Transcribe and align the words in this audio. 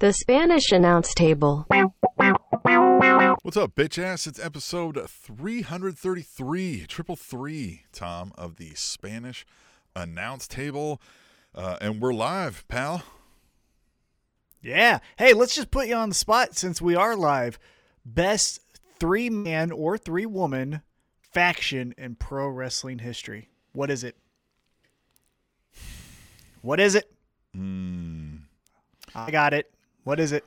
The 0.00 0.14
Spanish 0.14 0.72
announce 0.72 1.12
table. 1.12 1.66
What's 1.68 3.58
up, 3.58 3.74
bitch 3.74 4.02
ass? 4.02 4.26
It's 4.26 4.40
episode 4.40 4.98
333, 5.10 6.86
triple 6.86 7.16
three, 7.16 7.82
Tom, 7.92 8.32
of 8.38 8.56
the 8.56 8.70
Spanish 8.74 9.44
announce 9.94 10.48
table. 10.48 11.02
Uh, 11.54 11.76
and 11.82 12.00
we're 12.00 12.14
live, 12.14 12.66
pal. 12.66 13.02
Yeah. 14.62 15.00
Hey, 15.18 15.34
let's 15.34 15.54
just 15.54 15.70
put 15.70 15.86
you 15.86 15.96
on 15.96 16.08
the 16.08 16.14
spot 16.14 16.56
since 16.56 16.80
we 16.80 16.96
are 16.96 17.14
live. 17.14 17.58
Best 18.02 18.62
three 18.98 19.28
man 19.28 19.70
or 19.70 19.98
three 19.98 20.24
woman 20.24 20.80
faction 21.20 21.94
in 21.98 22.14
pro 22.14 22.48
wrestling 22.48 23.00
history. 23.00 23.50
What 23.72 23.90
is 23.90 24.02
it? 24.02 24.16
What 26.62 26.80
is 26.80 26.94
it? 26.94 27.12
Mm, 27.54 28.44
I 29.14 29.30
got 29.30 29.52
it. 29.52 29.70
What 30.04 30.18
is 30.20 30.32
it? 30.32 30.44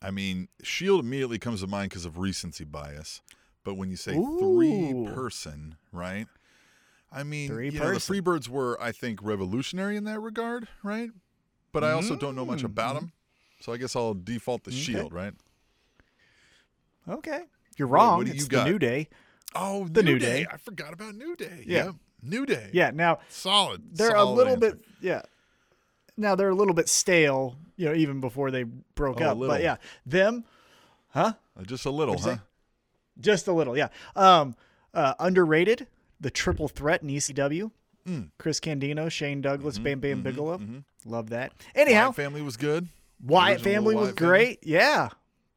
I 0.00 0.10
mean, 0.10 0.48
Shield 0.62 1.00
immediately 1.00 1.38
comes 1.38 1.60
to 1.60 1.66
mind 1.66 1.90
because 1.90 2.04
of 2.04 2.18
recency 2.18 2.64
bias. 2.64 3.20
But 3.64 3.74
when 3.74 3.90
you 3.90 3.96
say 3.96 4.14
Ooh. 4.16 4.38
three 4.38 5.14
person, 5.14 5.76
right? 5.92 6.26
I 7.12 7.22
mean, 7.22 7.48
Three 7.48 7.70
you 7.70 7.80
know, 7.80 7.92
the. 7.92 7.94
Freebirds 7.98 8.48
were, 8.48 8.78
I 8.80 8.92
think, 8.92 9.20
revolutionary 9.22 9.96
in 9.96 10.04
that 10.04 10.20
regard, 10.20 10.68
right? 10.82 11.10
But 11.72 11.82
I 11.84 11.92
also 11.92 12.16
don't 12.16 12.34
know 12.36 12.44
much 12.44 12.60
Mm. 12.62 12.66
about 12.66 12.94
them. 12.94 13.12
So 13.60 13.72
I 13.72 13.76
guess 13.76 13.96
I'll 13.96 14.14
default 14.14 14.64
the 14.64 14.70
Okay. 14.70 14.78
Shield, 14.78 15.12
right? 15.12 15.34
Okay. 17.08 17.44
You're 17.76 17.88
wrong. 17.88 18.18
what 18.18 18.26
do 18.26 18.32
it's 18.32 18.42
you 18.42 18.48
the 18.48 18.56
got? 18.56 18.68
New 18.68 18.78
Day. 18.78 19.08
Oh, 19.54 19.88
The 19.88 20.02
New, 20.02 20.12
New 20.12 20.18
Day. 20.18 20.42
Day. 20.44 20.46
I 20.52 20.56
forgot 20.58 20.92
about 20.92 21.14
New 21.14 21.34
Day. 21.36 21.64
Yeah. 21.66 21.86
Yep. 21.86 21.94
New 22.22 22.46
Day. 22.46 22.70
Yeah. 22.72 22.90
Now 22.90 23.20
Solid. 23.28 23.82
they're 23.96 24.10
solid 24.10 24.32
a 24.32 24.34
little 24.34 24.52
answer. 24.54 24.76
bit 24.76 24.84
yeah. 25.00 25.22
Now 26.18 26.34
they're 26.34 26.48
a 26.50 26.54
little 26.54 26.74
bit 26.74 26.88
stale, 26.88 27.56
you 27.76 27.86
know, 27.86 27.94
even 27.94 28.20
before 28.20 28.50
they 28.50 28.64
broke 28.64 29.20
Oh, 29.20 29.24
up. 29.30 29.38
But 29.38 29.62
yeah, 29.62 29.76
them, 30.04 30.44
huh? 31.10 31.32
Uh, 31.58 31.62
Just 31.62 31.86
a 31.86 31.90
little, 31.90 32.18
huh? 32.18 32.34
say? 32.36 32.38
Just 33.20 33.46
a 33.48 33.52
little, 33.52 33.76
yeah. 33.76 33.88
Um, 34.16 34.54
uh, 34.92 35.14
underrated, 35.18 35.86
the 36.20 36.30
triple 36.30 36.68
threat 36.68 37.02
in 37.02 37.08
ECW. 37.08 37.70
Mm. 38.06 38.30
Chris 38.38 38.58
Candido, 38.60 39.08
Shane 39.08 39.40
Douglas, 39.40 39.78
Bam 39.78 40.00
Bam 40.00 40.20
mhm, 40.20 40.22
Bigelow. 40.24 40.58
mhm. 40.58 40.84
Love 41.04 41.30
that. 41.30 41.52
Anyhow, 41.74 42.04
Wyatt 42.06 42.16
family 42.16 42.42
was 42.42 42.56
good. 42.56 42.88
Wyatt 43.24 43.58
original 43.58 43.74
family 43.74 43.94
was 43.96 44.04
Wyatt 44.06 44.18
family. 44.18 44.28
great. 44.30 44.58
Yeah, 44.62 45.08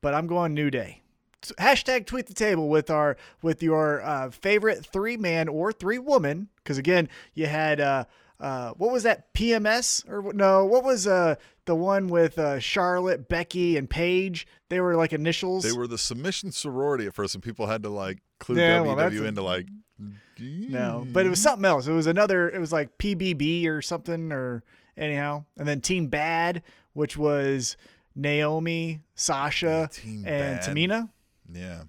but 0.01 0.13
I'm 0.13 0.27
going 0.27 0.53
New 0.53 0.69
Day. 0.69 1.01
So 1.43 1.55
hashtag 1.55 2.05
tweet 2.05 2.27
the 2.27 2.33
table 2.33 2.67
with 2.69 2.89
our 2.91 3.17
with 3.41 3.63
your 3.63 4.01
uh, 4.01 4.29
favorite 4.31 4.85
three 4.85 5.17
man 5.17 5.47
or 5.47 5.71
three 5.71 5.97
woman. 5.97 6.49
Because 6.57 6.77
again, 6.77 7.07
you 7.33 7.45
had 7.47 7.79
uh, 7.79 8.03
uh, 8.41 8.71
what 8.71 8.91
was 8.91 9.03
that 9.03 9.33
PMS 9.33 10.05
or 10.09 10.33
no? 10.33 10.65
What 10.65 10.83
was 10.83 11.05
uh, 11.07 11.35
the 11.65 11.75
one 11.75 12.07
with 12.07 12.37
uh, 12.39 12.59
Charlotte, 12.59 13.29
Becky, 13.29 13.77
and 13.77 13.89
Paige? 13.89 14.47
They 14.69 14.81
were 14.81 14.95
like 14.95 15.13
initials. 15.13 15.63
They 15.63 15.71
were 15.71 15.87
the 15.87 15.97
submission 15.97 16.51
sorority 16.51 17.05
at 17.05 17.13
first, 17.13 17.35
and 17.35 17.43
people 17.43 17.67
had 17.67 17.83
to 17.83 17.89
like 17.89 18.17
clue 18.39 18.57
Yeah, 18.57 18.81
well, 18.81 18.95
WW 18.95 18.97
that's 18.97 19.15
into 19.27 19.43
like. 19.43 19.67
No, 20.39 21.05
but 21.11 21.25
it 21.27 21.29
was 21.29 21.39
something 21.39 21.65
else. 21.65 21.87
It 21.87 21.93
was 21.93 22.07
another. 22.07 22.49
It 22.49 22.59
was 22.59 22.71
like 22.71 22.97
PBB 22.97 23.67
or 23.67 23.81
something, 23.81 24.31
or 24.31 24.63
anyhow. 24.97 25.45
And 25.57 25.67
then 25.67 25.81
Team 25.81 26.07
Bad, 26.07 26.63
which 26.93 27.15
was 27.15 27.77
Naomi, 28.15 29.01
Sasha, 29.13 29.89
Team 29.91 30.23
and 30.25 30.59
Bad. 30.59 30.61
Tamina. 30.63 31.09
Yeah. 31.53 31.83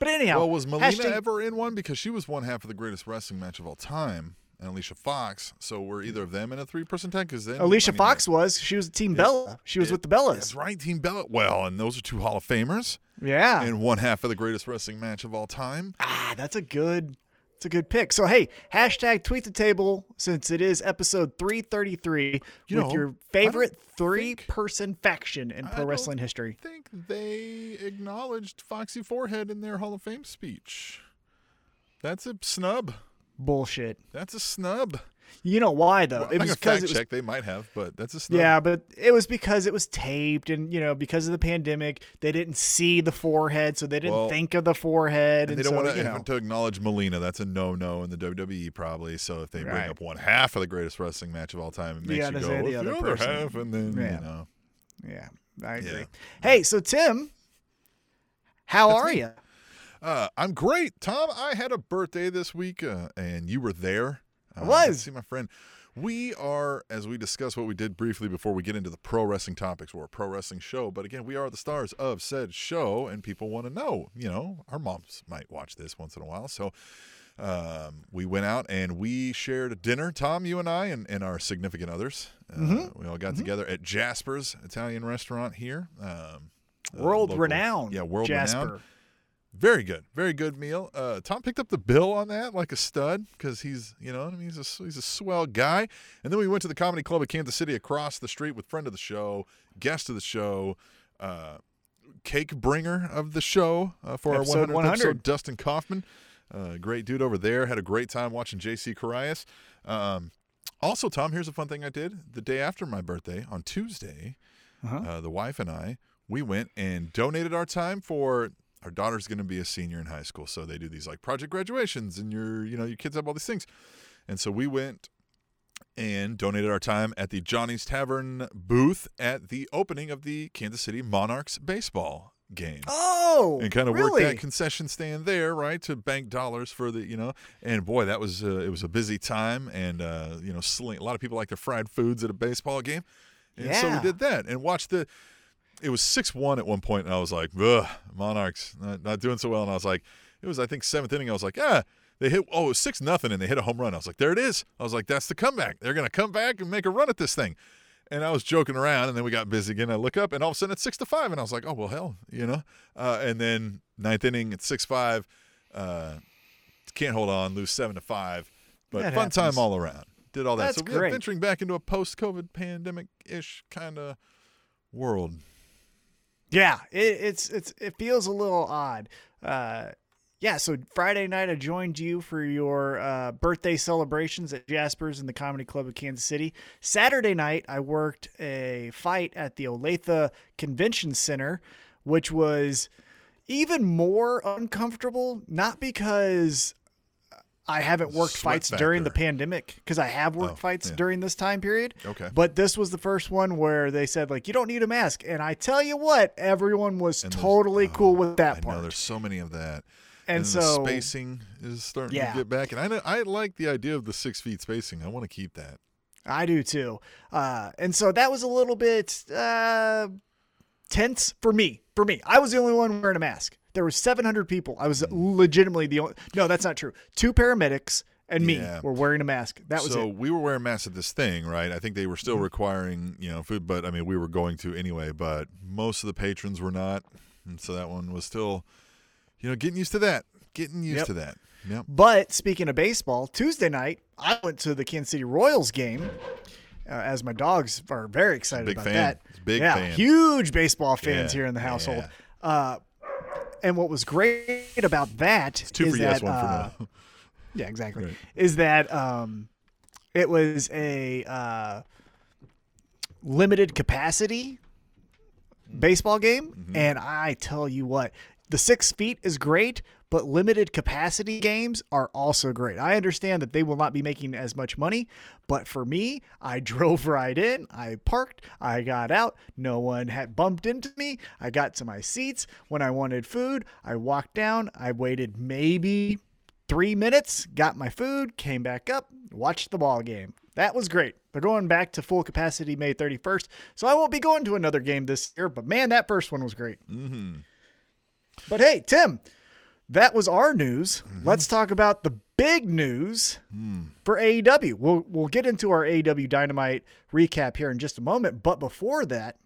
But 0.00 0.08
anyhow, 0.08 0.38
Well, 0.38 0.50
was 0.50 0.66
Melina 0.66 0.88
hashtag- 0.88 1.12
ever 1.12 1.40
in 1.40 1.54
one? 1.54 1.74
Because 1.76 1.96
she 1.98 2.10
was 2.10 2.26
one 2.26 2.42
half 2.42 2.64
of 2.64 2.68
the 2.68 2.74
greatest 2.74 3.06
wrestling 3.06 3.38
match 3.38 3.60
of 3.60 3.66
all 3.66 3.76
time, 3.76 4.34
and 4.60 4.68
Alicia 4.68 4.94
Fox. 4.94 5.52
So 5.58 5.82
were 5.82 6.02
either 6.02 6.22
of 6.22 6.30
them 6.30 6.52
in 6.52 6.58
a 6.58 6.66
three-person 6.66 7.10
tag? 7.10 7.28
Because 7.28 7.44
then 7.44 7.60
Alicia 7.60 7.90
I 7.90 7.92
mean, 7.92 7.98
Fox 7.98 8.28
was. 8.28 8.58
She 8.60 8.76
was 8.76 8.88
Team 8.88 9.14
Bella. 9.14 9.58
She 9.64 9.78
was 9.78 9.90
with 9.92 10.02
the 10.02 10.08
Bellas. 10.08 10.34
That's 10.34 10.54
right, 10.54 10.78
Team 10.78 10.98
Bella. 10.98 11.24
Well, 11.28 11.64
and 11.66 11.78
those 11.78 11.98
are 11.98 12.02
two 12.02 12.18
Hall 12.20 12.36
of 12.36 12.46
Famers, 12.46 12.98
Yeah. 13.20 13.62
and 13.62 13.80
one 13.80 13.98
half 13.98 14.24
of 14.24 14.30
the 14.30 14.36
greatest 14.36 14.66
wrestling 14.66 15.00
match 15.00 15.24
of 15.24 15.34
all 15.34 15.46
time. 15.46 15.94
ah, 16.00 16.34
that's 16.36 16.56
a 16.56 16.62
good. 16.62 17.16
It's 17.56 17.66
a 17.66 17.68
good 17.70 17.88
pick. 17.88 18.12
So 18.12 18.26
hey, 18.26 18.48
hashtag 18.74 19.22
tweet 19.22 19.44
the 19.44 19.50
table 19.50 20.04
since 20.18 20.50
it 20.50 20.60
is 20.60 20.82
episode 20.82 21.38
three 21.38 21.62
thirty 21.62 21.96
three 21.96 22.40
You 22.68 22.76
with 22.78 22.86
know, 22.88 22.92
your 22.92 23.14
favorite 23.32 23.70
think- 23.70 23.96
three 23.96 24.34
person 24.34 24.96
faction 25.02 25.50
in 25.52 25.68
pro 25.68 25.84
wrestling 25.84 26.18
history. 26.18 26.58
I 26.62 26.68
think 26.68 26.88
they 26.92 27.78
acknowledged 27.80 28.60
Foxy 28.60 29.02
Forehead 29.02 29.50
in 29.50 29.60
their 29.60 29.78
Hall 29.78 29.94
of 29.94 30.02
Fame 30.02 30.24
speech. 30.24 31.00
That's 32.02 32.26
a 32.26 32.34
snub. 32.42 32.92
Bullshit. 33.38 33.98
That's 34.12 34.34
a 34.34 34.40
snub. 34.40 35.00
You 35.42 35.58
know 35.60 35.72
why 35.72 36.06
though? 36.06 36.20
Well, 36.22 36.30
it 36.30 36.40
was 36.40 36.54
because 36.54 36.72
fact 36.74 36.78
it 36.78 36.82
was 36.82 36.92
check. 36.92 37.08
They 37.10 37.20
might 37.20 37.44
have, 37.44 37.68
but 37.74 37.96
that's 37.96 38.14
a 38.14 38.20
snub. 38.20 38.38
Yeah, 38.38 38.60
but 38.60 38.82
it 38.96 39.12
was 39.12 39.26
because 39.26 39.66
it 39.66 39.72
was 39.72 39.86
taped, 39.86 40.48
and 40.48 40.72
you 40.72 40.80
know, 40.80 40.94
because 40.94 41.26
of 41.26 41.32
the 41.32 41.38
pandemic, 41.38 42.02
they 42.20 42.30
didn't 42.32 42.56
see 42.56 43.00
the 43.00 43.12
forehead, 43.12 43.76
so 43.76 43.86
they 43.86 43.98
didn't 44.00 44.14
Well, 44.14 44.28
think 44.28 44.54
of 44.54 44.64
the 44.64 44.74
forehead, 44.74 45.50
And 45.50 45.50
and, 45.50 45.58
they 45.58 45.62
don't 45.64 45.72
so, 45.72 45.84
want 45.84 45.96
you 45.96 46.02
to, 46.04 46.12
know, 46.12 46.18
to 46.22 46.36
acknowledge 46.36 46.80
Melina. 46.80 47.18
That's 47.18 47.40
a 47.40 47.44
no-no 47.44 48.02
in 48.04 48.10
the 48.10 48.16
WWE, 48.16 48.72
probably. 48.72 49.18
So 49.18 49.42
if 49.42 49.50
they 49.50 49.64
bring 49.64 49.90
up 49.90 50.00
one 50.00 50.16
half 50.18 50.56
of 50.56 50.60
the 50.60 50.66
greatest 50.66 50.98
wrestling 51.00 51.32
match 51.32 51.52
of 51.52 51.60
all 51.60 51.70
time, 51.72 51.98
it 51.98 52.02
You 52.04 52.08
makes 52.10 52.26
you, 52.26 52.32
go, 52.32 52.38
the 52.40 52.54
"What's 52.62 52.68
the 52.68 52.76
other 52.76 52.96
other 52.96 53.16
half?" 53.16 53.54
And 53.56 53.74
then 53.74 53.92
Yeah. 53.96 54.14
you 54.14 54.20
know, 54.24 54.48
yeah, 55.06 55.28
I 55.66 55.76
agree. 55.76 55.90
Yeah. 56.00 56.04
Hey, 56.42 56.62
so 56.62 56.80
Tim, 56.80 57.30
how 58.66 58.88
That's 58.88 59.00
are 59.00 59.08
me. 59.12 59.18
you? 59.18 59.30
Uh, 60.04 60.28
I'm 60.36 60.52
great, 60.52 61.00
Tom. 61.00 61.30
I 61.34 61.54
had 61.54 61.72
a 61.72 61.78
birthday 61.78 62.30
this 62.30 62.54
week, 62.54 62.82
uh, 62.82 63.08
and 63.16 63.48
you 63.48 63.60
were 63.60 63.72
there. 63.72 64.20
Uh, 64.56 64.60
I 64.60 64.64
was. 64.64 65.00
See 65.00 65.10
my 65.10 65.22
friend. 65.22 65.48
We 65.96 66.34
are, 66.34 66.82
as 66.90 67.06
we 67.06 67.16
discussed 67.18 67.56
what 67.56 67.66
we 67.66 67.74
did 67.74 67.96
briefly 67.96 68.28
before 68.28 68.52
we 68.52 68.64
get 68.64 68.74
into 68.74 68.90
the 68.90 68.96
pro 68.96 69.22
wrestling 69.24 69.54
topics. 69.54 69.94
We're 69.94 70.04
a 70.04 70.08
pro 70.08 70.26
wrestling 70.26 70.58
show, 70.60 70.90
but 70.90 71.04
again, 71.04 71.24
we 71.24 71.36
are 71.36 71.48
the 71.48 71.56
stars 71.56 71.92
of 71.94 72.20
said 72.20 72.52
show, 72.52 73.06
and 73.06 73.22
people 73.22 73.48
want 73.48 73.66
to 73.66 73.72
know. 73.72 74.10
You 74.14 74.28
know, 74.28 74.64
our 74.68 74.78
moms 74.80 75.22
might 75.28 75.50
watch 75.50 75.76
this 75.76 75.96
once 75.96 76.16
in 76.16 76.22
a 76.22 76.26
while, 76.26 76.48
so 76.48 76.72
um, 77.38 78.02
we 78.10 78.26
went 78.26 78.44
out 78.44 78.66
and 78.68 78.96
we 78.96 79.32
shared 79.32 79.70
a 79.70 79.76
dinner. 79.76 80.10
Tom, 80.10 80.44
you 80.44 80.58
and 80.58 80.68
I, 80.68 80.86
and, 80.86 81.06
and 81.08 81.22
our 81.22 81.38
significant 81.38 81.90
others. 81.90 82.30
Uh, 82.52 82.56
Mm-hmm. 82.58 83.00
We 83.00 83.06
all 83.08 83.16
got 83.18 83.36
together 83.36 83.64
at 83.66 83.82
Jasper's 83.82 84.54
Italian 84.64 85.04
restaurant 85.04 85.54
here. 85.54 85.88
Um, 86.00 86.08
uh, 86.08 87.02
World 87.02 87.36
renowned. 87.38 87.92
Yeah, 87.94 88.02
world 88.02 88.26
Jasper. 88.28 88.58
renowned. 88.60 88.80
Very 89.56 89.84
good, 89.84 90.04
very 90.14 90.32
good 90.32 90.56
meal. 90.56 90.90
Uh, 90.92 91.20
Tom 91.22 91.40
picked 91.40 91.60
up 91.60 91.68
the 91.68 91.78
bill 91.78 92.12
on 92.12 92.26
that 92.28 92.54
like 92.54 92.72
a 92.72 92.76
stud 92.76 93.26
because 93.32 93.60
he's, 93.60 93.94
you 94.00 94.12
know, 94.12 94.26
I 94.26 94.30
mean, 94.32 94.40
he's 94.50 94.58
a 94.58 94.82
he's 94.82 94.96
a 94.96 95.02
swell 95.02 95.46
guy. 95.46 95.86
And 96.24 96.32
then 96.32 96.40
we 96.40 96.48
went 96.48 96.62
to 96.62 96.68
the 96.68 96.74
comedy 96.74 97.04
club 97.04 97.22
at 97.22 97.28
Kansas 97.28 97.54
City 97.54 97.74
across 97.74 98.18
the 98.18 98.26
street 98.26 98.52
with 98.56 98.66
friend 98.66 98.86
of 98.86 98.92
the 98.92 98.98
show, 98.98 99.46
guest 99.78 100.08
of 100.08 100.16
the 100.16 100.20
show, 100.20 100.76
uh, 101.20 101.58
cake 102.24 102.56
bringer 102.56 103.08
of 103.12 103.32
the 103.32 103.40
show 103.40 103.94
uh, 104.04 104.16
for 104.16 104.34
Episode 104.34 104.58
our 104.58 104.66
100th 104.66 104.72
100. 104.74 104.92
episode, 104.92 105.22
Dustin 105.22 105.56
Kaufman. 105.56 106.04
Uh, 106.52 106.76
great 106.78 107.04
dude 107.04 107.22
over 107.22 107.38
there. 107.38 107.66
Had 107.66 107.78
a 107.78 107.82
great 107.82 108.08
time 108.08 108.32
watching 108.32 108.58
JC 108.58 108.94
Carias. 108.94 109.44
Um, 109.84 110.32
also, 110.80 111.08
Tom, 111.08 111.32
here's 111.32 111.48
a 111.48 111.52
fun 111.52 111.68
thing 111.68 111.84
I 111.84 111.88
did 111.90 112.32
the 112.34 112.42
day 112.42 112.58
after 112.58 112.86
my 112.86 113.00
birthday 113.00 113.46
on 113.50 113.62
Tuesday. 113.62 114.36
Uh-huh. 114.84 114.96
Uh, 114.96 115.20
the 115.20 115.30
wife 115.30 115.58
and 115.58 115.70
I, 115.70 115.96
we 116.28 116.42
went 116.42 116.70
and 116.76 117.12
donated 117.12 117.54
our 117.54 117.64
time 117.64 118.00
for 118.00 118.50
our 118.84 118.90
daughter's 118.90 119.26
going 119.26 119.38
to 119.38 119.44
be 119.44 119.58
a 119.58 119.64
senior 119.64 119.98
in 119.98 120.06
high 120.06 120.22
school, 120.22 120.46
so 120.46 120.64
they 120.64 120.78
do 120.78 120.88
these 120.88 121.06
like 121.06 121.22
project 121.22 121.50
graduations, 121.50 122.18
and 122.18 122.32
your 122.32 122.64
you 122.64 122.76
know 122.76 122.84
your 122.84 122.96
kids 122.96 123.16
have 123.16 123.26
all 123.26 123.34
these 123.34 123.46
things, 123.46 123.66
and 124.28 124.38
so 124.38 124.50
we 124.50 124.66
went 124.66 125.08
and 125.96 126.36
donated 126.36 126.70
our 126.70 126.80
time 126.80 127.14
at 127.16 127.30
the 127.30 127.40
Johnny's 127.40 127.84
Tavern 127.84 128.48
booth 128.52 129.06
at 129.18 129.48
the 129.48 129.68
opening 129.72 130.10
of 130.10 130.22
the 130.22 130.48
Kansas 130.50 130.80
City 130.80 131.02
Monarchs 131.02 131.58
baseball 131.58 132.32
game 132.52 132.80
Oh, 132.88 133.58
and 133.62 133.70
kind 133.72 133.88
of 133.88 133.94
really? 133.94 134.22
worked 134.22 134.34
that 134.34 134.38
concession 134.38 134.86
stand 134.88 135.24
there, 135.24 135.54
right, 135.54 135.80
to 135.82 135.96
bank 135.96 136.28
dollars 136.28 136.70
for 136.70 136.90
the, 136.90 137.00
you 137.06 137.16
know, 137.16 137.32
and 137.62 137.84
boy, 137.84 138.04
that 138.04 138.20
was 138.20 138.44
uh, 138.44 138.58
it 138.58 138.70
was 138.70 138.82
a 138.82 138.88
busy 138.88 139.18
time, 139.18 139.70
and 139.72 140.02
uh, 140.02 140.36
you 140.42 140.52
know, 140.52 140.60
sling, 140.60 140.98
a 140.98 141.02
lot 141.02 141.14
of 141.14 141.20
people 141.20 141.36
like 141.36 141.48
their 141.48 141.56
fried 141.56 141.88
foods 141.88 142.22
at 142.22 142.30
a 142.30 142.34
baseball 142.34 142.82
game, 142.82 143.02
and 143.56 143.74
so 143.74 143.90
we 143.90 144.00
did 144.00 144.18
that 144.18 144.46
and 144.46 144.62
watched 144.62 144.90
the. 144.90 145.06
It 145.84 145.90
was 145.90 146.00
six 146.00 146.34
one 146.34 146.58
at 146.58 146.66
one 146.66 146.80
point, 146.80 147.06
and 147.06 147.14
I 147.14 147.18
was 147.20 147.30
like, 147.32 147.50
Ugh, 147.60 147.86
Monarchs 148.14 148.74
not, 148.80 149.02
not 149.02 149.20
doing 149.20 149.38
so 149.38 149.50
well, 149.50 149.62
and 149.62 149.70
I 149.70 149.74
was 149.74 149.84
like, 149.84 150.02
it 150.42 150.46
was 150.46 150.58
I 150.58 150.66
think 150.66 150.82
seventh 150.84 151.12
inning, 151.12 151.28
I 151.30 151.32
was 151.32 151.42
like, 151.42 151.58
ah. 151.60 151.82
They 152.20 152.30
hit 152.30 152.42
oh 152.52 152.66
it 152.66 152.68
was 152.68 152.78
six 152.78 153.00
nothing 153.00 153.32
and 153.32 153.42
they 153.42 153.48
hit 153.48 153.58
a 153.58 153.62
home 153.62 153.80
run. 153.80 153.92
I 153.92 153.96
was 153.96 154.06
like, 154.06 154.18
there 154.18 154.30
it 154.32 154.38
is. 154.38 154.64
I 154.78 154.84
was 154.84 154.94
like, 154.94 155.08
that's 155.08 155.26
the 155.26 155.34
comeback. 155.34 155.80
They're 155.80 155.92
gonna 155.92 156.08
come 156.08 156.30
back 156.30 156.60
and 156.60 156.70
make 156.70 156.86
a 156.86 156.90
run 156.90 157.08
at 157.10 157.16
this 157.16 157.34
thing. 157.34 157.56
And 158.08 158.24
I 158.24 158.30
was 158.30 158.44
joking 158.44 158.76
around, 158.76 159.08
and 159.08 159.16
then 159.16 159.24
we 159.24 159.32
got 159.32 159.50
busy 159.50 159.72
again. 159.72 159.90
I 159.90 159.96
look 159.96 160.16
up, 160.16 160.32
and 160.32 160.42
all 160.44 160.50
of 160.50 160.54
a 160.54 160.58
sudden 160.58 160.72
it's 160.74 160.82
six 160.82 160.96
to 160.98 161.04
five, 161.06 161.32
and 161.32 161.40
I 161.40 161.42
was 161.42 161.50
like, 161.52 161.64
"Oh 161.66 161.72
well, 161.72 161.88
hell, 161.88 162.16
you 162.30 162.46
know." 162.46 162.62
Uh, 162.94 163.18
and 163.20 163.40
then 163.40 163.80
ninth 163.98 164.24
inning, 164.24 164.52
it's 164.52 164.64
six 164.64 164.84
five. 164.84 165.26
Uh, 165.74 166.18
can't 166.94 167.14
hold 167.14 167.28
on, 167.30 167.54
lose 167.54 167.72
seven 167.72 167.94
to 167.96 168.00
five, 168.00 168.52
but 168.92 168.98
That 169.02 169.14
fun 169.14 169.24
happens. 169.24 169.34
time 169.34 169.58
all 169.58 169.74
around. 169.74 170.04
Did 170.32 170.46
all 170.46 170.54
that. 170.56 170.66
That's 170.66 170.78
so 170.78 170.84
we're 170.86 170.98
great. 171.00 171.12
venturing 171.12 171.40
back 171.40 171.62
into 171.62 171.74
a 171.74 171.80
post-COVID 171.80 172.52
pandemic-ish 172.52 173.64
kind 173.70 173.98
of 173.98 174.16
world. 174.92 175.32
Yeah, 176.50 176.78
it, 176.90 176.98
it's 177.20 177.50
it's 177.50 177.74
it 177.80 177.96
feels 177.98 178.26
a 178.26 178.32
little 178.32 178.64
odd. 178.66 179.08
Uh, 179.42 179.88
yeah, 180.40 180.58
so 180.58 180.76
Friday 180.94 181.26
night 181.26 181.48
I 181.48 181.54
joined 181.54 181.98
you 181.98 182.20
for 182.20 182.44
your 182.44 182.98
uh, 182.98 183.32
birthday 183.32 183.76
celebrations 183.76 184.52
at 184.52 184.66
Jasper's 184.66 185.18
in 185.18 185.26
the 185.26 185.32
Comedy 185.32 185.64
Club 185.64 185.86
of 185.86 185.94
Kansas 185.94 186.24
City. 186.24 186.52
Saturday 186.80 187.32
night 187.34 187.64
I 187.66 187.80
worked 187.80 188.28
a 188.38 188.90
fight 188.92 189.32
at 189.34 189.56
the 189.56 189.64
Olathe 189.64 190.30
Convention 190.58 191.14
Center, 191.14 191.62
which 192.02 192.30
was 192.30 192.90
even 193.46 193.84
more 193.84 194.42
uncomfortable, 194.44 195.42
not 195.48 195.80
because 195.80 196.74
I 197.66 197.80
haven't 197.80 198.12
worked 198.12 198.34
Sweat 198.34 198.54
fights 198.56 198.70
during 198.70 199.04
the 199.04 199.10
pandemic, 199.10 199.76
because 199.76 199.98
I 199.98 200.06
have 200.08 200.36
worked 200.36 200.52
Oh, 200.52 200.56
fights 200.56 200.90
yeah. 200.90 200.96
during 200.96 201.20
this 201.20 201.34
time 201.34 201.60
period. 201.62 201.94
Okay. 202.04 202.28
But 202.34 202.56
this 202.56 202.76
was 202.76 202.90
the 202.90 202.98
first 202.98 203.30
one 203.30 203.56
where 203.56 203.90
they 203.90 204.04
said, 204.04 204.28
like, 204.30 204.46
you 204.46 204.52
don't 204.52 204.68
need 204.68 204.82
a 204.82 204.86
mask. 204.86 205.22
And 205.26 205.42
I 205.42 205.54
tell 205.54 205.82
you 205.82 205.96
what, 205.96 206.34
everyone 206.36 206.98
was 206.98 207.24
And 207.24 207.32
totally 207.32 207.88
cool 207.88 208.14
with 208.16 208.36
that 208.36 208.58
I 208.58 208.60
part. 208.60 208.76
know 208.76 208.82
there's 208.82 208.98
so 208.98 209.18
many 209.18 209.38
of 209.38 209.50
that. 209.52 209.84
And 210.28 210.44
the 210.44 210.48
so- 210.62 210.84
spacing 210.84 211.42
is 211.62 211.82
starting 211.84 212.16
Yeah. 212.16 212.32
to 212.32 212.38
get 212.38 212.48
back, 212.50 212.72
and 212.72 212.80
I 212.80 212.86
know, 212.88 213.00
I 213.04 213.22
like 213.22 213.56
the 213.56 213.68
idea 213.68 213.94
of 213.94 214.04
the 214.04 214.12
six 214.12 214.40
feet 214.42 214.60
spacing. 214.60 215.02
I 215.02 215.08
want 215.08 215.24
to 215.24 215.28
keep 215.28 215.54
that. 215.54 215.78
I 216.26 216.46
do 216.46 216.62
too. 216.62 217.00
Uh, 217.32 217.70
and 217.78 217.94
so 217.94 218.10
that 218.12 218.30
was 218.30 218.42
a 218.42 218.46
little 218.48 218.76
bit 218.76 219.24
uh, 219.34 220.08
tense 220.88 221.34
for 221.42 221.52
me. 221.52 221.82
For 221.96 222.04
me, 222.04 222.20
I 222.26 222.38
was 222.38 222.52
the 222.52 222.58
only 222.58 222.72
one 222.72 223.00
wearing 223.02 223.16
a 223.16 223.20
mask. 223.20 223.56
There 223.74 223.84
were 223.84 223.90
700 223.90 224.48
people. 224.48 224.76
I 224.78 224.88
was 224.88 225.00
Hmm. 225.08 225.36
legitimately 225.36 225.86
the 225.88 226.00
only. 226.00 226.14
No, 226.34 226.46
that's 226.48 226.64
not 226.64 226.76
true. 226.76 226.92
Two 227.16 227.32
paramedics 227.32 228.04
and 228.28 228.46
me 228.46 228.54
Yeah. 228.56 228.80
were 228.82 228.92
wearing 228.92 229.20
a 229.20 229.24
mask. 229.24 229.60
That 229.68 229.82
was 229.82 229.92
so 229.92 230.08
it. 230.08 230.14
we 230.16 230.30
were 230.30 230.38
wearing 230.38 230.62
masks 230.62 230.86
at 230.86 230.94
this 230.94 231.12
thing, 231.12 231.44
right? 231.44 231.70
I 231.72 231.78
think 231.78 231.94
they 231.94 232.06
were 232.06 232.14
Mm-hmm. 232.14 232.20
still 232.20 232.38
requiring, 232.38 233.16
you 233.18 233.30
know, 233.30 233.42
food, 233.42 233.66
but 233.66 233.84
I 233.84 233.90
mean, 233.90 234.06
we 234.06 234.16
were 234.16 234.28
going 234.28 234.56
to 234.58 234.74
anyway. 234.74 235.10
But 235.12 235.48
most 235.62 236.02
of 236.02 236.06
the 236.06 236.14
patrons 236.14 236.60
were 236.60 236.70
not, 236.70 237.02
and 237.44 237.60
so 237.60 237.74
that 237.74 237.90
one 237.90 238.12
was 238.12 238.24
still, 238.24 238.64
you 239.40 239.48
know, 239.50 239.56
getting 239.56 239.76
used 239.76 239.92
to 239.92 239.98
that. 239.98 240.24
Getting 240.54 240.82
used 240.84 240.98
Yep. 240.98 241.06
to 241.06 241.12
that. 241.14 241.36
Yep. 241.68 241.86
But 241.88 242.32
speaking 242.32 242.68
of 242.68 242.74
baseball, 242.76 243.26
Tuesday 243.26 243.68
night 243.68 243.98
I 244.16 244.38
went 244.44 244.58
to 244.60 244.74
the 244.74 244.84
Kansas 244.84 245.10
City 245.10 245.24
Royals 245.24 245.70
game. 245.72 246.10
Uh, 246.88 246.92
as 246.92 247.24
my 247.24 247.32
dogs 247.32 247.82
are 247.90 248.06
very 248.06 248.36
excited 248.36 248.66
Big 248.66 248.76
about 248.76 248.84
fan. 248.84 248.94
that. 248.94 249.20
Big 249.46 249.62
fan. 249.62 249.78
yeah, 249.78 249.82
fan. 249.86 249.92
huge 249.92 250.52
baseball 250.52 250.96
fans 250.96 251.32
Yeah, 251.34 251.38
here 251.40 251.46
in 251.46 251.54
the 251.54 251.60
household. 251.60 252.04
yeah. 252.04 252.48
Uh, 252.48 252.78
and 253.64 253.76
what 253.76 253.88
was 253.88 254.04
great 254.04 254.84
about 254.84 255.16
that 255.18 255.62
is 255.62 255.70
Two 255.72 255.90
for 255.90 255.96
that 255.98 255.98
yes, 255.98 256.22
one 256.22 256.32
uh, 256.32 256.68
for 256.68 256.82
no. 256.82 256.88
Yeah, 257.56 257.66
exactly. 257.68 258.04
Right. 258.04 258.14
Is 258.36 258.56
that 258.56 258.92
um, 258.92 259.48
it 260.12 260.28
was 260.28 260.68
a 260.72 261.24
uh, 261.24 261.82
limited 263.22 263.74
capacity 263.74 264.58
baseball 265.76 266.18
game, 266.18 266.48
Mm-hmm. 266.52 266.76
and 266.76 266.98
I 266.98 267.34
tell 267.40 267.68
you 267.68 267.86
what, 267.86 268.12
the 268.50 268.58
six 268.58 268.92
feet 268.92 269.18
is 269.22 269.38
great, 269.38 269.82
but 270.10 270.26
limited 270.26 270.72
capacity 270.72 271.40
games 271.40 271.82
are 271.90 272.10
also 272.14 272.52
great. 272.52 272.78
I 272.78 272.96
understand 272.96 273.42
that 273.42 273.52
they 273.52 273.62
will 273.62 273.76
not 273.76 273.92
be 273.92 274.02
making 274.02 274.34
as 274.34 274.56
much 274.56 274.78
money, 274.78 275.08
but 275.46 275.66
for 275.66 275.84
me, 275.84 276.22
I 276.40 276.60
drove 276.60 277.06
right 277.06 277.36
in, 277.36 277.66
I 277.70 277.96
parked, 278.04 278.42
I 278.60 278.82
got 278.82 279.10
out, 279.10 279.36
no 279.56 279.78
one 279.78 280.08
had 280.08 280.36
bumped 280.36 280.66
into 280.66 280.92
me, 280.96 281.18
I 281.40 281.50
got 281.50 281.74
to 281.74 281.84
my 281.84 282.00
seats. 282.00 282.46
When 282.68 282.82
I 282.82 282.90
wanted 282.90 283.26
food, 283.26 283.64
I 283.84 283.96
walked 283.96 284.34
down, 284.34 284.70
I 284.74 284.92
waited 284.92 285.36
maybe 285.36 286.18
three 286.68 286.94
minutes, 286.94 287.46
got 287.46 287.76
my 287.76 287.88
food, 287.88 288.36
came 288.36 288.62
back 288.62 288.88
up, 288.88 289.08
watched 289.32 289.70
the 289.70 289.78
ball 289.78 290.02
game. 290.02 290.34
That 290.54 290.74
was 290.74 290.88
great. 290.88 291.16
They're 291.32 291.40
going 291.40 291.66
back 291.66 291.92
to 291.92 292.02
full 292.02 292.22
capacity 292.22 292.76
May 292.76 292.94
31st, 292.94 293.48
so 293.74 293.88
I 293.88 293.94
won't 293.94 294.12
be 294.12 294.20
going 294.20 294.44
to 294.44 294.54
another 294.54 294.80
game 294.80 295.06
this 295.06 295.32
year. 295.36 295.48
But 295.48 295.66
man, 295.66 295.88
that 295.88 296.06
first 296.06 296.30
one 296.30 296.44
was 296.44 296.54
great. 296.54 296.78
Mm-hmm. 296.88 297.40
But 298.48 298.60
hey, 298.60 298.84
Tim, 298.86 299.20
that 299.88 300.14
was 300.14 300.28
our 300.28 300.54
news. 300.54 301.02
Let's 301.24 301.46
talk 301.46 301.70
about 301.70 302.02
the 302.04 302.14
big 302.36 302.68
news 302.68 303.38
for 304.04 304.16
AEW. 304.18 304.74
We'll 304.74 305.04
we'll 305.08 305.28
get 305.28 305.46
into 305.46 305.70
our 305.70 305.82
AEW 305.84 306.28
Dynamite 306.28 306.84
recap 307.12 307.56
here 307.56 307.70
in 307.70 307.78
just 307.78 307.98
a 307.98 308.02
moment. 308.02 308.42
But 308.42 308.58
before 308.60 309.04
that, 309.06 309.36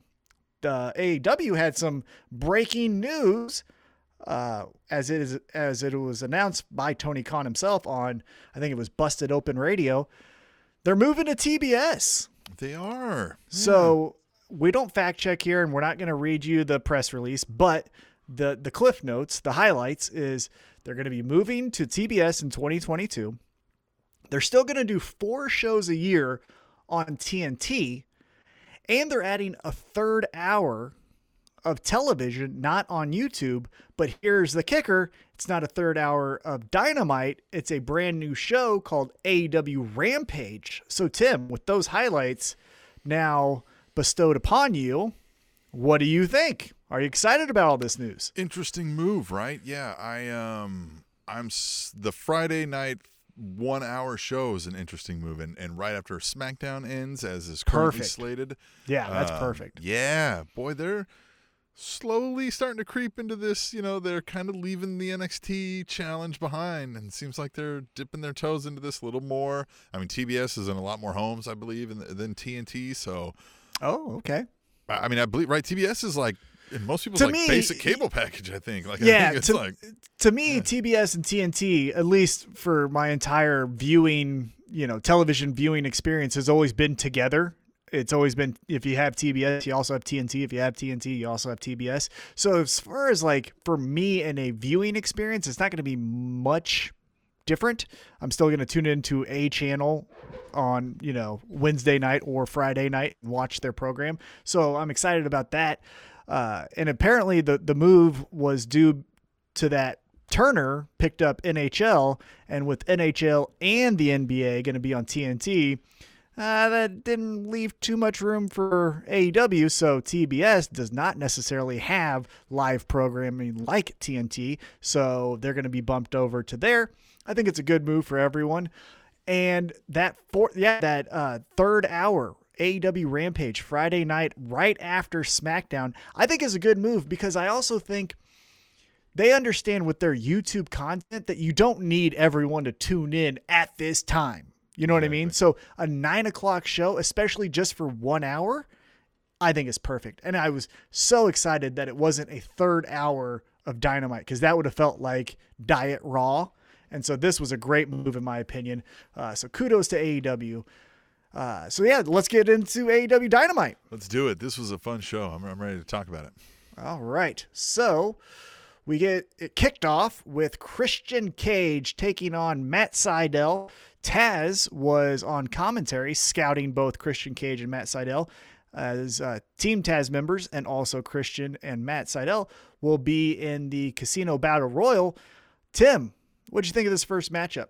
uh, 0.64 0.92
AEW 0.92 1.56
had 1.56 1.76
some 1.76 2.04
breaking 2.30 3.00
news 3.00 3.64
uh, 4.26 4.66
as 4.90 5.10
it 5.10 5.20
is 5.20 5.38
as 5.54 5.82
it 5.82 5.94
was 5.94 6.22
announced 6.22 6.64
by 6.74 6.92
Tony 6.92 7.22
Khan 7.22 7.44
himself 7.44 7.86
on 7.86 8.22
I 8.54 8.60
think 8.60 8.72
it 8.72 8.76
was 8.76 8.88
Busted 8.88 9.32
Open 9.32 9.58
Radio. 9.58 10.08
They're 10.84 10.96
moving 10.96 11.26
to 11.26 11.34
TBS. 11.34 12.28
They 12.58 12.74
are. 12.74 13.38
So 13.48 14.16
we 14.50 14.70
don't 14.70 14.92
fact 14.92 15.20
check 15.20 15.42
here, 15.42 15.62
and 15.62 15.72
we're 15.72 15.80
not 15.80 15.98
going 15.98 16.08
to 16.08 16.14
read 16.14 16.44
you 16.44 16.64
the 16.64 16.80
press 16.80 17.12
release, 17.12 17.44
but 17.44 17.88
the 18.28 18.58
the 18.60 18.70
cliff 18.70 19.02
notes, 19.02 19.40
the 19.40 19.52
highlights 19.52 20.08
is 20.10 20.50
they're 20.84 20.94
going 20.94 21.04
to 21.04 21.10
be 21.10 21.22
moving 21.22 21.70
to 21.72 21.86
TBS 21.86 22.42
in 22.42 22.50
2022. 22.50 23.38
They're 24.30 24.40
still 24.40 24.64
going 24.64 24.76
to 24.76 24.84
do 24.84 25.00
four 25.00 25.48
shows 25.48 25.88
a 25.88 25.96
year 25.96 26.40
on 26.88 27.16
TNT, 27.16 28.04
and 28.88 29.10
they're 29.10 29.22
adding 29.22 29.54
a 29.64 29.72
third 29.72 30.26
hour 30.34 30.92
of 31.64 31.82
television, 31.82 32.60
not 32.60 32.86
on 32.88 33.12
YouTube. 33.12 33.66
But 33.96 34.14
here's 34.22 34.52
the 34.52 34.62
kicker 34.62 35.10
it's 35.34 35.48
not 35.48 35.64
a 35.64 35.68
third 35.68 35.96
hour 35.96 36.40
of 36.44 36.70
dynamite, 36.70 37.42
it's 37.52 37.70
a 37.70 37.78
brand 37.78 38.18
new 38.18 38.34
show 38.34 38.80
called 38.80 39.12
AEW 39.24 39.96
Rampage. 39.96 40.82
So, 40.88 41.08
Tim, 41.08 41.48
with 41.48 41.66
those 41.66 41.88
highlights 41.88 42.56
now 43.04 43.64
bestowed 43.94 44.36
upon 44.36 44.74
you, 44.74 45.14
what 45.70 45.98
do 45.98 46.06
you 46.06 46.26
think? 46.26 46.72
Are 46.90 47.00
you 47.00 47.06
excited 47.06 47.50
about 47.50 47.68
all 47.68 47.78
this 47.78 47.98
news? 47.98 48.32
Interesting 48.34 48.88
move, 48.94 49.30
right? 49.30 49.60
Yeah, 49.62 49.94
I 49.98 50.28
um, 50.28 51.04
I'm 51.26 51.46
s- 51.46 51.92
the 51.96 52.12
Friday 52.12 52.64
night 52.64 52.98
one 53.36 53.82
hour 53.82 54.16
show 54.16 54.54
is 54.54 54.66
an 54.66 54.74
interesting 54.74 55.20
move, 55.20 55.38
and, 55.38 55.56
and 55.58 55.76
right 55.78 55.94
after 55.94 56.16
SmackDown 56.16 56.88
ends, 56.88 57.22
as 57.24 57.48
is 57.48 57.62
currently 57.62 57.98
Perfect. 58.00 58.10
slated. 58.14 58.56
Yeah, 58.86 59.08
that's 59.10 59.30
um, 59.30 59.38
perfect. 59.38 59.80
Yeah, 59.80 60.44
boy, 60.54 60.74
they're 60.74 61.06
slowly 61.74 62.50
starting 62.50 62.78
to 62.78 62.84
creep 62.84 63.18
into 63.18 63.36
this. 63.36 63.72
You 63.74 63.82
know, 63.82 64.00
they're 64.00 64.22
kind 64.22 64.48
of 64.48 64.56
leaving 64.56 64.96
the 64.98 65.10
NXT 65.10 65.86
challenge 65.86 66.40
behind, 66.40 66.96
and 66.96 67.08
it 67.08 67.12
seems 67.12 67.38
like 67.38 67.52
they're 67.52 67.82
dipping 67.94 68.22
their 68.22 68.32
toes 68.32 68.64
into 68.66 68.80
this 68.80 69.02
a 69.02 69.04
little 69.04 69.20
more. 69.20 69.68
I 69.92 69.98
mean, 69.98 70.08
TBS 70.08 70.56
is 70.58 70.68
in 70.68 70.76
a 70.78 70.82
lot 70.82 71.00
more 71.00 71.12
homes, 71.12 71.46
I 71.46 71.54
believe, 71.54 71.90
than, 71.90 72.16
than 72.16 72.34
TNT. 72.34 72.96
So, 72.96 73.34
Oh, 73.82 74.16
okay. 74.16 74.44
I 74.88 74.94
I 75.04 75.08
mean, 75.08 75.18
I 75.18 75.26
believe 75.26 75.48
right. 75.50 75.62
TBS 75.62 76.02
is 76.02 76.16
like 76.16 76.34
in 76.72 76.84
most 76.84 77.04
people 77.04 77.18
To 77.18 77.26
like 77.26 77.32
me, 77.32 77.48
basic 77.48 77.78
cable 77.78 78.10
package. 78.10 78.50
I 78.50 78.58
think. 78.58 78.86
Like, 78.86 79.02
I 79.02 79.06
Yeah, 79.06 79.26
think 79.28 79.38
it's 79.38 79.46
to, 79.48 79.56
like 79.56 79.74
to 80.20 80.32
me, 80.32 80.60
TBS 80.60 81.14
and 81.14 81.24
TNT, 81.24 81.96
at 81.96 82.06
least 82.06 82.48
for 82.54 82.88
my 82.88 83.08
entire 83.08 83.66
viewing, 83.66 84.52
you 84.70 84.86
know, 84.86 84.98
television 84.98 85.54
viewing 85.54 85.86
experience, 85.86 86.34
has 86.34 86.48
always 86.48 86.72
been 86.72 86.96
together. 86.96 87.54
It's 87.92 88.12
always 88.12 88.34
been 88.34 88.56
if 88.68 88.84
you 88.84 88.96
have 88.96 89.16
TBS, 89.16 89.64
you 89.64 89.74
also 89.74 89.94
have 89.94 90.04
TNT. 90.04 90.44
If 90.44 90.52
you 90.52 90.60
have 90.60 90.74
TNT, 90.74 91.16
you 91.18 91.28
also 91.28 91.48
have 91.48 91.60
TBS. 91.60 92.08
So 92.34 92.56
as 92.60 92.78
far 92.80 93.08
as 93.08 93.22
like 93.22 93.54
for 93.64 93.76
me 93.76 94.22
in 94.22 94.38
a 94.38 94.50
viewing 94.50 94.96
experience, 94.96 95.46
it's 95.46 95.58
not 95.58 95.70
going 95.70 95.78
to 95.78 95.82
be 95.82 95.96
much 95.96 96.92
different. 97.46 97.86
I'm 98.20 98.30
still 98.30 98.48
going 98.48 98.58
to 98.58 98.66
tune 98.66 98.86
into 98.86 99.24
a 99.26 99.48
channel 99.48 100.06
on, 100.52 100.96
you 101.00 101.12
know, 101.12 101.40
Wednesday 101.48 101.98
night 101.98 102.22
or 102.24 102.46
Friday 102.46 102.88
night 102.88 103.16
and 103.22 103.30
watch 103.30 103.60
their 103.60 103.72
program. 103.72 104.18
So 104.44 104.76
I'm 104.76 104.90
excited 104.90 105.26
about 105.26 105.50
that. 105.52 105.80
Uh, 106.28 106.66
and 106.76 106.88
apparently 106.88 107.40
the 107.40 107.58
the 107.58 107.74
move 107.74 108.24
was 108.30 108.66
due 108.66 109.04
to 109.54 109.68
that 109.70 110.00
Turner 110.30 110.88
picked 110.98 111.22
up 111.22 111.40
NHL, 111.42 112.20
and 112.48 112.66
with 112.66 112.84
NHL 112.86 113.50
and 113.60 113.96
the 113.96 114.10
NBA 114.10 114.62
going 114.62 114.74
to 114.74 114.80
be 114.80 114.92
on 114.92 115.06
TNT, 115.06 115.78
uh, 116.36 116.68
that 116.68 117.02
didn't 117.02 117.50
leave 117.50 117.78
too 117.80 117.96
much 117.96 118.20
room 118.20 118.48
for 118.48 119.04
AEW. 119.08 119.70
So 119.70 120.00
TBS 120.00 120.70
does 120.70 120.92
not 120.92 121.16
necessarily 121.16 121.78
have 121.78 122.28
live 122.50 122.86
programming 122.88 123.64
like 123.64 123.98
TNT, 124.00 124.58
so 124.80 125.38
they're 125.40 125.54
going 125.54 125.64
to 125.64 125.70
be 125.70 125.80
bumped 125.80 126.14
over 126.14 126.42
to 126.42 126.56
there. 126.56 126.90
I 127.26 127.34
think 127.34 127.48
it's 127.48 127.58
a 127.58 127.64
good 127.64 127.86
move 127.86 128.06
for 128.06 128.18
everyone. 128.18 128.68
And 129.26 129.72
that 129.90 130.16
fourth, 130.32 130.56
yeah, 130.56 130.80
that 130.80 131.08
uh, 131.12 131.40
third 131.56 131.86
hour 131.86 132.34
AEW 132.58 133.04
Rampage 133.10 133.60
Friday 133.60 134.04
night 134.04 134.32
right 134.36 134.76
after 134.80 135.20
SmackDown, 135.20 135.94
I 136.14 136.26
think 136.26 136.42
is 136.42 136.54
a 136.54 136.60
good 136.60 136.78
move 136.78 137.08
because 137.08 137.36
I 137.36 137.48
also 137.48 137.78
think 137.78 138.14
they 139.14 139.32
understand 139.32 139.86
with 139.86 140.00
their 140.00 140.14
YouTube 140.14 140.70
content 140.70 141.26
that 141.26 141.38
you 141.38 141.52
don't 141.52 141.80
need 141.80 142.14
everyone 142.14 142.64
to 142.64 142.72
tune 142.72 143.12
in 143.12 143.40
at 143.48 143.76
this 143.76 144.02
time. 144.02 144.52
You 144.76 144.86
know 144.86 144.94
what 144.94 145.02
I 145.02 145.08
mean? 145.08 145.30
So 145.30 145.56
a 145.76 145.88
nine 145.88 146.26
o'clock 146.26 146.66
show, 146.66 146.98
especially 146.98 147.48
just 147.48 147.74
for 147.74 147.88
one 147.88 148.22
hour, 148.22 148.68
I 149.40 149.52
think 149.52 149.68
is 149.68 149.78
perfect. 149.78 150.20
And 150.22 150.36
I 150.36 150.50
was 150.50 150.68
so 150.90 151.26
excited 151.26 151.76
that 151.76 151.88
it 151.88 151.96
wasn't 151.96 152.30
a 152.30 152.38
third 152.38 152.86
hour 152.88 153.42
of 153.66 153.80
dynamite 153.80 154.20
because 154.20 154.40
that 154.40 154.56
would 154.56 154.66
have 154.66 154.74
felt 154.74 155.00
like 155.00 155.36
Diet 155.64 156.00
Raw. 156.04 156.50
And 156.90 157.04
so 157.04 157.16
this 157.16 157.40
was 157.40 157.52
a 157.52 157.56
great 157.56 157.88
move, 157.88 158.16
in 158.16 158.24
my 158.24 158.38
opinion. 158.38 158.82
Uh, 159.16 159.34
so 159.34 159.48
kudos 159.48 159.88
to 159.88 159.96
AEW. 159.96 160.64
Uh, 161.34 161.68
so 161.68 161.84
yeah, 161.84 162.02
let's 162.04 162.28
get 162.28 162.48
into 162.48 162.86
AEW 162.86 163.28
Dynamite. 163.28 163.76
let's 163.90 164.08
do 164.08 164.28
it. 164.28 164.38
This 164.38 164.56
was 164.58 164.70
a 164.70 164.78
fun 164.78 165.00
show. 165.00 165.24
I'm, 165.30 165.44
I'm 165.44 165.60
ready 165.60 165.78
to 165.78 165.84
talk 165.84 166.08
about 166.08 166.24
it. 166.24 166.32
All 166.78 167.00
right. 167.00 167.44
So 167.52 168.16
we 168.86 168.98
get 168.98 169.28
it 169.38 169.54
kicked 169.54 169.84
off 169.84 170.22
with 170.24 170.58
Christian 170.58 171.32
Cage 171.32 171.96
taking 171.96 172.34
on 172.34 172.68
Matt 172.70 172.92
Sydal. 172.92 173.70
Taz 174.02 174.72
was 174.72 175.22
on 175.22 175.48
commentary 175.48 176.14
scouting 176.14 176.72
both 176.72 176.98
Christian 176.98 177.34
Cage 177.34 177.60
and 177.60 177.70
Matt 177.70 177.86
Sydal 177.86 178.28
as 178.72 179.20
uh, 179.20 179.40
Team 179.58 179.82
Taz 179.82 180.10
members, 180.10 180.46
and 180.48 180.66
also 180.66 181.02
Christian 181.02 181.58
and 181.62 181.84
Matt 181.84 182.06
Sydal 182.06 182.48
will 182.80 182.98
be 182.98 183.32
in 183.32 183.70
the 183.70 183.92
Casino 183.92 184.38
Battle 184.38 184.68
Royal. 184.68 185.16
Tim, 185.72 186.12
what 186.50 186.62
do 186.62 186.68
you 186.68 186.72
think 186.72 186.86
of 186.86 186.92
this 186.92 187.04
first 187.04 187.32
matchup? 187.32 187.66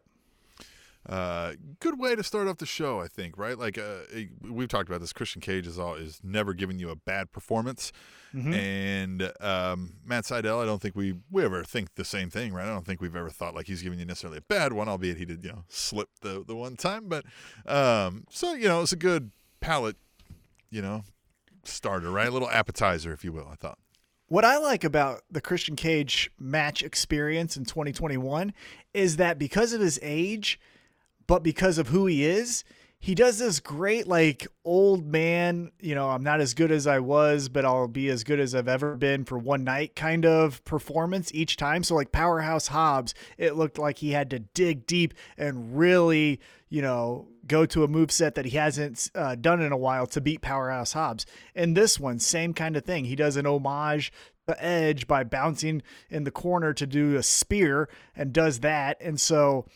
Uh, 1.07 1.55
good 1.81 1.99
way 1.99 2.15
to 2.15 2.23
start 2.23 2.49
off 2.49 2.59
the 2.59 2.67
show, 2.67 3.01
I 3.01 3.09
think. 3.09 3.39
Right, 3.39 3.59
like 3.59 3.79
uh, 3.79 4.01
we've 4.43 4.69
talked 4.69 4.89
about 4.89 5.01
this. 5.01 5.13
Christian 5.13 5.41
Cage 5.41 5.67
is 5.67 5.79
all 5.79 5.95
is 5.95 6.21
never 6.23 6.53
giving 6.53 6.79
you 6.79 6.91
a 6.91 6.97
bad 6.97 7.33
performance, 7.33 7.93
mm-hmm. 8.35 8.53
and 8.53 9.33
um, 9.41 9.95
Matt 10.05 10.25
Sydal. 10.25 10.63
I 10.63 10.67
don't 10.67 10.83
think 10.83 10.97
we 10.97 11.15
we 11.31 11.45
ever 11.45 11.65
think 11.65 11.95
the 11.95 12.05
same 12.05 12.31
thing, 12.31 12.53
right? 12.53 12.67
I 12.67 12.73
don't 12.73 12.85
think 12.85 13.01
we've 13.01 13.17
ever 13.17 13.31
thought 13.31 13.55
like 13.55 13.67
he's 13.67 13.83
giving 13.83 13.99
you 13.99 14.05
necessarily 14.05 14.39
a 14.39 14.43
bad 14.43 14.73
one, 14.73 14.89
albeit 14.89 15.17
he 15.17 15.25
did 15.25 15.43
you 15.43 15.51
know 15.51 15.65
slip 15.69 16.09
the 16.21 16.45
the 16.47 16.55
one 16.55 16.77
time. 16.77 17.09
But 17.09 17.25
um, 17.67 18.25
so 18.31 18.53
you 18.53 18.69
know 18.69 18.83
it's 18.83 18.93
a 18.93 18.97
good 18.97 19.31
palate, 19.61 19.97
you 20.71 20.83
know, 20.83 21.05
starter, 21.65 22.11
right? 22.11 22.29
A 22.29 22.31
little 22.31 22.51
appetizer, 22.51 23.13
if 23.13 23.25
you 23.25 23.33
will. 23.33 23.49
I 23.51 23.55
thought. 23.55 23.79
What 24.27 24.45
I 24.45 24.59
like 24.59 24.85
about 24.85 25.23
the 25.31 25.41
Christian 25.41 25.75
Cage 25.75 26.31
match 26.39 26.83
experience 26.83 27.57
in 27.57 27.65
2021 27.65 28.53
is 28.93 29.17
that 29.17 29.39
because 29.39 29.73
of 29.73 29.81
his 29.81 29.99
age 30.03 30.61
but 31.29 31.45
because 31.45 31.79
of 31.79 31.89
who 31.89 32.07
he 32.07 32.25
is, 32.25 32.65
he 33.01 33.15
does 33.15 33.39
this 33.39 33.61
great 33.61 34.09
like 34.09 34.49
old 34.65 35.07
man, 35.07 35.71
you 35.79 35.95
know, 35.95 36.09
I'm 36.11 36.25
not 36.25 36.41
as 36.41 36.55
good 36.55 36.73
as 36.73 36.89
I 36.89 36.99
was, 36.99 37.49
but 37.49 37.65
I'll 37.65 37.87
be 37.87 38.09
as 38.09 38.25
good 38.25 38.41
as 38.41 38.57
I've 38.57 38.67
ever 38.67 38.97
been 38.97 39.25
for 39.25 39.39
one 39.39 39.63
night 39.63 39.95
kind 39.95 40.27
of 40.27 40.65
performance 40.65 41.33
each 41.33 41.57
time. 41.57 41.85
So 41.85 41.95
like 41.95 42.11
Powerhouse 42.11 42.67
Hobbs, 42.69 43.15
it 43.37 43.55
looked 43.55 43.79
like 43.79 43.99
he 43.99 44.11
had 44.11 44.31
to 44.31 44.41
dig 44.41 44.85
deep 44.87 45.15
and 45.37 45.79
really, 45.79 46.41
you 46.71 46.83
know, 46.83 47.29
go 47.47 47.65
to 47.67 47.85
a 47.85 47.89
move 47.89 48.11
set 48.11 48.35
that 48.35 48.47
he 48.47 48.57
hasn't 48.57 49.09
uh, 49.15 49.37
done 49.37 49.63
in 49.63 49.71
a 49.71 49.77
while 49.77 50.07
to 50.09 50.21
beat 50.21 50.41
Powerhouse 50.41 50.93
Hobbs. 50.93 51.25
And 51.55 51.77
this 51.77 52.01
one, 52.01 52.19
same 52.19 52.53
kind 52.53 52.77
of 52.77 52.85
thing. 52.85 53.05
He 53.05 53.15
does 53.15 53.37
an 53.37 53.47
homage 53.47 54.13
the 54.47 54.65
edge 54.65 55.07
by 55.07 55.23
bouncing 55.23 55.83
in 56.09 56.25
the 56.25 56.31
corner 56.31 56.73
to 56.73 56.87
do 56.87 57.15
a 57.17 57.23
spear 57.23 57.89
and 58.17 58.33
does 58.33 58.61
that. 58.61 58.97
And 59.01 59.21
so 59.21 59.67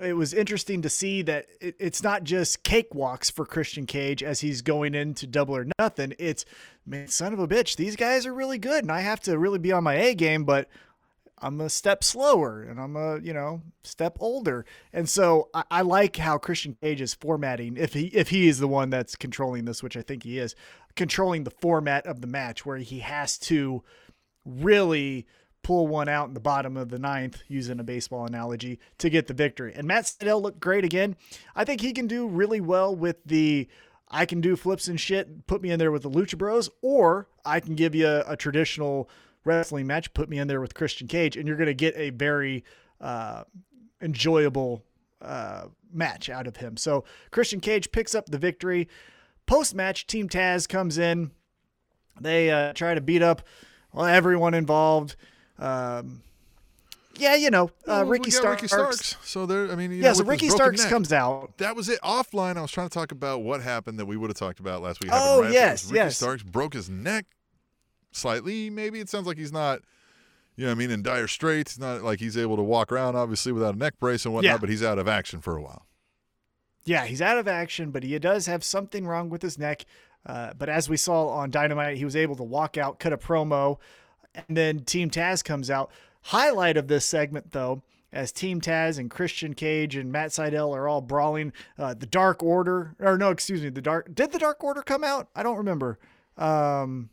it 0.00 0.14
was 0.14 0.32
interesting 0.32 0.82
to 0.82 0.88
see 0.88 1.22
that 1.22 1.46
it, 1.60 1.76
it's 1.78 2.02
not 2.02 2.24
just 2.24 2.62
cakewalks 2.62 3.30
for 3.30 3.44
Christian 3.44 3.86
Cage 3.86 4.22
as 4.22 4.40
he's 4.40 4.62
going 4.62 4.94
into 4.94 5.26
double 5.26 5.56
or 5.56 5.66
nothing. 5.78 6.14
It's, 6.18 6.44
man, 6.86 7.08
son 7.08 7.32
of 7.32 7.38
a 7.38 7.48
bitch, 7.48 7.76
these 7.76 7.96
guys 7.96 8.26
are 8.26 8.34
really 8.34 8.58
good, 8.58 8.84
and 8.84 8.92
I 8.92 9.00
have 9.00 9.20
to 9.20 9.38
really 9.38 9.58
be 9.58 9.72
on 9.72 9.84
my 9.84 9.94
A 9.94 10.14
game, 10.14 10.44
but 10.44 10.68
I'm 11.42 11.60
a 11.60 11.70
step 11.70 12.04
slower 12.04 12.62
and 12.62 12.78
I'm 12.78 12.96
a, 12.96 13.18
you 13.18 13.32
know, 13.32 13.62
step 13.82 14.18
older. 14.20 14.66
And 14.92 15.08
so 15.08 15.48
I, 15.54 15.64
I, 15.70 15.82
like 15.82 16.16
how 16.16 16.38
Christian 16.38 16.76
Cage 16.82 17.00
is 17.00 17.14
formatting, 17.14 17.76
if 17.76 17.94
he 17.94 18.06
if 18.08 18.28
he 18.28 18.46
is 18.46 18.58
the 18.58 18.68
one 18.68 18.90
that's 18.90 19.16
controlling 19.16 19.64
this, 19.64 19.82
which 19.82 19.96
I 19.96 20.02
think 20.02 20.22
he 20.22 20.38
is, 20.38 20.54
controlling 20.96 21.44
the 21.44 21.50
format 21.50 22.06
of 22.06 22.20
the 22.20 22.26
match 22.26 22.66
where 22.66 22.78
he 22.78 22.98
has 23.00 23.38
to 23.38 23.82
really 24.44 25.26
pull 25.62 25.86
one 25.86 26.08
out 26.08 26.28
in 26.28 26.34
the 26.34 26.40
bottom 26.40 26.76
of 26.76 26.88
the 26.88 26.98
ninth, 26.98 27.42
using 27.48 27.80
a 27.80 27.84
baseball 27.84 28.26
analogy, 28.26 28.78
to 28.98 29.10
get 29.10 29.26
the 29.26 29.34
victory. 29.34 29.72
And 29.74 29.86
Matt 29.86 30.04
Sydal 30.04 30.42
looked 30.42 30.60
great 30.60 30.84
again. 30.84 31.16
I 31.54 31.64
think 31.64 31.80
he 31.80 31.92
can 31.92 32.06
do 32.06 32.26
really 32.26 32.60
well 32.60 32.94
with 32.94 33.22
the 33.24 33.68
I 34.12 34.26
can 34.26 34.40
do 34.40 34.56
flips 34.56 34.88
and 34.88 34.98
shit, 34.98 35.46
put 35.46 35.62
me 35.62 35.70
in 35.70 35.78
there 35.78 35.92
with 35.92 36.02
the 36.02 36.10
Lucha 36.10 36.36
Bros, 36.36 36.68
or 36.82 37.28
I 37.44 37.60
can 37.60 37.76
give 37.76 37.94
you 37.94 38.08
a, 38.08 38.24
a 38.32 38.36
traditional 38.36 39.08
wrestling 39.44 39.86
match, 39.86 40.12
put 40.14 40.28
me 40.28 40.38
in 40.38 40.48
there 40.48 40.60
with 40.60 40.74
Christian 40.74 41.06
Cage, 41.06 41.36
and 41.36 41.46
you're 41.46 41.56
going 41.56 41.68
to 41.68 41.74
get 41.74 41.94
a 41.96 42.10
very 42.10 42.64
uh, 43.00 43.44
enjoyable 44.02 44.84
uh, 45.22 45.66
match 45.92 46.28
out 46.28 46.48
of 46.48 46.56
him. 46.56 46.76
So 46.76 47.04
Christian 47.30 47.60
Cage 47.60 47.92
picks 47.92 48.14
up 48.14 48.26
the 48.26 48.38
victory. 48.38 48.88
Post 49.46 49.74
match, 49.74 50.06
Team 50.06 50.28
Taz 50.28 50.68
comes 50.68 50.98
in. 50.98 51.30
They 52.20 52.50
uh, 52.50 52.72
try 52.72 52.94
to 52.94 53.00
beat 53.00 53.22
up 53.22 53.42
well, 53.92 54.06
everyone 54.06 54.54
involved. 54.54 55.16
Um, 55.60 56.22
yeah, 57.16 57.34
you 57.34 57.50
know, 57.50 57.70
uh, 57.86 58.04
Ricky, 58.06 58.30
Starks. 58.30 58.62
Ricky 58.62 58.68
Starks. 58.68 59.16
So 59.22 59.44
there, 59.44 59.70
I 59.70 59.74
mean, 59.74 59.92
yeah. 59.92 60.08
know, 60.08 60.14
so 60.14 60.24
Ricky 60.24 60.48
Starks 60.48 60.82
neck, 60.82 60.90
comes 60.90 61.12
out. 61.12 61.58
That 61.58 61.76
was 61.76 61.88
it. 61.88 62.00
Offline, 62.00 62.56
I 62.56 62.62
was 62.62 62.70
trying 62.70 62.88
to 62.88 62.94
talk 62.94 63.12
about 63.12 63.42
what 63.42 63.60
happened 63.60 63.98
that 63.98 64.06
we 64.06 64.16
would 64.16 64.30
have 64.30 64.38
talked 64.38 64.58
about 64.58 64.80
last 64.82 65.00
week. 65.02 65.10
Oh 65.12 65.42
yes, 65.42 65.84
Ricky 65.86 65.96
yes. 65.96 66.16
Starks 66.16 66.42
broke 66.42 66.72
his 66.72 66.88
neck 66.88 67.26
slightly. 68.12 68.70
Maybe 68.70 69.00
it 69.00 69.08
sounds 69.08 69.26
like 69.26 69.36
he's 69.36 69.52
not. 69.52 69.80
You 70.56 70.66
know, 70.66 70.72
I 70.72 70.74
mean, 70.74 70.90
in 70.90 71.02
dire 71.02 71.28
straits. 71.28 71.78
Not 71.78 72.02
like 72.02 72.20
he's 72.20 72.36
able 72.36 72.56
to 72.56 72.62
walk 72.62 72.90
around, 72.92 73.16
obviously, 73.16 73.52
without 73.52 73.74
a 73.74 73.78
neck 73.78 73.94
brace 73.98 74.24
and 74.24 74.34
whatnot. 74.34 74.52
Yeah. 74.52 74.58
But 74.58 74.68
he's 74.68 74.82
out 74.82 74.98
of 74.98 75.08
action 75.08 75.40
for 75.40 75.56
a 75.56 75.62
while. 75.62 75.86
Yeah, 76.84 77.04
he's 77.04 77.22
out 77.22 77.38
of 77.38 77.46
action, 77.46 77.90
but 77.90 78.02
he 78.02 78.18
does 78.18 78.46
have 78.46 78.64
something 78.64 79.06
wrong 79.06 79.28
with 79.28 79.42
his 79.42 79.58
neck. 79.58 79.84
Uh, 80.24 80.52
but 80.56 80.68
as 80.68 80.88
we 80.88 80.96
saw 80.96 81.28
on 81.28 81.50
Dynamite, 81.50 81.96
he 81.96 82.04
was 82.04 82.16
able 82.16 82.36
to 82.36 82.42
walk 82.42 82.76
out, 82.76 82.98
cut 82.98 83.12
a 83.12 83.18
promo, 83.18 83.78
and 84.34 84.56
then 84.56 84.80
Team 84.80 85.10
Taz 85.10 85.44
comes 85.44 85.70
out. 85.70 85.90
Highlight 86.22 86.76
of 86.76 86.88
this 86.88 87.04
segment, 87.04 87.52
though, 87.52 87.82
as 88.12 88.32
Team 88.32 88.60
Taz 88.60 88.98
and 88.98 89.10
Christian 89.10 89.54
Cage 89.54 89.96
and 89.96 90.12
Matt 90.12 90.30
Sydal 90.30 90.74
are 90.74 90.88
all 90.88 91.00
brawling. 91.00 91.52
Uh, 91.78 91.94
the 91.94 92.06
Dark 92.06 92.42
Order, 92.42 92.94
or 92.98 93.16
no, 93.16 93.30
excuse 93.30 93.62
me, 93.62 93.70
the 93.70 93.80
Dark. 93.80 94.14
Did 94.14 94.32
the 94.32 94.38
Dark 94.38 94.62
Order 94.62 94.82
come 94.82 95.04
out? 95.04 95.28
I 95.34 95.42
don't 95.42 95.56
remember. 95.56 95.98
Um, 96.36 97.10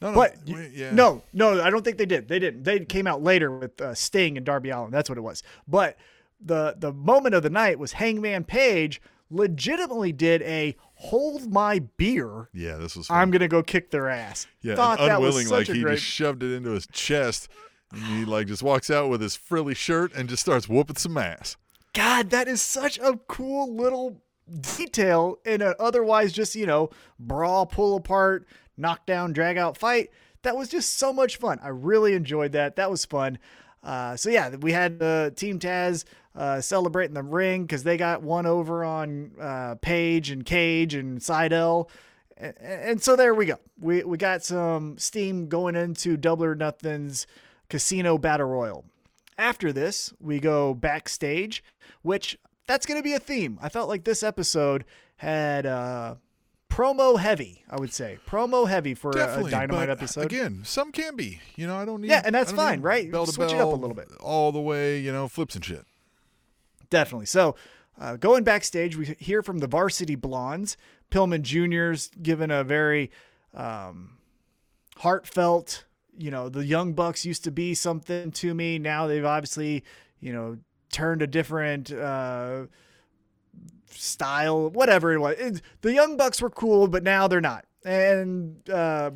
no, 0.00 0.12
no, 0.12 0.14
but 0.14 0.36
yeah. 0.46 0.92
no, 0.92 1.22
no, 1.32 1.60
I 1.60 1.68
don't 1.68 1.84
think 1.84 1.98
they 1.98 2.06
did. 2.06 2.28
They 2.28 2.38
didn't. 2.38 2.64
They 2.64 2.80
came 2.86 3.06
out 3.06 3.22
later 3.22 3.50
with 3.50 3.78
uh, 3.80 3.94
Sting 3.94 4.38
and 4.38 4.46
Darby 4.46 4.70
Allin. 4.70 4.90
That's 4.90 5.10
what 5.10 5.18
it 5.18 5.22
was. 5.22 5.42
But 5.68 5.98
the 6.40 6.74
the 6.78 6.92
moment 6.92 7.34
of 7.34 7.42
the 7.42 7.50
night 7.50 7.78
was 7.78 7.92
Hangman 7.92 8.44
Page 8.44 9.02
legitimately 9.30 10.12
did 10.12 10.42
a 10.42 10.76
hold 10.94 11.52
my 11.52 11.78
beer. 11.96 12.48
Yeah, 12.52 12.76
this 12.76 12.96
was. 12.96 13.06
Fun. 13.06 13.18
I'm 13.18 13.30
gonna 13.30 13.48
go 13.48 13.62
kick 13.62 13.90
their 13.90 14.08
ass. 14.08 14.46
Yeah, 14.60 14.76
Thought 14.76 15.00
unwilling, 15.00 15.48
like 15.48 15.66
he 15.66 15.82
great... 15.82 15.94
just 15.94 16.06
shoved 16.06 16.42
it 16.42 16.52
into 16.52 16.70
his 16.70 16.86
chest, 16.88 17.48
and 17.92 18.02
he 18.02 18.24
like 18.24 18.46
just 18.46 18.62
walks 18.62 18.90
out 18.90 19.08
with 19.08 19.20
his 19.20 19.36
frilly 19.36 19.74
shirt 19.74 20.12
and 20.14 20.28
just 20.28 20.42
starts 20.42 20.68
whooping 20.68 20.96
some 20.96 21.16
ass. 21.16 21.56
God, 21.92 22.30
that 22.30 22.48
is 22.48 22.60
such 22.62 22.98
a 22.98 23.18
cool 23.28 23.74
little 23.74 24.20
detail 24.76 25.38
in 25.44 25.62
an 25.62 25.74
otherwise 25.78 26.32
just 26.32 26.54
you 26.54 26.66
know 26.66 26.90
brawl, 27.18 27.66
pull 27.66 27.96
apart, 27.96 28.46
knock 28.76 29.06
down, 29.06 29.32
drag 29.32 29.56
out 29.56 29.76
fight. 29.76 30.10
That 30.42 30.56
was 30.56 30.68
just 30.68 30.96
so 30.96 31.12
much 31.12 31.36
fun. 31.36 31.58
I 31.62 31.68
really 31.68 32.14
enjoyed 32.14 32.52
that. 32.52 32.76
That 32.76 32.90
was 32.90 33.04
fun. 33.04 33.38
Uh, 33.82 34.16
so 34.16 34.30
yeah, 34.30 34.56
we 34.56 34.72
had 34.72 34.98
the 34.98 35.30
uh, 35.32 35.36
Team 35.36 35.58
Taz 35.58 36.04
uh, 36.34 36.60
celebrating 36.60 37.14
the 37.14 37.22
ring 37.22 37.64
because 37.64 37.82
they 37.82 37.96
got 37.96 38.22
one 38.22 38.46
over 38.46 38.84
on 38.84 39.32
uh, 39.40 39.74
Page 39.80 40.30
and 40.30 40.44
Cage 40.44 40.94
and 40.94 41.18
Sydal. 41.20 41.88
And, 42.36 42.54
and 42.60 43.02
so 43.02 43.16
there 43.16 43.34
we 43.34 43.46
go. 43.46 43.58
We, 43.80 44.04
we 44.04 44.16
got 44.16 44.42
some 44.42 44.98
steam 44.98 45.48
going 45.48 45.76
into 45.76 46.16
Double 46.16 46.44
or 46.44 46.54
Nothing's 46.54 47.26
Casino 47.68 48.18
Battle 48.18 48.46
Royal. 48.46 48.84
After 49.38 49.72
this, 49.72 50.12
we 50.20 50.38
go 50.38 50.74
backstage, 50.74 51.64
which 52.02 52.38
that's 52.66 52.86
going 52.86 52.98
to 52.98 53.04
be 53.04 53.14
a 53.14 53.18
theme. 53.18 53.58
I 53.62 53.68
felt 53.68 53.88
like 53.88 54.04
this 54.04 54.22
episode 54.22 54.84
had 55.16 55.66
uh, 55.66 56.16
promo 56.70 57.18
heavy. 57.18 57.64
I 57.68 57.76
would 57.80 57.92
say 57.92 58.18
promo 58.26 58.68
heavy 58.68 58.94
for 58.94 59.10
a, 59.10 59.44
a 59.44 59.50
dynamite 59.50 59.88
episode. 59.90 60.26
Again, 60.26 60.62
some 60.64 60.92
can 60.92 61.16
be. 61.16 61.40
You 61.56 61.66
know, 61.66 61.76
I 61.76 61.84
don't 61.84 62.02
need. 62.02 62.10
Yeah, 62.10 62.22
and 62.24 62.34
that's 62.34 62.52
fine, 62.52 62.80
right? 62.80 63.10
Bell 63.10 63.26
Switch 63.26 63.50
bell, 63.50 63.58
it 63.58 63.62
up 63.62 63.72
a 63.72 63.76
little 63.76 63.96
bit. 63.96 64.08
All 64.20 64.52
the 64.52 64.60
way, 64.60 64.98
you 65.00 65.12
know, 65.12 65.26
flips 65.28 65.54
and 65.54 65.64
shit. 65.64 65.84
Definitely. 66.90 67.26
So, 67.26 67.54
uh, 67.98 68.16
going 68.16 68.44
backstage, 68.44 68.96
we 68.96 69.16
hear 69.18 69.42
from 69.42 69.58
the 69.58 69.66
Varsity 69.66 70.14
Blondes. 70.16 70.76
Pillman 71.10 71.42
Jr.'s 71.42 72.10
given 72.22 72.50
a 72.50 72.64
very 72.64 73.10
um, 73.54 74.18
heartfelt, 74.98 75.84
you 76.16 76.30
know, 76.30 76.48
the 76.48 76.64
Young 76.64 76.92
Bucks 76.92 77.24
used 77.24 77.44
to 77.44 77.50
be 77.50 77.74
something 77.74 78.30
to 78.32 78.54
me. 78.54 78.78
Now 78.78 79.06
they've 79.06 79.24
obviously, 79.24 79.84
you 80.20 80.32
know, 80.32 80.58
turned 80.92 81.22
a 81.22 81.26
different 81.26 81.92
uh, 81.92 82.66
style, 83.90 84.70
whatever 84.70 85.12
it 85.12 85.18
was. 85.18 85.36
It, 85.38 85.62
the 85.82 85.92
Young 85.92 86.16
Bucks 86.16 86.40
were 86.40 86.50
cool, 86.50 86.88
but 86.88 87.02
now 87.02 87.28
they're 87.28 87.40
not. 87.40 87.64
And 87.84 88.68
uh, 88.68 89.10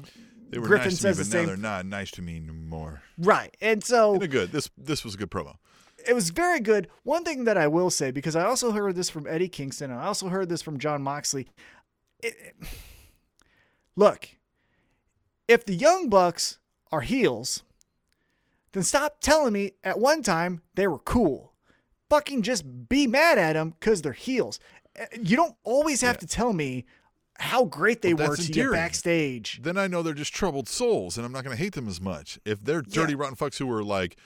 they 0.50 0.58
were 0.58 0.66
Griffin 0.66 0.88
nice 0.88 1.00
says 1.00 1.18
me, 1.18 1.24
the 1.24 1.30
same. 1.30 1.46
they're 1.46 1.56
not 1.56 1.86
nice 1.86 2.10
to 2.12 2.22
me 2.22 2.36
anymore. 2.36 3.02
Right, 3.18 3.54
and 3.60 3.84
so 3.84 4.14
in 4.14 4.22
a 4.22 4.28
good. 4.28 4.52
This 4.52 4.70
this 4.78 5.04
was 5.04 5.14
a 5.14 5.18
good 5.18 5.30
promo 5.30 5.56
it 6.08 6.14
was 6.14 6.30
very 6.30 6.60
good. 6.60 6.88
One 7.02 7.24
thing 7.24 7.44
that 7.44 7.56
I 7.56 7.66
will 7.68 7.90
say, 7.90 8.10
because 8.10 8.36
I 8.36 8.44
also 8.44 8.72
heard 8.72 8.96
this 8.96 9.10
from 9.10 9.26
Eddie 9.26 9.48
Kingston, 9.48 9.90
and 9.90 10.00
I 10.00 10.06
also 10.06 10.28
heard 10.28 10.48
this 10.48 10.62
from 10.62 10.78
John 10.78 11.02
Moxley. 11.02 11.48
It, 12.22 12.34
it, 12.40 12.54
look, 13.96 14.28
if 15.48 15.64
the 15.64 15.74
Young 15.74 16.08
Bucks 16.08 16.58
are 16.90 17.02
heels, 17.02 17.62
then 18.72 18.82
stop 18.82 19.20
telling 19.20 19.52
me 19.52 19.72
at 19.82 19.98
one 19.98 20.22
time 20.22 20.62
they 20.74 20.86
were 20.86 20.98
cool. 20.98 21.52
Fucking 22.10 22.42
just 22.42 22.88
be 22.88 23.06
mad 23.06 23.38
at 23.38 23.54
them 23.54 23.74
because 23.78 24.02
they're 24.02 24.12
heels. 24.12 24.58
Eh, 24.96 25.06
you 25.22 25.36
don't 25.36 25.56
always 25.64 26.00
have 26.02 26.16
yeah. 26.16 26.20
to 26.20 26.26
tell 26.26 26.52
me 26.52 26.84
how 27.38 27.64
great 27.64 28.02
they 28.02 28.14
Well, 28.14 28.28
were 28.28 28.36
to 28.36 28.42
get 28.42 28.48
endearing. 28.50 28.72
backstage. 28.72 29.60
then 29.62 29.76
I 29.76 29.86
know 29.88 30.02
they're 30.02 30.14
just 30.14 30.32
troubled 30.32 30.68
souls, 30.68 31.16
and 31.16 31.26
I'm 31.26 31.32
not 31.32 31.42
going 31.44 31.56
to 31.56 31.62
hate 31.62 31.72
them 31.74 31.88
as 31.88 32.00
much. 32.00 32.38
If 32.44 32.62
they're 32.64 32.82
dirty, 32.82 33.12
Yeah. 33.12 33.18
rotten 33.20 33.36
fucks 33.36 33.58
who 33.58 33.66
were 33.66 33.82
like, 33.82 34.16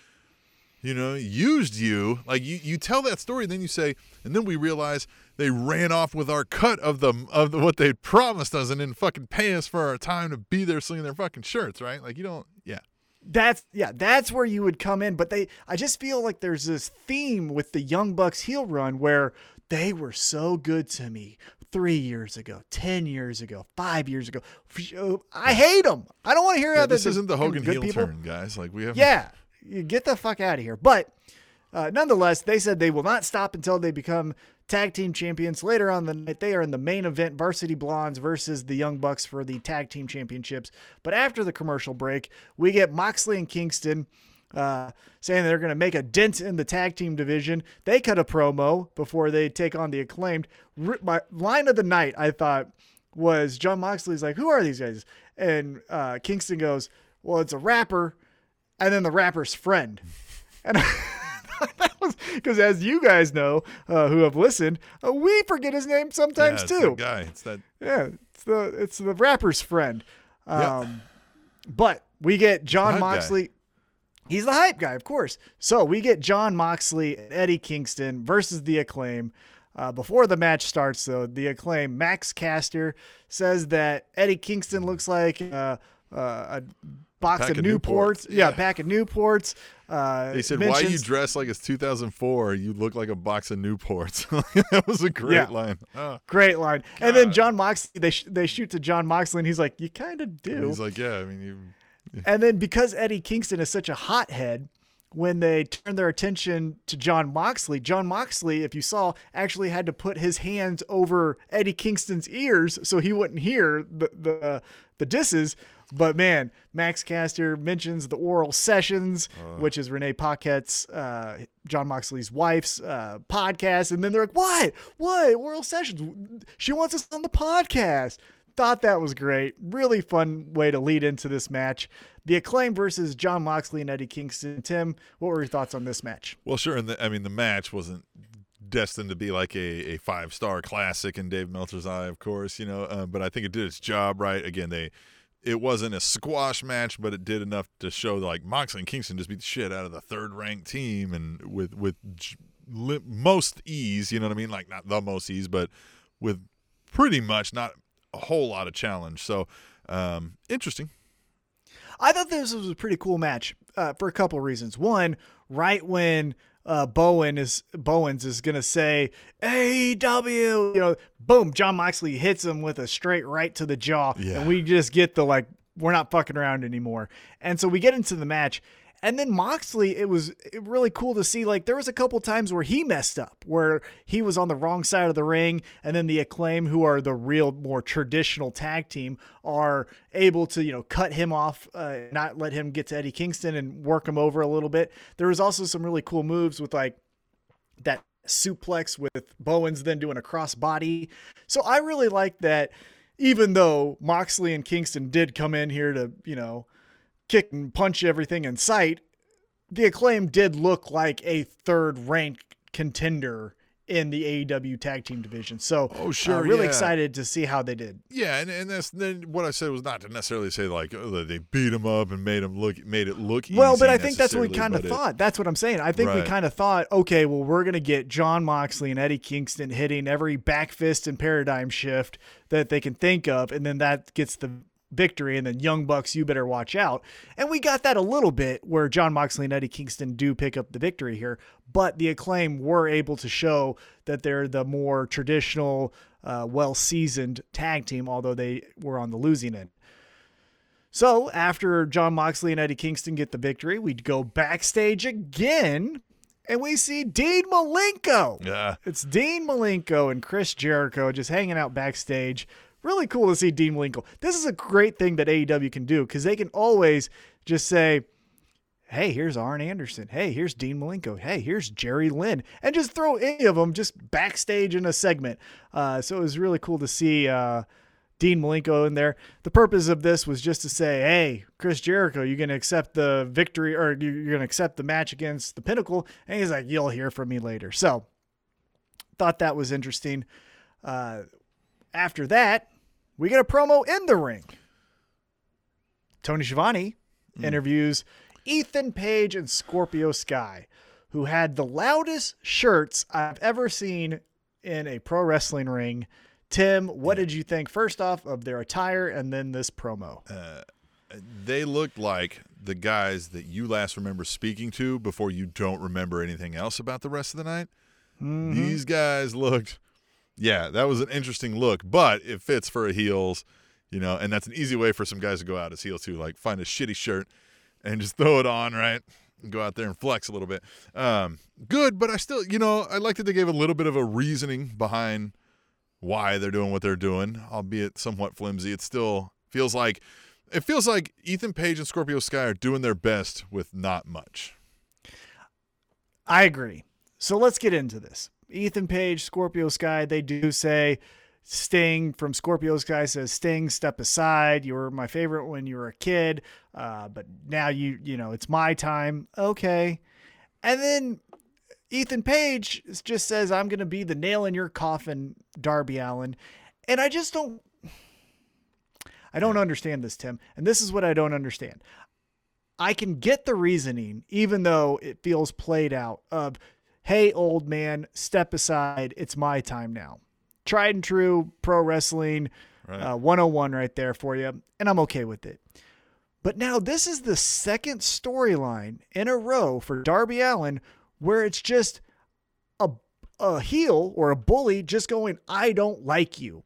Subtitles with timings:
[0.80, 3.94] you know, used you, like you, you tell that story, then you say,
[4.24, 5.06] and then we realize
[5.36, 8.78] they ran off with our cut of the of the, what they promised us, and
[8.80, 12.02] didn't fucking pay us for our time to be there slinging their fucking shirts, right?
[12.02, 12.78] Like you don't, yeah.
[13.30, 15.16] That's yeah, that's where you would come in.
[15.16, 18.98] But they, I just feel like there's this theme with the Young Bucks heel run
[19.00, 19.32] where
[19.70, 21.36] they were so good to me
[21.72, 24.40] three years ago, ten years ago, five years ago.
[25.32, 26.06] I hate them.
[26.24, 28.06] I don't want to hear Yeah, how this they're isn't the Hogan heel people.
[28.06, 28.56] turn, guys.
[28.56, 29.28] Like we have, Yeah,
[29.86, 30.76] get the fuck out of here.
[30.76, 31.10] But
[31.72, 34.34] uh, nonetheless, they said they will not stop until they become
[34.68, 35.62] tag team champions.
[35.62, 38.98] Later on the night, they are in the main event: Varsity Blondes versus the Young
[38.98, 40.70] Bucks for the tag team championships.
[41.02, 44.06] But after the commercial break, we get Moxley and Kingston.
[44.54, 47.62] Uh, saying they're going to make a dent in the tag team division.
[47.84, 50.48] They cut a promo before they take on the acclaimed.
[50.82, 52.70] R- My line of the night, I thought,
[53.14, 55.04] was John Moxley's like, "Who are these guys?"
[55.36, 56.88] And uh, Kingston goes,
[57.22, 58.16] "Well, it's a rapper."
[58.80, 60.00] And then the rapper's friend.
[60.64, 60.76] And
[61.78, 65.86] that was because, as you guys know, uh, who have listened, uh, we forget his
[65.86, 66.90] name Yeah, sometimes it's too.
[66.90, 67.20] that guy.
[67.22, 67.60] It's that.
[67.80, 70.04] Yeah, it's the it's the rapper's friend.
[70.46, 70.78] Yeah.
[70.78, 71.02] Um,
[71.68, 73.14] But we get John hype guy.
[73.14, 73.50] Moxley.
[74.28, 75.38] He's the hype guy, of course.
[75.58, 79.32] So we get John Moxley and Eddie Kingston versus the Acclaim.
[79.74, 82.94] Uh, before the match starts, though, the Acclaim Max Caster
[83.28, 85.76] says that Eddie Kingston looks like uh,
[86.14, 86.62] uh, a
[87.20, 87.80] box Pack of of Newports.
[87.82, 88.54] Newports, Yeah, yeah.
[88.56, 89.54] pack of Newports.
[89.88, 92.54] Uh, They said, "Why you mentions- dress like it's 2004?
[92.54, 94.26] You look like a box of Newports."
[94.70, 95.46] that was a great Yeah.
[95.48, 95.78] line.
[95.96, 96.18] Oh.
[96.26, 96.82] Great line.
[97.00, 99.88] And then John Moxley, they, sh- they shoot to John Moxley, and he's like, You
[99.90, 100.66] kind of do.
[100.68, 101.58] He's like, "Yeah, I mean, you."
[102.26, 104.68] And then because Eddie Kingston is such a hothead,
[105.14, 109.86] when they turn their attention to John Moxley, John Moxley, if you saw, actually had
[109.86, 114.62] to put his hands over Eddie Kingston's ears so he wouldn't hear the the,
[114.98, 115.56] the disses.
[115.92, 119.28] But man, Max Caster mentions the oral sessions,
[119.58, 123.92] which is Renee Paquette's, uh, John Moxley's wife's uh, podcast.
[123.92, 124.72] And then they're like, what?
[124.98, 125.34] What?
[125.34, 126.44] Oral sessions?
[126.58, 128.18] She wants us on the podcast.
[128.56, 129.54] Thought that was great.
[129.62, 131.88] Really fun way to lead into this match.
[132.26, 134.60] The Acclaim versus John Moxley and Eddie Kingston.
[134.60, 136.36] Tim, what were your thoughts on this match?
[136.44, 136.76] Well, sure.
[136.76, 138.04] And the, I mean, the match wasn't
[138.68, 142.58] destined to be like a, a five star classic in Dave Meltzer's eye, of course,
[142.58, 142.82] you know.
[142.84, 144.44] Uh, but I think it did its job right.
[144.44, 144.90] Again, they
[145.42, 149.16] it wasn't a squash match, but it did enough to show like Moxley and Kingston
[149.16, 151.96] just beat the shit out of the third ranked team and with with
[152.68, 154.12] li- most ease.
[154.12, 154.50] You know what I mean?
[154.50, 155.70] Like not the most ease, but
[156.20, 156.40] with
[156.92, 157.72] pretty much not
[158.12, 159.22] a whole lot of challenge.
[159.22, 159.46] So
[159.88, 160.90] um, interesting.
[162.00, 164.78] I thought this was a pretty cool match uh, for a couple reasons.
[164.78, 165.16] One,
[165.48, 166.34] right when
[166.66, 169.10] uh, Bowen is Bowens is gonna say
[169.42, 174.14] AEW, you know, boom, John Moxley hits him with a straight right to the jaw,
[174.18, 174.40] Yeah.
[174.40, 177.08] and we just get the like, we're not fucking around anymore.
[177.40, 178.60] And so we get into the match.
[179.02, 181.44] And then Moxley, it was really cool to see.
[181.44, 184.56] Like, there was a couple times where he messed up, where he was on the
[184.56, 188.50] wrong side of the ring, and then the Acclaim, who are the real, more traditional
[188.50, 192.88] tag team, are able to, you know, cut him off, uh, not let him get
[192.88, 194.90] to Eddie Kingston and work him over a little bit.
[195.16, 196.96] There was also some really cool moves with like
[197.84, 201.08] that suplex with Bowens then doing a crossbody.
[201.46, 202.72] So I really like that.
[203.20, 206.66] Even though Moxley and Kingston did come in here to, you know,
[207.28, 209.00] kick and punch everything in sight,
[209.70, 213.54] the acclaim did look like a third ranked contender
[213.86, 215.58] in the AEW tag team division.
[215.58, 216.66] So Oh, sure, uh, really yeah.
[216.66, 218.00] excited to see how they did.
[218.10, 221.24] Yeah, and, and that's then what I said was not to necessarily say like oh,
[221.24, 224.18] they beat him up and made him look made it look Well, but I think
[224.18, 225.16] that's what we kind of but it- thought.
[225.16, 225.80] That's what I'm saying.
[225.80, 229.00] I think we kind of thought, okay, well, we're going to get John Moxley and
[229.00, 232.18] Eddie Kingston hitting every back fist and paradigm shift
[232.50, 234.50] that they can think of, and then that gets the
[234.90, 237.02] victory, and then Young Bucks, you better watch out.
[237.36, 240.56] And we got that a little bit where John Moxley and Eddie Kingston do pick
[240.56, 241.38] up the victory here,
[241.72, 245.92] but the acclaim were able to show that they're the more traditional,
[246.24, 249.70] uh, well seasoned tag team, although they were on the losing end.
[250.90, 256.02] So after John Moxley and Eddie Kingston get the victory, we'd go backstage again
[256.48, 258.44] and we see Dean Malenko.
[258.44, 258.76] Yeah.
[258.84, 262.48] It's Dean Malenko and Chris Jericho just hanging out backstage.
[262.82, 264.04] Really cool to see Dean Malenko.
[264.20, 267.10] This is a great thing that AEW can do because they can always
[267.44, 268.02] just say,
[268.84, 270.08] hey, here's Arn Anderson.
[270.10, 271.18] Hey, here's Dean Malenko.
[271.18, 272.42] Hey, here's Jerry Lynn.
[272.62, 275.38] And just throw any of them just backstage in a segment.
[275.74, 277.64] Uh, so it was really cool to see uh,
[278.18, 279.16] Dean Malenko in there.
[279.42, 282.94] The purpose of this was just to say, hey, Chris Jericho, you're going to accept
[282.94, 286.06] the victory or you- you're going to accept the match against the Pinnacle.
[286.28, 287.72] And he's like, you'll hear from me later.
[287.72, 288.06] So
[289.18, 290.24] thought that was interesting.
[290.84, 291.22] Uh,
[291.94, 292.70] after that,
[293.16, 294.44] we get a promo in the ring.
[296.22, 296.96] Tony Schiavone
[297.36, 297.44] hmm.
[297.44, 298.04] interviews
[298.44, 300.66] Ethan Page and Scorpio Sky,
[301.10, 304.20] who had the loudest shirts I've ever seen
[304.62, 306.06] in a pro wrestling ring.
[306.50, 310.22] Tim, what did you think first off of their attire and then this promo?
[310.30, 310.62] Uh,
[311.44, 316.22] they looked like the guys that you last remember speaking to before you don't remember
[316.22, 317.68] anything else about the rest of the night.
[318.16, 318.54] Mm-hmm.
[318.54, 319.78] These guys looked,
[320.38, 323.44] yeah, that was an interesting look, but it fits for a heels,
[323.90, 326.02] you know, and that's an easy way for some guys to go out as heels
[326.02, 326.16] too.
[326.16, 327.28] Like find a shitty shirt
[327.84, 329.02] and just throw it on, right?
[329.42, 330.62] And go out there and flex a little bit.
[330.94, 333.86] Um, good, but I still, you know, I like that they gave a little bit
[333.86, 335.32] of a reasoning behind
[336.00, 338.72] why they're doing what they're doing, albeit somewhat flimsy.
[338.72, 340.00] It still feels like
[340.52, 344.54] it feels like Ethan Page and Scorpio Sky are doing their best with not much.
[346.26, 346.84] I agree.
[347.18, 348.30] So let's get into this.
[348.48, 350.98] Ethan Page, Scorpio Sky, they do say
[351.50, 354.66] Sting from Scorpio Sky says, Sting, step aside.
[354.66, 356.42] You were my favorite when you were a kid.
[356.74, 359.28] Uh, but now you, you know, it's my time.
[359.38, 360.00] Okay.
[360.62, 361.20] And then
[361.90, 366.36] Ethan Page just says, I'm to be the nail in your coffin, Darby Allin.
[366.86, 367.62] And I just don't,
[369.32, 370.38] I don't understand this, Tim.
[370.54, 371.82] And this is what I don't understand.
[372.78, 376.58] I can get the reasoning, even though it feels played out of,
[377.08, 379.14] hey, old man, step aside.
[379.16, 380.18] It's my time now.
[380.66, 382.50] Tried and true pro wrestling
[382.86, 383.00] Right.
[383.00, 384.60] uh, 101 right there for you.
[384.78, 385.58] And I'm okay with it.
[386.42, 390.82] But now this is the second storyline in a row for Darby Allin
[391.18, 392.02] where it's just
[392.78, 392.90] a,
[393.40, 396.62] a heel or a bully just going, I don't like you.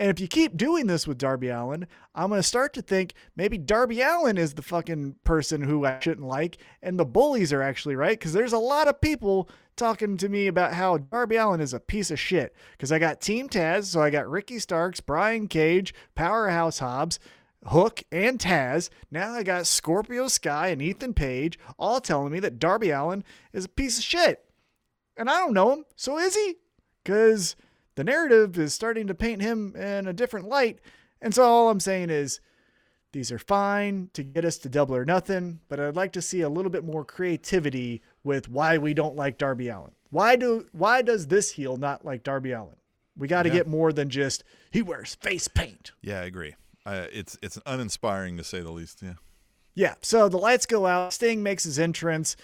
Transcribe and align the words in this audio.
And 0.00 0.08
if 0.08 0.18
you 0.18 0.28
keep 0.28 0.56
doing 0.56 0.86
this 0.86 1.06
with 1.06 1.18
Darby 1.18 1.50
Allin, 1.50 1.86
I'm 2.14 2.30
going 2.30 2.38
to 2.38 2.42
start 2.42 2.72
to 2.72 2.80
think 2.80 3.12
maybe 3.36 3.58
Darby 3.58 4.00
Allin 4.00 4.38
is 4.38 4.54
the 4.54 4.62
fucking 4.62 5.16
person 5.24 5.60
who 5.60 5.84
I 5.84 6.00
shouldn't 6.00 6.26
like, 6.26 6.56
and 6.82 6.98
the 6.98 7.04
bullies 7.04 7.52
are 7.52 7.60
actually 7.60 7.96
right. 7.96 8.18
Because 8.18 8.32
there's 8.32 8.54
a 8.54 8.58
lot 8.58 8.88
of 8.88 9.02
people 9.02 9.50
talking 9.76 10.16
to 10.16 10.30
me 10.30 10.46
about 10.46 10.72
how 10.72 10.96
Darby 10.96 11.36
Allin 11.36 11.60
is 11.60 11.74
a 11.74 11.80
piece 11.80 12.10
of 12.10 12.18
shit. 12.18 12.56
Because 12.72 12.90
I 12.90 12.98
got 12.98 13.20
Team 13.20 13.50
Taz, 13.50 13.84
so 13.84 14.00
I 14.00 14.08
got 14.08 14.26
Ricky 14.26 14.58
Starks, 14.58 15.00
Brian 15.00 15.48
Cage, 15.48 15.92
Powerhouse 16.14 16.78
Hobbs, 16.78 17.18
Hook, 17.66 18.02
and 18.10 18.38
Taz. 18.38 18.88
Now 19.10 19.32
I 19.34 19.42
got 19.42 19.66
Scorpio 19.66 20.28
Sky 20.28 20.68
and 20.68 20.80
Ethan 20.80 21.12
Page 21.12 21.58
all 21.78 22.00
telling 22.00 22.32
me 22.32 22.40
that 22.40 22.58
Darby 22.58 22.88
Allin 22.88 23.22
is 23.52 23.66
a 23.66 23.68
piece 23.68 23.98
of 23.98 24.04
shit. 24.04 24.46
And 25.18 25.28
I 25.28 25.36
don't 25.36 25.52
know 25.52 25.72
him, 25.74 25.84
so 25.94 26.16
is 26.16 26.34
he? 26.34 26.54
Because 27.04 27.54
the 27.96 28.04
narrative 28.04 28.58
is 28.58 28.72
starting 28.74 29.06
to 29.08 29.14
paint 29.14 29.42
him 29.42 29.74
in 29.76 30.06
a 30.06 30.12
different 30.12 30.48
light. 30.48 30.78
And 31.20 31.34
so 31.34 31.42
all 31.44 31.70
I'm 31.70 31.80
saying 31.80 32.10
is 32.10 32.40
these 33.12 33.32
are 33.32 33.38
fine 33.38 34.10
to 34.14 34.22
get 34.22 34.44
us 34.44 34.56
to 34.58 34.68
double 34.68 34.94
or 34.96 35.04
nothing, 35.04 35.60
but 35.68 35.80
I'd 35.80 35.96
like 35.96 36.12
to 36.12 36.22
see 36.22 36.40
a 36.40 36.48
little 36.48 36.70
bit 36.70 36.84
more 36.84 37.04
creativity 37.04 38.02
with 38.24 38.48
why 38.48 38.78
we 38.78 38.94
don't 38.94 39.16
like 39.16 39.36
Darby 39.38 39.68
Allin. 39.68 39.92
Why 40.10 40.36
do 40.36 40.66
why 40.72 41.02
does 41.02 41.26
this 41.28 41.52
heel 41.52 41.76
not 41.76 42.04
like 42.04 42.22
Darby 42.22 42.52
Allin? 42.52 42.76
We 43.16 43.28
got 43.28 43.42
to 43.42 43.48
Yeah. 43.48 43.56
get 43.56 43.66
more 43.66 43.92
than 43.92 44.08
just 44.10 44.44
he 44.70 44.82
wears 44.82 45.14
face 45.16 45.48
paint. 45.48 45.92
Yeah, 46.02 46.20
I 46.20 46.24
agree. 46.24 46.54
Uh, 46.86 47.06
it's 47.12 47.36
it's 47.42 47.58
uninspiring 47.66 48.36
to 48.38 48.44
say 48.44 48.60
the 48.60 48.70
least. 48.72 49.02
Yeah. 49.02 49.14
Yeah, 49.74 49.94
so 50.02 50.28
the 50.28 50.36
lights 50.36 50.66
go 50.66 50.86
out. 50.86 51.12
Sting 51.12 51.42
makes 51.42 51.62
his 51.64 51.78
entrance, 51.78 52.36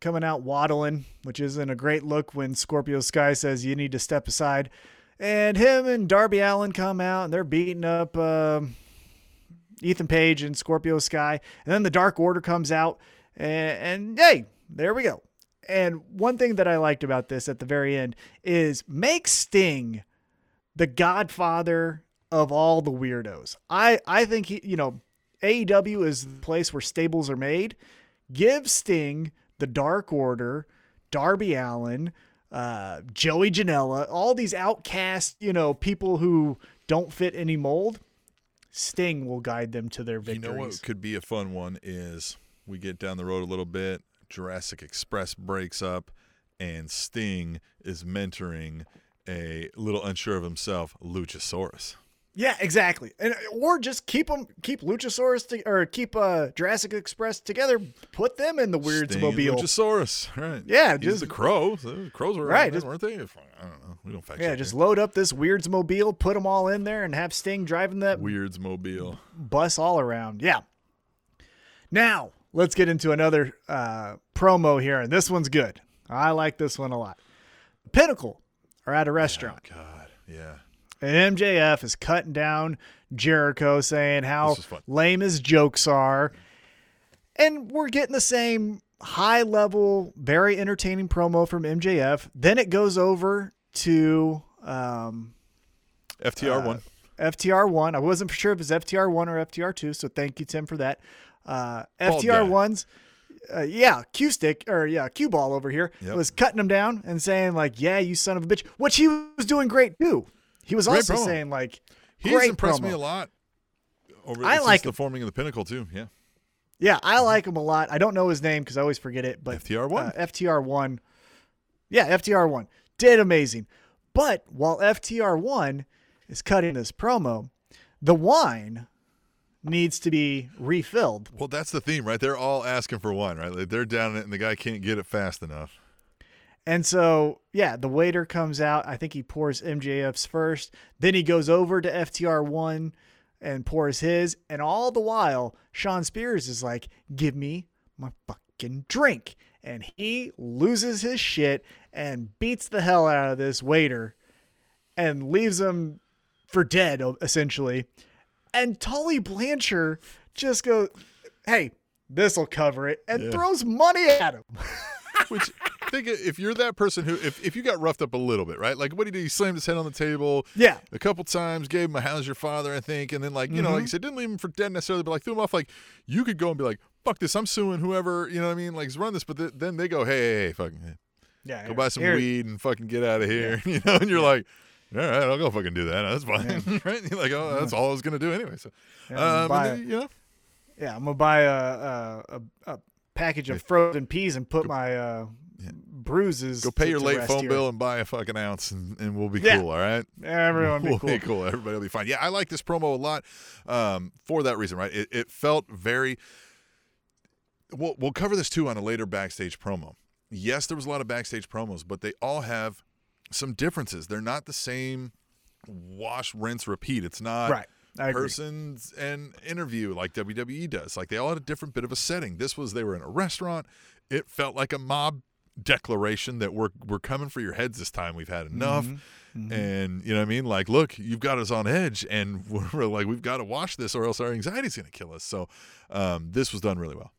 coming 0.00 0.24
out 0.24 0.42
waddling, 0.42 1.04
which 1.22 1.40
isn't 1.40 1.70
a 1.70 1.74
great 1.74 2.02
look 2.02 2.34
when 2.34 2.54
Scorpio 2.54 3.00
Sky 3.00 3.32
says 3.32 3.64
you 3.64 3.76
need 3.76 3.92
to 3.92 3.98
step 3.98 4.28
aside. 4.28 4.70
And 5.18 5.56
him 5.56 5.86
and 5.86 6.08
Darby 6.08 6.40
Allin 6.40 6.72
come 6.72 7.00
out 7.00 7.24
and 7.24 7.32
they're 7.32 7.44
beating 7.44 7.84
up 7.84 8.16
um 8.16 8.76
Ethan 9.82 10.06
Page 10.06 10.42
and 10.42 10.56
Scorpio 10.56 10.98
Sky. 10.98 11.40
And 11.64 11.72
then 11.72 11.82
the 11.82 11.90
Dark 11.90 12.18
Order 12.18 12.40
comes 12.40 12.72
out, 12.72 12.98
and, 13.36 13.78
and 13.78 14.18
hey, 14.18 14.46
there 14.68 14.94
we 14.94 15.02
go. 15.02 15.22
And 15.68 16.00
one 16.10 16.38
thing 16.38 16.54
that 16.56 16.68
I 16.68 16.76
liked 16.76 17.04
about 17.04 17.28
this 17.28 17.48
at 17.48 17.58
the 17.58 17.66
very 17.66 17.96
end 17.96 18.14
is 18.44 18.84
make 18.86 19.26
Sting 19.28 20.02
the 20.74 20.86
godfather 20.86 22.02
of 22.30 22.52
all 22.52 22.82
the 22.82 22.90
weirdos. 22.90 23.56
I 23.68 24.00
I 24.06 24.24
think 24.24 24.46
he, 24.46 24.60
you 24.62 24.76
know, 24.76 25.00
AEW 25.42 26.06
is 26.06 26.24
the 26.24 26.40
place 26.40 26.72
where 26.72 26.80
stables 26.80 27.28
are 27.28 27.36
made. 27.36 27.76
Give 28.32 28.68
Sting 28.68 29.32
the 29.58 29.66
Dark 29.66 30.12
Order, 30.12 30.66
Darby 31.10 31.56
Allen, 31.56 32.12
uh, 32.52 33.00
Joey 33.12 33.50
Janela, 33.50 34.06
all 34.10 34.34
these 34.34 34.54
outcast, 34.54 35.36
you 35.40 35.52
know, 35.52 35.74
people 35.74 36.18
who 36.18 36.58
don't 36.86 37.12
fit 37.12 37.34
any 37.34 37.56
mold. 37.56 38.00
Sting 38.70 39.26
will 39.26 39.40
guide 39.40 39.72
them 39.72 39.88
to 39.90 40.04
their 40.04 40.20
victory. 40.20 40.50
You 40.52 40.58
know 40.58 40.64
what 40.66 40.82
could 40.82 41.00
be 41.00 41.14
a 41.14 41.20
fun 41.20 41.52
one 41.52 41.78
is 41.82 42.36
we 42.66 42.78
get 42.78 42.98
down 42.98 43.16
the 43.16 43.24
road 43.24 43.42
a 43.42 43.46
little 43.46 43.64
bit. 43.64 44.02
Jurassic 44.28 44.82
Express 44.82 45.34
breaks 45.34 45.80
up, 45.80 46.10
and 46.60 46.90
Sting 46.90 47.60
is 47.84 48.04
mentoring 48.04 48.84
a 49.28 49.70
little 49.76 50.04
unsure 50.04 50.36
of 50.36 50.42
himself, 50.42 50.96
Luchasaurus. 51.02 51.96
Yeah, 52.38 52.54
exactly. 52.60 53.12
And 53.18 53.34
or 53.50 53.78
just 53.78 54.04
keep 54.04 54.26
them, 54.26 54.46
keep 54.62 54.82
Luchasaurus 54.82 55.48
to, 55.48 55.66
or 55.66 55.86
keep 55.86 56.14
uh, 56.14 56.48
Jurassic 56.54 56.92
Express 56.92 57.40
together. 57.40 57.80
Put 58.12 58.36
them 58.36 58.58
in 58.58 58.70
the 58.72 58.78
Weirds 58.78 59.12
Sting 59.14 59.22
Mobile. 59.22 59.56
Luchasaurus, 59.56 60.28
right? 60.36 60.62
Yeah, 60.66 60.98
just- 60.98 61.20
the 61.20 61.26
crow. 61.26 61.76
The 61.76 62.10
crows 62.12 62.36
were 62.36 62.44
Right, 62.44 62.64
right, 62.64 62.72
just- 62.74 62.86
weren't 62.86 63.00
they? 63.00 63.14
I 63.14 63.16
don't 63.16 63.30
know. 63.88 63.98
We 64.04 64.12
don't 64.12 64.22
fact 64.24 64.40
yeah, 64.42 64.54
just 64.54 64.72
here. 64.72 64.80
load 64.80 64.98
up 64.98 65.14
this 65.14 65.32
Weirds 65.32 65.66
Mobile, 65.68 66.12
put 66.12 66.34
them 66.34 66.46
all 66.46 66.68
in 66.68 66.84
there, 66.84 67.04
and 67.04 67.14
have 67.14 67.32
Sting 67.32 67.64
driving 67.64 68.00
that 68.00 68.20
Weirds 68.20 68.58
Mobile. 68.60 69.18
bus 69.34 69.78
all 69.78 69.98
around. 69.98 70.42
Yeah. 70.42 70.60
Now, 71.90 72.32
let's 72.52 72.74
get 72.74 72.88
into 72.88 73.12
another 73.12 73.54
uh, 73.68 74.16
promo 74.34 74.80
here, 74.82 75.00
and 75.00 75.10
this 75.10 75.30
one's 75.30 75.48
good. 75.48 75.80
I 76.10 76.32
like 76.32 76.58
this 76.58 76.78
one 76.78 76.92
a 76.92 76.98
lot. 76.98 77.18
Pinnacle 77.92 78.40
are 78.86 78.92
at 78.94 79.08
a 79.08 79.12
restaurant, 79.12 79.60
God, 79.68 80.08
yeah. 80.28 80.56
And 81.00 81.36
MJF 81.36 81.84
is 81.84 81.94
cutting 81.96 82.32
down 82.32 82.78
Jericho, 83.14 83.80
saying 83.80 84.24
how 84.24 84.50
This 84.50 84.58
is 84.60 84.64
fun. 84.64 84.80
lame 84.86 85.20
his 85.20 85.40
jokes 85.40 85.86
are. 85.86 86.32
And 87.36 87.70
we're 87.70 87.88
getting 87.88 88.12
the 88.14 88.20
same 88.20 88.80
high 89.02 89.42
level, 89.42 90.12
very 90.16 90.58
entertaining 90.58 91.08
promo 91.08 91.46
from 91.48 91.64
MJF. 91.64 92.28
Then 92.34 92.58
it 92.58 92.70
goes 92.70 92.96
over 92.96 93.52
to 93.74 94.42
um, 94.64 95.34
FTR 96.22 96.64
one. 96.64 96.80
FTR 97.18 97.68
one. 97.70 97.94
I 97.94 97.98
wasn't 97.98 98.30
sure 98.30 98.52
if 98.52 98.60
it's 98.60 98.70
FTR 98.70 99.10
one 99.10 99.28
or 99.28 99.44
FTR 99.44 99.74
two, 99.74 99.92
so 99.92 100.08
thank 100.08 100.40
you, 100.40 100.46
Tim, 100.46 100.66
for 100.66 100.76
that. 100.78 101.00
Uh, 101.44 101.84
FTR1's. 102.00 102.86
uh, 103.54 103.60
yeah, 103.62 104.02
Q 104.12 104.30
stick 104.30 104.64
or 104.66 104.86
yeah, 104.86 105.08
Q 105.08 105.28
ball 105.28 105.52
over 105.52 105.70
here 105.70 105.92
Yep. 106.00 106.16
was 106.16 106.30
cutting 106.30 106.58
him 106.58 106.68
down 106.68 107.02
and 107.06 107.22
saying 107.22 107.54
like, 107.54 107.80
"Yeah, 107.80 107.98
you 107.98 108.14
son 108.14 108.36
of 108.36 108.44
a 108.44 108.46
bitch," 108.46 108.66
which 108.78 108.96
he 108.96 109.06
was 109.08 109.46
doing 109.46 109.68
great 109.68 109.98
too. 109.98 110.26
He 110.66 110.74
was 110.74 110.86
Great 110.86 110.96
also 110.98 111.14
promo. 111.14 111.24
saying 111.24 111.50
like, 111.50 111.80
He's 112.18 112.44
impressed 112.44 112.80
promo. 112.82 112.86
me 112.88 112.90
a 112.90 112.98
lot. 112.98 113.30
Over 114.24 114.44
I 114.44 114.56
since 114.56 114.66
like 114.66 114.82
the 114.82 114.92
forming 114.92 115.22
of 115.22 115.26
the 115.26 115.32
Pinnacle 115.32 115.64
too. 115.64 115.86
Yeah. 115.94 116.06
Yeah, 116.78 116.98
I 117.02 117.20
like 117.20 117.46
him 117.46 117.56
a 117.56 117.62
lot. 117.62 117.90
I 117.90 117.96
don't 117.98 118.12
know 118.14 118.28
his 118.28 118.42
name 118.42 118.62
because 118.62 118.76
I 118.76 118.82
always 118.82 118.98
forget 118.98 119.24
it, 119.24 119.42
but 119.42 119.62
FTR 119.62 119.88
one. 119.88 120.06
uh, 120.06 120.12
FTR 120.26 120.62
one, 120.62 121.00
yeah, 121.88 122.14
FTR 122.18 122.50
one 122.50 122.68
did 122.98 123.18
amazing. 123.20 123.66
But 124.12 124.44
while 124.48 124.78
FTR 124.80 125.40
one 125.40 125.86
is 126.28 126.42
cutting 126.42 126.74
this 126.74 126.92
promo, 126.92 127.48
the 128.02 128.14
wine 128.14 128.88
needs 129.62 129.98
to 130.00 130.10
be 130.10 130.50
refilled. 130.58 131.30
Well, 131.32 131.48
that's 131.48 131.70
the 131.70 131.80
theme, 131.80 132.04
right? 132.04 132.20
They're 132.20 132.36
all 132.36 132.64
asking 132.64 132.98
for 132.98 133.12
one, 133.14 133.38
right? 133.38 133.52
Like 133.52 133.68
they're 133.68 133.84
down 133.86 134.16
it, 134.16 134.24
and 134.24 134.32
the 134.32 134.38
guy 134.38 134.54
can't 134.54 134.82
get 134.82 134.98
it 134.98 135.06
fast 135.06 135.42
enough. 135.42 135.78
And 136.66 136.84
so, 136.84 137.40
yeah, 137.52 137.76
the 137.76 137.88
waiter 137.88 138.26
comes 138.26 138.60
out. 138.60 138.86
I 138.88 138.96
think 138.96 139.12
he 139.12 139.22
pours 139.22 139.62
MJF's 139.62 140.26
first. 140.26 140.74
Then 140.98 141.14
he 141.14 141.22
goes 141.22 141.48
over 141.48 141.80
to 141.80 141.88
FTR1 141.90 142.92
and 143.40 143.64
pours 143.64 144.00
his. 144.00 144.36
And 144.50 144.60
all 144.60 144.90
the 144.90 145.00
while, 145.00 145.54
Shawn 145.70 146.02
Spears 146.02 146.48
is 146.48 146.62
like, 146.64 146.88
give 147.14 147.36
me 147.36 147.68
my 147.96 148.10
fucking 148.26 148.86
drink. 148.88 149.36
And 149.62 149.84
he 149.96 150.32
loses 150.36 151.02
his 151.02 151.20
shit 151.20 151.64
and 151.92 152.36
beats 152.40 152.68
the 152.68 152.80
hell 152.82 153.06
out 153.06 153.30
of 153.32 153.38
this 153.38 153.62
waiter 153.62 154.16
and 154.96 155.30
leaves 155.30 155.60
him 155.60 156.00
for 156.48 156.64
dead, 156.64 157.00
essentially. 157.22 157.84
And 158.52 158.80
Tully 158.80 159.18
Blanchard 159.20 159.98
just 160.34 160.64
goes, 160.64 160.88
hey, 161.46 161.72
this'll 162.08 162.46
cover 162.46 162.88
it, 162.88 163.00
and 163.06 163.24
Yeah. 163.24 163.30
throws 163.30 163.64
money 163.64 164.08
at 164.08 164.34
him. 164.34 164.44
Which 165.28 165.50
think 165.90 166.06
if 166.08 166.38
you're 166.38 166.54
that 166.54 166.76
person 166.76 167.04
who 167.04 167.14
if, 167.14 167.44
if 167.44 167.56
you 167.56 167.62
got 167.62 167.80
roughed 167.80 168.02
up 168.02 168.14
a 168.14 168.18
little 168.18 168.44
bit, 168.44 168.58
right? 168.58 168.76
Like 168.76 168.92
what 168.92 169.04
did 169.04 169.14
he 169.14 169.20
do? 169.20 169.22
He 169.24 169.28
slammed 169.28 169.56
his 169.56 169.66
head 169.66 169.76
on 169.76 169.84
the 169.84 169.90
table 169.90 170.46
yeah. 170.54 170.78
a 170.92 170.98
couple 170.98 171.24
times, 171.24 171.68
gave 171.68 171.88
him 171.88 171.96
a 171.96 172.00
how's 172.00 172.26
your 172.26 172.34
father, 172.34 172.74
I 172.74 172.80
think, 172.80 173.12
and 173.12 173.22
then 173.22 173.32
like, 173.34 173.50
you 173.50 173.62
know, 173.62 173.70
like 173.70 173.76
Mm-hmm. 173.76 173.82
you 173.82 173.88
said, 173.88 174.02
didn't 174.02 174.16
leave 174.16 174.30
him 174.30 174.38
for 174.38 174.48
dead 174.48 174.72
necessarily, 174.72 175.02
but 175.02 175.10
like 175.12 175.22
threw 175.24 175.32
him 175.34 175.40
off 175.40 175.52
like 175.54 175.68
you 176.06 176.24
could 176.24 176.38
go 176.38 176.48
and 176.48 176.58
be 176.58 176.64
like, 176.64 176.78
fuck 177.04 177.18
this, 177.18 177.34
I'm 177.36 177.46
suing 177.46 177.80
whoever, 177.80 178.28
you 178.28 178.40
know 178.40 178.46
what 178.48 178.52
I 178.52 178.56
mean? 178.56 178.74
Like 178.74 178.90
run 178.96 179.12
this, 179.12 179.24
but 179.24 179.36
th- 179.36 179.52
then 179.54 179.76
they 179.76 179.88
go, 179.88 180.04
hey, 180.04 180.18
hey, 180.18 180.46
hey, 180.46 180.52
fucking 180.52 180.98
Yeah. 181.44 181.66
go 181.68 181.74
buy 181.74 181.88
some 181.88 182.02
here- 182.02 182.16
weed 182.16 182.46
and 182.46 182.60
fucking 182.60 182.86
get 182.88 183.04
out 183.04 183.22
of 183.22 183.30
here. 183.30 183.62
You 183.66 183.80
know, 183.84 183.96
and 183.96 184.08
you're 184.10 184.20
like, 184.20 184.44
all 184.94 185.00
right, 185.00 185.22
I'll 185.24 185.38
go 185.38 185.50
fucking 185.50 185.74
do 185.74 185.84
that. 185.86 186.02
That's 186.02 186.24
fine. 186.24 186.80
right? 186.84 187.02
You're 187.10 187.20
like, 187.20 187.32
oh, 187.32 187.58
that's 187.60 187.72
all 187.72 187.88
I 187.88 187.92
was 187.92 188.02
gonna 188.02 188.18
do 188.18 188.32
anyway. 188.32 188.56
So 188.56 188.70
Yeah, 189.10 189.42
um, 189.44 189.48
then, 189.62 189.78
you 189.80 190.00
know, 190.00 190.08
Yeah, 190.80 190.94
I'm 190.96 191.04
gonna 191.04 191.14
buy 191.14 191.40
a 191.40 191.50
a, 191.50 192.22
a, 192.28 192.40
a 192.74 192.78
package 193.14 193.50
of 193.50 193.62
frozen 193.62 194.06
peas 194.06 194.36
and 194.36 194.48
put 194.48 194.66
my 194.66 194.94
uh, 194.96 195.26
bruises. 195.74 196.62
go 196.62 196.70
pay 196.70 196.84
to- 196.84 196.90
your 196.90 196.98
to 197.00 197.04
late 197.06 197.22
phone 197.24 197.40
here. 197.40 197.48
bill 197.50 197.68
and 197.68 197.78
buy 197.78 197.98
a 197.98 198.04
fucking 198.04 198.36
ounce 198.36 198.70
and, 198.70 198.98
and 199.00 199.16
we'll 199.16 199.28
be 199.28 199.40
Yeah. 199.40 199.58
cool, 199.58 199.70
all 199.70 199.78
right? 199.78 200.04
Everyone 200.22 200.82
be 200.82 200.88
we'll 200.90 200.98
cool. 200.98 201.08
be 201.10 201.18
cool. 201.18 201.44
Everybody 201.46 201.74
will 201.74 201.82
be 201.82 201.88
fine. 201.88 202.06
Yeah, 202.06 202.18
I 202.20 202.28
like 202.28 202.48
this 202.48 202.62
promo 202.62 202.94
a 202.94 202.96
lot 202.96 203.24
um, 203.66 204.12
for 204.24 204.42
that 204.42 204.56
reason, 204.58 204.78
right? 204.78 204.92
It, 204.92 205.08
it 205.10 205.30
felt 205.30 205.66
very. 205.70 206.18
We'll, 207.72 207.96
we'll 207.98 208.12
cover 208.12 208.36
this 208.36 208.48
too 208.48 208.68
on 208.68 208.76
a 208.76 208.80
later 208.80 209.06
backstage 209.06 209.58
promo. 209.58 209.94
Yes, 210.30 210.66
there 210.66 210.76
was 210.76 210.86
a 210.86 210.88
lot 210.88 211.00
of 211.00 211.08
backstage 211.08 211.48
promos, 211.48 211.84
but 211.86 212.00
they 212.00 212.12
all 212.22 212.42
have 212.42 212.84
some 213.32 213.52
differences. 213.54 214.06
They're 214.06 214.20
not 214.20 214.46
the 214.46 214.52
same 214.52 215.12
wash, 215.66 216.34
rinse, 216.34 216.68
repeat. 216.68 217.04
It's 217.04 217.20
not 217.20 217.50
Right. 217.50 217.66
Persons 218.12 218.92
and 218.98 219.34
interview 219.44 219.94
like 219.94 220.12
WWE 220.12 220.68
does. 220.68 220.98
Like 220.98 221.08
they 221.08 221.16
all 221.16 221.30
had 221.30 221.38
a 221.38 221.40
different 221.40 221.72
bit 221.72 221.82
of 221.82 221.90
a 221.90 221.96
setting. 221.96 222.36
This 222.36 222.54
was 222.56 222.74
they 222.74 222.84
were 222.84 222.94
in 222.94 223.00
a 223.00 223.08
restaurant. 223.08 223.64
It 224.10 224.28
felt 224.28 224.54
like 224.54 224.74
a 224.74 224.78
mob 224.78 225.22
declaration 225.60 226.38
that 226.40 226.52
we're 226.52 226.70
we're 226.86 226.98
coming 226.98 227.28
for 227.28 227.40
your 227.40 227.54
heads 227.54 227.78
this 227.78 227.90
time. 227.90 228.14
We've 228.14 228.28
had 228.28 228.46
enough. 228.46 228.86
Mm-hmm. 228.86 229.52
And 229.52 230.02
you 230.02 230.14
know 230.14 230.20
what 230.20 230.26
I 230.26 230.28
mean? 230.30 230.46
Like, 230.46 230.70
look, 230.70 230.98
you've 230.98 231.20
got 231.20 231.38
us 231.38 231.50
on 231.50 231.66
edge 231.66 232.06
and 232.08 232.46
we're 232.72 232.86
like, 232.86 233.06
we've 233.06 233.20
got 233.20 233.36
to 233.36 233.44
wash 233.44 233.76
this 233.76 233.94
or 233.94 234.04
else 234.04 234.18
our 234.18 234.32
anxiety's 234.32 234.76
gonna 234.76 234.88
kill 234.90 235.12
us. 235.12 235.24
So 235.24 235.48
um, 235.90 236.28
this 236.32 236.52
was 236.52 236.62
done 236.62 236.78
really 236.78 236.96
well. 236.96 237.12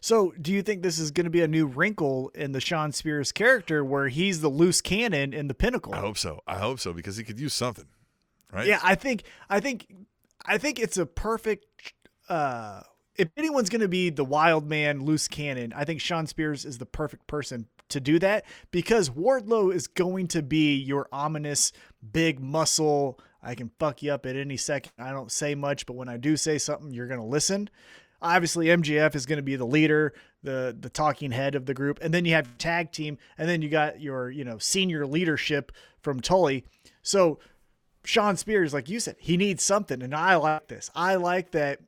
So, 0.00 0.32
do 0.40 0.52
you 0.52 0.62
think 0.62 0.82
this 0.82 0.98
is 0.98 1.12
going 1.12 1.24
to 1.24 1.30
be 1.30 1.42
a 1.42 1.48
new 1.48 1.64
wrinkle 1.64 2.30
in 2.34 2.50
the 2.50 2.60
Shawn 2.60 2.90
Spears 2.90 3.30
character, 3.30 3.84
where 3.84 4.08
he's 4.08 4.40
the 4.40 4.48
loose 4.48 4.80
cannon 4.80 5.32
in 5.32 5.46
the 5.46 5.54
pinnacle? 5.54 5.94
I 5.94 5.98
hope 5.98 6.18
so. 6.18 6.40
I 6.44 6.58
hope 6.58 6.80
so 6.80 6.92
because 6.92 7.16
he 7.16 7.24
could 7.24 7.38
use 7.38 7.54
something. 7.54 7.86
Right? 8.52 8.66
Yeah, 8.66 8.80
I 8.82 8.96
think 8.96 9.22
I 9.48 9.60
think 9.60 9.86
I 10.44 10.58
think 10.58 10.80
it's 10.80 10.98
a 10.98 11.06
perfect 11.06 11.94
uh 12.28 12.82
if 13.16 13.28
anyone's 13.36 13.68
going 13.68 13.80
to 13.80 13.88
be 13.88 14.10
the 14.10 14.24
wild 14.24 14.68
man 14.68 15.04
loose 15.04 15.28
cannon, 15.28 15.72
I 15.74 15.84
think 15.84 16.00
Shawn 16.00 16.26
Spears 16.26 16.64
is 16.64 16.78
the 16.78 16.86
perfect 16.86 17.26
person 17.26 17.66
to 17.90 18.00
do 18.00 18.18
that 18.18 18.44
because 18.70 19.10
Wardlow 19.10 19.74
is 19.74 19.86
going 19.86 20.28
to 20.28 20.42
be 20.42 20.76
your 20.76 21.08
ominous 21.12 21.72
big 22.12 22.40
muscle. 22.40 23.20
I 23.42 23.54
can 23.54 23.70
fuck 23.78 24.02
you 24.02 24.12
up 24.12 24.24
at 24.24 24.36
any 24.36 24.56
second. 24.56 24.92
I 24.98 25.10
don't 25.10 25.30
say 25.30 25.54
much, 25.54 25.84
but 25.84 25.94
when 25.94 26.08
I 26.08 26.16
do 26.16 26.36
say 26.36 26.58
something, 26.58 26.92
you're 26.92 27.08
going 27.08 27.20
to 27.20 27.26
listen. 27.26 27.68
Obviously, 28.22 28.66
MJF 28.66 29.14
is 29.14 29.26
going 29.26 29.38
to 29.38 29.42
be 29.42 29.56
the 29.56 29.66
leader, 29.66 30.14
the 30.44 30.76
the 30.78 30.88
talking 30.88 31.32
head 31.32 31.56
of 31.56 31.66
the 31.66 31.74
group, 31.74 31.98
and 32.00 32.14
then 32.14 32.24
you 32.24 32.34
have 32.34 32.56
tag 32.56 32.92
team, 32.92 33.18
and 33.36 33.48
then 33.48 33.62
you 33.62 33.68
got 33.68 34.00
your 34.00 34.30
you 34.30 34.44
know 34.44 34.58
senior 34.58 35.06
leadership 35.06 35.72
from 36.00 36.20
Tully. 36.20 36.64
So 37.02 37.40
Shawn 38.04 38.36
Spears, 38.36 38.72
like 38.72 38.88
you 38.88 39.00
said, 39.00 39.16
he 39.18 39.36
needs 39.36 39.64
something, 39.64 40.02
and 40.02 40.14
I 40.14 40.36
like 40.36 40.68
this. 40.68 40.88
I 40.94 41.16
like 41.16 41.50
that 41.50 41.80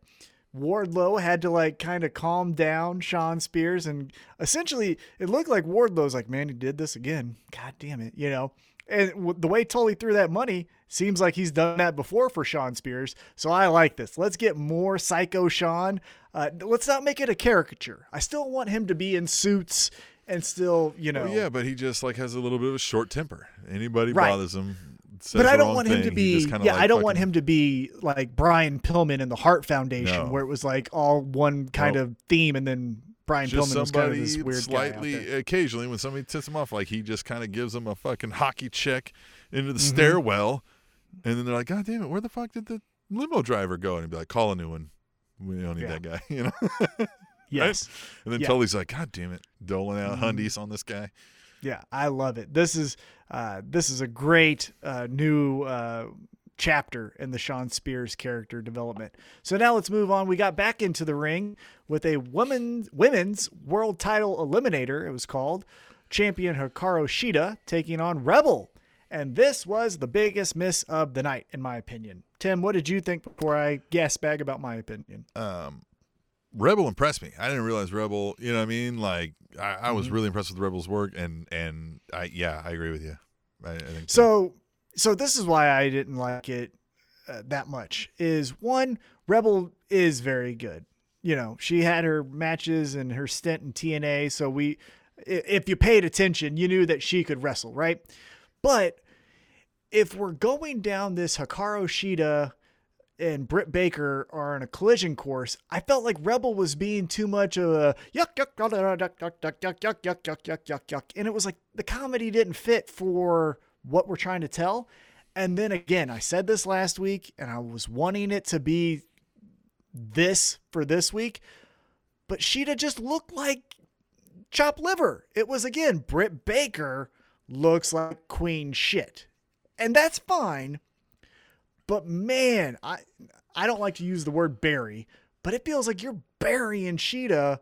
Wardlow 0.56 1.20
had 1.20 1.42
to 1.42 1.50
like 1.50 1.78
kind 1.78 2.04
of 2.04 2.14
calm 2.14 2.52
down 2.52 3.00
Shawn 3.00 3.40
Spears, 3.40 3.86
and 3.86 4.12
essentially 4.38 4.98
it 5.18 5.28
looked 5.28 5.48
like 5.48 5.64
Wardlow's 5.64 6.14
like, 6.14 6.28
man, 6.30 6.48
he 6.48 6.54
did 6.54 6.78
this 6.78 6.94
again. 6.96 7.36
God 7.50 7.74
damn 7.78 8.00
it, 8.00 8.14
you 8.16 8.30
know. 8.30 8.52
And 8.88 9.10
w- 9.12 9.34
the 9.38 9.48
way 9.48 9.64
Tully 9.64 9.94
threw 9.94 10.12
that 10.12 10.30
money 10.30 10.68
seems 10.88 11.20
like 11.20 11.34
he's 11.34 11.50
done 11.50 11.78
that 11.78 11.96
before 11.96 12.28
for 12.28 12.44
Shawn 12.44 12.74
Spears. 12.74 13.14
So 13.34 13.50
I 13.50 13.66
like 13.66 13.96
this. 13.96 14.16
Let's 14.18 14.36
get 14.36 14.56
more 14.56 14.98
Psycho 14.98 15.48
Sean. 15.48 16.00
Uh, 16.34 16.50
let's 16.60 16.86
not 16.86 17.02
make 17.02 17.18
it 17.20 17.28
a 17.28 17.34
caricature. 17.34 18.06
I 18.12 18.18
still 18.18 18.50
want 18.50 18.68
him 18.68 18.86
to 18.88 18.94
be 18.94 19.16
in 19.16 19.26
suits 19.26 19.90
and 20.28 20.44
still, 20.44 20.94
you 20.98 21.12
know. 21.12 21.24
Well, 21.24 21.32
yeah, 21.34 21.48
but 21.48 21.64
he 21.64 21.74
just 21.74 22.02
like 22.02 22.16
has 22.16 22.34
a 22.34 22.40
little 22.40 22.58
bit 22.58 22.68
of 22.68 22.74
a 22.74 22.78
short 22.78 23.10
temper. 23.10 23.48
Anybody 23.68 24.12
Right. 24.12 24.28
bothers 24.30 24.54
him. 24.54 24.76
Says 25.26 25.40
but 25.42 25.46
I 25.46 25.56
don't 25.56 25.74
want 25.74 25.88
him 25.88 25.98
to 26.02 26.04
thing, 26.04 26.14
be. 26.14 26.38
Yeah, 26.40 26.58
like, 26.58 26.82
I 26.82 26.86
don't 26.86 27.02
want 27.02 27.16
him 27.16 27.32
to 27.32 27.40
be 27.40 27.90
like 28.02 28.36
Brian 28.36 28.78
Pillman 28.78 29.20
in 29.20 29.30
the 29.30 29.36
Heart 29.36 29.64
Foundation, 29.64 30.26
No. 30.26 30.30
where 30.30 30.42
it 30.42 30.46
was 30.46 30.62
like 30.64 30.90
all 30.92 31.22
one 31.22 31.68
kind 31.70 31.94
No. 31.96 32.02
of 32.02 32.16
theme, 32.28 32.56
and 32.56 32.66
then 32.66 33.00
Brian 33.24 33.48
just 33.48 33.72
Pillman 33.74 33.80
was 33.80 33.90
kind 33.90 34.10
of 34.12 34.18
this 34.18 34.36
weird 34.36 34.56
guy 34.66 34.90
slightly 34.90 35.32
occasionally 35.32 35.86
when 35.86 35.96
somebody 35.96 36.24
tips 36.24 36.46
him 36.46 36.56
off 36.56 36.72
like 36.72 36.88
he 36.88 37.00
just 37.00 37.24
kind 37.24 37.42
of 37.42 37.52
gives 37.52 37.72
them 37.72 37.86
a 37.86 37.94
fucking 37.94 38.32
hockey 38.32 38.68
check 38.68 39.14
into 39.50 39.72
the 39.72 39.78
Mm-hmm. 39.78 39.88
stairwell 39.96 40.62
and 41.24 41.38
then 41.38 41.46
they're 41.46 41.54
like 41.54 41.68
god 41.68 41.86
damn 41.86 42.02
it 42.02 42.08
where 42.10 42.20
the 42.20 42.28
fuck 42.28 42.52
did 42.52 42.66
the 42.66 42.82
limo 43.10 43.40
driver 43.40 43.78
go 43.78 43.94
and 43.94 44.02
he'd 44.04 44.10
be 44.10 44.16
like 44.18 44.28
call 44.28 44.52
a 44.52 44.56
new 44.56 44.68
one 44.68 44.90
we 45.40 45.56
don't 45.62 45.76
need 45.76 45.84
Yeah. 45.84 45.88
that 45.98 46.02
guy 46.02 46.20
you 46.28 46.42
know 46.42 47.06
Yes, 47.48 47.88
and 48.24 48.34
then 48.34 48.40
Yeah. 48.42 48.48
Tully's 48.48 48.74
like 48.74 48.88
god 48.88 49.10
damn 49.10 49.32
it 49.32 49.40
doling 49.64 49.98
out 50.00 50.18
Mhm. 50.18 50.36
hundies 50.36 50.58
on 50.60 50.68
this 50.68 50.82
guy 50.82 51.10
yeah, 51.64 51.82
I 51.90 52.08
love 52.08 52.38
it. 52.38 52.52
This 52.52 52.76
is 52.76 52.96
uh, 53.30 53.62
this 53.68 53.90
is 53.90 54.00
a 54.00 54.06
great 54.06 54.72
uh, 54.82 55.06
new 55.10 55.62
uh, 55.62 56.06
chapter 56.56 57.14
in 57.18 57.30
the 57.30 57.38
Shawn 57.38 57.68
Spears 57.68 58.14
character 58.14 58.62
development. 58.62 59.14
So 59.42 59.56
now 59.56 59.74
let's 59.74 59.90
move 59.90 60.10
on. 60.10 60.28
We 60.28 60.36
got 60.36 60.56
back 60.56 60.82
into 60.82 61.04
the 61.04 61.14
ring 61.14 61.56
with 61.88 62.04
a 62.06 62.18
women's 62.18 62.92
women's 62.92 63.50
world 63.52 63.98
title 63.98 64.36
eliminator. 64.36 65.06
It 65.06 65.10
was 65.10 65.26
called 65.26 65.64
champion 66.10 66.56
Hikaru 66.56 67.06
Shida 67.06 67.58
taking 67.66 68.00
on 68.00 68.24
Rebel. 68.24 68.70
And 69.10 69.36
this 69.36 69.64
was 69.66 69.98
the 69.98 70.08
biggest 70.08 70.56
miss 70.56 70.82
of 70.84 71.14
the 71.14 71.22
night, 71.22 71.46
in 71.52 71.62
my 71.62 71.76
opinion. 71.76 72.24
Tim, 72.40 72.62
what 72.62 72.72
did 72.72 72.88
you 72.88 73.00
think 73.00 73.22
before 73.22 73.56
I 73.56 73.80
gas 73.90 74.16
bag 74.16 74.40
about 74.40 74.60
my 74.60 74.76
opinion? 74.76 75.24
um 75.36 75.82
Rebel 76.54 76.86
impressed 76.88 77.20
me. 77.22 77.32
I 77.38 77.48
didn't 77.48 77.64
realize 77.64 77.92
Rebel, 77.92 78.34
you 78.38 78.52
know 78.52 78.58
what 78.58 78.62
I 78.64 78.66
mean? 78.66 78.98
Like 78.98 79.34
I, 79.60 79.74
I 79.74 79.90
was 79.90 80.08
Mhm. 80.08 80.12
really 80.12 80.26
impressed 80.28 80.50
with 80.50 80.58
Rebel's 80.58 80.88
work 80.88 81.12
and 81.16 81.48
and 81.52 82.00
I 82.12 82.24
yeah, 82.32 82.62
I 82.64 82.70
agree 82.70 82.90
with 82.90 83.02
you. 83.02 83.16
I, 83.64 83.72
I 83.74 83.78
think 83.78 84.10
So, 84.10 84.54
so 84.96 85.14
this 85.14 85.36
is 85.36 85.44
why 85.44 85.70
I 85.70 85.88
didn't 85.90 86.16
like 86.16 86.48
it 86.48 86.72
uh, 87.28 87.42
that 87.48 87.66
much. 87.68 88.10
Is 88.18 88.50
one 88.60 88.98
Rebel 89.26 89.72
is 89.90 90.20
very 90.20 90.54
good. 90.54 90.84
You 91.22 91.34
know, 91.36 91.56
she 91.58 91.82
had 91.82 92.04
her 92.04 92.22
matches 92.22 92.94
and 92.94 93.12
her 93.12 93.26
stint 93.26 93.62
in 93.62 93.72
TNA, 93.72 94.30
so 94.30 94.50
we, 94.50 94.76
if 95.26 95.66
you 95.70 95.74
paid 95.76 96.04
attention, 96.04 96.58
you 96.58 96.68
knew 96.68 96.84
that 96.84 97.02
she 97.02 97.24
could 97.24 97.42
wrestle, 97.42 97.72
right? 97.72 97.98
But 98.60 99.00
if 99.90 100.14
we're 100.14 100.32
going 100.32 100.82
down 100.82 101.14
this 101.14 101.38
Hikaru 101.38 101.84
Shida 101.86 102.52
and 103.18 103.46
Britt 103.48 103.70
Baker 103.70 104.26
are 104.30 104.54
on 104.54 104.62
a 104.62 104.66
collision 104.66 105.16
course, 105.16 105.56
I 105.70 105.80
felt 105.80 106.04
like 106.04 106.16
Rebel 106.20 106.54
was 106.54 106.74
being 106.74 107.06
too 107.06 107.26
much 107.26 107.56
of 107.56 107.70
a 107.70 107.94
yuck 108.14 108.34
yuck 108.36 108.54
yuck 108.56 108.70
yuck 108.70 109.18
yuck 109.18 109.40
yuck 109.60 109.78
yuck 109.80 110.22
yuck 110.22 110.42
yuck 110.42 110.64
yuck 110.64 110.86
yuck 110.88 111.02
and 111.14 111.26
it 111.26 111.34
was 111.34 111.46
like 111.46 111.56
the 111.74 111.82
comedy 111.82 112.30
didn't 112.30 112.54
fit 112.54 112.88
for 112.88 113.58
what 113.82 114.08
we're 114.08 114.16
trying 114.16 114.40
to 114.40 114.48
tell. 114.48 114.88
And 115.36 115.58
then 115.58 115.72
again, 115.72 116.10
I 116.10 116.20
said 116.20 116.46
this 116.46 116.64
last 116.64 116.98
week, 116.98 117.34
and 117.38 117.50
I 117.50 117.58
was 117.58 117.88
wanting 117.88 118.30
it 118.30 118.44
to 118.46 118.60
be 118.60 119.02
this 119.92 120.58
for 120.70 120.84
this 120.84 121.12
week, 121.12 121.40
but 122.28 122.40
Shida 122.40 122.76
just 122.76 123.00
looked 123.00 123.32
like 123.32 123.62
chopped 124.50 124.80
liver. 124.80 125.26
It 125.34 125.48
was 125.48 125.64
again 125.64 125.98
Britt 125.98 126.44
Baker 126.44 127.10
looks 127.48 127.92
like 127.92 128.28
queen 128.28 128.72
shit, 128.72 129.26
and 129.78 129.94
that's 129.94 130.18
fine. 130.18 130.80
But 131.86 132.06
man, 132.06 132.78
I 132.82 132.98
I 133.54 133.66
don't 133.66 133.80
like 133.80 133.96
to 133.96 134.04
use 134.04 134.24
the 134.24 134.30
word 134.30 134.60
bury, 134.60 135.06
but 135.42 135.54
it 135.54 135.64
feels 135.64 135.86
like 135.86 136.02
you're 136.02 136.20
burying 136.38 136.96
Shida 136.96 137.58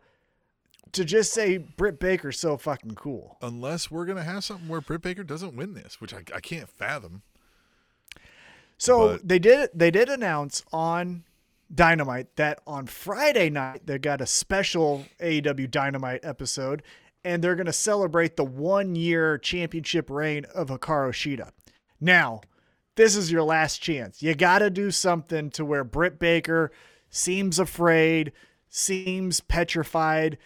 to 0.93 1.05
just 1.05 1.33
say 1.33 1.57
Britt 1.59 1.99
Baker's 1.99 2.39
so 2.39 2.57
fucking 2.57 2.95
cool. 2.95 3.39
unless 3.43 3.91
we're 3.91 4.05
gonna 4.05 4.23
have 4.25 4.45
something 4.45 4.69
where 4.69 4.81
Britt 4.81 5.03
Baker 5.03 5.25
doesn't 5.25 5.57
win 5.57 5.75
this, 5.75 6.01
which 6.01 6.13
I, 6.15 6.23
I 6.35 6.41
can't 6.41 6.69
fathom. 6.69 7.23
So 8.79 9.09
But- 9.19 9.29
they 9.29 9.39
did 9.39 9.71
they 9.75 9.91
did 9.91 10.09
announce 10.09 10.63
on 10.73 11.25
Dynamite 11.75 12.37
that 12.37 12.61
on 12.67 12.87
Friday 12.87 13.49
night 13.49 13.87
they 13.87 13.99
got 13.99 14.21
a 14.21 14.27
special 14.27 15.07
AEW 15.21 15.71
Dynamite 15.71 16.21
episode, 16.23 16.83
and 17.25 17.43
they're 17.43 17.55
going 17.57 17.67
to 17.67 17.73
celebrate 17.73 18.37
the 18.37 18.45
one 18.45 18.95
year 18.95 19.39
championship 19.39 20.11
reign 20.11 20.45
of 20.55 20.69
Hikaru 20.69 21.11
Shida. 21.13 21.51
Now, 22.01 22.43
this 22.97 23.17
is 23.17 23.33
your 23.33 23.43
last 23.43 23.79
chance. 23.79 24.23
You 24.23 24.35
got 24.35 24.59
to 24.59 24.71
do 24.71 24.91
something 24.91 25.51
to 25.51 25.65
where 25.65 25.85
Britt 25.85 26.19
Baker 26.19 26.71
seems 27.09 27.59
afraid, 27.59 28.33
seems 28.69 29.41
petrified, 29.41 30.39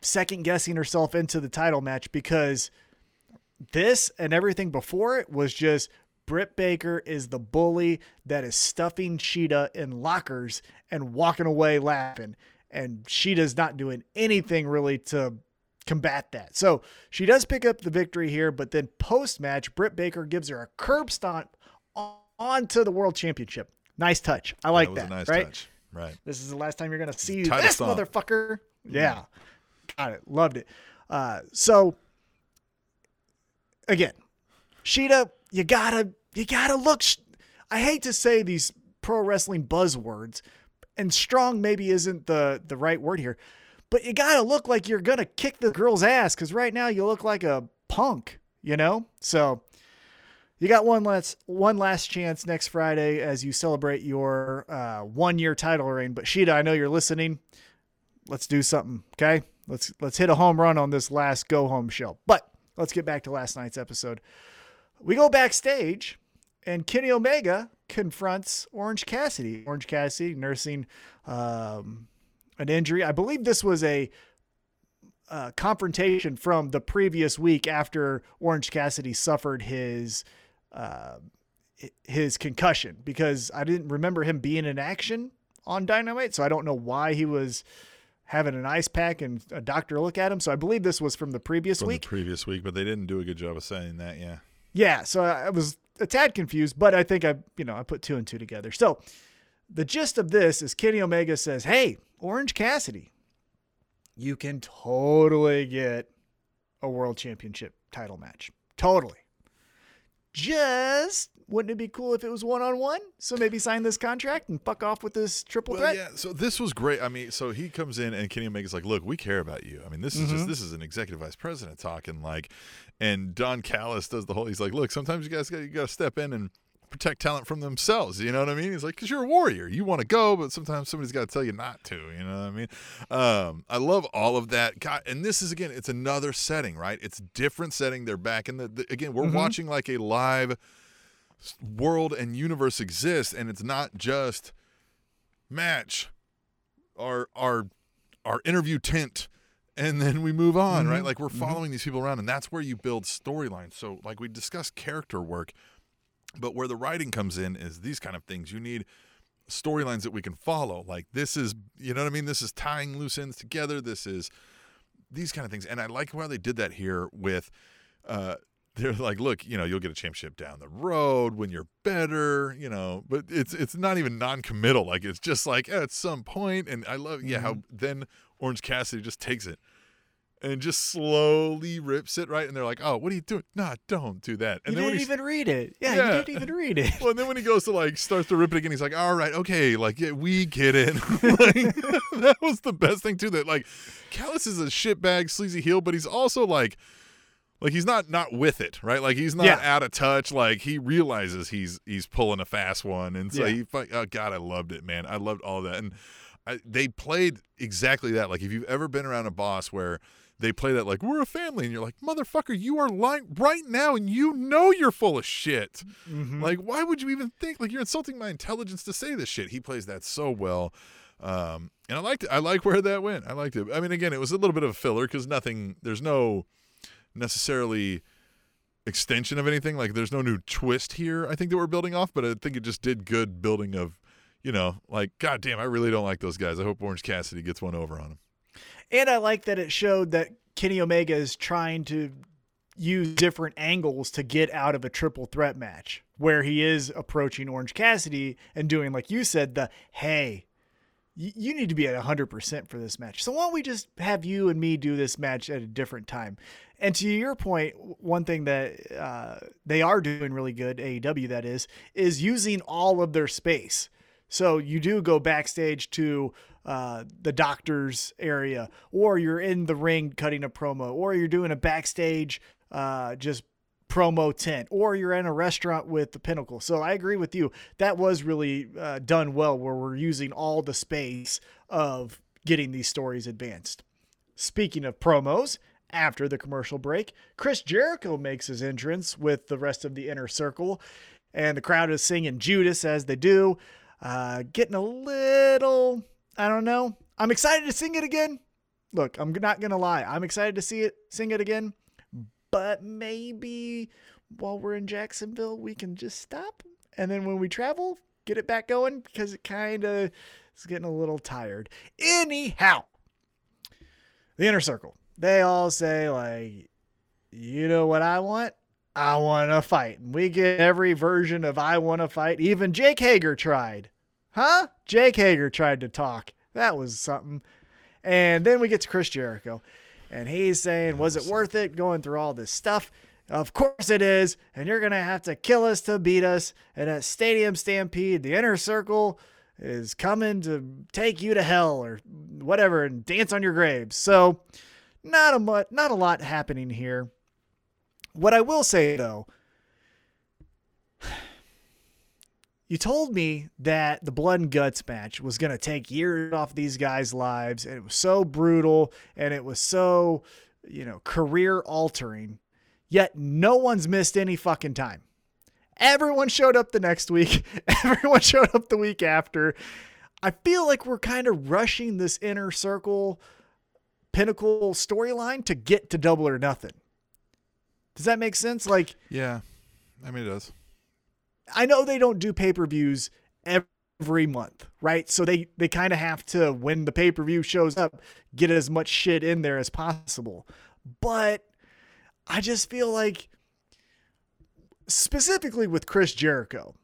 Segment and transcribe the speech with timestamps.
[0.00, 2.70] second guessing herself into the title match because
[3.72, 5.90] this and everything before it was just
[6.26, 12.36] Britt Baker is the bully that is stuffing Shida in lockers and walking away laughing.
[12.70, 15.36] And Shida's not doing anything really to
[15.86, 16.54] combat that.
[16.54, 20.50] So she does pick up the victory here, but then post match, Britt Baker gives
[20.50, 21.56] her a curb stomp
[22.38, 23.70] onto the world championship.
[23.96, 24.54] Nice touch.
[24.64, 25.08] I like that.
[25.08, 25.46] that nice right?
[25.46, 25.68] touch.
[25.92, 26.16] Right.
[26.24, 28.58] This is the last time you're going to see Title this motherfucker.
[28.88, 29.24] Yeah.
[29.96, 30.22] Got it.
[30.26, 30.68] Loved it.
[31.10, 31.94] Uh, so
[33.88, 34.12] again,
[34.84, 37.02] Shida, you gotta, you gotta look.
[37.02, 37.16] sh-
[37.70, 38.72] I hate to say these
[39.02, 40.42] pro wrestling buzzwords,
[40.96, 43.36] and strong maybe isn't the the right word here,
[43.90, 47.06] but you gotta look like you're gonna kick the girl's ass because right now you
[47.06, 49.06] look like a punk, you know.
[49.20, 49.62] So
[50.58, 55.38] you got one last one last chance next Friday as you celebrate your uh, one
[55.38, 56.12] year title reign.
[56.12, 57.38] But Shida, I know you're listening.
[58.28, 59.44] Let's do something, okay?
[59.66, 62.18] Let's let's hit a home run on this last go home show.
[62.26, 64.20] But let's get back to last night's episode.
[65.00, 66.18] We go backstage,
[66.66, 69.64] and Kenny Omega confronts Orange Cassidy.
[69.66, 70.86] Orange Cassidy nursing
[71.26, 72.08] um,
[72.58, 73.04] an injury.
[73.04, 74.10] I believe this was a
[75.30, 80.24] uh, confrontation from the previous week after Orange Cassidy suffered his
[80.72, 81.16] uh,
[82.04, 85.30] his concussion because I didn't remember him being in action
[85.66, 87.62] on Dynamite, so I don't know why he was
[88.24, 90.40] having an ice pack and a doctor look at him.
[90.40, 92.02] So I believe this was from the previous From week.
[92.02, 94.18] the previous week, but they didn't do a good job of saying that.
[94.18, 94.38] Yeah.
[94.72, 97.82] Yeah, so I I was a tad confused, but I think I, you know, I
[97.82, 98.70] put two and two together.
[98.70, 98.98] So
[99.68, 103.12] the gist of this is Kenny Omega says, "Hey, Orange Cassidy,
[104.14, 106.10] you can totally get
[106.82, 108.50] a world championship title match.
[108.76, 109.18] Totally.
[110.38, 113.00] Just wouldn't it be cool if it was one on one?
[113.18, 115.96] So maybe sign this contract and fuck off with this triple Well, threat.
[115.96, 116.08] yeah.
[116.14, 117.02] So this was great.
[117.02, 119.82] I mean, so he comes in and Kenny Omega's like, "Look, we care about you.
[119.84, 120.36] I mean, this is Mm-hmm.
[120.36, 122.52] just this is an executive vice president talking like."
[123.00, 124.46] And Don Callis does the whole.
[124.46, 126.50] He's like, "Look, sometimes you guys got you got to step in and
[126.90, 128.20] protect talent from themselves.
[128.20, 129.68] You know what I mean?" He's like, "Cause you're a warrior.
[129.68, 131.96] You want to go, but sometimes somebody's got to tell you not to.
[131.96, 132.68] You know what I mean?"
[133.10, 134.80] Um, I love all of that.
[134.80, 136.98] God, and this is again, it's another setting, right?
[137.02, 138.04] It's different setting.
[138.04, 139.12] They're back in the, the again.
[139.12, 139.36] We're mm-hmm.
[139.36, 140.56] watching like a live
[141.60, 144.52] world and universe exist and it's not just
[145.48, 146.10] match
[146.98, 147.68] our our
[148.24, 149.28] our interview tent
[149.76, 151.06] and then we move on right mm-hmm.
[151.06, 151.38] like we're mm-hmm.
[151.38, 155.20] following these people around and that's where you build storylines so like we discussed character
[155.20, 155.52] work
[156.38, 158.52] but where the writing comes in is these kind of things.
[158.52, 158.84] You need
[159.48, 160.84] storylines that we can follow.
[160.86, 162.26] Like this is you know what i mean?
[162.26, 163.80] This is tying loose ends together.
[163.80, 164.30] This is
[165.10, 165.64] these kind of things.
[165.64, 167.50] And I like how they did that here with
[168.06, 168.36] uh
[168.78, 172.54] they're like, look, you know, you'll get a championship down the road when you're better,
[172.56, 174.86] you know, but it's it's not even non-committal.
[174.86, 178.04] Like it's just like at some point, and I love yeah how then
[178.38, 179.58] Orange Cassidy just takes it
[180.42, 183.42] and just slowly rips it right, and they're like, oh, what are you doing?
[183.54, 184.60] Nah, don't do that.
[184.64, 185.76] And you then didn't even read it.
[185.80, 186.06] Yeah, Yeah.
[186.18, 186.92] you didn't even read it.
[187.00, 188.96] well, and then when he goes to like starts to rip it again, he's like,
[188.96, 191.74] "All right, okay, like yeah, we get it." like,
[192.20, 193.30] that was the best thing too.
[193.30, 193.66] That like,
[194.10, 196.76] Callis is a shitbag, sleazy heel, but he's also like,
[197.60, 199.02] like he's not not with it, right?
[199.02, 199.58] Like he's not Yeah.
[199.62, 200.30] out of touch.
[200.32, 204.36] Like he realizes he's he's pulling a fast one, and so he, oh god, I
[204.36, 205.06] loved it, man.
[205.06, 205.92] I loved all that, and
[206.46, 208.30] I, they played exactly that.
[208.30, 209.98] Like if you've ever been around a boss where
[210.40, 213.64] they play that like we're a family and you're like motherfucker you are lying right
[213.66, 215.82] now and you know you're full of shit.
[216.08, 216.42] Mm-hmm.
[216.42, 219.50] like why would you even think like you're insulting my intelligence to say this shit?
[219.50, 220.72] He plays that so well.
[221.20, 222.28] Um and i liked it.
[222.30, 223.26] I like where that went.
[223.26, 223.66] I liked it.
[223.72, 226.46] I mean again it was a little bit of a filler because nothing there's no
[227.14, 228.02] necessarily
[228.86, 229.76] extension of anything.
[229.76, 232.56] Like there's no new twist here i think that we're building off but i think
[232.56, 233.98] it just did good building of
[234.42, 236.60] you know like god damn i really don't like those guys.
[236.60, 238.18] I hope orange cassidy gets one over on him
[238.90, 242.10] And I like that it showed that Kenny Omega is trying to
[242.76, 247.48] use different angles to get out of a triple threat match where he is approaching
[247.48, 250.46] Orange Cassidy and doing, like you said, the hey,
[251.20, 253.24] you need to be at 100% for this match.
[253.24, 256.06] So why don't we just have you and me do this match at a different
[256.06, 256.36] time?
[256.78, 261.66] And to your one thing that uh, they are doing really good, AEW that is,
[261.92, 263.90] is using all of their space.
[264.28, 266.32] So you do go backstage to
[266.64, 271.50] uh, the doctor's area, or you're in the ring cutting a promo, or you're doing
[271.50, 273.42] a backstage uh, just
[273.88, 276.60] promo tent, or you're in a restaurant with the Pinnacle.
[276.60, 277.50] So I agree with you.
[277.78, 282.88] That was really uh, done well, where we're using all the space of getting these
[282.88, 283.82] stories advanced.
[284.36, 285.58] Speaking of promos,
[285.90, 290.28] after the commercial break, Chris Jericho makes his entrance with the rest of the inner
[290.28, 290.82] circle,
[291.32, 293.56] and the crowd is singing Judas as they do.
[294.00, 296.04] Uh, getting a little,
[296.36, 296.96] I don't know.
[297.16, 298.38] I'm excited to sing it again.
[298.92, 300.02] Look, I'm not gonna lie.
[300.02, 301.74] I'm excited to see it, sing it again.
[302.50, 303.90] But maybe
[304.38, 306.62] while we're in Jacksonville, we can just stop,
[306.96, 310.10] and then when we travel, get it back going because it kind of
[310.56, 311.68] is getting a little tired.
[311.98, 312.84] Anyhow,
[314.36, 314.96] the inner circle.
[315.18, 316.70] They all say like,
[317.30, 318.54] you know what I want?
[318.98, 320.00] I want to fight.
[320.00, 322.40] And we get every version of I want to fight.
[322.40, 323.90] Even Jake Hager tried.
[324.32, 324.66] Huh?
[324.86, 326.32] Jake Hager tried to talk.
[326.52, 327.42] That was something.
[328.02, 329.62] And then we get to Chris Jericho.
[330.10, 332.90] And he's saying, Was it worth it going through all this stuff?
[333.30, 334.36] Of course it is.
[334.56, 336.52] And you're going to have to kill us to beat us.
[336.74, 339.20] And at Stadium Stampede, the inner circle
[339.60, 342.00] is coming to take you to hell or
[342.40, 343.96] whatever and dance on your graves.
[343.96, 344.40] So,
[345.04, 347.10] not a much, not a lot happening here.
[348.12, 349.26] What I will say though,
[352.68, 356.54] you told me that the blood and guts match was going to take years off
[356.54, 360.22] these guys' lives and it was so brutal and it was so,
[360.66, 362.38] you know, career altering.
[362.90, 365.02] Yet no one's missed any fucking time.
[365.76, 367.44] Everyone showed up the next week.
[367.84, 369.54] Everyone showed up the week after.
[370.22, 373.20] I feel like we're kind of rushing this inner circle
[374.12, 376.72] pinnacle storyline to get to double or nothing.
[377.98, 378.64] Does that make sense?
[378.64, 379.40] Like, Yeah,
[380.06, 380.52] I mean it does.
[381.52, 383.10] I know they don't do pay per views
[383.44, 385.10] every month, right?
[385.10, 388.00] So they they kind of have to when the pay per view shows up,
[388.36, 390.46] get as much shit in there as possible.
[391.00, 391.44] But
[392.28, 393.28] I just feel like
[394.86, 396.76] specifically with Chris Jericho,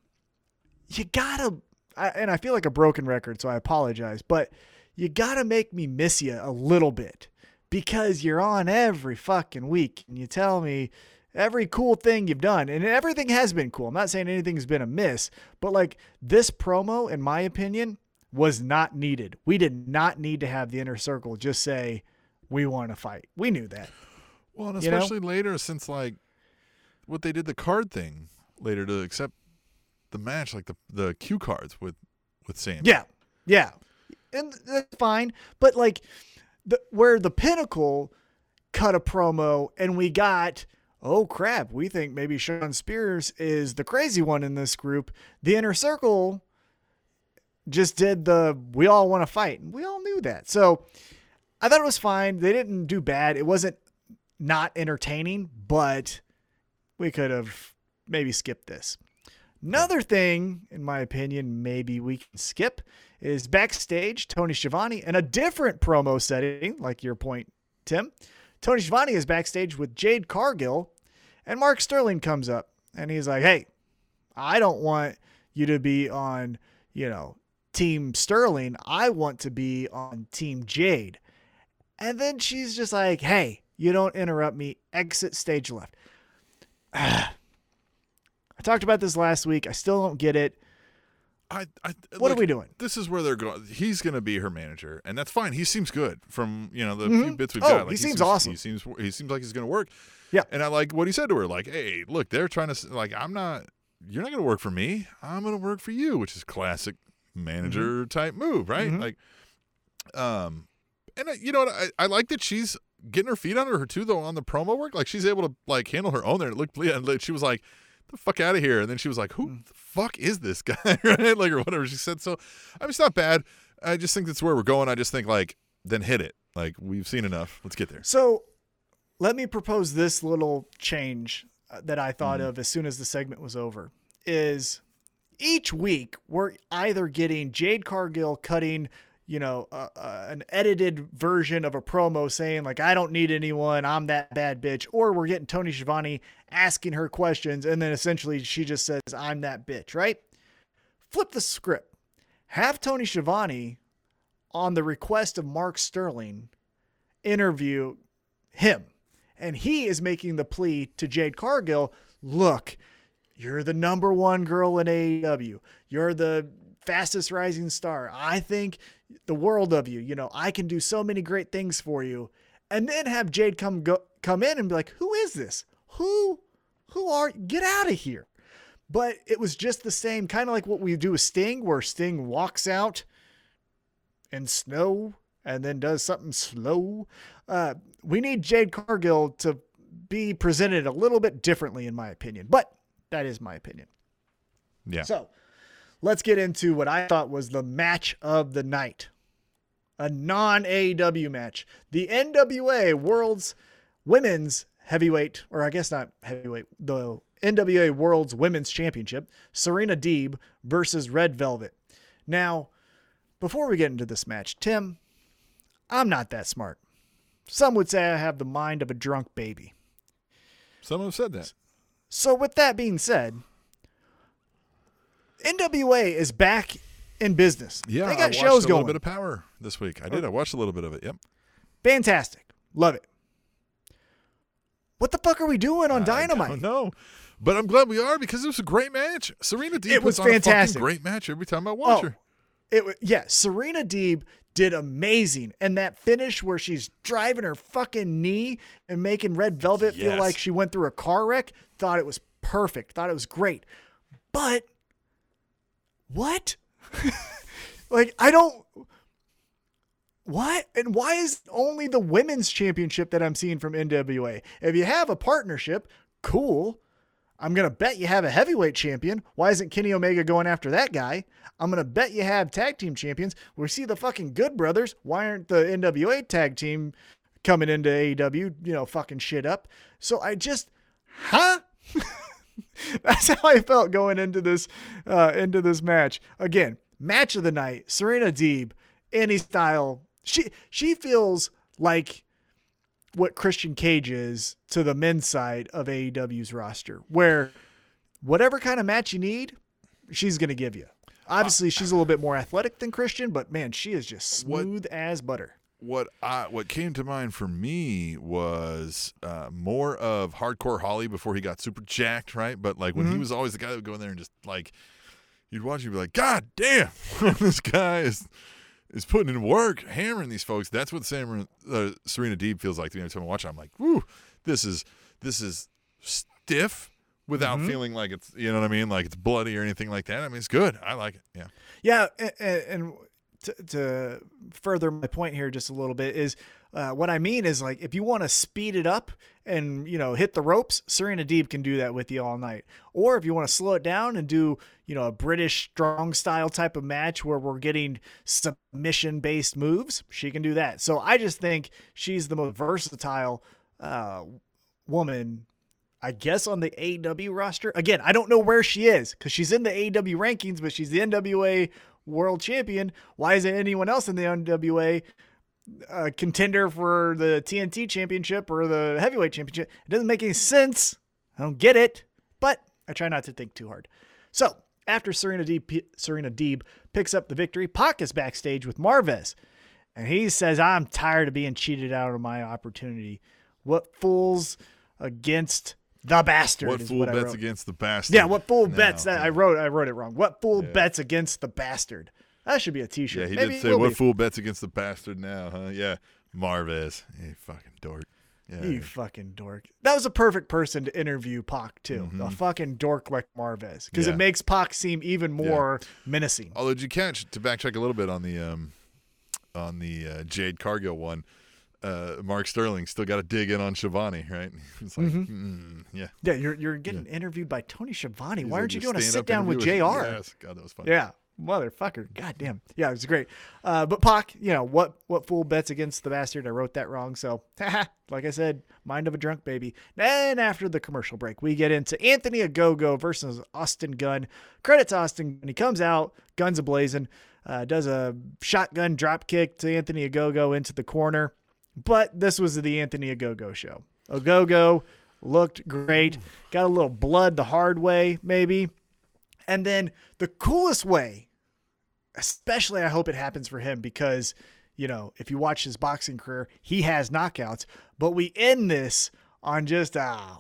[0.89, 1.59] you gotta,
[1.97, 4.51] I, and I feel like a broken record, so I apologize, but
[4.97, 7.29] you gotta make me miss you a little bit
[7.75, 10.93] because you're on every fucking week and you tell me
[11.35, 13.89] every cool thing you've done and everything has been cool.
[13.89, 15.29] I'm not saying anything's been amiss,
[15.61, 17.99] but like this promo, in my opinion,
[18.33, 19.39] was not needed.
[19.45, 22.05] We did not need to have the inner circle just say,
[22.49, 23.27] we want to fight.
[23.37, 23.91] We knew that.
[24.55, 24.99] Well, and You know?
[24.99, 26.15] especially later, since like
[27.07, 28.29] what they did the card thing
[28.61, 29.35] later to accept
[30.13, 31.97] the match, like the the cue cards with
[32.47, 32.83] with Sam.
[32.85, 33.03] Yeah.
[33.47, 33.73] Yeah.
[34.33, 35.33] And that's fine.
[35.59, 36.03] But like
[36.67, 38.13] the where the pinnacle
[38.73, 40.67] cut a promo and we got,
[41.03, 45.11] oh crap, we think maybe Shawn Spears is the crazy one in this group.
[45.43, 46.43] The inner circle
[47.69, 49.61] just did the we all want to fight.
[49.61, 50.49] And we all knew that.
[50.49, 50.85] So
[51.61, 52.41] I thought it was fine.
[52.41, 53.37] They didn't do bad.
[53.37, 53.77] It wasn't
[54.39, 56.21] not entertaining, but
[56.99, 57.75] we could have
[58.07, 58.99] maybe skipped this.
[59.65, 62.83] Another thing, in my opinion, maybe we can skip
[63.23, 67.51] is backstage Tony Schiavone in a different promo setting, like your point,
[67.87, 68.13] Tim.
[68.61, 70.91] Tony Schiavone is backstage with Jade Cargill,
[71.47, 73.65] and Mark Sterling comes up and he's like, Hey,
[74.37, 75.17] I don't want
[75.55, 76.59] you to be on,
[76.93, 77.37] you know,
[77.73, 78.77] Team Sterling.
[78.85, 81.19] I want to be on Team Jade.
[81.99, 84.77] And then she's just like, Hey, you don't interrupt me.
[84.93, 85.97] Exit stage left.
[88.65, 89.67] Talked about this last week.
[89.67, 90.57] I still don't get it.
[91.51, 92.69] I, I What are we doing?
[92.79, 93.65] This is where they're going.
[93.67, 95.53] He's going to be her manager, and that's fine.
[95.53, 97.25] He seems good from you know the Mhm.
[97.25, 97.91] few bits we've Oh, got.
[97.91, 98.53] he seems awesome.
[98.53, 99.89] He seems he seems like he's going to work.
[100.33, 100.43] Yeah.
[100.51, 101.47] and I like what he said to her.
[101.47, 103.67] Like, hey, look, they're trying to like I'm not.
[104.09, 105.07] You're not going to work for me.
[105.23, 106.97] I'm going to work for you, which is classic
[107.35, 108.91] manager type move, right?
[108.91, 109.01] Mhm.
[109.01, 109.17] Like,
[110.15, 110.67] um,
[111.17, 111.69] and I, you know what?
[111.75, 112.77] I, I like that she's
[113.11, 114.95] getting her feet under her too, though, on the promo work.
[114.95, 116.49] Like, she's able to like handle her own there.
[116.51, 117.63] It looked, yeah, she was like,
[118.11, 119.67] "The fuck out of here!" And then she was like, "Who Mm.
[119.67, 121.37] the fuck is this guy?" right?
[121.37, 122.21] Like, or whatever she said.
[122.21, 122.39] So,
[122.81, 123.43] I mean, it's not bad.
[123.83, 124.89] I just think that's where we're going.
[124.89, 126.35] I just think like, then hit it.
[126.57, 127.61] Like, we've seen enough.
[127.65, 128.03] Let's get there.
[128.03, 128.45] So
[129.21, 133.05] let me propose this little change uh, that I thought of as soon as the
[133.05, 133.91] segment was over
[134.27, 134.81] is
[135.39, 138.89] each week we're either getting Jade Cargill cutting,
[139.27, 143.31] you know, uh, uh, an edited version of a promo saying like I don't need
[143.31, 146.21] anyone, I'm that bad bitch, or we're getting Tony Schiavone
[146.51, 150.19] asking her questions and then essentially she just says I'm that bitch, right?
[151.11, 151.95] Flip the script.
[152.49, 153.79] Have Tony Schiavone
[154.53, 156.49] on the request of Mark Sterling
[157.25, 157.97] interview
[158.51, 158.85] him.
[159.37, 162.77] And he is making the plea to Jade Cargill look,
[163.35, 165.59] you're the number one girl in AEW.
[165.89, 166.49] You're the
[166.87, 168.11] fastest rising star.
[168.13, 168.79] I think
[169.27, 170.01] the world of you.
[170.01, 172.31] You know, I can do so many great things for you.
[172.71, 175.65] And then have Jade come go come in and be like, who is this?
[175.89, 176.41] Who
[176.93, 178.27] who are get out of here?
[178.91, 181.83] But it was just the same, kind of like what we do with Sting, where
[181.83, 183.05] Sting walks out
[184.31, 185.15] in snow
[185.45, 187.09] and then does something slow.
[187.49, 189.59] Uh, we need Jade Cargill to
[190.09, 192.47] be presented a little bit differently, in my opinion.
[192.49, 192.71] But
[193.11, 193.89] that is my opinion.
[194.87, 195.03] Yeah.
[195.03, 195.29] So
[196.05, 199.09] let's get into what I thought was the match of the night
[199.99, 201.67] a non AEW match.
[201.93, 203.55] The NWA World's
[204.05, 211.11] Women's Heavyweight, or I guess not heavyweight, the NWA World's Women's Championship, Serena Deeb versus
[211.11, 211.73] Red Velvet.
[212.27, 212.69] Now,
[213.41, 214.99] before we get into this match, Tim,
[215.89, 216.79] I'm not that smart.
[217.47, 219.75] Some would say I have the mind of a drunk baby.
[220.83, 221.53] Some have said that.
[222.09, 223.43] So, with that being said,
[225.45, 226.77] NWA is back
[227.21, 227.83] in business.
[227.87, 228.79] Yeah, they I got watched shows a going.
[228.81, 230.05] little bit of Power this week.
[230.05, 230.25] I did.
[230.25, 231.05] I watched a little bit of it.
[231.05, 231.17] Yep.
[231.83, 232.47] Fantastic.
[232.75, 233.05] Love it.
[234.99, 236.49] What the fuck are we doing on I Dynamite?
[236.49, 236.91] don't know.
[237.41, 239.33] But I'm glad we are because it was a great match.
[239.43, 240.81] Serena Deeb It was puts on a fantastic.
[240.81, 242.17] great match every time I oh, watch Oh, her.
[242.71, 244.23] It wa- yeah, Serena Deeb
[244.55, 249.95] did amazing, and that finish where she's driving her fucking knee and making Red Velvet
[249.97, 251.53] feel like she went through a car wreck.
[251.79, 252.93] Thought it was perfect.
[252.93, 253.67] Thought it was great,
[254.33, 254.65] but
[256.09, 256.57] what?
[257.91, 258.65] like I don't.
[260.25, 264.41] What and why is only the women's championship that I'm seeing from NWA?
[264.63, 265.89] If you have a partnership,
[266.23, 266.81] cool.
[267.39, 269.23] I'm gonna bet you have a heavyweight champion.
[269.35, 271.25] Why isn't Kenny Omega going after that guy?
[271.59, 273.35] I'm gonna bet you have tag team champions.
[273.57, 274.95] We see the fucking Good Brothers.
[275.03, 276.93] Why aren't the NWA tag team
[277.43, 278.55] coming into AEW?
[278.65, 279.69] You know, fucking shit up.
[279.99, 280.71] So I just,
[281.27, 281.61] huh?
[283.03, 284.69] That's how I felt going into this
[285.07, 286.21] uh, into this match.
[286.39, 287.91] Again, match of the night.
[287.91, 288.73] Serena Deeb,
[289.13, 290.03] any style.
[290.23, 292.23] She she feels like
[293.15, 297.53] what Christian Cage is to the men's side of AEW's roster, where
[298.23, 299.57] whatever kind of match you need,
[300.11, 300.87] she's going to give you.
[301.29, 304.63] Obviously, she's a little bit more athletic than Christian, but man, she is just What-
[304.63, 305.57] smooth as butter.
[305.85, 311.35] What I what came to mind for me was uh, more of hardcore Holly before
[311.35, 312.61] he got super jacked, right?
[312.61, 314.31] But like when he was always the guy that would go in there and just
[314.47, 314.73] like
[315.51, 316.89] you'd watch, you'd be like, God damn,
[317.39, 318.27] this guy is
[318.93, 320.69] is putting in work, hammering these folks.
[320.69, 323.43] That's what Sam, uh, Serena Deeb feels like to me every time I watch.
[323.43, 323.49] her.
[323.51, 324.05] I'm like, woo,
[324.45, 324.85] this is
[325.21, 325.69] this is
[326.01, 326.91] stiff
[327.27, 330.07] without feeling like it's you know what I mean, like it's bloody or anything like
[330.07, 330.23] that.
[330.23, 330.79] I mean, it's good.
[330.85, 331.23] I like it.
[331.35, 331.47] Yeah.
[331.83, 332.93] Yeah, a- a- and
[333.45, 334.21] to, to
[334.53, 336.37] further my point here just a little bit is
[336.73, 339.13] uh, what I mean is like if you want to speed it up
[339.47, 342.65] and you know hit the ropes, Serena Deeb can do that with you all night.
[342.93, 346.13] Or if you want to slow it down and do you know a British strong
[346.15, 350.81] style type of match where we're getting submission based moves, she can do that.
[350.81, 353.43] So I just think she's the most versatile
[353.79, 354.25] uh,
[354.87, 355.47] woman
[356.05, 357.73] I guess on the AEW roster.
[357.75, 360.91] Again, I don't know where she is because she's in the AEW rankings, but she's
[360.91, 361.71] the NWA
[362.07, 362.93] world champion.
[363.17, 365.03] Why isn't anyone else in the NWA
[365.89, 369.71] uh, contender for the TNT championship or the heavyweight championship?
[369.87, 370.97] It doesn't make any sense.
[371.39, 372.05] I don't get it,
[372.41, 373.89] but I try not to think too hard.
[374.31, 379.35] So after Serena Deeb, Serena Deeb picks up the victory, Pac is backstage with Marvez.
[379.97, 383.21] And he says, I'm tired of being cheated out of my opportunity.
[383.63, 384.59] What fools
[384.99, 386.69] against the bastard?
[386.69, 388.15] What is fool what bets against the bastard?
[388.15, 389.25] Yeah, what fool No, bets that yeah.
[389.27, 390.15] I wrote I wrote it wrong.
[390.15, 392.11] What fool bets against the bastard?
[392.45, 393.23] That should be a t-shirt.
[393.23, 393.95] Yeah, he Maybe did say, "What be.
[393.95, 395.69] fool bets against the bastard now?" Huh?
[395.73, 395.97] Yeah,
[396.37, 398.05] Marvez, you fucking dork.
[398.51, 399.69] Yeah, You fucking dork.
[399.85, 402.11] That was a perfect person to interview Pac too.
[402.21, 404.09] A fucking dork like Marvez, because Mm-hmm.
[404.11, 404.15] Yeah.
[404.15, 406.53] it makes Pac seem even more menacing.
[406.55, 408.73] Although, did you catch to backtrack a little bit on the um,
[409.55, 411.25] on the uh, Jade Cargill one?
[411.85, 414.51] Uh, Mark Sterling still got to dig in on Schiavone, right?
[414.81, 416.07] It's like, mm, yeah.
[416.23, 417.93] Yeah, you're you're getting interviewed by Tony.
[417.93, 419.71] He's Why aren't you doing a sit down with Jr?
[419.71, 420.87] Yes, God, that was fun.
[420.87, 421.11] Yeah,
[421.41, 422.13] motherfucker.
[422.15, 422.63] God damn.
[422.75, 423.29] Yeah, it was great.
[423.63, 424.95] Uh, but Pac, you know what?
[425.09, 426.47] What fool bets against the bastard?
[426.47, 427.17] I wrote that wrong.
[427.17, 427.43] So,
[428.11, 429.75] like I said, mind of a drunk baby.
[429.97, 434.27] Then after the commercial break, we get into Anthony Ogogo versus Austin Gunn.
[434.63, 437.09] Credits Austin, and he comes out, guns a blazing,
[437.47, 441.35] uh, does a shotgun drop kick to Anthony Ogogo into the corner.
[441.77, 443.83] But this was the Anthony Ogogo show.
[444.09, 444.83] Ogogo
[445.23, 446.19] looked great.
[446.51, 448.71] Got a little blood the hard way, maybe.
[449.49, 451.29] And then the coolest way,
[452.15, 454.35] especially I hope it happens for him because,
[454.77, 457.67] you know, if you watch his boxing career, he has knockouts.
[457.99, 459.11] But we end this
[459.43, 460.39] on just a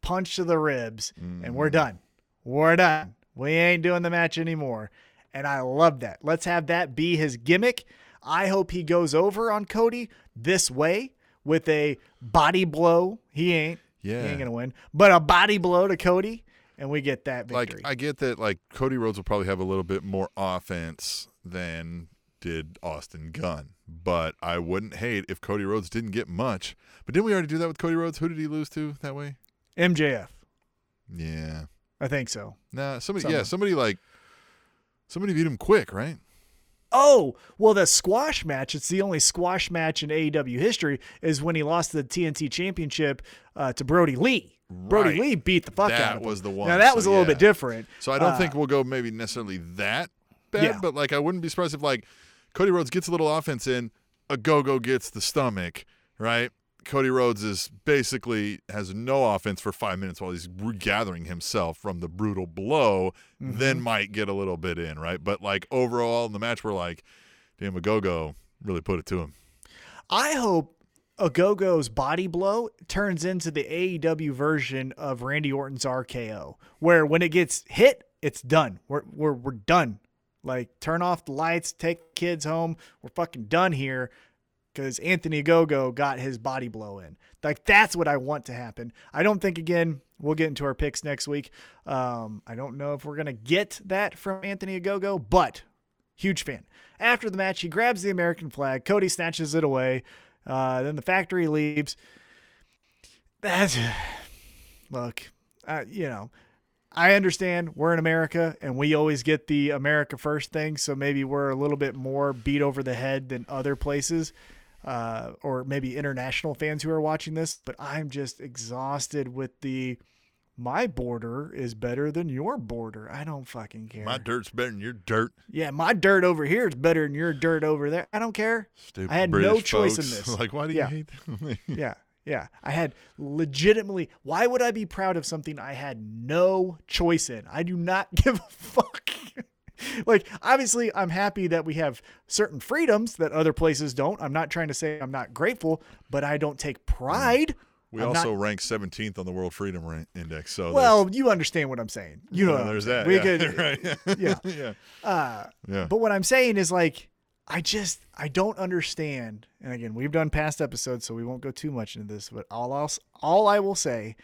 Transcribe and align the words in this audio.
punch 0.00 0.36
to 0.36 0.44
the 0.44 0.58
ribs 0.58 1.12
and 1.16 1.54
we're 1.54 1.68
mm. 1.68 1.72
done. 1.72 1.98
We're 2.44 2.76
done. 2.76 3.14
We 3.34 3.52
ain't 3.52 3.82
doing 3.82 4.02
the 4.02 4.10
match 4.10 4.38
anymore. 4.38 4.90
And 5.32 5.46
I 5.46 5.60
love 5.60 6.00
that. 6.00 6.20
Let's 6.22 6.44
have 6.46 6.66
that 6.66 6.96
be 6.96 7.16
his 7.16 7.36
gimmick. 7.36 7.84
I 8.22 8.48
hope 8.48 8.70
he 8.70 8.82
goes 8.82 9.14
over 9.14 9.50
on 9.50 9.64
Cody 9.64 10.08
this 10.36 10.70
way 10.70 11.12
with 11.44 11.68
a 11.68 11.96
body 12.20 12.64
blow. 12.64 13.18
He 13.30 13.52
ain't. 13.54 13.80
Yeah. 14.02 14.22
He 14.22 14.28
ain't 14.28 14.38
gonna 14.38 14.50
win. 14.50 14.72
But 14.94 15.12
a 15.12 15.20
body 15.20 15.58
blow 15.58 15.88
to 15.88 15.96
Cody, 15.96 16.44
and 16.78 16.90
we 16.90 17.00
get 17.00 17.24
that 17.26 17.46
victory. 17.46 17.82
Like. 17.82 17.90
I 17.90 17.94
get 17.94 18.18
that. 18.18 18.38
Like 18.38 18.58
Cody 18.72 18.96
Rhodes 18.96 19.18
will 19.18 19.24
probably 19.24 19.46
have 19.46 19.60
a 19.60 19.64
little 19.64 19.84
bit 19.84 20.02
more 20.02 20.30
offense 20.36 21.28
than 21.44 22.08
did 22.40 22.78
Austin 22.82 23.30
Gunn. 23.32 23.70
But 23.86 24.34
I 24.42 24.58
wouldn't 24.58 24.96
hate 24.96 25.24
if 25.28 25.40
Cody 25.40 25.64
Rhodes 25.64 25.90
didn't 25.90 26.12
get 26.12 26.28
much. 26.28 26.76
But 27.04 27.14
didn't 27.14 27.26
we 27.26 27.32
already 27.32 27.48
do 27.48 27.58
that 27.58 27.68
with 27.68 27.78
Cody 27.78 27.96
Rhodes? 27.96 28.18
Who 28.18 28.28
did 28.28 28.38
he 28.38 28.46
lose 28.46 28.68
to 28.70 28.94
that 29.02 29.14
way? 29.14 29.36
MJF. 29.76 30.28
Yeah. 31.12 31.64
I 32.00 32.08
think 32.08 32.28
so. 32.28 32.54
Nah, 32.72 32.98
somebody 32.98 33.22
Someone. 33.22 33.38
yeah, 33.38 33.42
somebody 33.42 33.74
like 33.74 33.98
somebody 35.06 35.34
beat 35.34 35.46
him 35.46 35.58
quick, 35.58 35.92
right? 35.92 36.18
Oh, 36.92 37.36
well, 37.58 37.74
the 37.74 37.86
squash 37.86 38.44
match, 38.44 38.74
it's 38.74 38.88
the 38.88 39.00
only 39.02 39.20
squash 39.20 39.70
match 39.70 40.02
in 40.02 40.10
AEW 40.10 40.58
history, 40.58 40.98
is 41.22 41.40
when 41.42 41.54
he 41.54 41.62
lost 41.62 41.92
the 41.92 42.02
TNT 42.02 42.50
Championship 42.50 43.22
uh, 43.56 43.72
to 43.74 43.84
Brodie 43.84 44.16
Lee. 44.16 44.56
Brodie 44.70 45.10
Right. 45.10 45.20
Lee 45.20 45.34
beat 45.34 45.64
the 45.66 45.72
fuck 45.72 45.90
That 45.90 46.00
out 46.00 46.10
of 46.12 46.16
him. 46.18 46.22
That 46.22 46.28
was 46.28 46.42
the 46.42 46.50
one, 46.50 46.68
Now, 46.68 46.78
that 46.78 46.90
so 46.90 46.96
was 46.96 47.06
a 47.06 47.10
little 47.10 47.24
yeah. 47.24 47.28
bit 47.30 47.38
different. 47.38 47.86
So 48.00 48.12
I 48.12 48.18
don't 48.18 48.32
Uh, 48.32 48.38
think 48.38 48.54
we'll 48.54 48.66
go 48.66 48.84
maybe 48.84 49.10
necessarily 49.10 49.58
that 49.76 50.10
bad, 50.50 50.62
Yeah. 50.62 50.78
but 50.80 50.94
like 50.94 51.12
I 51.12 51.18
wouldn't 51.18 51.42
be 51.42 51.48
surprised 51.48 51.74
if 51.74 51.82
like 51.82 52.06
Cody 52.54 52.70
Rhodes 52.70 52.90
gets 52.90 53.08
a 53.08 53.10
little 53.10 53.32
offense 53.36 53.66
in, 53.66 53.90
Ogogo 54.28 54.80
gets 54.80 55.10
the 55.10 55.20
stomach, 55.20 55.84
right? 56.18 56.50
Cody 56.84 57.10
Rhodes 57.10 57.42
is 57.44 57.68
basically 57.84 58.60
has 58.68 58.94
no 58.94 59.34
offense 59.34 59.60
for 59.60 59.72
five 59.72 59.98
minutes 59.98 60.20
while 60.20 60.30
he's 60.32 60.48
regathering 60.48 61.26
himself 61.26 61.76
from 61.78 62.00
the 62.00 62.08
brutal 62.08 62.46
blow, 62.46 63.12
Mm-hmm. 63.42 63.58
then 63.58 63.80
might 63.80 64.12
get 64.12 64.28
a 64.28 64.34
little 64.34 64.56
bit 64.58 64.78
in, 64.78 64.98
right? 64.98 65.22
But 65.22 65.40
like 65.40 65.66
overall 65.70 66.26
in 66.26 66.32
the 66.32 66.38
match, 66.38 66.62
we're 66.62 66.74
like, 66.74 67.02
damn, 67.58 67.74
Ogogo 67.74 68.34
really 68.62 68.82
put 68.82 68.98
it 68.98 69.06
to 69.06 69.20
him. 69.20 69.32
I 70.10 70.32
hope 70.34 70.76
Ogogo's 71.18 71.88
body 71.88 72.26
blow 72.26 72.68
turns 72.88 73.24
into 73.24 73.50
the 73.50 73.64
AEW 73.64 74.32
version 74.32 74.92
of 74.98 75.22
Randy 75.22 75.52
Orton's 75.52 75.84
RKO, 75.84 76.54
where 76.80 77.04
when 77.06 77.22
it 77.22 77.30
gets 77.30 77.64
hit, 77.68 78.04
it's 78.22 78.42
done. 78.42 78.80
We're 78.88 79.02
we're 79.10 79.32
we're 79.32 79.52
done. 79.52 80.00
Like 80.42 80.80
turn 80.80 81.02
off 81.02 81.24
the 81.26 81.32
lights, 81.32 81.72
take 81.72 82.14
kids 82.14 82.44
home. 82.44 82.76
We're 83.02 83.10
fucking 83.10 83.44
done 83.44 83.72
here 83.72 84.10
because 84.80 84.98
Anthony 85.00 85.42
Ogogo 85.42 85.94
got 85.94 86.18
his 86.18 86.38
body 86.38 86.68
blow 86.68 87.00
in. 87.00 87.16
Like 87.42 87.64
that's 87.64 87.94
what 87.94 88.08
I 88.08 88.16
want 88.16 88.46
to 88.46 88.52
happen. 88.52 88.92
I 89.12 89.22
don't 89.22 89.40
think 89.40 89.58
again. 89.58 90.00
We'll 90.18 90.34
get 90.34 90.48
into 90.48 90.64
our 90.64 90.74
picks 90.74 91.04
next 91.04 91.28
week. 91.28 91.50
Um, 91.86 92.42
I 92.46 92.54
don't 92.54 92.76
know 92.76 92.94
if 92.94 93.04
we're 93.04 93.16
gonna 93.16 93.32
get 93.32 93.80
that 93.84 94.16
from 94.18 94.44
Anthony 94.44 94.80
Ogogo, 94.80 95.22
but 95.28 95.62
huge 96.16 96.44
fan. 96.44 96.64
After 96.98 97.30
the 97.30 97.36
match, 97.36 97.60
he 97.60 97.68
grabs 97.68 98.02
the 98.02 98.10
American 98.10 98.50
flag. 98.50 98.84
Cody 98.84 99.08
snatches 99.08 99.54
it 99.54 99.64
away. 99.64 100.02
Uh, 100.46 100.82
then 100.82 100.96
the 100.96 101.02
factory 101.02 101.46
leaves. 101.46 101.96
That's 103.40 103.78
look, 104.90 105.30
uh, 105.66 105.84
you 105.88 106.08
know, 106.08 106.30
I 106.92 107.14
understand 107.14 107.76
we're 107.76 107.92
in 107.92 107.98
America 107.98 108.56
and 108.60 108.76
we 108.76 108.94
always 108.94 109.22
get 109.22 109.46
the 109.46 109.70
America 109.70 110.18
first 110.18 110.52
thing, 110.52 110.76
so 110.76 110.94
maybe 110.94 111.22
we're 111.22 111.50
a 111.50 111.54
little 111.54 111.76
bit 111.76 111.94
more 111.94 112.32
beat 112.32 112.62
over 112.62 112.82
the 112.82 112.94
head 112.94 113.28
than 113.28 113.46
other 113.48 113.76
places. 113.76 114.32
Uh, 114.84 115.32
or 115.42 115.62
maybe 115.64 115.96
international 115.96 116.54
fans 116.54 116.82
who 116.82 116.90
are 116.90 117.00
watching 117.00 117.34
this, 117.34 117.58
but 117.64 117.74
I'm 117.78 118.08
just 118.08 118.40
exhausted 118.40 119.28
with 119.28 119.60
the 119.60 119.98
my 120.56 120.86
border 120.86 121.52
is 121.54 121.74
better 121.74 122.10
than 122.12 122.28
your 122.28 122.56
border. 122.58 123.10
I 123.10 123.24
don't 123.24 123.46
fucking 123.48 123.88
care. 123.88 124.04
My 124.04 124.18
dirt's 124.18 124.50
better 124.50 124.70
than 124.70 124.80
your 124.80 124.92
dirt. 124.92 125.32
Yeah, 125.50 125.70
my 125.70 125.92
dirt 125.94 126.22
over 126.24 126.44
here 126.44 126.68
is 126.68 126.74
better 126.74 127.02
than 127.04 127.14
your 127.14 127.32
dirt 127.32 127.64
over 127.64 127.88
there. 127.90 128.08
I 128.12 128.18
don't 128.18 128.32
care. 128.34 128.68
Stupid 128.74 129.10
I 129.10 129.16
had 129.18 129.30
British 129.30 129.50
no 129.52 129.60
choice 129.60 129.96
in 129.98 130.04
this. 130.04 130.28
Like, 130.38 130.52
why 130.52 130.66
do 130.66 130.72
Yeah. 130.74 130.88
you 130.90 130.96
hate 130.96 131.10
them? 131.26 131.58
Yeah, 131.66 131.94
yeah. 132.26 132.46
I 132.62 132.70
had 132.72 132.94
legitimately. 133.18 134.08
Why 134.22 134.46
would 134.46 134.60
I 134.62 134.70
be 134.70 134.86
proud 134.86 135.16
of 135.16 135.24
something 135.26 135.58
I 135.58 135.72
had 135.74 135.98
no 136.02 136.78
choice 136.86 137.28
in? 137.30 137.46
I 137.50 137.62
do 137.62 137.76
not 137.76 138.08
give 138.14 138.36
a 138.36 138.46
fuck. 138.50 139.10
like, 140.06 140.28
obviously, 140.42 140.94
I'm 140.94 141.10
happy 141.10 141.46
that 141.48 141.64
we 141.64 141.74
have 141.74 142.02
certain 142.26 142.60
freedoms 142.60 143.16
that 143.16 143.32
other 143.32 143.52
places 143.52 143.94
don't. 143.94 144.20
I'm 144.20 144.32
not 144.32 144.50
trying 144.50 144.68
to 144.68 144.74
say 144.74 144.98
I'm 145.00 145.10
not 145.10 145.34
grateful, 145.34 145.82
but 146.10 146.24
I 146.24 146.38
don't 146.38 146.58
take 146.58 146.84
pride. 146.86 147.54
we 147.92 148.02
I'm 148.02 148.08
also 148.08 148.32
not- 148.34 148.40
rank 148.40 148.60
17th 148.60 149.18
on 149.18 149.26
the 149.26 149.32
World 149.32 149.54
Freedom 149.54 150.06
Index. 150.14 150.52
So 150.52 150.72
well, 150.72 151.08
you 151.10 151.30
understand 151.30 151.70
what 151.70 151.80
I'm 151.80 151.88
saying. 151.88 152.20
You 152.30 152.46
know, 152.46 152.64
there's, 152.64 152.84
there's 152.84 152.84
that. 152.86 153.06
We 153.06 153.16
yeah. 153.16 153.22
could, 153.22 153.58
right. 154.06 154.18
yeah. 154.18 154.34
yeah. 154.44 154.72
Uh, 155.02 155.46
Yeah. 155.68 155.86
But 155.88 155.98
what 155.98 156.12
I'm 156.12 156.24
saying 156.24 156.56
is 156.56 156.70
like 156.70 157.08
I 157.52 157.60
just 157.60 158.06
I 158.16 158.28
don't 158.28 158.56
understand. 158.58 159.48
And 159.60 159.72
again, 159.72 159.92
we've 159.94 160.12
done 160.12 160.30
past 160.30 160.60
episodes, 160.60 161.04
so 161.04 161.14
we 161.14 161.24
won't 161.24 161.40
go 161.40 161.50
too 161.50 161.72
much 161.72 161.96
into 161.96 162.14
this. 162.14 162.30
But 162.30 162.46
all 162.48 162.72
else, 162.74 163.00
all 163.20 163.48
I 163.48 163.58
will 163.58 163.74
say 163.74 164.14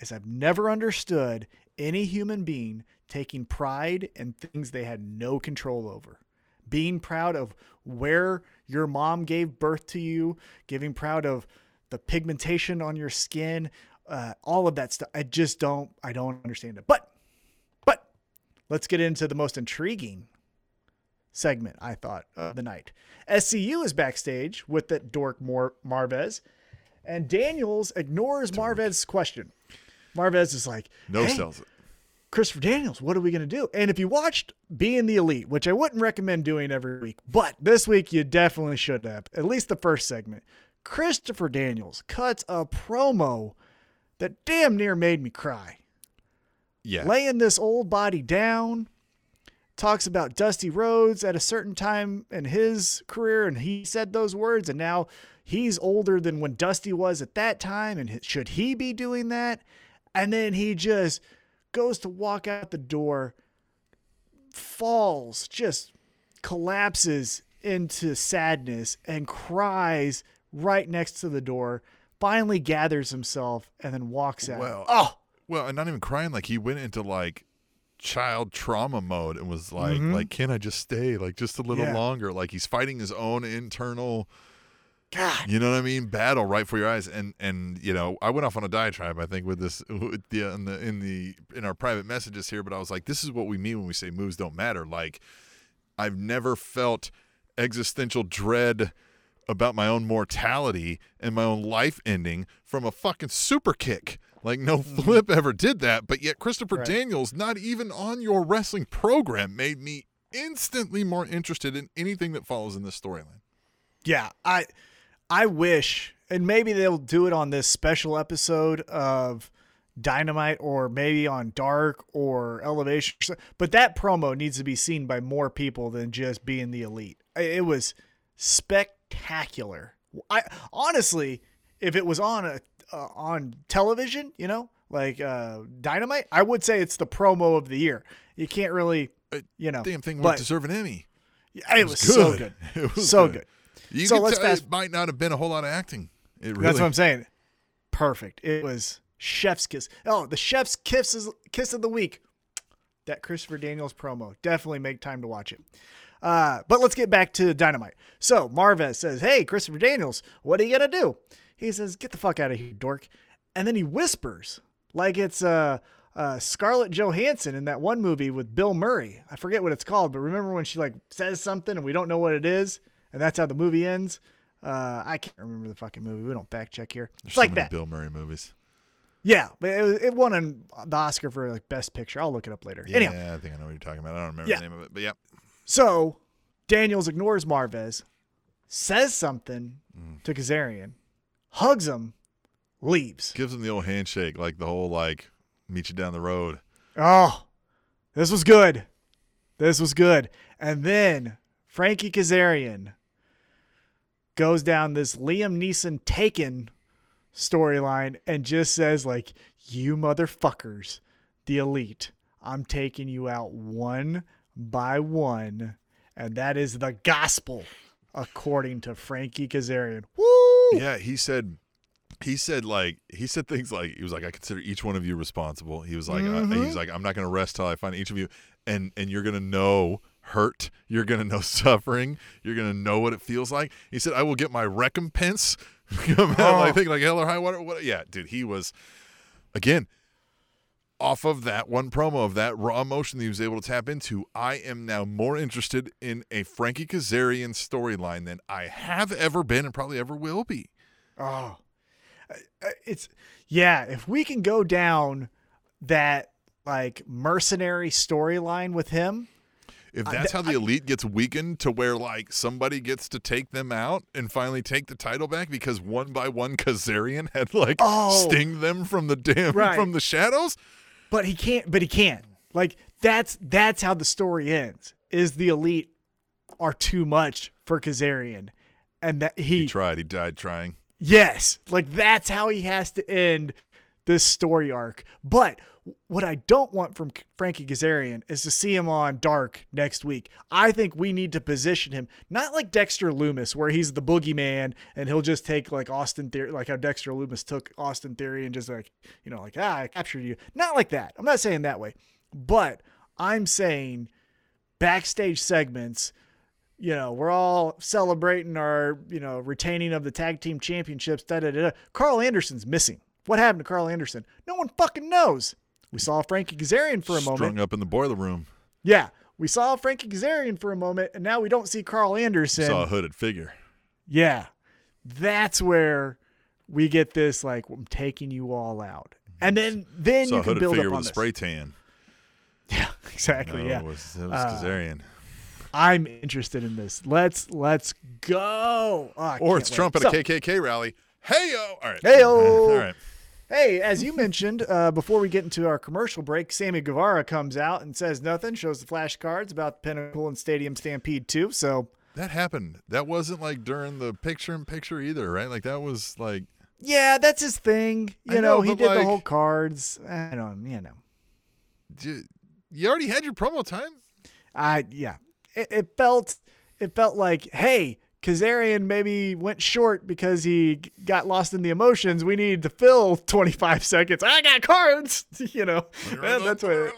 is 0.00 0.12
I've 0.12 0.26
never 0.26 0.70
understood 0.70 1.46
any 1.78 2.04
human 2.04 2.44
being 2.44 2.84
taking 3.08 3.44
pride 3.44 4.08
in 4.16 4.32
things 4.32 4.70
they 4.70 4.84
had 4.84 5.02
no 5.02 5.38
control 5.38 5.88
over. 5.88 6.20
Being 6.68 7.00
proud 7.00 7.36
of 7.36 7.54
where 7.84 8.42
your 8.66 8.86
mom 8.86 9.24
gave 9.24 9.58
birth 9.58 9.86
to 9.88 10.00
you, 10.00 10.36
giving 10.66 10.94
proud 10.94 11.26
of 11.26 11.46
the 11.90 11.98
pigmentation 11.98 12.80
on 12.80 12.96
your 12.96 13.10
skin, 13.10 13.70
uh, 14.08 14.34
all 14.42 14.66
of 14.66 14.74
that 14.76 14.92
stuff. 14.92 15.08
I 15.14 15.22
just 15.22 15.58
don't 15.60 15.90
I 16.02 16.12
don't 16.12 16.42
understand 16.42 16.78
it. 16.78 16.84
But 16.86 17.10
but 17.84 18.08
let's 18.68 18.86
get 18.86 19.00
into 19.00 19.28
the 19.28 19.34
most 19.34 19.58
intriguing 19.58 20.26
segment, 21.32 21.76
I 21.80 21.94
thought, 21.94 22.24
of 22.36 22.56
the 22.56 22.62
night. 22.62 22.92
SCU 23.28 23.84
is 23.84 23.92
backstage 23.92 24.66
with 24.68 24.88
that 24.88 25.12
dork 25.12 25.40
Mar- 25.40 25.74
Marvez, 25.86 26.40
and 27.04 27.28
Daniels 27.28 27.92
ignores 27.96 28.50
Marvez's 28.52 29.04
question. 29.04 29.52
Marvez 30.16 30.54
is 30.54 30.66
like, 30.66 30.88
No 31.08 31.24
hey, 31.24 31.34
sells 31.34 31.60
it. 31.60 31.66
Christopher 32.34 32.62
Daniels, 32.62 33.00
what 33.00 33.16
are 33.16 33.20
we 33.20 33.30
going 33.30 33.48
to 33.48 33.56
do? 33.56 33.68
And 33.72 33.92
if 33.92 33.98
you 34.00 34.08
watched 34.08 34.54
Being 34.76 35.06
the 35.06 35.14
Elite, 35.14 35.48
which 35.48 35.68
I 35.68 35.72
wouldn't 35.72 36.02
recommend 36.02 36.44
doing 36.44 36.72
every 36.72 36.98
week, 36.98 37.18
but 37.28 37.54
this 37.60 37.86
week 37.86 38.12
you 38.12 38.24
definitely 38.24 38.76
should 38.76 39.04
have, 39.04 39.26
at 39.36 39.44
least 39.44 39.68
the 39.68 39.76
first 39.76 40.08
segment, 40.08 40.42
Christopher 40.82 41.48
Daniels 41.48 42.02
cuts 42.08 42.44
a 42.48 42.66
promo 42.66 43.52
that 44.18 44.44
damn 44.44 44.76
near 44.76 44.96
made 44.96 45.22
me 45.22 45.30
cry 45.30 45.78
Yeah. 46.82 47.04
laying 47.06 47.38
this 47.38 47.56
old 47.56 47.88
body 47.88 48.20
down 48.20 48.88
talks 49.76 50.04
about 50.04 50.34
Dusty 50.34 50.70
Rhodes 50.70 51.22
at 51.22 51.36
a 51.36 51.40
certain 51.40 51.76
time 51.76 52.26
in 52.32 52.46
his 52.46 53.04
career 53.06 53.46
and 53.46 53.58
he 53.58 53.84
said 53.84 54.12
those 54.12 54.34
words 54.34 54.68
and 54.68 54.76
now 54.76 55.06
he's 55.44 55.78
older 55.78 56.20
than 56.20 56.40
when 56.40 56.56
dusty 56.56 56.92
was 56.92 57.22
at 57.22 57.36
that 57.36 57.60
time 57.60 57.96
and 57.96 58.24
should 58.24 58.48
he 58.48 58.74
be 58.74 58.92
doing 58.92 59.28
that 59.28 59.62
and 60.16 60.32
then 60.32 60.54
he 60.54 60.74
just 60.74 61.20
goes 61.74 61.98
to 61.98 62.08
walk 62.08 62.48
out 62.48 62.70
the 62.70 62.78
door 62.78 63.34
falls 64.52 65.48
just 65.48 65.92
collapses 66.42 67.42
into 67.62 68.14
sadness 68.14 68.96
and 69.04 69.26
cries 69.26 70.22
right 70.52 70.88
next 70.88 71.12
to 71.14 71.28
the 71.28 71.40
door 71.40 71.82
finally 72.20 72.58
gathers 72.58 73.10
himself 73.10 73.70
and 73.80 73.92
then 73.92 74.10
walks 74.10 74.48
out 74.48 74.60
Well, 74.60 74.84
oh 74.88 75.18
Well, 75.48 75.66
and 75.66 75.76
not 75.76 75.88
even 75.88 76.00
crying. 76.00 76.30
Like 76.30 76.46
he 76.46 76.56
went 76.58 76.78
into 76.78 77.02
like 77.02 77.44
child 77.98 78.52
trauma 78.52 79.00
mode 79.00 79.36
and 79.36 79.48
was 79.48 79.72
like, 79.72 80.00
like, 80.00 80.30
can 80.30 80.50
I 80.50 80.58
just 80.58 80.78
stay 80.78 81.16
like 81.16 81.36
just 81.36 81.58
a 81.58 81.62
little 81.62 81.84
Mm-hmm. 81.84 81.94
Yeah. 81.94 82.00
longer? 82.00 82.32
Like 82.32 82.50
he's 82.50 82.66
fighting 82.66 82.98
his 83.00 83.12
own 83.12 83.44
internal, 83.44 84.28
god 85.14 85.44
you 85.46 85.58
know 85.58 85.70
what 85.70 85.78
I 85.78 85.82
mean, 85.82 86.06
battle 86.06 86.44
right 86.46 86.66
for 86.66 86.78
your 86.78 86.88
eyes. 86.88 87.06
And 87.06 87.34
and 87.38 87.82
you 87.82 87.92
know, 87.92 88.16
I 88.22 88.30
went 88.30 88.44
off 88.44 88.56
on 88.56 88.64
a 88.64 88.68
diatribe. 88.68 89.18
I 89.18 89.26
think 89.26 89.46
with 89.46 89.58
this 89.58 89.82
with 89.88 90.22
the 90.30 90.52
in 90.52 90.64
the 90.64 90.80
in 90.80 91.00
the 91.00 91.34
in 91.54 91.64
our 91.64 91.74
private 91.74 92.06
messages 92.06 92.50
here, 92.50 92.62
but 92.62 92.72
I 92.72 92.78
was 92.78 92.90
like, 92.90 93.04
this 93.04 93.24
is 93.24 93.32
what 93.32 93.46
we 93.46 93.58
mean 93.58 93.78
when 93.78 93.86
we 93.86 93.94
say 93.94 94.10
moves 94.10 94.36
don't 94.36 94.56
matter. 94.56 94.86
Like 94.86 95.20
I've 95.98 96.16
never 96.16 96.56
felt 96.56 97.10
existential 97.56 98.24
dread 98.24 98.92
about 99.48 99.74
my 99.74 99.86
own 99.86 100.06
mortality 100.06 100.98
and 101.20 101.34
my 101.34 101.44
own 101.44 101.62
life 101.62 102.00
ending 102.06 102.46
from 102.64 102.84
a 102.84 102.90
fucking 102.90 103.28
super 103.28 103.74
kick. 103.74 104.18
Like 104.42 104.60
no 104.60 104.78
mm-hmm. 104.78 104.96
flip 104.96 105.30
ever 105.30 105.52
did 105.52 105.80
that, 105.80 106.06
but 106.06 106.22
yet 106.22 106.38
Christopher 106.38 106.76
Right. 106.76 106.86
Daniels, 106.86 107.32
not 107.32 107.58
even 107.58 107.92
on 107.92 108.20
your 108.20 108.44
wrestling 108.44 108.86
program, 108.86 109.54
made 109.54 109.80
me 109.80 110.06
instantly 110.32 111.04
more 111.04 111.24
interested 111.24 111.76
in 111.76 111.88
anything 111.96 112.32
that 112.32 112.46
follows 112.46 112.74
in 112.76 112.82
this 112.82 112.98
storyline. 112.98 113.40
Yeah, 114.04 114.30
I 114.44 114.66
I 115.34 115.46
wish 115.46 116.14
and 116.30 116.46
maybe 116.46 116.72
they'll 116.72 116.96
do 116.96 117.26
it 117.26 117.32
on 117.32 117.50
this 117.50 117.66
special 117.66 118.16
episode 118.16 118.82
of 118.82 119.50
Dynamite 120.00 120.58
or 120.60 120.88
maybe 120.88 121.26
on 121.26 121.50
Dark 121.56 122.04
or 122.12 122.62
Elevation. 122.62 123.16
But 123.58 123.72
that 123.72 123.96
promo 123.96 124.36
needs 124.36 124.58
to 124.58 124.64
be 124.64 124.76
seen 124.76 125.06
by 125.06 125.18
more 125.18 125.50
people 125.50 125.90
than 125.90 126.12
just 126.12 126.44
being 126.44 126.70
the 126.70 126.82
elite. 126.82 127.18
It 127.34 127.64
was 127.64 127.94
spectacular. 128.36 129.94
I 130.30 130.42
honestly, 130.72 131.42
if 131.80 131.96
it 131.96 132.06
was 132.06 132.20
on 132.20 132.44
a 132.44 132.60
uh, 132.92 133.08
on 133.16 133.56
television, 133.66 134.32
you 134.38 134.46
know, 134.46 134.70
like 134.88 135.20
uh, 135.20 135.62
Dynamite, 135.80 136.26
I 136.30 136.42
would 136.42 136.62
say 136.62 136.78
it's 136.78 136.96
the 136.96 137.08
promo 137.08 137.58
of 137.58 137.68
the 137.68 137.76
year. 137.76 138.04
You 138.36 138.46
can't 138.46 138.72
really, 138.72 139.10
you 139.58 139.72
know, 139.72 139.82
Damn 139.82 140.00
thing 140.00 140.22
would 140.22 140.36
deserve 140.36 140.64
an 140.64 140.70
Emmy. 140.70 141.08
it 141.54 141.88
was 141.88 141.98
so 141.98 142.38
good, 142.38 142.54
It 142.76 142.94
was 142.94 143.10
so 143.10 143.26
good. 143.26 143.46
You 143.94 144.06
So 144.06 144.16
can 144.16 144.24
let's 144.24 144.38
tell 144.38 144.46
fast- 144.48 144.64
it 144.64 144.70
might 144.70 144.90
not 144.90 145.08
have 145.08 145.18
been 145.18 145.32
a 145.32 145.36
whole 145.36 145.48
lot 145.50 145.64
of 145.64 145.70
acting. 145.70 146.10
It 146.40 146.48
really, 146.56 146.62
That's 146.62 146.80
what 146.80 146.86
I'm 146.86 146.92
saying. 146.92 147.26
Perfect. 147.90 148.40
It 148.42 148.64
was 148.64 149.00
chef's 149.18 149.66
kiss. 149.66 149.88
Oh, 150.04 150.26
the 150.26 150.36
chef's 150.36 150.76
kiss 150.76 151.14
is 151.14 151.28
kiss 151.52 151.72
of 151.72 151.80
the 151.82 151.88
week. 151.88 152.20
That 153.06 153.22
Christopher 153.22 153.58
Daniels 153.58 153.92
promo. 153.92 154.34
Definitely 154.42 154.78
make 154.80 155.00
time 155.00 155.20
to 155.22 155.28
watch 155.28 155.52
it. 155.52 155.60
Uh, 156.22 156.62
but 156.68 156.80
let's 156.80 156.94
get 156.94 157.10
back 157.10 157.32
to 157.34 157.52
Dynamite. 157.52 157.94
So 158.18 158.48
Marvez 158.48 158.96
says, 158.96 159.20
Hey, 159.20 159.44
Christopher 159.44 159.78
Daniels, 159.78 160.22
what 160.42 160.58
are 160.60 160.64
you 160.64 160.78
to 160.78 160.88
do? 160.88 161.16
He 161.56 161.70
says, 161.70 161.96
Get 161.96 162.12
the 162.12 162.16
fuck 162.18 162.40
out 162.40 162.50
of 162.50 162.58
here, 162.58 162.72
dork. 162.72 163.08
And 163.54 163.68
then 163.68 163.76
he 163.76 163.82
whispers, 163.84 164.60
like 164.94 165.18
it's 165.18 165.42
uh, 165.42 165.78
uh, 166.16 166.38
Scarlett 166.38 166.90
Johansson 166.90 167.54
in 167.54 167.66
that 167.66 167.80
one 167.80 168.00
movie 168.00 168.30
with 168.30 168.54
Bill 168.54 168.72
Murray. 168.74 169.22
I 169.30 169.36
forget 169.36 169.62
what 169.62 169.72
it's 169.72 169.84
called, 169.84 170.12
but 170.12 170.20
remember 170.20 170.52
when 170.52 170.64
she 170.64 170.78
like 170.78 170.94
says 171.10 171.40
something 171.40 171.76
and 171.76 171.84
we 171.84 171.92
don't 171.92 172.08
know 172.08 172.18
what 172.18 172.32
it 172.34 172.44
is? 172.46 172.80
And 173.14 173.22
that's 173.22 173.38
how 173.38 173.46
the 173.46 173.54
movie 173.54 173.86
ends? 173.86 174.18
Uh, 174.60 175.04
I 175.06 175.18
can't 175.18 175.36
remember 175.38 175.68
the 175.68 175.76
fucking 175.76 176.02
movie. 176.02 176.24
We 176.24 176.34
don't 176.34 176.50
fact 176.50 176.72
check 176.72 176.92
here. 176.92 177.10
There's 177.22 177.26
it's 177.28 177.34
so 177.36 177.40
like 177.42 177.54
that. 177.54 177.70
Bill 177.70 177.86
Murray 177.86 178.10
movies. 178.10 178.52
Yeah, 179.22 179.50
but 179.60 179.70
it, 179.70 180.02
it 180.02 180.14
won 180.14 180.32
an, 180.32 180.64
the 180.86 180.96
Oscar 180.96 181.30
for 181.30 181.50
like 181.52 181.68
best 181.68 181.94
picture. 181.94 182.20
I'll 182.20 182.32
look 182.32 182.48
it 182.48 182.52
up 182.52 182.64
later. 182.66 182.84
Yeah, 182.88 182.96
Anyhow, 182.96 183.34
I 183.34 183.38
think 183.38 183.54
I 183.54 183.58
know 183.58 183.66
what 183.66 183.70
you're 183.70 183.78
talking 183.78 184.00
about. 184.00 184.14
I 184.16 184.18
don't 184.18 184.32
remember 184.32 184.50
Yeah. 184.50 184.56
the 184.56 184.62
name 184.68 184.72
of 184.72 184.82
it, 184.82 184.88
but 184.92 185.02
yeah. 185.02 185.12
so 185.64 186.16
Daniels 186.66 187.06
ignores 187.06 187.44
Marvez, 187.44 188.02
says 188.66 189.14
something 189.14 189.76
to 190.24 190.34
Kazarian, 190.34 190.94
hugs 191.50 191.86
him, 191.86 192.14
leaves. 192.82 193.32
Gives 193.32 193.54
him 193.54 193.62
the 193.62 193.70
old 193.70 193.84
handshake, 193.84 194.36
like 194.36 194.58
the 194.58 194.66
whole 194.66 194.90
like 194.90 195.30
meet 195.68 195.88
you 195.88 195.94
down 195.94 196.12
the 196.12 196.20
road. 196.20 196.58
Oh, 196.96 197.44
this 198.14 198.30
was 198.32 198.42
good. 198.44 198.84
This 199.58 199.78
was 199.80 199.94
good. 199.94 200.28
And 200.58 200.82
then 200.82 201.36
Frankie 201.66 202.10
Kazarian 202.10 202.94
goes 204.36 204.62
down 204.62 204.94
this 204.94 205.16
Liam 205.16 205.56
Neeson 205.58 206.04
taken 206.04 206.70
storyline 207.34 208.16
and 208.26 208.44
just 208.44 208.74
says 208.74 209.04
like, 209.06 209.32
"You 209.66 209.96
motherfuckers, 209.96 211.00
the 211.46 211.58
elite, 211.58 212.12
I'm 212.42 212.64
taking 212.64 213.08
you 213.08 213.28
out 213.28 213.52
one 213.52 214.24
by 214.56 215.00
one." 215.00 215.76
And 216.16 216.36
that 216.36 216.56
is 216.56 216.78
the 216.78 216.92
gospel 216.92 217.64
according 218.14 218.80
to 218.82 218.94
Frankie 218.94 219.48
Kazarian. 219.48 220.04
Woo! 220.16 220.78
Yeah, 220.78 220.98
he 220.98 221.16
said 221.16 221.56
he 222.20 222.36
said 222.36 222.64
like 222.64 222.98
he 223.08 223.26
said 223.26 223.48
things 223.48 223.72
like 223.72 223.96
he 223.96 224.02
was 224.02 224.12
like 224.12 224.24
I 224.24 224.30
consider 224.30 224.60
each 224.60 224.84
one 224.84 224.94
of 224.96 225.04
you 225.04 225.16
responsible. 225.16 225.82
He 225.82 225.96
was 225.96 226.08
like 226.08 226.22
uh, 226.22 226.42
Mhm. 226.42 226.64
he's 226.64 226.76
like 226.76 226.88
I'm 226.88 227.02
not 227.02 227.14
going 227.16 227.26
to 227.26 227.30
rest 227.30 227.56
till 227.56 227.66
I 227.66 227.74
find 227.74 227.94
each 227.94 228.10
of 228.10 228.16
you 228.18 228.28
and 228.66 228.92
and 228.96 229.10
you're 229.10 229.22
going 229.22 229.34
to 229.34 229.40
know 229.40 230.00
hurt, 230.26 230.70
you're 230.88 231.04
going 231.04 231.20
to 231.20 231.26
know 231.26 231.40
suffering, 231.42 232.18
you're 232.42 232.54
going 232.54 232.70
to 232.70 232.76
know 232.76 233.00
what 233.00 233.12
it 233.12 233.22
feels 233.22 233.50
like. 233.52 233.72
He 233.90 233.98
said 233.98 234.12
I 234.12 234.22
will 234.22 234.34
get 234.34 234.50
my 234.50 234.64
recompense. 234.64 235.56
Out, 236.08 236.18
like 236.18 236.38
Oh. 236.38 236.72
think 236.72 236.88
like 236.88 237.02
hell 237.02 237.18
or 237.18 237.26
high 237.26 237.38
water. 237.38 237.60
What, 237.60 237.84
yeah, 237.84 238.02
dude, 238.10 238.28
he 238.28 238.42
was 238.44 238.72
again 239.54 239.86
off 241.00 241.24
of 241.24 241.44
that 241.44 241.68
one 241.68 241.90
promo 241.90 242.24
of 242.24 242.34
that 242.34 242.56
raw 242.56 242.80
emotion 242.80 243.18
that 243.18 243.24
he 243.24 243.28
was 243.28 243.40
able 243.40 243.60
to 243.60 243.66
tap 243.68 243.88
into, 243.88 244.24
I 244.34 244.54
am 244.54 244.86
now 244.86 245.04
more 245.04 245.36
interested 245.36 245.92
in 246.00 246.24
a 246.30 246.44
Frankie 246.44 246.86
Kazarian 246.86 247.50
storyline 247.50 248.24
than 248.24 248.40
I 248.48 248.68
have 248.68 249.12
ever 249.12 249.42
been 249.42 249.64
and 249.64 249.74
probably 249.74 249.98
ever 249.98 250.14
will 250.16 250.44
be. 250.44 250.70
Oh, 251.18 251.56
it's 252.86 253.08
yeah. 253.48 253.84
If 253.84 254.08
we 254.08 254.24
can 254.24 254.40
go 254.40 254.64
down 254.64 255.28
that 255.82 256.30
like 256.64 257.02
mercenary 257.06 257.90
storyline 257.90 258.72
with 258.72 258.88
him, 258.88 259.28
If 259.94 260.08
uh, 260.08 260.10
that's 260.10 260.32
how 260.32 260.42
the 260.42 260.52
elite 260.52 260.86
gets 260.86 261.04
weakened 261.04 261.60
to 261.60 261.70
where 261.70 261.96
like 261.96 262.32
somebody 262.32 262.80
gets 262.80 263.08
to 263.10 263.18
take 263.20 263.52
them 263.52 263.70
out 263.72 264.02
and 264.14 264.30
finally 264.30 264.60
take 264.60 264.88
the 264.88 264.94
title 264.96 265.28
back 265.28 265.48
because 265.50 265.80
one 265.80 266.12
by 266.12 266.28
one 266.28 266.56
Kazarian 266.56 267.28
had 267.32 267.54
like 267.54 267.76
Oh. 267.80 268.26
sting 268.28 268.60
them 268.60 268.84
from 268.84 269.06
the 269.06 269.16
damn 269.16 269.52
Right. 269.54 269.76
from 269.76 269.92
the 269.92 270.00
shadows. 270.00 270.56
but 271.10 271.24
he 271.26 271.34
can't. 271.34 271.70
But 271.70 271.80
he 271.82 271.88
can't. 271.88 272.24
Like 272.52 272.76
that's 273.00 273.38
that's 273.40 273.82
how 273.82 273.94
the 273.94 274.04
story 274.04 274.52
ends. 274.52 274.94
Is 275.10 275.32
the 275.32 275.48
elite 275.48 275.90
are 276.58 276.72
too 276.72 277.04
much 277.04 277.52
for 277.66 277.80
Kazarian, 277.80 278.48
and 279.00 279.20
that 279.20 279.38
He 279.38 279.60
he 279.60 279.66
tried, 279.66 279.98
he 279.98 280.04
died 280.04 280.36
trying. 280.36 280.74
Yes, 280.98 281.58
like 281.70 281.90
that's 281.90 282.28
how 282.30 282.48
he 282.48 282.62
has 282.62 282.90
to 282.92 283.08
end 283.10 283.52
this 284.06 284.22
story 284.24 284.70
arc. 284.70 285.04
But 285.22 285.60
what 286.06 286.24
I 286.24 286.36
don't 286.36 286.72
want 286.72 286.96
from 286.96 287.10
Frankie 287.36 287.66
Kazarian 287.66 288.22
is 288.28 288.42
to 288.42 288.50
see 288.50 288.74
him 288.74 288.88
on 288.88 289.18
Dark 289.18 289.66
next 289.72 290.04
week. 290.04 290.30
I 290.50 290.72
think 290.72 290.96
we 290.96 291.12
need 291.12 291.32
to 291.32 291.40
position 291.40 291.92
him 291.92 292.08
not 292.30 292.54
like 292.54 292.70
Dexter 292.70 293.10
Lumis, 293.10 293.54
where 293.54 293.70
he's 293.70 293.92
the 293.92 294.02
boogeyman 294.02 294.72
and 294.96 295.08
he'll 295.08 295.22
just 295.22 295.44
take 295.44 295.70
like 295.70 295.90
Austin 295.90 296.30
Theory, 296.30 296.50
like 296.50 296.68
how 296.68 296.76
Dexter 296.76 297.12
Lumis 297.12 297.44
took 297.44 297.70
Austin 297.76 298.14
Theory 298.14 298.46
and 298.46 298.54
just 298.54 298.68
like 298.68 298.90
you 299.24 299.30
know, 299.30 299.42
like 299.42 299.56
ah, 299.58 299.78
I 299.80 299.88
captured 299.88 300.24
you. 300.24 300.36
Not 300.54 300.74
like 300.74 300.88
that. 300.90 301.14
I'm 301.18 301.24
not 301.24 301.40
saying 301.40 301.62
that 301.62 301.80
way, 301.80 301.94
but 302.32 302.80
I'm 303.18 303.46
saying 303.46 304.08
backstage 304.78 305.40
segments 305.40 306.12
you 306.76 306.94
know, 306.94 307.12
we're 307.12 307.30
all 307.30 307.76
celebrating 307.78 308.56
our, 308.56 308.98
you 309.08 309.20
know, 309.20 309.38
retaining 309.38 309.92
of 309.92 310.02
the 310.02 310.10
tag 310.10 310.40
team 310.40 310.58
championships. 310.58 311.22
Da, 311.22 311.40
da, 311.40 311.50
da, 311.50 311.62
da. 311.62 311.70
Karl 311.92 312.20
Anderson's 312.20 312.66
missing. 312.66 313.00
What 313.26 313.38
happened 313.38 313.60
to 313.60 313.64
Karl 313.64 313.88
Anderson? 313.88 314.26
No 314.46 314.54
one 314.56 314.68
fucking 314.76 315.08
knows. 315.08 315.54
We 315.94 316.00
saw 316.00 316.22
Frankie 316.22 316.56
Kazarian 316.56 317.04
for 317.04 317.16
a 317.16 317.20
Strung 317.20 317.24
moment. 317.24 317.38
Strung 317.38 317.60
up 317.60 317.72
in 317.72 317.78
the 317.78 317.86
boiler 317.86 318.16
room. 318.16 318.46
Yeah, 318.82 319.10
we 319.38 319.46
saw 319.46 319.76
Frankie 319.76 320.08
Kazarian 320.08 320.58
for 320.58 320.72
a 320.72 320.76
moment, 320.76 321.12
and 321.14 321.22
now 321.22 321.38
we 321.38 321.48
don't 321.48 321.68
see 321.68 321.84
Karl 321.84 322.16
Anderson. 322.16 322.64
Saw 322.66 322.82
a 322.82 322.86
hooded 322.86 323.14
figure. 323.14 323.54
Yeah, 324.08 324.46
that's 325.04 325.62
where 325.62 326.18
we 326.68 326.88
get 326.88 327.14
this 327.14 327.44
like 327.44 327.68
I'm 327.70 327.84
taking 327.84 328.32
you 328.32 328.52
all 328.52 328.82
out, 328.82 329.14
and 329.40 329.56
then 329.56 329.86
then 329.96 330.26
Saw 330.26 330.38
you 330.38 330.42
can 330.42 330.58
build 330.58 330.74
figure 330.74 330.88
up 330.90 330.94
on 330.94 330.98
with 331.02 331.06
a 331.06 331.10
spray 331.10 331.30
tan. 331.30 331.74
Yeah, 332.70 332.88
exactly. 333.12 333.62
No, 333.62 333.68
yeah, 333.68 333.78
it 333.80 333.84
was, 333.84 334.16
it 334.16 334.26
was 334.26 334.32
Uh, 334.32 334.46
Kazarian. 334.60 335.00
I'm 335.72 336.06
interested 336.08 336.64
in 336.64 336.74
this. 336.74 337.06
Let's 337.06 337.48
let's 337.52 337.92
go. 338.20 339.12
Oh, 339.16 339.36
Or 339.38 339.58
it's 339.58 339.70
wait. 339.70 339.76
Trump 339.76 339.94
at 339.96 340.02
So- 340.02 340.08
a 340.08 340.12
KKK 340.12 340.60
rally. 340.60 340.96
Hey 341.20 341.52
yo! 341.52 341.74
All 341.82 341.90
right. 341.92 342.00
Hey-o. 342.02 342.70
All 342.72 342.76
right. 342.76 342.94
Hey, 343.48 343.80
as 343.80 344.02
you 344.02 344.16
mentioned, 344.16 344.64
uh, 344.68 344.90
before 344.90 345.20
we 345.20 345.28
get 345.28 345.44
into 345.44 345.66
our 345.66 345.78
commercial 345.78 346.22
break, 346.22 346.50
Sammy 346.50 346.80
Guevara 346.80 347.24
comes 347.24 347.56
out 347.56 347.82
and 347.82 347.94
says 347.94 348.22
nothing, 348.22 348.54
shows 348.54 348.80
the 348.80 348.86
flashcards 348.86 349.52
about 349.52 349.82
the 349.82 349.88
Pinnacle 349.88 350.26
and 350.28 350.38
Stadium 350.38 350.74
Stampede 350.74 351.28
2. 351.28 351.50
So, 351.50 351.88
That 352.14 352.30
happened. 352.30 352.80
That 352.88 353.06
wasn't 353.06 353.42
like 353.42 353.62
during 353.62 353.98
the 353.98 354.14
picture 354.14 354.54
in 354.54 354.64
picture 354.64 355.00
either, 355.00 355.30
right? 355.30 355.50
Like 355.50 355.64
that 355.64 355.82
was 355.82 356.18
like 356.18 356.44
yeah, 356.80 357.18
that's 357.18 357.40
his 357.40 357.58
thing. 357.58 358.14
You 358.24 358.34
know, 358.34 358.56
know, 358.56 358.60
he 358.60 358.74
did 358.74 358.90
the 358.90 359.04
whole 359.04 359.20
cards. 359.20 359.98
I 360.06 360.34
don't, 360.34 360.66
you 360.66 360.80
know. 360.80 360.90
you, 362.00 362.22
you 362.70 362.88
already 362.88 363.08
had 363.08 363.24
your 363.24 363.32
promo 363.32 363.64
time. 363.64 363.90
I 364.54 364.84
yeah. 364.90 365.16
It, 365.54 365.68
it 365.70 365.88
felt 365.96 366.36
it 366.78 366.94
felt 366.94 367.16
like, 367.16 367.48
hey, 367.52 367.98
Kazarian 368.24 368.84
maybe 368.86 369.34
went 369.34 369.60
short 369.60 370.06
because 370.06 370.44
he 370.44 370.80
got 371.04 371.26
lost 371.26 371.52
in 371.52 371.60
the 371.60 371.68
emotions. 371.68 372.24
We 372.24 372.36
need 372.36 372.62
to 372.62 372.70
fill 372.70 373.16
25 373.16 373.84
seconds. 373.94 374.22
I 374.22 374.40
got 374.40 374.62
cards, 374.62 375.26
you 375.52 375.66
know. 375.66 375.86
And 376.10 376.42
that's 376.44 376.62
what 376.62 376.94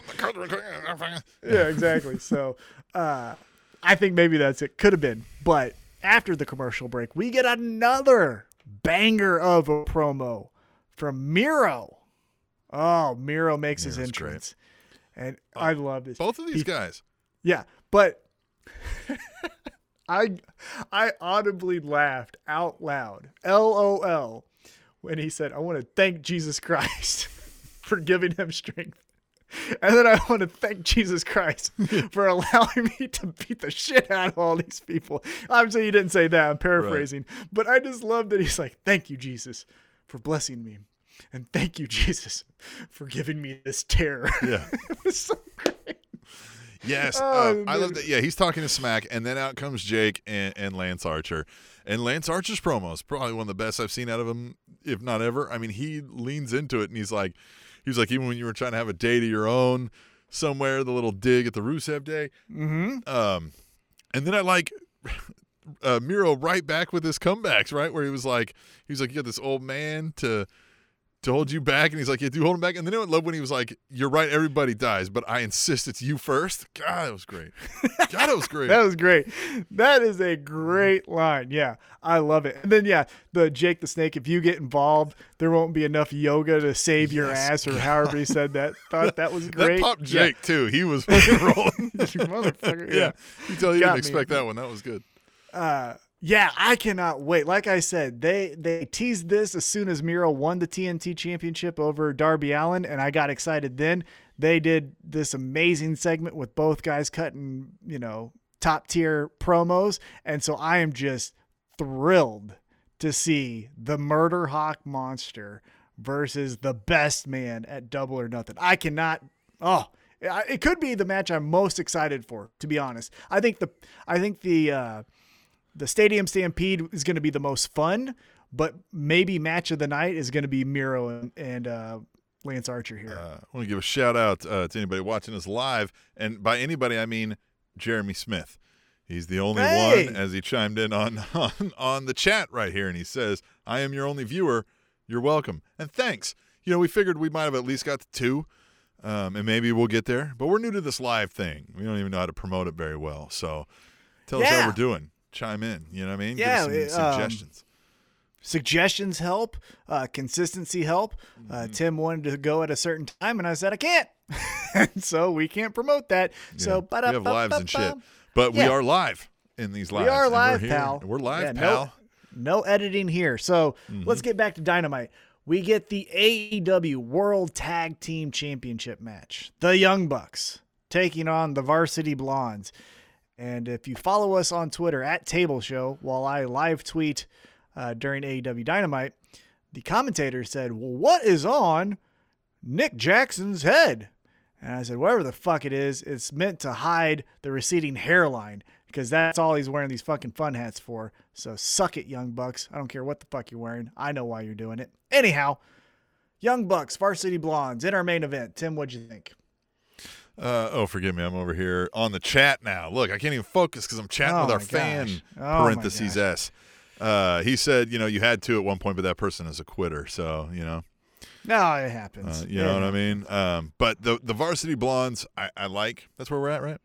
yeah, 1.43 1.67
exactly. 1.67 2.17
So 2.19 2.55
uh, 2.95 3.35
I 3.83 3.95
think 3.95 4.13
maybe 4.13 4.37
that's 4.37 4.61
it. 4.61 4.77
Could 4.77 4.93
have 4.93 5.01
been. 5.01 5.25
But 5.43 5.73
after 6.01 6.33
the 6.33 6.45
commercial 6.45 6.87
break, 6.87 7.13
we 7.13 7.29
get 7.29 7.45
another 7.45 8.45
banger 8.83 9.37
of 9.37 9.67
a 9.67 9.83
promo 9.83 10.47
from 10.95 11.33
Miro. 11.33 11.97
Oh, 12.71 13.15
Miro 13.15 13.57
makes 13.57 13.83
his 13.83 13.97
Miro's 13.97 14.11
great. 14.13 14.27
entrance. 14.27 14.55
And 15.17 15.37
I 15.55 15.73
love 15.73 16.05
this. 16.05 16.17
Both 16.17 16.39
of 16.39 16.47
these 16.47 16.55
He- 16.57 16.63
guys. 16.63 17.03
Yeah, 17.43 17.63
but 17.91 18.23
I 20.07 20.37
I 20.91 21.11
audibly 21.19 21.79
laughed 21.79 22.37
out 22.47 22.81
loud. 22.81 23.29
LOL 23.45 24.45
when 25.01 25.17
he 25.17 25.29
said, 25.29 25.51
"I 25.51 25.59
want 25.59 25.79
to 25.79 25.87
thank 25.95 26.21
Jesus 26.21 26.59
Christ 26.59 27.27
for 27.81 27.97
giving 27.97 28.33
him 28.35 28.51
strength." 28.51 29.03
And 29.81 29.95
then 29.95 30.05
I 30.05 30.19
want 30.29 30.41
to 30.41 30.47
thank 30.47 30.83
Jesus 30.83 31.23
Christ 31.23 31.71
for 32.11 32.27
allowing 32.27 32.91
me 32.99 33.07
to 33.07 33.27
beat 33.27 33.61
the 33.61 33.71
shit 33.71 34.11
out 34.11 34.27
of 34.29 34.37
all 34.37 34.57
these 34.57 34.81
people. 34.85 35.23
Obviously, 35.49 35.85
he 35.85 35.91
didn't 35.91 36.11
say 36.11 36.27
that. 36.27 36.49
I'm 36.49 36.57
paraphrasing. 36.57 37.25
But 37.53 37.65
I 37.65 37.79
just 37.79 38.03
love 38.03 38.29
that 38.29 38.41
he's 38.41 38.59
like, 38.59 38.77
Thank 38.85 39.09
you, 39.09 39.15
Jesus, 39.15 39.65
for 40.05 40.19
blessing 40.19 40.63
me. 40.65 40.79
And 41.33 41.51
thank 41.51 41.79
you, 41.79 41.87
Jesus, 41.87 42.43
for 42.89 43.05
giving 43.05 43.41
me 43.41 43.61
this 43.63 43.83
terror. 43.83 44.29
Yeah. 44.43 44.67
it 44.71 44.97
was 45.05 45.17
so 45.17 45.39
great. 45.55 45.97
Yes, 46.85 47.19
Oh, 47.21 47.63
uh, 47.67 47.71
I 47.71 47.75
love 47.77 47.93
that. 47.95 48.07
Yeah, 48.07 48.21
he's 48.21 48.35
talking 48.35 48.63
to 48.63 48.69
Smack, 48.69 49.07
and 49.11 49.25
then 49.25 49.37
out 49.37 49.55
comes 49.55 49.83
Jake 49.83 50.21
and, 50.27 50.53
and 50.57 50.75
Lance 50.75 51.05
Archer. 51.05 51.45
And 51.85 52.03
Lance 52.03 52.27
Archer's 52.29 52.59
promo 52.59 52.93
is 52.93 53.01
probably 53.01 53.33
one 53.33 53.41
of 53.41 53.47
the 53.47 53.55
best 53.55 53.79
I've 53.79 53.91
seen 53.91 54.09
out 54.09 54.19
of 54.19 54.27
him, 54.27 54.55
if 54.83 55.01
not 55.01 55.21
ever. 55.21 55.51
I 55.51 55.57
mean, 55.57 55.69
he 55.71 56.01
leans 56.01 56.53
into 56.53 56.81
it, 56.81 56.89
and 56.89 56.97
he's 56.97 57.11
like, 57.11 57.33
he's 57.85 57.97
like, 57.97 58.11
even 58.11 58.27
when 58.27 58.37
you 58.37 58.45
were 58.45 58.53
trying 58.53 58.71
to 58.71 58.77
have 58.77 58.89
a 58.89 58.93
day 58.93 59.19
to 59.19 59.25
your 59.25 59.47
own 59.47 59.89
somewhere, 60.29 60.83
the 60.83 60.91
little 60.91 61.11
dig 61.11 61.47
at 61.47 61.53
the 61.53 61.61
Rusev 61.61 62.03
Day. 62.03 62.29
Mm-hmm. 62.51 63.07
Um, 63.07 63.53
and 64.13 64.25
then 64.25 64.35
I 64.35 64.41
like 64.41 64.71
uh, 65.83 65.99
Miro 66.01 66.35
right 66.35 66.65
back 66.65 66.91
with 66.93 67.03
his 67.03 67.17
comebacks, 67.17 67.73
right 67.73 67.93
where 67.93 68.03
he 68.03 68.09
was 68.09 68.25
like, 68.25 68.53
he 68.85 68.93
was 68.93 69.01
like, 69.01 69.11
you 69.11 69.15
got 69.15 69.25
this 69.25 69.39
old 69.39 69.63
man 69.63 70.13
to 70.17 70.45
to 71.23 71.31
hold 71.33 71.51
you 71.51 71.59
back, 71.59 71.91
and 71.91 71.99
he's 71.99 72.07
like, 72.07 72.21
"Yeah, 72.21 72.29
do 72.29 72.41
hold 72.43 72.55
him 72.55 72.61
back." 72.61 72.75
And 72.75 72.85
then 72.87 72.93
I 72.93 72.97
love 73.03 73.23
when 73.25 73.33
he 73.33 73.41
was 73.41 73.49
like, 73.51 73.77
"You're 73.89 74.09
right, 74.09 74.29
everybody 74.29 74.73
dies, 74.73 75.09
but 75.09 75.23
I 75.27 75.39
insist 75.39 75.87
it's 75.87 76.01
you 76.01 76.17
first. 76.17 76.71
God, 76.73 77.09
it 77.09 77.11
was 77.11 77.25
great. 77.25 77.51
God, 78.11 78.29
it 78.29 78.35
was 78.35 78.47
great. 78.47 78.67
That 78.67 78.83
was 78.83 78.95
great. 78.95 79.27
That 79.71 80.01
is 80.03 80.21
a 80.21 80.35
great 80.35 81.07
line. 81.09 81.47
Yeah, 81.51 81.75
I 82.03 82.19
love 82.19 82.45
it. 82.45 82.57
And 82.61 82.71
then 82.71 82.85
yeah, 82.85 83.05
the 83.33 83.49
Jake 83.49 83.81
the 83.81 83.87
Snake. 83.87 84.15
If 84.15 84.27
you 84.27 84.41
get 84.41 84.57
involved, 84.57 85.15
there 85.39 85.49
won't 85.51 85.73
be 85.73 85.83
enough 85.85 86.13
yoga 86.13 86.59
to 86.59 86.75
save 86.75 87.11
your 87.11 87.31
ass, 87.31 87.67
or 87.67 87.77
however 87.79 88.15
he 88.17 88.25
said 88.25 88.53
that. 88.53 88.75
Thought 88.91 89.15
that 89.15 89.33
was 89.33 89.49
great. 89.49 89.77
that 89.77 89.81
popped 89.81 90.01
Yeah. 90.01 90.27
Jake 90.27 90.41
too. 90.43 90.67
He 90.67 90.83
was 90.83 91.03
fucking 91.05 91.39
rolling. 91.39 91.91
Motherfucker. 91.97 92.93
yeah, 92.93 93.11
you 93.49 93.55
tell 93.55 93.73
you 93.73 93.81
Got 93.81 93.93
didn't 93.93 93.93
me. 93.95 93.99
expect 93.99 94.29
that 94.29 94.45
one. 94.45 94.55
That 94.57 94.69
was 94.69 94.81
good. 94.81 95.03
Uh, 95.53 95.95
yeah, 96.19 96.51
I 96.57 96.75
cannot 96.75 97.21
wait. 97.21 97.45
Like 97.45 97.67
I 97.67 97.79
said, 97.79 98.21
they 98.21 98.55
they 98.57 98.85
teased 98.85 99.29
this 99.29 99.53
as 99.55 99.65
soon 99.65 99.87
as 99.87 100.01
Miro 100.01 100.31
won 100.31 100.59
the 100.59 100.67
TNT 100.67 101.15
championship 101.15 101.79
over 101.79 102.13
Darby 102.13 102.53
Allin, 102.53 102.85
and 102.85 103.01
I 103.01 103.11
got 103.11 103.29
excited 103.29 103.77
then. 103.77 104.03
They 104.39 104.59
did 104.59 104.95
this 105.03 105.33
amazing 105.33 105.95
segment 105.95 106.35
with 106.35 106.55
both 106.55 106.83
guys 106.83 107.09
cutting, 107.09 107.69
you 107.85 107.97
know, 107.97 108.33
top 108.59 108.87
tier 108.87 109.31
promos. 109.39 109.99
And 110.25 110.43
so 110.43 110.55
I 110.55 110.77
am 110.77 110.93
just 110.93 111.33
thrilled 111.77 112.55
to 112.99 113.13
see 113.13 113.69
the 113.77 113.97
Murder 113.97 114.47
Hawk 114.47 114.79
monster 114.85 115.61
versus 115.97 116.57
the 116.57 116.73
best 116.73 117.27
man 117.27 117.65
at 117.65 117.89
double 117.89 118.19
or 118.19 118.27
nothing. 118.27 118.55
I 118.59 118.75
cannot, 118.75 119.23
oh, 119.61 119.85
it 120.21 120.61
could 120.61 120.79
be 120.79 120.95
the 120.95 121.05
match 121.05 121.31
I'm 121.31 121.49
most 121.49 121.79
excited 121.79 122.25
for, 122.25 122.51
to 122.59 122.67
be 122.67 122.77
honest. 122.77 123.13
I 123.29 123.39
think 123.39 123.59
the, 123.59 123.69
I 124.07 124.19
think 124.19 124.41
the, 124.41 124.71
uh, 124.71 125.03
the 125.77 125.87
Stadium 125.87 126.27
Stampede 126.27 126.83
is 126.91 127.03
going 127.03 127.15
to 127.15 127.21
be 127.21 127.29
the 127.29 127.39
most 127.39 127.73
fun, 127.73 128.15
but 128.51 128.75
maybe 128.91 129.39
match 129.39 129.71
of 129.71 129.79
the 129.79 129.87
night 129.87 130.15
is 130.15 130.31
going 130.31 130.41
to 130.41 130.47
be 130.47 130.65
Miro 130.65 131.09
and, 131.09 131.31
and 131.37 131.67
uh, 131.67 131.99
Lance 132.43 132.67
Archer 132.67 132.97
here. 132.97 133.11
Uh, 133.11 133.37
I 133.37 133.57
want 133.57 133.65
to 133.65 133.67
give 133.67 133.77
a 133.77 133.81
shout 133.81 134.17
out 134.17 134.45
uh, 134.45 134.67
to 134.67 134.79
anybody 134.79 135.01
watching 135.01 135.35
us 135.35 135.45
live, 135.47 135.91
and 136.15 136.41
by 136.41 136.57
anybody 136.57 136.97
I 136.97 137.05
mean 137.05 137.37
Jeremy 137.77 138.13
Smith. 138.13 138.57
He's 139.05 139.27
the 139.27 139.39
only 139.39 139.61
Hey! 139.61 140.07
one, 140.07 140.15
as 140.15 140.33
he 140.33 140.41
chimed 140.41 140.77
in 140.77 140.91
on, 140.91 141.23
on 141.33 141.71
on 141.77 142.05
the 142.05 142.13
chat 142.13 142.51
right 142.51 142.73
here, 142.73 142.87
and 142.89 142.97
he 142.97 143.05
says, 143.05 143.41
"I 143.65 143.79
am 143.79 143.93
your 143.93 144.05
only 144.05 144.25
viewer. 144.25 144.65
You're 145.07 145.21
welcome, 145.21 145.61
and 145.79 145.89
thanks." 145.91 146.35
You 146.63 146.73
know, 146.73 146.79
we 146.79 146.89
figured 146.89 147.17
we 147.17 147.29
might 147.29 147.43
have 147.43 147.55
at 147.55 147.63
least 147.63 147.85
got 147.85 148.01
to 148.01 148.07
two, 148.11 148.45
um, 149.01 149.37
and 149.37 149.45
maybe 149.45 149.71
we'll 149.71 149.87
get 149.87 150.03
there. 150.03 150.33
But 150.37 150.47
we're 150.47 150.57
new 150.59 150.71
to 150.71 150.81
this 150.81 150.99
live 150.99 151.31
thing. 151.31 151.67
We 151.73 151.83
don't 151.83 151.97
even 151.97 152.11
know 152.11 152.17
how 152.17 152.25
to 152.25 152.33
promote 152.33 152.67
it 152.67 152.73
very 152.73 152.97
well. 152.97 153.29
So, 153.29 153.65
tell 154.25 154.41
us 154.43 154.49
how 154.49 154.67
we're 154.67 154.73
doing. 154.73 155.11
Chime 155.31 155.63
in. 155.63 155.85
You 155.91 156.05
know 156.05 156.11
what 156.11 156.21
I 156.21 156.25
mean? 156.25 156.37
Yeah, 156.37 156.67
Give 156.67 156.89
some 156.89 157.05
um, 157.05 157.13
suggestions. 157.21 157.63
Suggestions 158.41 159.19
help, 159.19 159.57
uh, 159.89 160.07
consistency 160.13 160.83
help. 160.83 161.15
Mm-hmm. 161.41 161.51
Uh, 161.51 161.67
Tim 161.67 161.97
wanted 161.97 162.31
to 162.31 162.37
go 162.37 162.63
at 162.63 162.71
a 162.71 162.75
certain 162.77 163.05
time, 163.05 163.39
and 163.39 163.47
I 163.47 163.55
said 163.55 163.73
I 163.73 163.77
can't, 163.77 164.07
and 164.73 165.03
so 165.03 165.31
we 165.31 165.47
can't 165.49 165.75
promote 165.75 166.09
that. 166.09 166.31
So, 166.55 166.87
Yeah, 166.91 166.99
we 167.09 167.13
have 167.13 167.23
lives 167.23 167.55
and 167.57 167.69
shit, 167.69 167.93
but 168.35 168.53
we 168.53 168.61
are 168.61 168.81
live 168.81 169.29
in 169.57 169.73
these 169.73 169.91
lives. 169.91 170.05
We 170.05 170.09
are 170.09 170.27
we're 170.27 170.31
live, 170.31 170.61
here. 170.61 170.69
pal. 170.69 171.01
We're 171.03 171.17
live, 171.19 171.43
Yeah, 171.43 171.51
no- 171.53 171.61
pal. 171.61 171.93
No 172.39 172.61
editing 172.61 173.07
here. 173.07 173.37
So 173.39 173.75
Mm-hmm. 173.91 174.07
let's 174.07 174.21
get 174.21 174.37
back 174.37 174.53
to 174.55 174.61
Dynamite. 174.61 175.09
We 175.47 175.61
get 175.61 175.89
the 175.89 176.07
AEW 176.13 176.97
World 176.97 177.55
Tag 177.55 177.99
Team 177.99 178.31
Championship 178.31 179.01
match. 179.01 179.51
The 179.59 179.75
Young 179.75 180.07
Bucks 180.07 180.59
taking 180.89 181.27
on 181.27 181.55
the 181.55 181.63
Varsity 181.63 182.13
Blondes. 182.13 182.71
And 183.37 183.67
if 183.67 183.87
you 183.87 183.95
follow 183.95 184.33
us 184.33 184.51
on 184.51 184.69
Twitter 184.69 185.03
at 185.03 185.25
Table 185.25 185.61
Show, 185.61 185.97
while 186.01 186.25
I 186.25 186.45
live 186.45 186.83
tweet 186.83 187.27
uh, 187.75 187.93
during 187.93 188.23
AEW 188.23 188.65
Dynamite, 188.65 189.13
the 189.73 189.81
commentator 189.81 190.43
said, 190.43 190.71
Well, 190.71 190.89
what 190.89 191.23
is 191.23 191.45
on 191.45 191.97
Nick 192.63 192.95
Jackson's 192.95 193.61
head? 193.61 194.09
And 194.59 194.73
I 194.73 194.83
said, 194.83 194.97
Whatever 194.97 195.23
the 195.23 195.31
fuck 195.31 195.65
it 195.65 195.73
is, 195.73 196.01
it's 196.01 196.33
meant 196.33 196.59
to 196.61 196.73
hide 196.73 197.23
the 197.43 197.51
receding 197.51 197.95
hairline 197.95 198.63
because 198.87 199.11
that's 199.11 199.37
all 199.37 199.53
he's 199.53 199.69
wearing 199.69 199.89
these 199.89 200.01
fucking 200.01 200.31
fun 200.31 200.55
hats 200.55 200.79
for. 200.79 201.13
So 201.33 201.55
suck 201.55 201.97
it, 201.97 202.07
Young 202.07 202.31
Bucks. 202.31 202.67
I 202.73 202.77
don't 202.77 202.87
care 202.87 203.03
what 203.03 203.19
the 203.19 203.27
fuck 203.27 203.51
you're 203.51 203.59
wearing. 203.59 203.91
I 203.95 204.13
know 204.13 204.25
why 204.25 204.41
you're 204.41 204.55
doing 204.55 204.79
it. 204.79 204.89
Anyhow, 205.11 205.57
Young 206.39 206.67
Bucks, 206.67 206.97
Varsity 206.97 207.37
Blondes 207.37 207.83
in 207.83 207.93
our 207.93 208.03
main 208.03 208.23
event. 208.23 208.55
Tim, 208.55 208.75
what'd 208.75 208.93
you 208.93 209.07
think? 209.07 209.33
Uh, 210.39 210.69
oh, 210.71 210.85
forgive 210.85 211.15
me. 211.15 211.23
I'm 211.23 211.35
over 211.35 211.53
here 211.53 211.89
on 211.93 212.11
the 212.11 212.19
chat 212.19 212.63
now. 212.63 212.89
Look, 212.89 213.09
I 213.11 213.17
can't 213.17 213.33
even 213.33 213.43
focus 213.43 213.85
because 213.87 213.97
I'm 213.97 214.07
chatting 214.07 214.35
Oh 214.35 214.41
with 214.45 214.51
our 214.51 214.59
fan. 214.59 215.21
Oh 215.37 215.63
parentheses. 215.63 216.15
S. 216.15 216.51
Uh, 217.01 217.41
he 217.43 217.55
said, 217.55 217.91
you 217.91 217.97
know, 217.99 218.05
you 218.07 218.19
had 218.19 218.41
to 218.43 218.57
at 218.57 218.63
one 218.63 218.77
point, 218.79 218.95
but 218.95 219.01
that 219.03 219.17
person 219.17 219.45
is 219.47 219.59
a 219.59 219.63
quitter. 219.63 220.05
So, 220.07 220.49
you 220.51 220.63
know, 220.65 220.83
No, 221.45 221.73
it 221.75 221.89
happens. 221.91 222.43
uh, 222.43 222.45
you 222.47 222.61
know 222.63 222.73
what 222.75 222.83
I 222.83 222.91
mean. 222.91 223.25
Um, 223.29 223.73
but 223.77 224.01
the 224.01 224.19
the 224.23 224.33
varsity 224.33 224.75
blondes, 224.75 225.25
I, 225.37 225.49
I 225.57 225.65
like. 225.67 226.07
That's 226.17 226.29
where 226.31 226.39
we're 226.39 226.49
at, 226.49 226.61
right? 226.61 226.77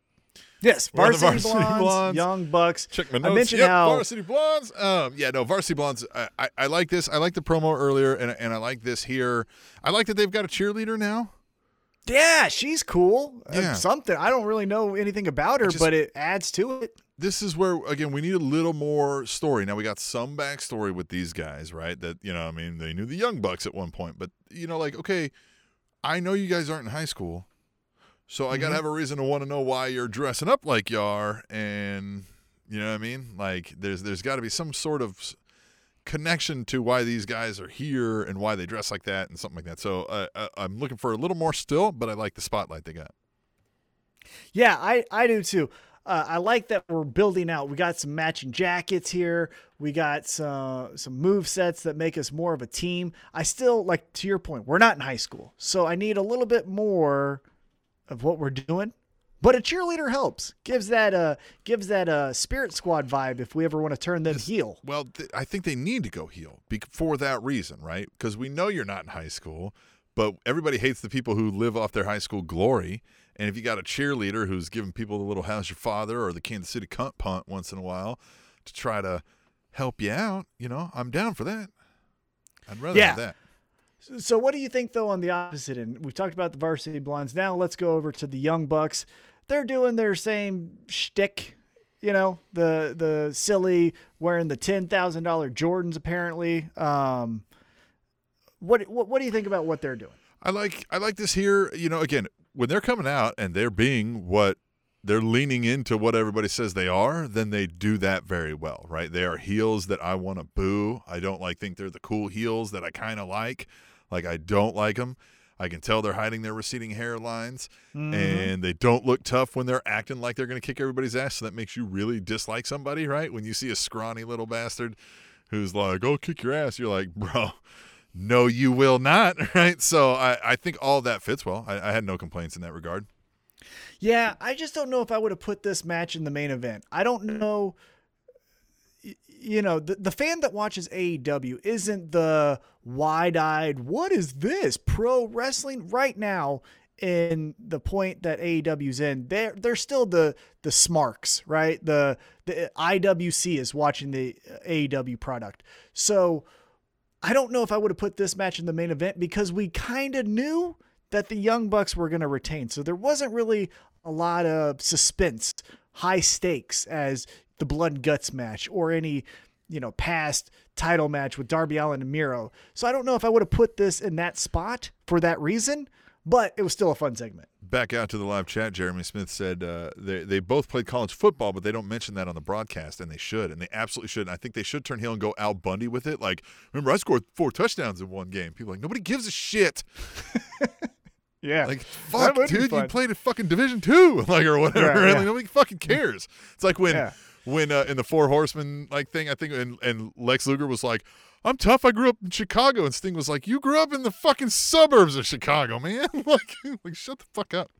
Yes, 0.62 0.90
We're 0.94 1.07
on 1.07 1.12
the 1.12 1.18
Varsity, 1.18 1.42
Varsity 1.48 1.64
Blondes, 1.64 1.82
Blondes. 1.82 2.16
Young 2.16 2.44
Bucks. 2.46 2.86
Check 2.86 3.11
my 3.12 3.18
I 3.18 3.22
notes. 3.22 3.34
mentioned 3.34 3.59
yep, 3.61 3.68
how 3.70 3.88
varsity 3.88 4.22
blondes. 4.22 4.70
Um, 4.78 5.12
yeah, 5.16 5.30
no, 5.34 5.42
varsity 5.42 5.74
blondes. 5.74 6.07
I, 6.14 6.28
I, 6.38 6.48
I 6.57 6.66
like 6.66 6.88
this. 6.88 7.09
I 7.09 7.16
like 7.16 7.34
the 7.34 7.42
promo 7.42 7.76
earlier, 7.76 8.14
and 8.14 8.30
and 8.38 8.55
I 8.55 8.59
like 8.59 8.82
this 8.82 9.05
here. 9.05 9.46
I 9.82 9.90
like 9.90 10.07
that 10.07 10.16
they've 10.16 10.30
got 10.30 10.44
a 10.44 10.48
cheerleader 10.48 10.96
now. 10.96 11.30
Yeah, 12.07 12.48
she's 12.48 12.82
cool. 12.82 13.42
Uh, 13.48 13.53
Yeah. 13.61 13.72
something. 13.74 14.16
I 14.16 14.28
don't 14.30 14.44
really 14.44 14.66
know 14.66 14.94
anything 14.96 15.28
about 15.28 15.61
her, 15.61 15.66
just- 15.68 15.78
but 15.82 15.94
it 15.94 16.11
adds 16.14 16.50
to 16.53 16.82
it. 16.82 17.00
this 17.18 17.40
is 17.42 17.57
where 17.57 17.76
again 17.86 18.11
we 18.11 18.20
need 18.20 18.34
a 18.34 18.38
little 18.38 18.72
more 18.72 19.24
story. 19.26 19.64
Now 19.64 19.76
we 19.76 19.84
got 19.84 20.00
some 20.00 20.36
backstory 20.36 20.92
with 20.92 21.09
these 21.09 21.32
guys, 21.32 21.72
right? 21.72 22.00
That 22.00 22.18
you 22.22 22.32
know, 22.32 22.48
I 22.48 22.50
mean, 22.50 22.78
they 22.78 22.92
knew 22.92 23.05
the 23.05 23.14
Young 23.16 23.40
Bucks 23.40 23.64
at 23.66 23.74
one 23.74 23.92
point, 23.92 24.18
but 24.18 24.30
you 24.50 24.66
know, 24.66 24.76
like 24.78 24.96
okay, 24.96 25.30
I 26.03 26.18
know 26.18 26.32
you 26.32 26.48
guys 26.48 26.68
aren't 26.68 26.86
in 26.86 26.90
high 26.92 27.05
school, 27.05 27.46
so 28.26 28.48
I 28.48 28.57
gotta 28.57 28.74
have 28.74 28.84
a 28.84 28.90
reason 28.90 29.18
to 29.18 29.22
want 29.22 29.42
to 29.44 29.48
know 29.48 29.61
why 29.61 29.86
you're 29.86 30.09
dressing 30.09 30.48
up 30.48 30.66
like 30.66 30.90
you 30.90 31.00
are, 31.00 31.44
and 31.48 32.24
you 32.68 32.80
know 32.80 32.88
what 32.88 32.94
I 32.94 32.98
mean? 32.98 33.34
Like 33.38 33.74
there's 33.78 34.03
there's 34.03 34.22
got 34.22 34.36
to 34.36 34.42
be 34.42 34.48
some 34.48 34.72
sort 34.72 35.00
of 35.03 35.36
connection 36.05 36.64
to 36.66 36.82
why 36.82 37.05
these 37.05 37.26
guys 37.26 37.61
are 37.61 37.68
here 37.68 38.22
and 38.22 38.38
why 38.38 38.55
they 38.57 38.66
dress 38.66 38.90
like 38.90 39.05
that 39.05 39.28
and 39.28 39.38
something 39.38 39.57
like 39.57 39.64
that. 39.64 39.78
So 39.78 40.03
uh, 40.05 40.26
uh, 40.34 40.48
I'm 40.57 40.78
looking 40.78 40.96
for 40.96 41.12
a 41.12 41.16
little 41.16 41.36
more 41.36 41.53
still, 41.53 41.92
but 41.92 42.09
I 42.09 42.14
like 42.14 42.34
the 42.34 42.40
spotlight 42.40 42.84
they 42.84 42.92
got. 42.92 43.12
Yeah, 44.53 44.76
I, 44.78 45.05
I 45.11 45.26
do 45.26 45.42
too. 45.42 45.70
Uh, 46.05 46.24
I 46.26 46.38
like 46.38 46.68
that 46.68 46.84
we're 46.88 47.05
building 47.05 47.48
out. 47.48 47.68
We 47.68 47.76
got 47.76 47.96
some 47.96 48.14
matching 48.14 48.50
jackets 48.50 49.11
here. 49.11 49.50
We 49.78 49.92
got 49.92 50.26
some 50.26 50.96
some 50.96 51.20
move 51.20 51.46
sets 51.46 51.84
that 51.84 51.96
make 51.96 52.18
us 52.18 52.32
more 52.32 52.55
of 52.55 52.62
a 52.62 52.66
team. 52.66 53.12
I 53.32 53.44
still 53.44 53.84
like 53.84 54.12
to 54.14 54.26
your 54.26 54.40
point. 54.40 54.66
We're 54.66 54.78
not 54.78 54.96
in 54.96 55.00
high 55.00 55.16
school, 55.16 55.55
so 55.59 55.86
I 55.86 55.94
need 55.94 56.16
a 56.16 56.22
little 56.22 56.46
bit 56.46 56.66
more 56.66 57.42
of 58.09 58.24
what 58.24 58.38
we're 58.38 58.50
doing. 58.50 58.92
But 59.43 59.57
a 59.57 59.61
cheerleader 59.61 60.11
helps. 60.11 60.55
Gives 60.64 60.86
that 60.88 61.12
uh 61.12 61.34
gives 61.64 61.88
that 61.88 62.09
uh 62.09 62.32
spirit 62.32 62.72
squad 62.72 63.09
vibe 63.09 63.40
if 63.40 63.55
we 63.55 63.64
ever 63.64 63.82
want 63.82 63.93
to 63.93 63.99
turn 63.99 64.22
them 64.22 64.38
heel. 64.38 64.78
Well, 64.84 65.07
th- 65.07 65.28
I 65.34 65.45
think 65.45 65.64
they 65.64 65.74
need 65.74 66.05
to 66.05 66.11
go 66.11 66.26
heel 66.28 66.61
bec 66.68 66.86
for 66.90 67.16
that 67.18 67.43
reason, 67.43 67.80
right? 67.80 68.09
Because 68.16 68.36
we 68.36 68.49
know 68.49 68.68
you're 68.68 68.84
not 68.84 69.03
in 69.03 69.11
high 69.11 69.28
school, 69.28 69.74
but 70.14 70.36
everybody 70.47 70.78
hates 70.78 71.01
the 71.01 71.11
people 71.11 71.34
who 71.34 71.51
live 71.51 71.76
off 71.76 71.90
their 71.93 72.05
high 72.05 72.20
school 72.20 72.43
glory. 72.43 73.03
And 73.34 73.49
if 73.49 73.57
you 73.57 73.62
got 73.62 73.78
a 73.78 73.82
cheerleader 73.82 74.47
who's 74.47 74.68
giving 74.68 74.93
people 74.93 75.18
the 75.18 75.24
little 75.24 75.43
"How's 75.43 75.68
your 75.70 75.76
father?" 75.76 76.22
or 76.24 76.32
the 76.32 76.40
Kansas 76.40 76.70
City 76.70 76.86
cunt 76.86 77.18
punt 77.18 77.49
once 77.49 77.72
in 77.72 77.78
a 77.78 77.82
while 77.82 78.20
to 78.64 78.72
try 78.72 79.01
to 79.01 79.22
help 79.72 80.01
you 80.01 80.12
out, 80.12 80.47
you 80.59 80.68
know, 80.68 80.90
I'm 80.95 81.11
down 81.11 81.34
for 81.34 81.43
that. 81.45 81.68
I'd 82.68 82.80
rather 82.80 82.99
Yeah. 82.99 83.07
have 83.09 83.16
that. 83.16 83.36
So 84.18 84.36
what 84.36 84.53
do 84.53 84.59
you 84.59 84.68
think 84.68 84.93
though 84.93 85.09
on 85.09 85.20
the 85.20 85.30
opposite 85.30 85.78
end? 85.78 86.05
We've 86.05 86.14
talked 86.14 86.34
about 86.34 86.53
the 86.53 86.59
varsity 86.59 86.99
blondes. 86.99 87.34
Now 87.34 87.55
let's 87.55 87.76
go 87.76 87.97
over 87.97 88.12
to 88.12 88.26
the 88.26 88.38
young 88.38 88.66
bucks. 88.66 89.07
They're 89.49 89.64
doing 89.64 89.97
their 89.97 90.14
same 90.14 90.78
shtick, 90.88 91.57
you 92.01 92.12
know, 92.12 92.38
the 92.53 92.95
the 92.97 93.34
silly 93.34 93.95
wearing 94.18 94.49
the 94.49 94.57
ten 94.57 94.88
thousand 94.88 95.24
dollar 95.24 95.51
Jordans 95.51 95.97
apparently. 95.97 96.68
Um, 96.76 97.45
what, 98.61 98.88
what 98.88 99.09
what 99.09 99.18
do 99.18 99.24
you 99.24 99.32
think 99.32 99.47
about 99.47 99.64
what 99.64 99.80
they're 99.80 99.97
doing? 99.97 100.12
I 100.43 100.51
like 100.51 100.86
I 100.90 100.99
like 100.99 101.16
this 101.16 101.34
here. 101.34 101.72
You 101.74 101.88
know, 101.88 102.01
again, 102.01 102.26
when 102.55 102.68
they're 102.68 102.80
coming 102.80 103.07
out 103.07 103.34
and 103.38 103.55
they're 103.55 103.70
being 103.70 104.26
what 104.26 104.59
they're 105.05 105.20
leaning 105.20 105.64
into 105.64 105.99
what 105.99 106.14
everybody 106.14 106.49
says 106.49 106.74
they 106.74 106.86
are, 106.86 107.26
then 107.26 107.51
they 107.51 107.66
do 107.66 107.99
that 107.99 108.22
very 108.22 108.55
well, 108.55 108.86
right? 108.88 109.12
They 109.12 109.24
are 109.24 109.36
heels 109.36 109.86
that 109.86 110.03
I 110.03 110.14
want 110.14 110.38
to 110.38 110.45
boo. 110.45 111.03
I 111.09 111.18
don't 111.18 111.40
like 111.40 111.59
think 111.59 111.76
they're 111.76 111.90
the 111.90 111.99
cool 112.01 112.28
heels 112.28 112.70
that 112.70 112.84
I 112.84 112.90
kind 112.90 113.18
of 113.18 113.28
like. 113.28 113.66
Like 114.11 114.24
I 114.24 114.36
don't 114.36 114.76
like 114.76 114.97
them. 114.97 115.16
I 115.62 115.68
can 115.68 115.80
tell 115.80 116.02
they're 116.02 116.14
hiding 116.14 116.42
their 116.42 116.54
receding 116.54 116.96
hairlines, 116.96 117.68
mm-hmm. 117.94 118.12
and 118.12 118.64
they 118.64 118.72
don't 118.72 119.06
look 119.06 119.22
tough 119.22 119.54
when 119.54 119.66
they're 119.66 119.86
acting 119.86 120.20
like 120.20 120.34
they're 120.34 120.48
going 120.48 120.60
to 120.60 120.66
kick 120.66 120.80
everybody's 120.80 121.14
ass. 121.14 121.36
So 121.36 121.44
that 121.44 121.54
makes 121.54 121.76
you 121.76 121.84
really 121.84 122.18
dislike 122.18 122.66
somebody, 122.66 123.06
right? 123.06 123.32
When 123.32 123.44
you 123.44 123.54
see 123.54 123.70
a 123.70 123.76
scrawny 123.76 124.24
little 124.24 124.46
bastard 124.46 124.96
who's 125.50 125.72
like, 125.72 126.04
"Oh, 126.04 126.18
kick 126.18 126.42
your 126.42 126.52
ass," 126.52 126.80
you're 126.80 126.88
like, 126.88 127.14
"Bro, 127.14 127.50
no, 128.12 128.48
you 128.48 128.72
will 128.72 128.98
not," 128.98 129.36
right? 129.54 129.80
So 129.80 130.14
I, 130.14 130.36
I 130.44 130.56
think 130.56 130.78
all 130.82 131.00
that 131.02 131.22
fits 131.22 131.46
well. 131.46 131.64
I, 131.68 131.90
I 131.90 131.92
had 131.92 132.02
no 132.02 132.18
complaints 132.18 132.56
in 132.56 132.62
that 132.62 132.72
regard. 132.72 133.06
Yeah, 134.00 134.34
I 134.40 134.54
just 134.54 134.74
don't 134.74 134.90
know 134.90 135.00
if 135.00 135.12
I 135.12 135.18
would 135.18 135.30
have 135.30 135.38
put 135.38 135.62
this 135.62 135.84
match 135.84 136.16
in 136.16 136.24
the 136.24 136.30
main 136.32 136.50
event. 136.50 136.84
I 136.90 137.04
don't 137.04 137.22
know. 137.22 137.76
You 139.43 139.62
know, 139.62 139.78
the, 139.78 139.97
the 139.97 140.11
fan 140.11 140.40
that 140.40 140.53
watches 140.53 140.88
AEW 140.88 141.64
isn't 141.64 142.12
the 142.12 142.61
wide 142.84 143.36
eyed, 143.36 143.80
what 143.80 144.12
is 144.12 144.34
this? 144.34 144.76
Pro 144.76 145.26
wrestling 145.26 145.88
right 145.88 146.16
now 146.16 146.62
in 147.01 147.55
the 147.59 147.80
point 147.80 148.22
that 148.22 148.40
AEW's 148.40 149.01
in, 149.01 149.26
they're 149.26 149.55
they're 149.57 149.76
still 149.76 150.07
the 150.07 150.34
the 150.62 150.70
smarks, 150.70 151.43
right? 151.47 151.84
The 151.84 152.16
the 152.47 152.70
IWC 152.76 153.59
is 153.59 153.74
watching 153.74 154.12
the 154.12 154.36
AEW 154.66 155.18
product. 155.18 155.62
So 155.93 156.45
I 157.22 157.32
don't 157.32 157.53
know 157.53 157.62
if 157.62 157.72
I 157.72 157.76
would 157.76 157.90
have 157.90 157.99
put 157.99 158.16
this 158.16 158.36
match 158.36 158.59
in 158.59 158.66
the 158.66 158.72
main 158.72 158.90
event 158.90 159.18
because 159.18 159.53
we 159.53 159.68
kind 159.68 160.14
of 160.14 160.26
knew 160.26 160.76
that 161.11 161.28
the 161.28 161.36
Young 161.36 161.68
Bucks 161.68 161.97
were 161.97 162.09
going 162.09 162.20
to 162.20 162.28
retain. 162.28 162.68
So 162.68 162.82
there 162.82 162.97
wasn't 162.97 163.32
really 163.32 163.70
a 164.05 164.11
lot 164.11 164.47
of 164.47 164.80
suspense, 164.80 165.53
high 165.93 166.20
stakes 166.20 166.86
as 166.86 167.26
the 167.62 167.66
blood 167.66 167.92
and 167.92 168.02
guts 168.02 168.32
match 168.32 168.68
or 168.72 168.90
any, 168.90 169.22
you 169.68 169.78
know, 169.78 169.92
past 169.92 170.50
title 170.74 171.08
match 171.08 171.38
with 171.38 171.46
Darby 171.46 171.76
Allin 171.76 172.02
and 172.02 172.10
Miro. 172.10 172.50
So 172.74 172.88
I 172.88 172.92
don't 172.92 173.06
know 173.06 173.14
if 173.14 173.24
I 173.24 173.28
would 173.28 173.40
have 173.40 173.50
put 173.50 173.76
this 173.76 174.00
in 174.00 174.16
that 174.16 174.36
spot 174.36 174.90
for 175.06 175.20
that 175.20 175.40
reason, 175.40 175.88
but 176.26 176.54
it 176.56 176.62
was 176.62 176.72
still 176.72 176.90
a 176.90 176.96
fun 176.96 177.14
segment. 177.14 177.48
Back 177.62 177.92
out 177.92 178.08
to 178.08 178.18
the 178.18 178.24
live 178.24 178.46
chat, 178.46 178.72
Jeremy 178.72 179.04
Smith 179.04 179.30
said 179.30 179.62
uh, 179.62 179.90
they 179.96 180.24
they 180.24 180.40
both 180.40 180.68
played 180.68 180.86
college 180.86 181.14
football, 181.14 181.52
but 181.52 181.62
they 181.62 181.70
don't 181.70 181.86
mention 181.86 182.16
that 182.16 182.26
on 182.26 182.34
the 182.34 182.40
broadcast, 182.40 183.00
and 183.00 183.08
they 183.08 183.16
should, 183.16 183.52
and 183.52 183.62
they 183.62 183.68
absolutely 183.72 184.08
should. 184.08 184.26
And 184.26 184.30
I 184.30 184.36
think 184.36 184.54
they 184.54 184.64
should 184.64 184.84
turn 184.84 184.98
heel 184.98 185.12
and 185.12 185.20
go 185.20 185.32
Al 185.38 185.54
Bundy 185.54 185.86
with 185.86 186.08
it. 186.08 186.20
Like, 186.20 186.42
remember, 186.72 186.90
I 186.90 186.96
scored 186.96 187.22
four 187.32 187.52
touchdowns 187.52 188.00
in 188.00 188.10
one 188.10 188.28
game. 188.28 188.54
People 188.54 188.72
are 188.72 188.74
like 188.74 188.82
nobody 188.82 189.00
gives 189.00 189.28
a 189.28 189.30
shit. 189.30 189.84
Yeah. 191.42 191.66
Like, 191.66 191.82
fuck, 191.82 192.36
dude, 192.46 192.70
you 192.70 192.82
played 192.84 193.10
at 193.10 193.16
fucking 193.16 193.48
Division 193.48 193.80
Two, 193.80 194.22
like 194.28 194.46
or 194.46 194.58
whatever. 194.58 195.00
Right, 195.00 195.14
Like, 195.16 195.26
nobody 195.26 195.46
fucking 195.46 195.78
cares. 195.78 196.28
It's 196.54 196.64
like 196.64 196.78
when 196.78 196.94
Yeah. 196.94 197.12
When 197.45 197.72
uh, 197.72 197.84
in 197.88 197.97
the 197.97 198.05
Four 198.05 198.28
Horsemen 198.28 198.88
like 198.90 199.09
thing, 199.11 199.28
I 199.28 199.34
think, 199.34 199.53
and, 199.53 199.78
and 199.82 200.12
Lex 200.16 200.47
Luger 200.47 200.66
was 200.66 200.82
like, 200.84 201.05
"I'm 201.45 201.57
tough. 201.57 201.84
I 201.84 201.90
grew 201.93 202.09
up 202.09 202.16
in 202.22 202.30
Chicago," 202.30 202.84
and 202.84 202.95
Sting 202.95 203.14
was 203.14 203.28
like, 203.28 203.47
"You 203.47 203.61
grew 203.61 203.80
up 203.80 203.93
in 203.93 204.03
the 204.03 204.11
fucking 204.11 204.51
suburbs 204.51 205.16
of 205.16 205.26
Chicago, 205.26 205.78
man. 205.78 206.07
like, 206.26 206.55
like 206.84 206.95
shut 206.95 207.18
the 207.18 207.24
fuck 207.34 207.55
up." 207.55 207.70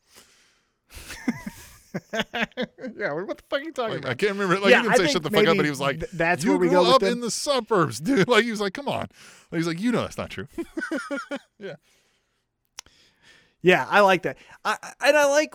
yeah, 2.12 3.12
what 3.12 3.36
the 3.38 3.42
fuck 3.50 3.60
are 3.60 3.62
you 3.62 3.72
talking 3.72 3.90
Like, 3.94 3.98
about? 4.00 4.10
I 4.10 4.14
can't 4.14 4.32
remember. 4.32 4.58
Like, 4.60 4.70
Yeah, 4.70 4.82
he 4.82 4.88
didn't 4.88 5.06
say 5.06 5.12
shut 5.12 5.22
the 5.22 5.30
fuck 5.30 5.46
up, 5.46 5.56
but 5.56 5.64
he 5.64 5.70
was 5.70 5.80
like, 5.80 6.00
th- 6.00 6.12
that's 6.12 6.44
you 6.44 6.50
where 6.50 6.58
we 6.58 6.68
grew 6.68 6.82
go 6.84 6.94
up 6.94 7.02
in 7.02 7.20
the 7.20 7.30
suburbs, 7.30 8.00
dude. 8.00 8.28
Like, 8.28 8.44
he 8.44 8.50
was 8.50 8.60
like, 8.60 8.72
come 8.74 8.88
on. 8.88 9.08
Like, 9.50 9.58
he's 9.58 9.66
like, 9.66 9.80
you 9.80 9.92
know, 9.92 10.02
that's 10.02 10.16
not 10.18 10.30
true. 10.30 10.48
yeah. 11.58 11.74
Yeah, 13.60 13.86
I 13.88 14.00
like 14.00 14.22
that. 14.22 14.38
I, 14.64 14.76
I- 14.82 15.08
and 15.08 15.16
I 15.16 15.26
like, 15.26 15.54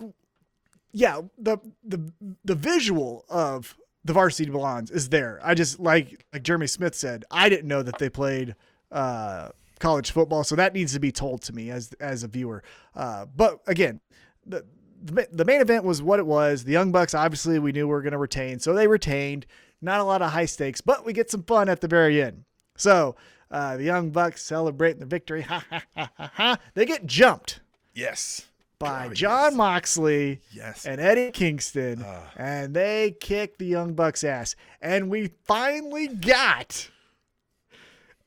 yeah, 0.92 1.20
the 1.36 1.58
the 1.84 2.10
the 2.44 2.54
visual 2.54 3.24
of 3.28 3.76
the 4.08 4.14
varsity 4.14 4.50
blondes 4.50 4.90
is 4.90 5.10
there. 5.10 5.38
I 5.44 5.54
just 5.54 5.78
like 5.78 6.24
like 6.32 6.42
Jeremy 6.42 6.66
Smith 6.66 6.94
said. 6.94 7.24
I 7.30 7.48
didn't 7.48 7.68
know 7.68 7.82
that 7.82 7.98
they 7.98 8.08
played 8.08 8.56
uh, 8.90 9.50
college 9.78 10.10
football, 10.10 10.44
so 10.44 10.56
that 10.56 10.72
needs 10.72 10.94
to 10.94 10.98
be 10.98 11.12
told 11.12 11.42
to 11.42 11.52
me 11.52 11.70
as 11.70 11.92
as 12.00 12.24
a 12.24 12.28
viewer. 12.28 12.64
Uh, 12.96 13.26
but 13.26 13.60
again, 13.66 14.00
the 14.46 14.64
the 15.04 15.28
the 15.30 15.44
main 15.44 15.60
event 15.60 15.84
was 15.84 16.02
what 16.02 16.18
it 16.18 16.26
was. 16.26 16.64
The 16.64 16.72
Young 16.72 16.90
Bucks, 16.90 17.12
obviously, 17.12 17.58
we 17.58 17.70
knew 17.70 17.86
we 17.86 17.92
were 17.92 18.02
going 18.02 18.12
to 18.12 18.18
retain, 18.18 18.58
so 18.58 18.72
they 18.72 18.88
retained. 18.88 19.46
Not 19.80 20.00
a 20.00 20.04
lot 20.04 20.22
of 20.22 20.32
high 20.32 20.46
stakes, 20.46 20.80
but 20.80 21.04
we 21.04 21.12
get 21.12 21.30
some 21.30 21.44
fun 21.44 21.68
at 21.68 21.80
the 21.80 21.86
very 21.86 22.20
end. 22.20 22.44
So 22.76 23.14
uh, 23.50 23.76
the 23.76 23.84
Young 23.84 24.10
Bucks 24.10 24.42
celebrating 24.42 24.98
the 24.98 25.06
victory. 25.06 25.42
Ha 25.42 25.64
ha 25.70 25.82
ha 25.94 26.10
ha 26.16 26.30
ha! 26.34 26.58
They 26.74 26.84
get 26.84 27.06
jumped 27.06 27.60
Yes. 27.94 28.47
By 28.78 29.06
God, 29.08 29.14
John 29.14 29.44
yes. 29.50 29.54
Moxley 29.56 30.40
Yes. 30.52 30.86
and 30.86 31.00
Eddie 31.00 31.30
Kingston, 31.32 32.02
Ah. 32.06 32.30
and 32.36 32.74
they 32.74 33.16
kick 33.20 33.58
the 33.58 33.66
Young 33.66 33.94
Bucks' 33.94 34.22
ass. 34.24 34.54
And 34.80 35.10
we 35.10 35.32
finally 35.46 36.08
got 36.08 36.90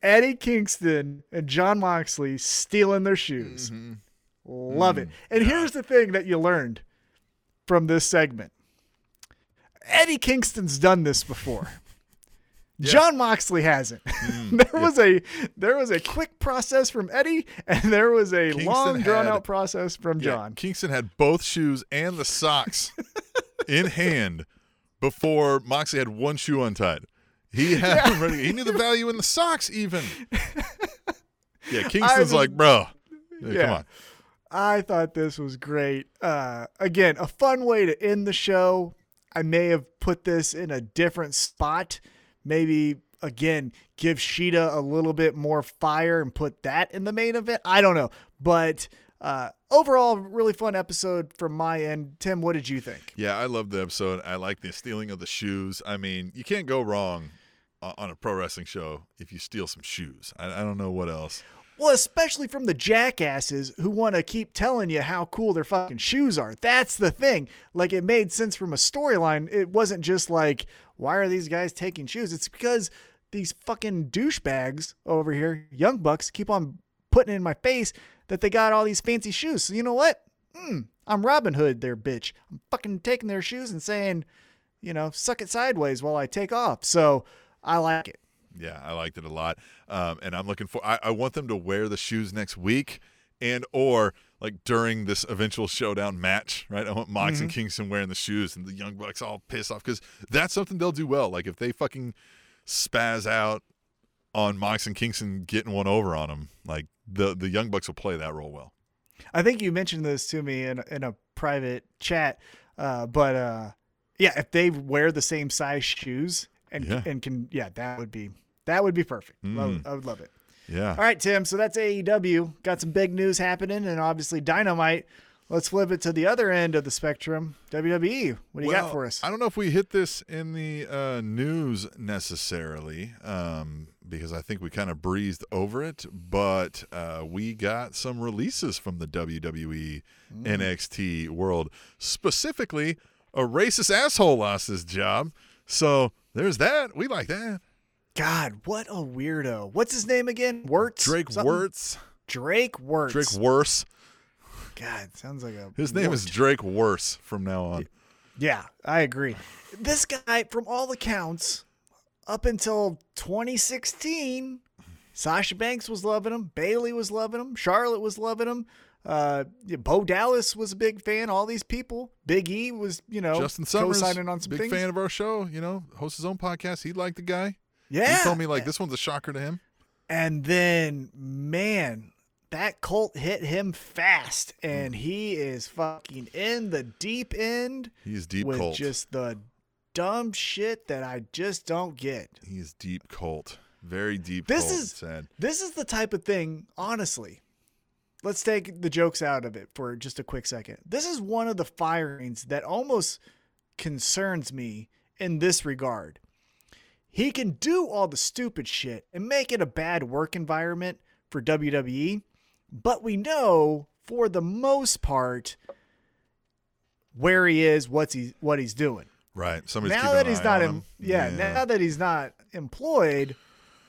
Eddie 0.03 0.35
Kingston 0.35 1.23
and 1.31 1.47
John 1.47 1.79
Moxley 1.79 2.37
stealing 2.37 3.03
their 3.03 3.15
shoes. 3.15 3.69
Mm-hmm. 3.69 3.93
Love 4.45 4.95
Mm, 4.97 5.03
it. 5.03 5.09
And 5.29 5.43
here's 5.45 5.71
the 5.71 5.83
thing 5.83 6.11
that 6.11 6.25
you 6.25 6.37
learned 6.39 6.81
from 7.67 7.87
this 7.87 8.05
segment 8.05 8.51
Eddie 9.83 10.17
Kingston's 10.17 10.77
done 10.79 11.03
this 11.03 11.23
before. 11.23 11.69
John 12.81 13.17
Moxley 13.17 13.61
hasn't. 13.61 14.01
there 14.51 14.81
was 14.81 14.99
a 14.99 15.21
there 15.57 15.77
was 15.77 15.91
a 15.91 15.99
quick 15.99 16.39
process 16.39 16.89
from 16.89 17.09
Eddie, 17.13 17.45
and 17.67 17.93
there 17.93 18.11
was 18.11 18.33
a 18.33 18.51
Kingston 18.51 18.65
long 18.65 19.01
drawn 19.01 19.27
out 19.27 19.43
process 19.43 19.95
from 19.95 20.19
Yeah, 20.19 20.31
John. 20.31 20.53
Kingston 20.55 20.89
had 20.89 21.15
both 21.17 21.43
shoes 21.43 21.83
and 21.91 22.17
the 22.17 22.25
socks 22.25 22.91
in 23.67 23.87
hand 23.87 24.45
before 24.99 25.59
Moxley 25.61 25.99
had 25.99 26.09
one 26.09 26.37
shoe 26.37 26.63
untied. 26.63 27.05
He 27.53 27.75
had 27.75 28.11
them 28.11 28.21
ready. 28.21 28.43
He 28.43 28.53
knew 28.53 28.63
the 28.63 28.73
value 28.73 29.09
in 29.09 29.17
the 29.17 29.23
socks 29.23 29.69
even. 29.69 30.03
Yeah, 31.71 31.87
Kingston's 31.87 32.31
mean, 32.31 32.39
like, 32.39 32.51
bro, 32.51 32.87
yeah, 33.41 33.51
yeah. 33.51 33.65
come 33.65 33.73
on. 33.75 33.85
I 34.51 34.81
thought 34.81 35.13
this 35.13 35.39
was 35.39 35.55
great. 35.55 36.07
Uh, 36.21 36.65
again, 36.79 37.15
a 37.17 37.27
fun 37.27 37.63
way 37.63 37.85
to 37.85 38.03
end 38.03 38.27
the 38.27 38.33
show. 38.33 38.95
I 39.33 39.43
may 39.43 39.67
have 39.67 39.85
put 39.99 40.25
this 40.25 40.53
in 40.53 40.71
a 40.71 40.81
different 40.81 41.35
spot. 41.35 42.01
Maybe 42.43 42.97
again 43.21 43.71
give 43.97 44.17
Shida 44.17 44.75
a 44.75 44.79
little 44.79 45.13
bit 45.13 45.35
more 45.35 45.61
fire 45.61 46.21
and 46.21 46.33
put 46.33 46.63
that 46.63 46.91
in 46.93 47.03
the 47.03 47.13
main 47.13 47.35
event. 47.35 47.61
I 47.63 47.81
don't 47.81 47.95
know, 47.95 48.09
but 48.39 48.87
uh, 49.19 49.49
overall, 49.69 50.17
really 50.17 50.53
fun 50.53 50.75
episode 50.75 51.33
from 51.33 51.53
my 51.53 51.83
end. 51.83 52.15
Tim, 52.19 52.41
what 52.41 52.53
did 52.53 52.67
you 52.67 52.81
think? 52.81 53.13
Yeah, 53.15 53.37
I 53.37 53.45
love 53.45 53.69
the 53.69 53.81
episode. 53.81 54.21
I 54.25 54.35
like 54.35 54.61
the 54.61 54.73
stealing 54.73 55.11
of 55.11 55.19
the 55.19 55.27
shoes. 55.27 55.81
I 55.85 55.97
mean, 55.97 56.31
you 56.33 56.43
can't 56.43 56.65
go 56.65 56.81
wrong 56.81 57.29
on 57.83 58.09
a 58.09 58.15
pro 58.15 58.33
wrestling 58.33 58.65
show 58.65 59.03
if 59.19 59.31
you 59.31 59.39
steal 59.39 59.67
some 59.67 59.83
shoes. 59.83 60.33
I, 60.37 60.61
I 60.61 60.63
don't 60.63 60.77
know 60.77 60.91
what 60.91 61.09
else. 61.09 61.43
Well, 61.77 61.93
especially 61.95 62.47
from 62.47 62.65
the 62.65 62.75
jackasses 62.75 63.73
who 63.79 63.89
want 63.89 64.13
to 64.13 64.21
keep 64.21 64.53
telling 64.53 64.91
you 64.91 65.01
how 65.01 65.25
cool 65.25 65.53
their 65.53 65.63
fucking 65.63 65.97
shoes 65.97 66.37
are. 66.37 66.53
That's 66.61 66.95
the 66.95 67.09
thing. 67.09 67.47
Like, 67.73 67.91
it 67.91 68.03
made 68.03 68.31
sense 68.31 68.55
from 68.55 68.71
a 68.71 68.75
storyline. 68.75 69.51
It 69.51 69.69
wasn't 69.69 70.01
just 70.03 70.29
like, 70.29 70.67
why 71.01 71.15
are 71.15 71.27
these 71.27 71.47
guys 71.47 71.73
taking 71.73 72.05
shoes? 72.05 72.31
It's 72.31 72.47
because 72.47 72.91
these 73.31 73.53
fucking 73.65 74.11
douchebags 74.11 74.93
over 75.05 75.33
here, 75.33 75.67
young 75.71 75.97
bucks, 75.97 76.29
keep 76.29 76.49
on 76.49 76.77
putting 77.09 77.33
in 77.33 77.41
my 77.41 77.55
face 77.55 77.91
that 78.27 78.41
they 78.41 78.51
got 78.51 78.71
all 78.71 78.83
these 78.83 79.01
fancy 79.01 79.31
shoes. 79.31 79.63
So, 79.63 79.73
you 79.73 79.81
know 79.81 79.95
what? 79.95 80.21
Hmm, 80.55 80.81
I'm 81.07 81.25
Robin 81.25 81.55
Hood, 81.55 81.81
there, 81.81 81.97
bitch. 81.97 82.33
I'm 82.51 82.61
fucking 82.69 82.99
taking 82.99 83.27
their 83.29 83.41
shoes 83.41 83.71
and 83.71 83.81
saying, 83.81 84.25
you 84.79 84.93
know, 84.93 85.09
suck 85.11 85.41
it 85.41 85.49
sideways 85.49 86.03
while 86.03 86.15
I 86.15 86.27
take 86.27 86.53
off. 86.53 86.85
So, 86.85 87.25
I 87.63 87.77
like 87.77 88.07
it. 88.07 88.19
Yeah, 88.55 88.79
I 88.83 88.93
liked 88.93 89.17
it 89.17 89.23
a 89.23 89.33
lot, 89.33 89.57
um, 89.87 90.19
and 90.21 90.35
I'm 90.35 90.45
looking 90.45 90.67
for. 90.67 90.85
I, 90.85 90.99
I 91.01 91.11
want 91.11 91.33
them 91.33 91.47
to 91.47 91.55
wear 91.55 91.87
the 91.87 91.97
shoes 91.97 92.33
next 92.33 92.57
week, 92.57 92.99
and 93.39 93.65
or 93.71 94.13
like 94.41 94.55
during 94.65 95.05
this 95.05 95.23
eventual 95.29 95.67
showdown 95.67 96.19
match, 96.19 96.65
right? 96.69 96.87
I 96.87 96.91
want 96.91 97.09
Mox 97.09 97.39
and 97.39 97.49
Kingston 97.49 97.87
wearing 97.89 98.09
the 98.09 98.15
shoes, 98.15 98.55
and 98.55 98.65
the 98.65 98.73
Young 98.73 98.95
Bucks 98.95 99.21
all 99.21 99.43
pissed 99.47 99.71
off 99.71 99.83
because 99.83 100.01
that's 100.29 100.53
something 100.53 100.77
they'll 100.79 100.91
do 100.91 101.07
well. 101.07 101.29
Like 101.29 101.45
if 101.47 101.55
they 101.57 101.71
fucking 101.71 102.13
spaz 102.65 103.25
out 103.29 103.63
on 104.33 104.57
Mox 104.57 104.87
and 104.87 104.95
Kingston 104.95 105.43
getting 105.45 105.73
one 105.73 105.87
over 105.87 106.15
on 106.15 106.29
them, 106.29 106.49
like 106.65 106.87
the 107.07 107.35
the 107.35 107.49
Young 107.49 107.69
Bucks 107.69 107.87
will 107.87 107.93
play 107.95 108.17
that 108.17 108.33
role 108.33 108.51
well. 108.51 108.73
I 109.33 109.43
think 109.43 109.61
you 109.61 109.71
mentioned 109.71 110.03
this 110.03 110.27
to 110.27 110.41
me 110.41 110.63
in 110.63 110.81
in 110.89 111.03
a 111.03 111.13
private 111.35 111.85
chat, 111.99 112.39
uh, 112.77 113.05
but 113.07 113.35
uh, 113.35 113.71
yeah, 114.17 114.33
if 114.37 114.51
they 114.51 114.69
wear 114.71 115.11
the 115.11 115.21
same 115.21 115.49
size 115.49 115.83
shoes 115.85 116.47
and 116.71 116.85
Yeah. 116.85 117.01
and 117.05 117.21
can 117.21 117.47
yeah, 117.51 117.69
that 117.75 117.99
would 117.99 118.11
be 118.11 118.31
that 118.65 118.83
would 118.83 118.93
be 118.95 119.03
perfect. 119.03 119.37
Love, 119.43 119.81
I 119.85 119.93
would 119.93 120.05
love 120.05 120.19
it. 120.21 120.31
Yeah. 120.71 120.91
All 120.91 121.03
right, 121.03 121.19
Tim. 121.19 121.43
So 121.45 121.57
that's 121.57 121.77
AEW. 121.77 122.53
Got 122.63 122.81
some 122.81 122.91
big 122.91 123.13
news 123.13 123.37
happening, 123.37 123.85
and 123.85 123.99
obviously 123.99 124.39
Dynamite. 124.41 125.05
Let's 125.49 125.67
flip 125.67 125.91
it 125.91 125.99
to 126.01 126.13
the 126.13 126.25
other 126.27 126.49
end 126.49 126.75
of 126.75 126.85
the 126.85 126.91
spectrum. 126.91 127.55
WWE. 127.71 128.37
What 128.53 128.61
do 128.61 128.67
you 128.67 128.73
got 128.73 128.89
for 128.89 129.05
us? 129.05 129.21
I 129.21 129.29
don't 129.29 129.37
know 129.37 129.47
if 129.47 129.57
we 129.57 129.69
hit 129.69 129.89
this 129.89 130.21
in 130.29 130.53
the 130.53 130.87
uh, 130.87 131.19
news 131.19 131.87
necessarily, 131.97 133.13
um, 133.21 133.87
because 134.07 134.31
I 134.31 134.41
think 134.41 134.61
we 134.61 134.69
kind 134.69 134.89
of 134.89 135.01
breezed 135.01 135.43
over 135.51 135.83
it. 135.83 136.05
But 136.13 136.85
uh, 136.93 137.23
we 137.27 137.53
got 137.53 137.95
some 137.95 138.21
releases 138.21 138.77
from 138.77 138.99
the 138.99 139.07
WWE 139.07 140.03
Mm. 140.33 140.43
NXT 140.59 141.27
world. 141.27 141.69
Specifically, 141.97 142.95
a 143.33 143.41
racist 143.41 143.93
asshole 143.93 144.37
lost 144.37 144.67
his 144.67 144.85
job. 144.85 145.31
So 145.65 146.13
there's 146.33 146.57
that. 146.59 146.95
We 146.95 147.07
like 147.07 147.27
that. 147.27 147.59
God, 148.15 148.61
what 148.65 148.87
a 148.87 148.95
weirdo. 148.95 149.71
What's 149.73 149.93
his 149.93 150.05
name 150.05 150.27
again? 150.27 150.65
Wuertz. 150.67 151.03
Drake 151.03 151.31
Something? 151.31 151.51
Wuertz. 151.51 151.97
Drake 152.27 152.73
Wuertz. 152.73 153.11
Drake 153.11 153.33
Worse. 153.33 153.85
God, 154.75 155.15
sounds 155.15 155.43
like 155.43 155.53
a. 155.55 155.71
His 155.75 155.93
name 155.93 156.11
is. 156.11 156.25
Drake 156.25 156.63
Worse 156.63 157.17
from 157.21 157.43
now 157.43 157.65
on. 157.65 157.87
Yeah, 158.37 158.63
I 158.85 159.01
agree. 159.01 159.35
This 159.79 160.05
guy, 160.05 160.45
from 160.45 160.65
all 160.67 160.91
accounts, 160.91 161.65
up 162.27 162.45
until 162.45 162.99
2016, 163.15 164.59
Sasha 165.13 165.55
Banks 165.55 165.89
was 165.89 166.03
loving 166.03 166.33
him, 166.33 166.51
Bayley 166.55 166.93
was 166.93 167.11
loving 167.11 167.39
him, 167.39 167.55
Charlotte 167.55 167.99
was 167.99 168.17
loving 168.17 168.47
him. 168.47 168.65
Uh, 169.05 169.45
Bo 169.79 170.03
Dallas 170.03 170.55
was 170.55 170.73
a 170.73 170.75
big 170.75 171.01
fan. 171.01 171.29
All 171.29 171.47
these 171.47 171.63
people. 171.63 172.11
Big 172.27 172.49
E 172.49 172.71
was, 172.71 173.01
you 173.09 173.19
know, 173.19 173.39
Justin 173.39 173.65
Summers, 173.65 173.99
co-signing 173.99 174.29
on 174.29 174.39
some 174.39 174.51
big 174.51 174.59
things. 174.59 174.73
fan 174.73 174.89
of 174.89 174.97
our 174.97 175.09
show. 175.09 175.47
You 175.51 175.59
know, 175.59 175.83
hosts 175.95 176.17
his 176.17 176.25
own 176.25 176.37
podcast. 176.37 176.83
He 176.83 176.93
liked 176.93 177.15
the 177.15 177.23
guy. 177.23 177.57
Yeah. 177.91 178.17
He 178.17 178.23
told 178.23 178.37
me 178.37 178.47
like 178.47 178.65
this 178.65 178.79
one's 178.79 178.93
a 178.93 178.97
shocker 178.97 179.33
to 179.33 179.39
him. 179.39 179.59
And 180.09 180.43
then, 180.43 181.09
man, 181.15 182.11
that 182.49 182.81
cult 182.81 183.15
hit 183.15 183.43
him 183.43 183.71
fast, 183.71 184.53
and 184.61 184.93
hmm. 184.93 184.99
he 184.99 185.33
is 185.33 185.67
fucking 185.67 186.27
in 186.33 186.69
the 186.69 186.83
deep 186.83 187.33
end 187.35 187.91
He's 188.03 188.27
deep 188.27 188.45
with 188.45 188.57
cult. 188.57 188.75
just 188.75 189.11
the 189.11 189.37
dumb 189.93 190.33
shit 190.33 190.87
that 190.87 191.03
I 191.03 191.23
just 191.31 191.65
don't 191.65 191.95
get. 191.95 192.29
He 192.45 192.59
is 192.59 192.73
deep 192.73 193.07
cult. 193.07 193.57
Very 193.81 194.17
deep. 194.17 194.47
This 194.47 194.65
cult. 194.65 194.79
is- 194.79 194.91
sad. 194.91 195.27
This 195.39 195.61
is 195.61 195.71
the 195.71 195.85
type 195.85 196.13
of 196.13 196.23
thing, 196.23 196.67
honestly. 196.77 197.41
Let's 198.23 198.43
take 198.43 198.81
the 198.81 198.89
jokes 198.89 199.23
out 199.23 199.45
of 199.45 199.55
it 199.55 199.69
for 199.73 199.95
just 199.95 200.19
a 200.19 200.23
quick 200.23 200.45
second. 200.45 200.77
This 200.85 201.07
is 201.07 201.19
one 201.19 201.47
of 201.47 201.57
the 201.57 201.65
firings 201.65 202.43
that 202.45 202.63
almost 202.63 203.19
concerns 203.77 204.53
me 204.53 204.89
in 205.17 205.39
this 205.39 205.65
regard. 205.65 206.19
He 207.11 207.31
can 207.31 207.51
do 207.51 207.87
all 207.87 208.07
the 208.07 208.17
stupid 208.17 208.67
shit 208.67 209.05
and 209.13 209.27
make 209.27 209.51
it 209.51 209.61
a 209.61 209.65
bad 209.65 210.03
work 210.03 210.35
environment 210.35 210.99
for 211.29 211.41
WWE, 211.41 212.21
but 212.71 213.03
we 213.03 213.17
know 213.17 213.87
for 214.05 214.29
the 214.29 214.41
most 214.41 215.01
part 215.01 215.57
where 217.15 217.47
he 217.47 217.65
is, 217.65 217.89
what's 217.89 218.13
he 218.13 218.33
what 218.39 218.59
he's 218.59 218.73
doing. 218.73 219.05
Right. 219.33 219.67
Somebody's 219.69 219.97
now 220.01 220.13
that 220.13 220.27
he's 220.27 220.43
not 220.43 220.61
em- 220.61 220.75
him. 220.75 220.83
yeah, 220.99 221.29
now 221.29 221.65
that 221.65 221.79
he's 221.79 221.97
not 221.97 222.33
employed, 222.53 223.35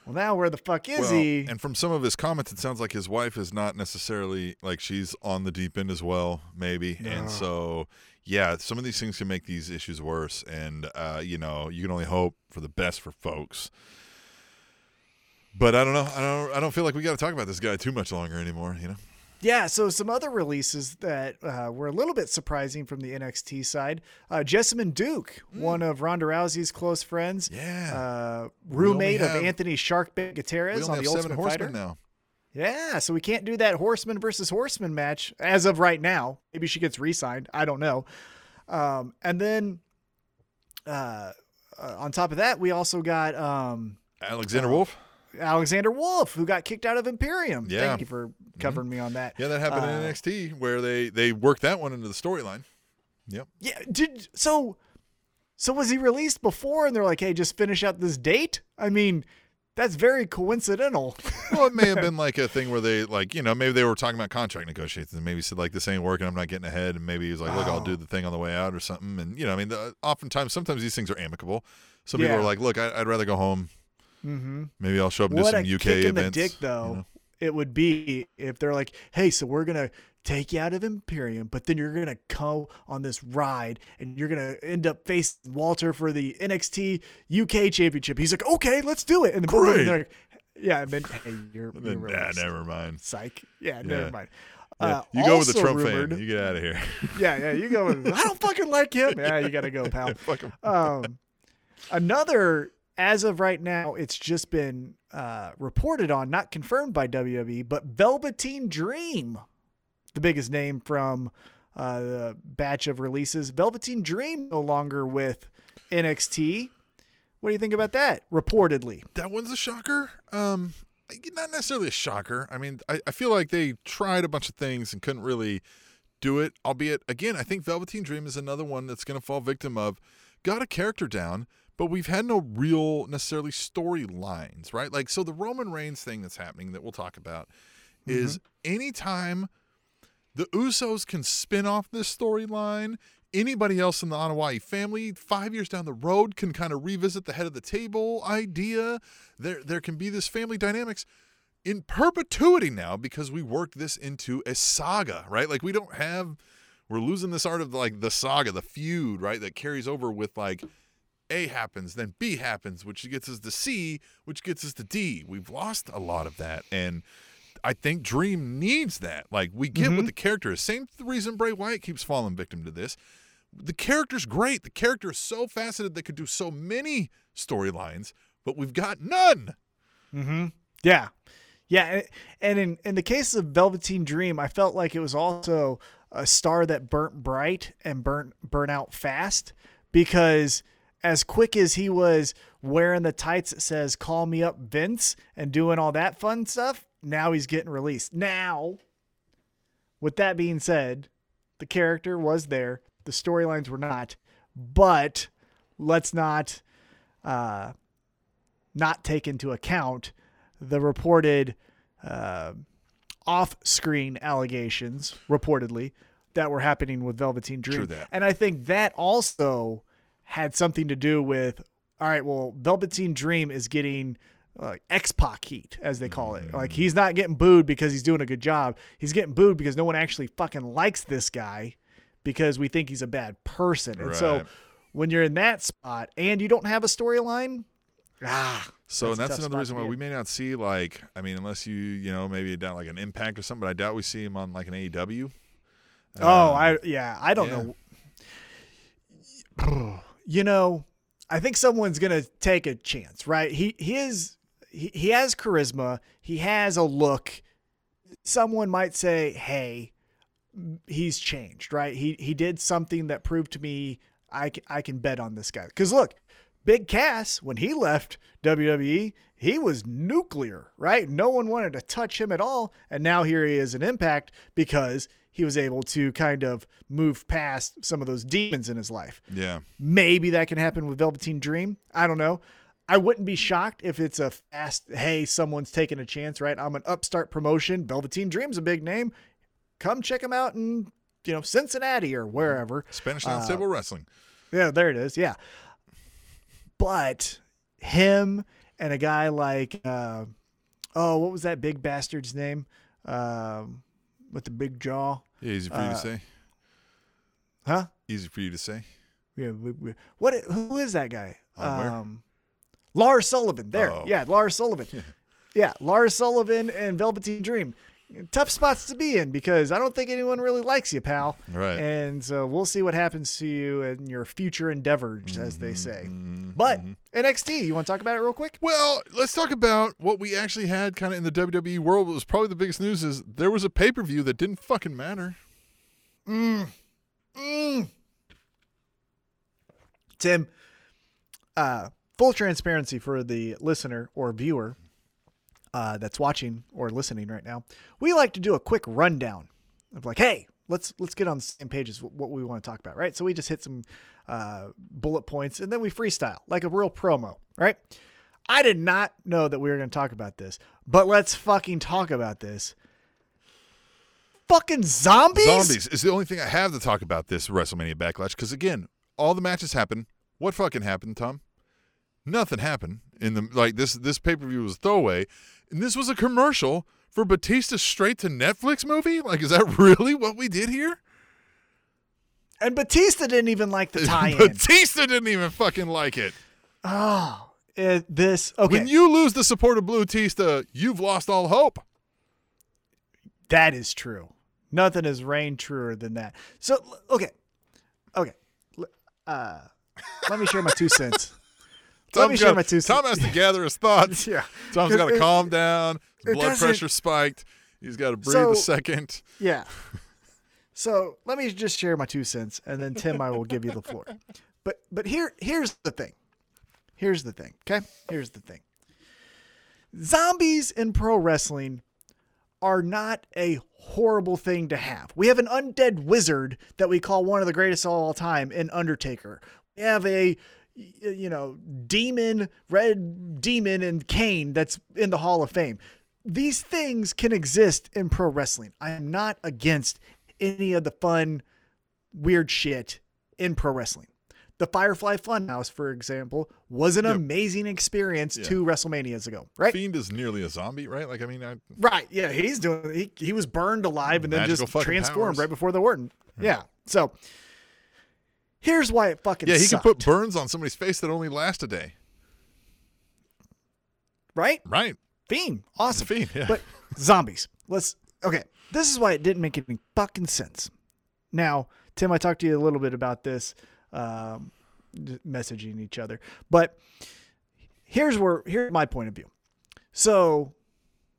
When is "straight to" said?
377.83-378.29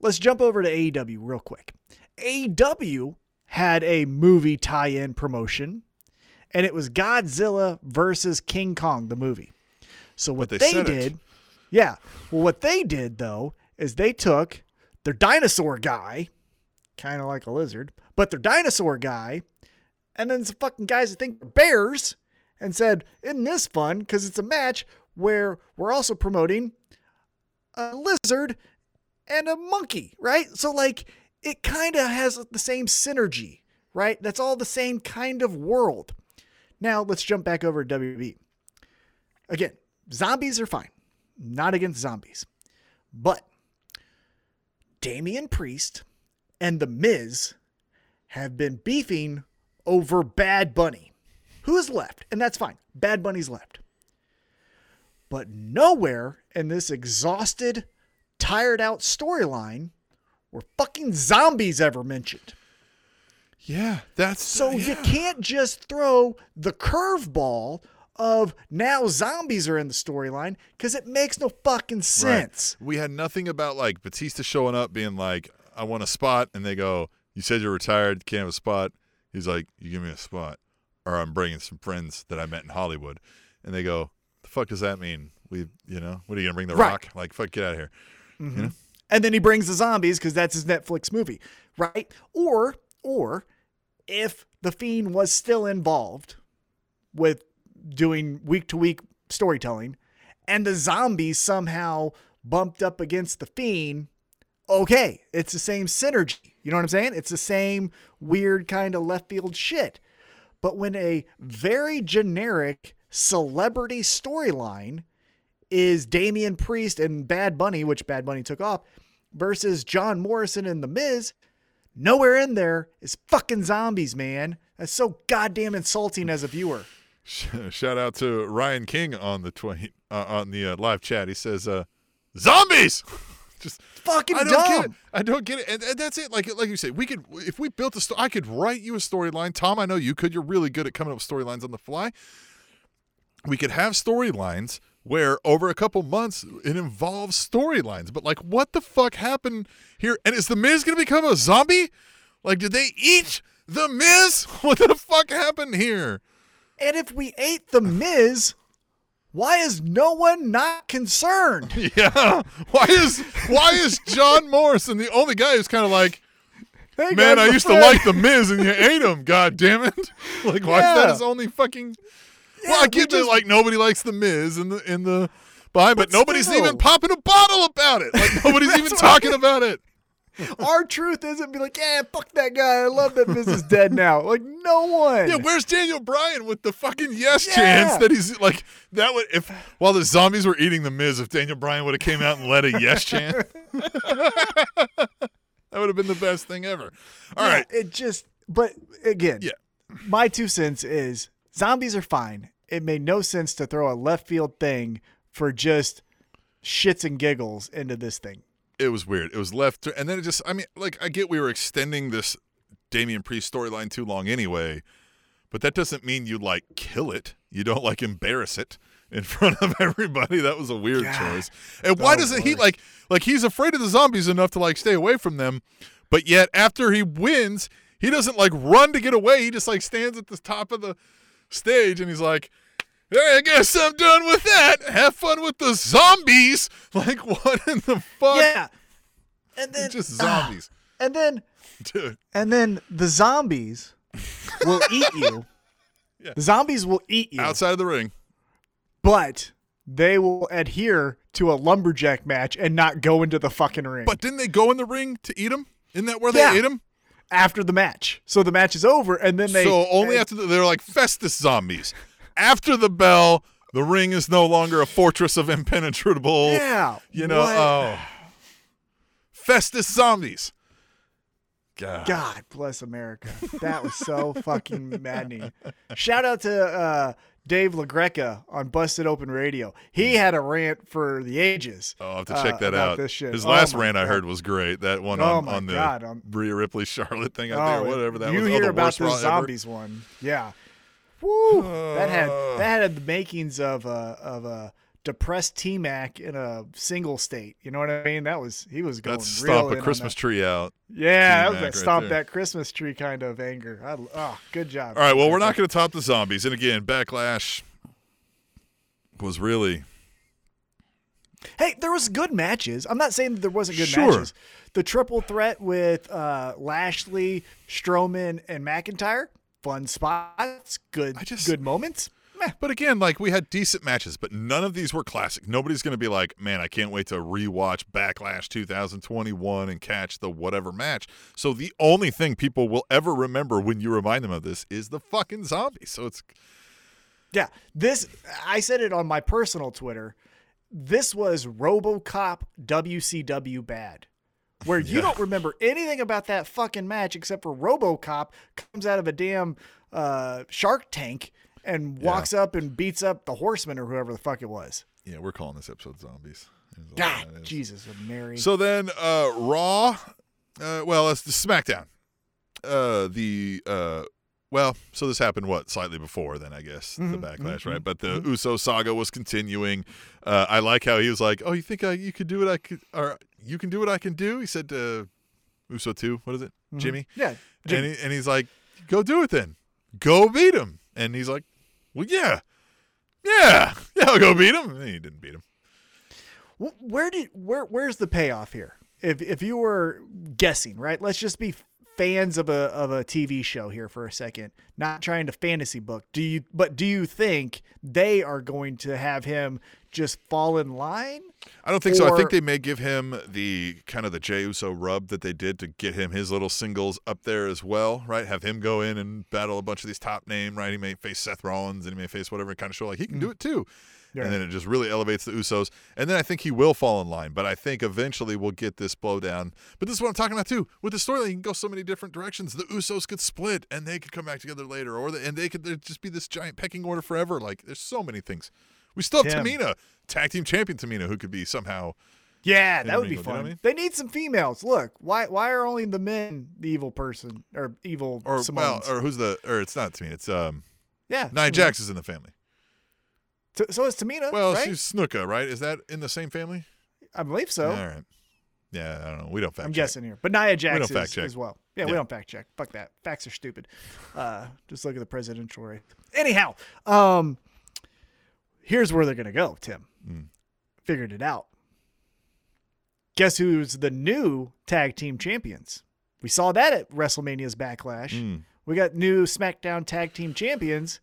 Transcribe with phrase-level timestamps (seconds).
[0.01, 1.73] let's jump over to AEW real quick.
[2.17, 3.15] AEW
[3.45, 5.83] had a movie tie-in promotion,
[6.53, 9.51] and it was Godzilla versus King Kong, the movie.
[10.15, 10.99] So what they they, said it.
[10.99, 11.19] did,
[11.71, 11.95] yeah.
[12.31, 14.63] Well, what they did though is they took
[15.03, 16.29] their dinosaur guy,
[16.97, 19.41] kind of like a lizard, but their dinosaur guy,
[20.15, 22.15] and then some fucking guys that think they're bears,
[22.59, 23.99] and said, "Isn't this fun?
[23.99, 24.85] Because it's a match
[25.15, 26.73] where we're also promoting
[27.75, 28.55] a lizard
[29.27, 30.47] and a monkey, right?
[30.55, 31.05] So like
[31.41, 33.61] it kind of has the same synergy,
[33.93, 34.21] right?
[34.21, 36.13] That's all the same kind of world.
[36.83, 38.35] Now let's jump back over to WB.
[39.47, 39.71] Again,
[40.11, 40.89] zombies are fine.
[41.39, 42.45] Not against zombies.
[43.13, 43.47] But
[44.99, 46.03] Damian Priest
[46.59, 47.53] and The Miz
[48.27, 49.45] have been beefing
[49.85, 51.13] over Bad Bunny.
[51.63, 52.25] Who is left?
[52.29, 52.77] And that's fine.
[52.93, 53.79] Bad Bunny's left.
[55.29, 57.85] But nowhere in this exhausted,
[58.39, 59.91] tired out storyline
[60.51, 62.55] were fucking zombies ever mentioned.
[63.65, 67.81] Yeah, that's So you can't just throw the curveball
[68.17, 72.05] of now zombies are in the storyline because it makes no fucking Right.
[72.05, 72.77] sense.
[72.79, 76.65] We had nothing about like Batista showing up, being like, "I want a spot," and
[76.65, 78.91] they go, "You said you're retired, can't have a spot."
[79.31, 80.59] He's like, "You give me a spot,
[81.05, 83.19] or I'm bringing some friends that I met in Hollywood,"
[83.63, 84.11] and they go,
[84.43, 85.31] "The fuck does that mean?
[85.49, 86.91] We, you know, what are you gonna bring the Right.
[86.91, 87.07] Rock?
[87.15, 87.91] Like, fuck, get out of here."
[88.39, 88.61] You mm-hmm.
[88.63, 88.71] know?
[89.09, 91.39] And then he brings the zombies because that's his Netflix movie,
[91.77, 92.11] right?
[92.33, 93.45] Or, or
[94.07, 96.35] if the fiend was still involved
[97.13, 97.43] with
[97.89, 99.95] doing week to week storytelling,
[100.47, 102.11] and the zombies somehow
[102.43, 104.07] bumped up against the fiend,
[104.69, 106.53] okay, it's the same synergy.
[106.61, 107.13] You know what I'm saying?
[107.15, 109.99] It's the same weird kind of left field shit.
[110.61, 115.03] But when a very generic celebrity storyline
[115.69, 118.81] is Damian Priest and Bad Bunny, which Bad Bunny took off,
[119.33, 121.33] versus John Morrison and The Miz,
[121.95, 124.57] nowhere in there is fucking zombies, man.
[124.77, 126.85] That's so goddamn insulting as a viewer.
[127.23, 131.27] Shout out to Ryan King on the tweet uh, on the uh, live chat.
[131.27, 131.85] He says, uh,
[132.37, 133.03] "Zombies."
[133.59, 134.81] Just Fucking I don't dumb.
[134.81, 134.91] get it.
[135.13, 136.33] I don't get it, and, and that's it.
[136.33, 138.95] Like like you say, we could if we built a story, I could write you
[138.95, 139.53] a storyline.
[139.53, 140.33] Tom, I know you could.
[140.33, 142.11] You're really good at coming up with storylines on the fly.
[143.45, 148.11] We could have storylines where over a couple months it involves storylines.
[148.13, 149.67] But like, what the fuck happened
[149.97, 150.17] here?
[150.25, 151.89] And is the Miz gonna become a zombie?
[152.43, 154.43] Like, did they eat the Miz?
[154.61, 156.21] What the fuck happened here?
[156.79, 158.55] And if we ate The Miz,
[159.31, 161.73] why is no one not concerned?
[161.95, 162.41] Yeah.
[162.71, 166.21] Why is why is John Morrison the only guy who's kind of like,
[166.97, 167.81] Hey, man, I used friend.
[167.81, 169.23] to like the Miz and you ate him.
[169.23, 170.11] God damn it!
[170.45, 171.95] Like, why is that his only fucking?
[172.63, 175.29] Yeah, well, I get that just- like nobody likes the Miz in the in the
[175.73, 176.57] behind, but, But nobody's still.
[176.63, 178.13] even popping a bottle about it.
[178.13, 179.39] Like nobody's even talking right.
[179.39, 179.81] about it.
[180.59, 182.81] Our truth isn't be like, yeah, fuck that guy.
[182.81, 184.19] I love that Miz is dead now.
[184.21, 185.29] Like, no one.
[185.29, 187.53] Yeah, where's Daniel Bryan with the fucking yes Yeah.
[187.53, 188.63] chance that he's like
[188.93, 191.99] that would if while the zombies were eating the Miz, if Daniel Bryan would have
[191.99, 195.09] came out and led a yes chant, that
[195.73, 196.91] would have been the best thing ever.
[197.37, 198.71] All Yeah, right, It just, but
[199.05, 199.51] again, Yeah.
[200.07, 202.49] my two cents is zombies are fine.
[202.73, 204.99] It made no sense to throw a left field thing
[205.31, 206.01] for just
[206.63, 208.41] shits and giggles into this thing.
[208.79, 209.31] it was weird.
[209.33, 210.41] It was left, and then it just.
[210.45, 212.35] I mean, like I get we were extending this
[212.89, 214.81] Damian Priest storyline too long anyway,
[215.49, 217.35] but that doesn't mean you like kill it.
[217.51, 218.77] You don't like embarrass it
[219.11, 220.39] in front of everybody.
[220.39, 221.17] That was a weird God.
[221.17, 221.51] choice.
[221.83, 222.79] And why doesn't he like
[223.09, 225.61] like he's afraid of the zombies enough to like stay away from them,
[226.09, 227.69] but yet after he wins,
[227.99, 229.43] he doesn't like run to get away.
[229.43, 230.95] He just like stands at the top of the
[231.49, 232.49] stage and he's like.
[233.13, 234.77] "Hey, I guess I'm done with that.
[234.89, 236.69] Have fun with the zombies.
[236.95, 238.37] Like what in the fuck?
[238.37, 238.67] Yeah.
[239.57, 240.69] And then just ah, zombies,
[240.99, 241.41] and then
[241.83, 242.17] dude.
[242.35, 243.95] and then the zombies
[244.63, 245.45] will eat you.
[246.23, 246.33] Yeah.
[246.35, 248.11] The zombies will eat you, Outside of the ring,
[249.01, 249.53] but
[249.87, 254.05] they will adhere to a lumberjack match and not go into the fucking ring.
[254.05, 255.65] but didn't they go in the ring to eat him?
[255.93, 256.51] Isn't that where Yeah.
[256.51, 256.81] they ate him?
[257.31, 258.21] after the match.
[258.25, 261.35] So the match is over and then they so only after the, they're like Festus
[261.35, 261.93] zombies.
[262.37, 263.43] After the bell,
[263.73, 266.51] the ring is no longer a fortress of impenetrable.
[266.51, 266.99] Yeah.
[267.11, 267.39] you know.
[267.41, 267.97] what- Oh,
[269.31, 270.51] Festus zombies.
[271.75, 272.05] God.
[272.05, 273.29] God bless America.
[273.61, 275.51] That was so fucking maddening.
[275.95, 277.13] Shout out to uh,
[277.47, 279.73] Dave LaGreca on Busted Open Radio.
[279.91, 281.95] He had a rant for the ages.
[281.99, 282.97] Oh, I'll have to uh, check that about out.
[282.99, 283.33] This shit.
[283.33, 284.81] His Oh last rant I heard was great.
[284.81, 287.83] That one Oh on, on the God, um, Rhea Ripley Charlotte thing out there, Oh,
[287.89, 288.47] whatever that you was.
[288.47, 289.19] oh, hear the about the Raw ever.
[289.21, 290.03] zombies one?
[290.21, 290.51] Yeah.
[291.23, 291.61] Woo!
[291.63, 292.29] that had
[292.59, 294.73] that had the makings of a of a
[295.03, 297.55] depressed T Mac in a single state.
[297.61, 298.23] You know what I mean?
[298.25, 300.73] That was he was going That's stomp a Christmas tree out.
[300.89, 302.19] Yeah, that was T-Mac that right stomp there.
[302.19, 303.81] that Christmas tree kind of anger.
[303.83, 304.97] I, oh, good job.
[304.97, 306.45] All right, well, we're not going to top the zombies.
[306.45, 307.61] And again, Backlash
[309.19, 309.83] was really
[311.59, 312.87] Hey, there was good matches.
[312.89, 314.11] I'm not saying that there wasn't good Sure.
[314.11, 314.33] matches.
[314.73, 319.27] The triple threat with uh, Lashley, Strowman, and McIntyre,
[319.63, 322.09] fun spots, good, I just- good moments.
[322.39, 322.51] Meh.
[322.59, 325.47] But again, like we had decent matches, but none of these were classic.
[325.47, 330.17] Nobody's going to be like, man, I can't wait to rewatch Backlash 2021 and catch
[330.19, 331.07] the whatever match.
[331.35, 334.89] So the only thing people will ever remember when you remind them of this is
[334.89, 335.85] the fucking zombie.
[335.85, 336.23] So it's
[337.31, 338.07] Yeah, this
[338.45, 340.15] I said it on my personal Twitter.
[340.71, 344.07] This was RoboCop WCW bad.
[344.65, 345.01] Where you Yeah.
[345.01, 349.55] don't remember anything about that fucking match except for RoboCop comes out of a damn
[349.91, 351.31] uh, shark tank
[351.63, 354.85] and walks up and beats up the horseman or whoever the fuck it was.
[355.05, 356.47] Yeah, we're calling this episode zombies.
[356.95, 357.43] God.
[357.43, 358.37] Jesus, Mary.
[358.37, 359.97] So then, uh, Raw.
[360.59, 361.85] Uh, well, it's the SmackDown.
[362.63, 364.03] Uh, the uh,
[364.53, 367.83] well, so this happened what slightly before then, I guess the Mhm, backlash, mhm, right?
[367.83, 369.83] But the Uso saga was continuing.
[370.23, 372.47] Uh, I like how he was like, "Oh, you think I, you could do what
[372.47, 375.09] I could, or you can do what I can do?" He said to
[375.69, 376.21] Uso two.
[376.23, 376.79] What is it, Mhm.
[376.79, 377.07] Jimmy?
[377.15, 377.35] Yeah.
[377.65, 377.87] Jimmy.
[377.87, 378.47] And, he, and he's like,
[378.87, 379.55] "Go do it then.
[379.99, 381.43] Go beat him." And he's like,
[381.93, 382.41] "Well, yeah,
[383.25, 385.43] yeah, yeah, I'll go beat him." And he didn't beat him.
[386.57, 388.77] Where did where where's the payoff here?
[389.01, 390.01] If if you were
[390.37, 391.01] guessing, right?
[391.01, 391.55] Let's just be
[391.95, 395.79] fans of a of a TV show here for a second, not trying to fantasy
[395.79, 396.05] book.
[396.11, 399.59] Do you but do you think they are going to have him
[399.91, 401.21] just fall in line?
[401.63, 402.11] I don't think so.
[402.11, 405.33] I think they may give him the kind of the Jey Uso rub that they
[405.33, 408.25] did to get him his little singles up there as well, right?
[408.25, 410.71] Have him go in and battle a bunch of these top name, right?
[410.71, 413.07] He may face Seth Rollins and he may face whatever kind of show like he
[413.07, 413.31] can do mm.
[413.31, 413.65] it too.
[414.13, 414.25] Yeah.
[414.25, 415.71] And then it just really elevates the Usos.
[415.97, 418.77] And then I think he will fall in line, but I think eventually we'll get
[418.77, 419.53] this blowdown.
[419.79, 420.67] But this is what I'm talking about too.
[420.83, 422.53] With the storyline, you can go so many different directions.
[422.53, 425.49] The Usos could split and they could come back together later, or the, and they
[425.49, 427.39] could just be this giant pecking order forever.
[427.39, 428.51] Like there's so many things.
[428.95, 429.33] We still have.
[429.33, 429.73] Tamina,
[430.07, 431.93] tag team champion Tamina, who could be somehow
[432.43, 433.45] Yeah, that would be Intermingled, you know fun.
[433.45, 433.59] I mean?
[433.63, 434.63] They need some females.
[434.63, 438.99] Look, why why are only the men the evil person or evil or well, or
[439.01, 440.63] who's the or it's not Tamina, it's um
[441.09, 442.31] yeah, Nia Jax is in the family.
[443.55, 444.31] T- so is Tamina.
[444.31, 444.63] Well, right?
[444.65, 445.47] she's Snuka, right?
[445.47, 446.63] Is that in the same family?
[447.15, 447.69] I believe so.
[447.71, 448.03] All right.
[448.71, 449.29] Yeah, I don't know.
[449.31, 449.83] We don't fact I'm check.
[449.83, 451.25] guessing here, but Nia Jax we don't is, fact check.
[451.25, 451.57] as well.
[451.75, 452.47] Yeah, we don't fact check.
[452.57, 452.89] Fuck that.
[453.03, 453.67] Facts are stupid.
[454.15, 455.81] Uh, just look at the presidential race.
[456.13, 456.55] Anyhow,
[456.87, 457.37] um,
[458.63, 459.57] here's where they're gonna go.
[459.61, 460.25] Tim Mm.
[460.83, 461.45] figured it out.
[463.15, 465.83] Guess who's the new tag team champions?
[466.21, 468.09] We saw that at WrestleMania's Backlash.
[468.11, 468.41] Mm.
[468.65, 470.99] We got new SmackDown tag team champions.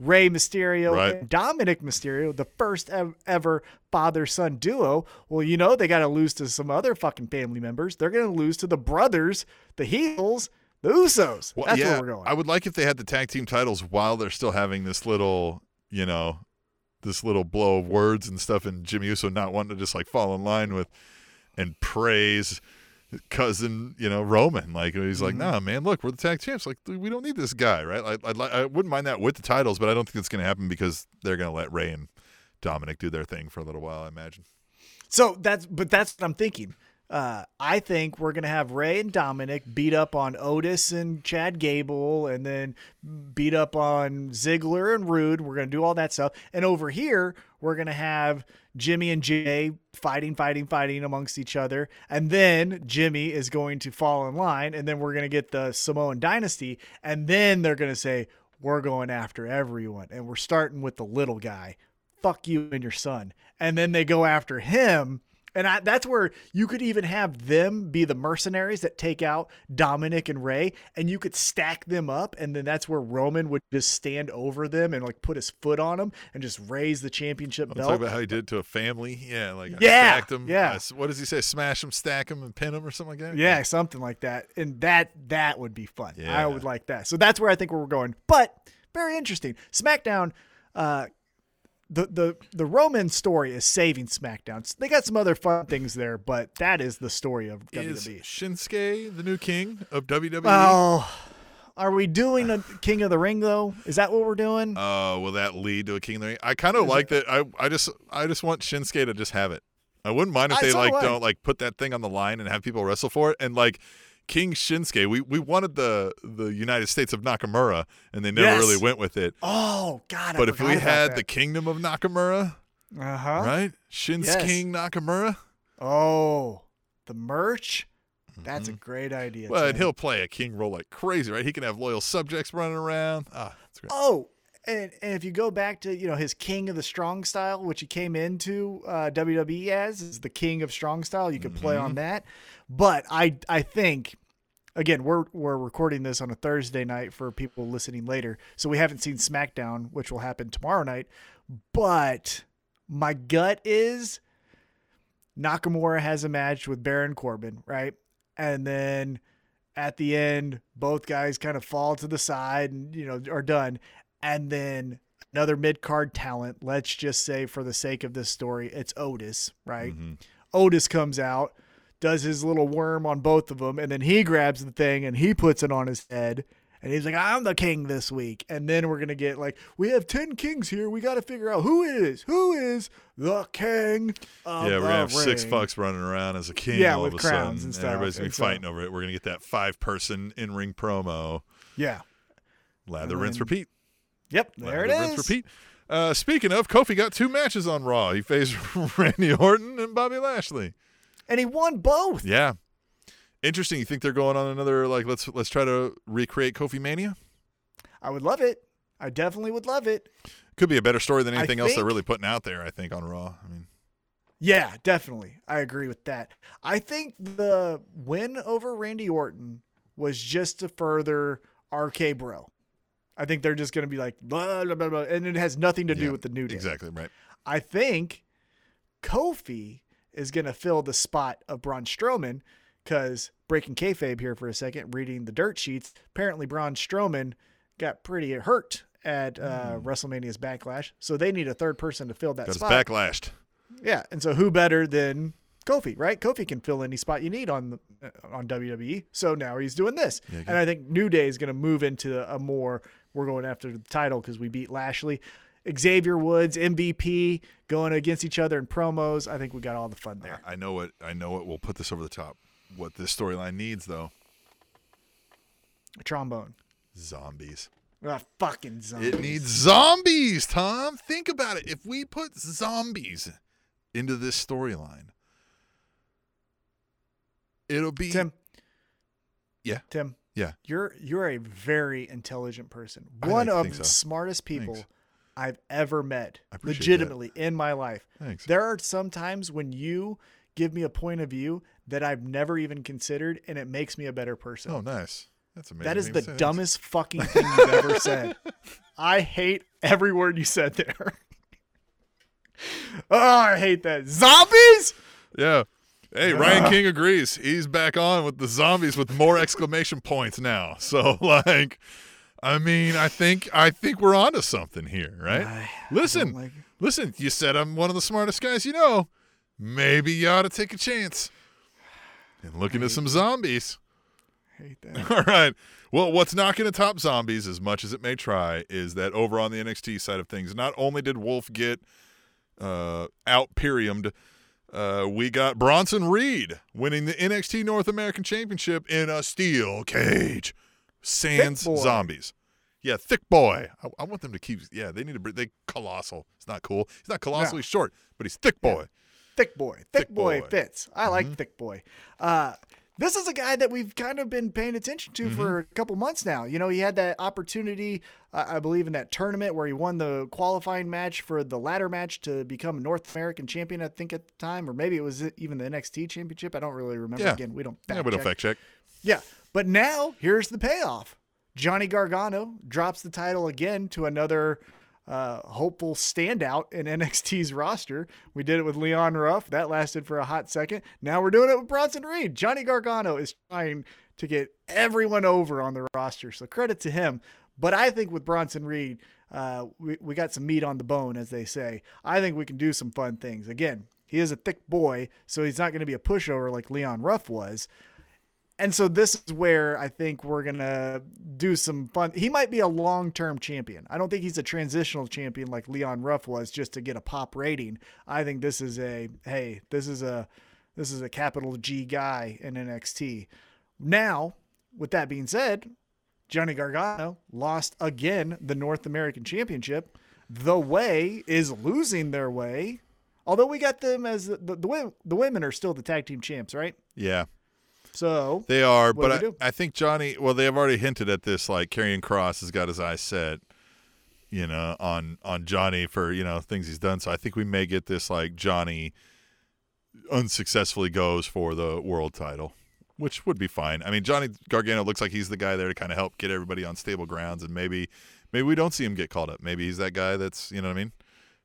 [0.00, 1.16] Rey Mysterio Right.
[1.16, 2.90] and Dominic Mysterio, the first
[3.26, 3.62] ever
[3.92, 5.04] father son duo.
[5.28, 7.96] Well, you know, they got to lose to some other fucking family members.
[7.96, 9.44] They're going to lose to the brothers,
[9.76, 10.48] the heels,
[10.82, 11.54] the Usos.
[11.54, 12.26] Well, That's yeah, where we're going.
[12.26, 15.04] I would like if they had the tag team titles while they're still having this
[15.04, 16.38] little, you know,
[17.02, 20.06] this little blow of words and stuff, and Jimmy Uso not wanting to just like
[20.06, 20.88] fall in line with
[21.56, 22.60] and praise
[23.28, 24.72] cousin, you know, Roman.
[24.72, 25.50] Like he's like, Mm-hmm.
[25.50, 26.66] nah, man, look, we're the tag champs.
[26.66, 28.02] Like we don't need this guy, right?
[28.04, 30.40] Like, I'd I wouldn't mind that with the titles, but I don't think it's going
[30.40, 32.08] to happen because they're going to let Rey and
[32.60, 34.02] Dominic do their thing for a little while.
[34.02, 34.44] I imagine.
[35.08, 36.74] So that's but that's what I'm thinking.
[37.10, 41.58] Uh, I think we're gonna have Rey and Dominic beat up on Otis and Chad
[41.58, 42.76] Gable, and then
[43.34, 45.40] beat up on Ziggler and Roode.
[45.40, 48.46] We're gonna do all that stuff, and over here we're gonna have
[48.76, 53.90] Jimmy and Jey fighting, fighting, fighting amongst each other, and then Jimmy is going to
[53.90, 57.96] fall in line, and then we're gonna get the Samoan Dynasty, and then they're gonna
[57.96, 58.28] say
[58.60, 61.76] we're going after everyone, and we're starting with the little guy
[62.22, 63.32] fuck you and your son.
[63.58, 65.22] And then they go after him.
[65.54, 69.50] And I, that's where you could even have them be the mercenaries that take out
[69.74, 73.62] Dominic and Rey, and you could stack them up, and then that's where Roman would
[73.72, 77.10] just stand over them and like put his foot on them and just raise the
[77.10, 77.88] championship I'll belt.
[77.88, 79.18] talk about how he did to a family.
[79.28, 80.48] Yeah, like I Yeah, stacked him.
[80.48, 80.78] yeah.
[80.94, 81.40] What does he say?
[81.40, 83.36] Smash them, stack them, and pin them, or something like that.
[83.36, 84.46] Yeah, something like that.
[84.56, 86.14] And that that would be fun.
[86.16, 86.36] Yeah.
[86.36, 87.06] I would like that.
[87.08, 88.14] So that's where I think we're going.
[88.28, 88.54] But
[88.94, 89.56] very interesting.
[89.72, 90.32] SmackDown
[90.74, 91.06] uh
[91.90, 94.74] the the the Roman story is saving SmackDown.
[94.76, 98.22] They got some other fun things there, but that is the story of Is WWE.
[98.22, 100.42] Shinsuke the new king of WWE?
[100.44, 101.10] Oh,
[101.76, 103.74] are we doing a King of the Ring though?
[103.86, 104.76] Is that what we're doing?
[104.76, 106.38] Uh, will that lead to a King of the Ring?
[106.42, 107.24] I kind of like that.
[107.28, 109.62] I I just I just want Shinsuke to just have it.
[110.04, 112.08] I wouldn't mind if I- they like do don't like put that thing on the
[112.08, 113.36] line and have people wrestle for it.
[113.40, 113.80] And like
[114.30, 118.60] King Shinsuke, we we wanted the the United States of Nakamura, and they never Yes.
[118.60, 119.34] really went with it.
[119.42, 120.36] oh God!
[120.36, 122.54] but if we had the Kingdom of Nakamura,
[122.98, 123.72] uh huh, right?
[123.90, 124.44] Shinsuke Yes.
[124.44, 125.36] King Nakamura.
[125.80, 126.62] oh
[127.06, 127.88] the merch,
[128.44, 129.44] that's a great idea.
[129.46, 129.52] Mm-hmm.
[129.52, 131.44] Well, and he'll play a king role like crazy, right?
[131.44, 133.26] He can have loyal subjects running around.
[133.34, 133.90] Ah, that's great.
[133.92, 134.28] Oh,
[134.66, 137.62] and, and if you go back to you know his King of the Strong Style,
[137.62, 141.32] which he came into uh, WWE as, is the King of Strong Style.
[141.32, 141.84] You could play Mm-hmm.
[141.84, 142.24] on that,
[142.68, 144.16] but I I think
[144.76, 148.78] again we're we're recording this on a Thursday night for people listening later, so we
[148.78, 151.06] haven't seen SmackDown, which will happen tomorrow night.
[151.72, 152.44] But
[152.88, 154.20] my gut is
[155.38, 157.94] Nakamura has a match with Baron Corbin, right?
[158.36, 159.20] And then
[159.76, 163.42] at the end, both guys kind of fall to the side and you know are
[163.42, 163.78] done.
[164.22, 164.98] And then
[165.32, 169.52] another mid card talent, let's just say for the sake of this story, it's Otis,
[169.64, 169.92] right?
[169.92, 170.14] Mm-hmm.
[170.52, 171.52] Otis comes out,
[172.00, 175.16] does his little worm on both of them, and then he grabs the thing and
[175.16, 176.44] he puts it on his head.
[176.82, 178.42] And he's like, I'm the king this week.
[178.48, 180.88] And then we're gonna get like, we have ten kings here.
[180.88, 182.88] We got to figure out who is who is
[183.18, 184.14] the king.
[184.46, 187.12] Of yeah, we're gonna have six fucks running around as a king Yeah, all with
[187.12, 188.92] of a crowns sudden, and stuff, everybody's gonna be and so- fighting over it.
[188.92, 191.42] We're gonna get that five person in ring promo.
[191.76, 192.00] Yeah.
[192.88, 193.68] Lather, rinse, repeat.
[194.30, 194.56] Yep.
[194.56, 195.46] There it Lather, repeat.
[195.88, 198.12] Uh, speaking of, Kofi got two matches on Raw.
[198.12, 198.56] He faced
[198.98, 200.74] Randy Orton and Bobby Lashley.
[201.28, 202.24] And he won both.
[202.24, 202.54] Yeah,
[203.42, 203.78] interesting.
[203.78, 207.16] You think they're going on another like let's let's try to recreate Kofi Mania?
[208.02, 208.62] I would love it.
[209.00, 210.08] I definitely would love it.
[210.56, 212.62] Could be a better story than anything else they're really putting out there.
[212.62, 213.34] I think on Raw.
[213.44, 213.66] I mean,
[214.38, 215.38] Yeah, definitely.
[215.48, 216.32] I agree with that.
[216.62, 219.62] I think the win over Randy Orton
[219.96, 221.40] was just to further
[221.72, 222.50] RK Bro.
[223.20, 225.58] I think they're just going to be like, blah, blah, blah, blah, and it has
[225.58, 226.54] nothing to do Yeah, with the New Day.
[226.54, 227.10] exactly right.
[227.44, 228.24] I think
[229.02, 229.80] Kofi
[230.12, 232.40] is going to fill the spot of Braun Strowman
[232.84, 235.92] because breaking kayfabe here for a second, reading the dirt sheets.
[236.14, 237.34] Apparently, Braun Strowman
[237.78, 242.34] got pretty hurt at uh, WrestleMania's Backlash, so they need a third person to fill
[242.34, 242.72] that Got spot.
[242.86, 243.30] backlashed.
[243.82, 245.32] Yeah, and so who better than
[245.64, 246.20] Kofi, right?
[246.20, 249.04] Kofi can fill any spot you need on the, uh, on WWE.
[249.12, 251.82] So now he's doing this, Yeah, and I think New Day is going to move
[251.82, 252.82] into a more
[253.14, 255.20] we're going after the title because we beat Lashley.
[255.78, 259.30] Xavier Woods, MVP, going against each other in promos.
[259.30, 260.40] I think we got all the fun there.
[260.46, 262.36] I know what I know what will put this over the top.
[262.76, 264.10] What this storyline needs though,
[265.98, 266.54] a Trombone.
[266.96, 267.68] zombies.
[268.06, 269.14] Ah, fucking zombies.
[269.14, 270.96] It needs zombies, Tom.
[270.96, 271.64] Think about it.
[271.66, 273.30] If we put zombies
[273.92, 275.08] into this storyline,
[277.68, 278.32] it'll be Tim.
[279.62, 279.80] Yeah.
[279.90, 280.16] Tim.
[280.40, 280.52] Yeah.
[280.64, 283.08] You're you're a very intelligent person.
[283.22, 283.82] One like of the so.
[283.82, 284.88] smartest people Thanks.
[285.36, 286.40] I've ever met.
[286.50, 286.90] Appreciate that.
[286.90, 288.06] Legitimately in my life.
[288.18, 288.46] Thanks.
[288.46, 290.18] There are some times when you
[290.54, 294.06] give me a point of view that I've never even considered and it makes me
[294.06, 294.72] a better person.
[294.72, 295.26] Oh, nice.
[295.54, 295.84] That's amazing.
[295.84, 298.36] that is the dumbest fucking thing you've ever said.
[298.96, 301.12] I hate every word you said there.
[303.10, 304.08] oh, I hate that.
[304.08, 304.94] Zombies?
[305.36, 305.64] Yeah.
[306.14, 307.36] Hey, Ryan King agrees.
[307.36, 310.76] He's back on with the zombies with more exclamation points now.
[310.80, 311.78] So like
[312.42, 315.46] I mean, I think I think we're onto something here, right?
[315.46, 316.32] I- listen.
[316.32, 319.08] like- Listen, you said I'm one of the smartest guys you know.
[319.58, 321.30] Maybe you ought to take a chance
[322.42, 323.76] and look into some zombies.
[324.58, 325.10] I hate that.
[325.10, 325.54] All right.
[325.92, 329.12] Well, what's not going to top zombies, as much as it may try, is that
[329.12, 331.80] over on the NXT side of things, not only did Wolf get
[332.58, 334.12] uh, out periumed,
[334.72, 340.54] uh, we got Bronson Reed winning the NXT North American Championship in a steel cage.
[341.02, 342.32] Sans zombies.
[342.82, 343.68] Yeah, thick boy.
[343.82, 344.60] I, I want them to keep.
[344.72, 345.32] Yeah, they need to.
[345.32, 346.26] They colossal.
[346.36, 346.88] It's not cool.
[347.00, 348.86] He's not colossally short, but he's thick boy.
[349.36, 349.76] Thick boy.
[349.76, 350.40] Thick, Thick boy, boy.
[350.40, 350.50] Mm-hmm.
[350.50, 350.88] fits.
[350.94, 351.82] I like thick boy.
[352.18, 352.54] Uh,
[353.00, 355.70] this is a guy that we've kind of been paying attention to for Mm-hmm.
[355.72, 356.44] a couple months now.
[356.44, 358.02] You know, he had that opportunity,
[358.32, 361.88] uh, I believe, in that tournament where he won the qualifying match for the ladder
[361.88, 365.24] match to become North American champion, I think, at the time, or maybe it was
[365.38, 366.54] even the NXT championship.
[366.54, 367.24] I don't really remember.
[367.24, 367.32] Yeah.
[367.32, 367.78] Again, we don't.
[367.88, 368.22] Yeah, we don't check.
[368.22, 368.56] fact check.
[369.02, 369.20] Yeah,
[369.52, 371.16] but now here's the payoff.
[371.56, 374.60] Johnny Gargano drops the title again to another
[375.06, 378.06] uh, hopeful standout in NXT's roster.
[378.34, 379.50] We did it with Leon Ruff.
[379.50, 380.82] That lasted for a hot second.
[381.02, 382.34] Now we're doing it with Bronson Reed.
[382.34, 383.84] Johnny Gargano is trying
[384.18, 386.30] to get everyone over on the roster.
[386.32, 387.20] So credit to him.
[387.58, 388.98] But I think with Bronson Reed,
[389.30, 391.82] uh, we, we got some meat on the bone, as they say.
[392.04, 393.48] I think we can do some fun things.
[393.48, 396.70] Again, he is a thick boy, so he's not going to be a pushover like
[396.70, 397.68] Leon Ruff was.
[398.60, 401.00] And so this is where I think we're gonna
[401.38, 402.12] do some fun.
[402.14, 403.86] He might be a long-term champion.
[403.88, 407.00] I don't think he's a transitional champion like Leon Ruff was just to get a
[407.00, 407.78] pop rating.
[408.06, 410.28] I think this is a hey, this is a
[410.76, 413.28] this is a capital G guy in NXT.
[413.78, 414.34] Now,
[414.76, 415.70] with that being said,
[416.28, 419.96] Johnny Gargano lost again the North American Championship.
[420.28, 422.82] The Way is losing their way.
[423.26, 426.20] Although we got them as the the, the, the women are still the tag team
[426.20, 426.74] champs, right?
[426.94, 427.24] Yeah.
[427.92, 429.36] So They are, What but we I, do?
[429.40, 430.16] I think Johnny.
[430.18, 431.48] Well, they have already hinted at this.
[431.48, 433.40] Like Karrion Kross has got his eyes set,
[434.30, 437.00] you know, on on Johnny for you know things he's done.
[437.00, 438.92] So I think we may get this like Johnny
[440.10, 442.52] unsuccessfully goes for the world title,
[442.96, 443.82] which would be fine.
[443.84, 446.30] I mean, Johnny Gargano looks like he's the guy there to kind of help get
[446.30, 447.88] everybody on stable grounds, and maybe
[448.32, 449.42] maybe we don't see him get called up.
[449.42, 450.92] Maybe he's that guy that's you know what I mean,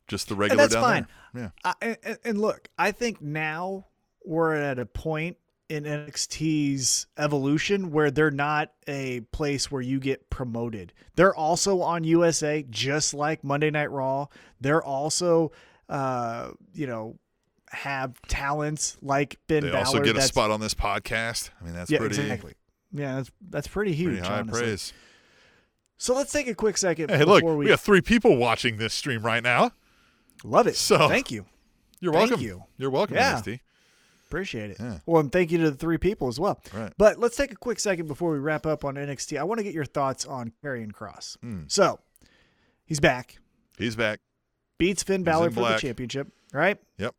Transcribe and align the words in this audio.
just 0.07 0.29
the 0.29 0.35
regular 0.35 0.63
that's 0.63 0.73
down 0.75 0.83
fine. 0.83 1.07
there. 1.33 1.53
I, 1.63 1.73
and, 1.81 2.17
and 2.23 2.41
look, 2.41 2.69
I 2.77 2.91
think 2.91 3.21
now 3.21 3.87
we're 4.23 4.53
at 4.55 4.79
a 4.79 4.85
point 4.85 5.37
in 5.69 5.83
NXT's 5.85 7.07
evolution 7.17 7.91
where 7.91 8.11
they're 8.11 8.31
not 8.31 8.71
a 8.87 9.21
place 9.31 9.71
where 9.71 9.81
you 9.81 9.99
get 9.99 10.29
promoted. 10.29 10.93
They're 11.15 11.35
also 11.35 11.81
on 11.81 12.03
USA, 12.03 12.63
just 12.69 13.13
like 13.13 13.43
Monday 13.43 13.71
Night 13.71 13.89
Raw. 13.91 14.27
They're 14.61 14.83
also, 14.83 15.51
uh, 15.89 16.51
you 16.73 16.87
know, 16.87 17.17
have 17.71 18.13
talents 18.27 18.97
like 19.01 19.39
Ben. 19.47 19.63
They 19.63 19.71
Balor. 19.71 19.79
also 19.85 19.99
get 20.01 20.15
a 20.15 20.21
spot 20.21 20.51
on 20.51 20.59
this 20.59 20.73
podcast. 20.73 21.49
I 21.59 21.65
mean, 21.65 21.73
that's 21.73 21.89
yeah, 21.89 21.97
pretty 21.99 22.19
exactly. 22.21 22.53
Yeah, 22.93 23.15
that's 23.15 23.31
that's 23.49 23.67
pretty 23.67 23.93
huge. 23.93 24.19
pretty 24.19 24.27
high 24.27 24.39
honestly. 24.39 24.61
praise. 24.61 24.93
So 25.97 26.13
let's 26.13 26.31
take 26.31 26.47
a 26.47 26.55
quick 26.55 26.77
second 26.77 27.09
Hey, 27.09 27.23
look, 27.23 27.41
before 27.41 27.55
we 27.57 27.65
we, 27.65 27.69
got 27.71 27.79
three 27.79 28.01
people 28.01 28.35
watching 28.37 28.77
this 28.77 28.93
stream 28.93 29.21
right 29.23 29.41
now. 29.41 29.71
love 30.43 30.67
it. 30.67 30.75
So- 30.75 31.07
thank 31.09 31.31
you. 31.31 31.45
You're 32.01 32.11
Thank 32.13 32.29
welcome. 32.31 32.45
you. 32.45 32.63
You're 32.77 32.89
welcome, 32.89 33.15
Yeah. 33.15 33.41
NXT. 33.41 33.59
Appreciate 34.35 34.71
it. 34.71 34.77
Yeah. 34.79 34.97
Well, 35.05 35.21
and 35.21 35.31
thank 35.31 35.51
you 35.51 35.57
to 35.59 35.71
the 35.71 35.77
three 35.77 35.97
people 35.97 36.27
as 36.27 36.39
well. 36.39 36.59
Right. 36.73 36.91
But 36.97 37.19
let's 37.19 37.37
take 37.37 37.51
a 37.51 37.55
quick 37.55 37.79
second 37.79 38.07
before 38.07 38.31
we 38.31 38.39
wrap 38.39 38.65
up 38.65 38.83
on 38.83 38.95
NXT. 38.95 39.39
I 39.39 39.43
want 39.43 39.59
to 39.59 39.63
get 39.63 39.73
your 39.73 39.85
thoughts 39.85 40.25
on 40.25 40.51
Karrion 40.63 40.91
Kross. 40.91 41.37
Hmm. 41.39 41.63
So 41.67 41.99
he's 42.85 42.99
back, 42.99 43.37
He's 43.77 43.95
back. 43.95 44.19
beats 44.77 45.03
Finn 45.03 45.15
in 45.21 45.23
Balor 45.23 45.51
for 45.51 45.61
the 45.61 45.77
championship, 45.77 46.27
right? 46.53 46.77
Yep. 46.97 47.15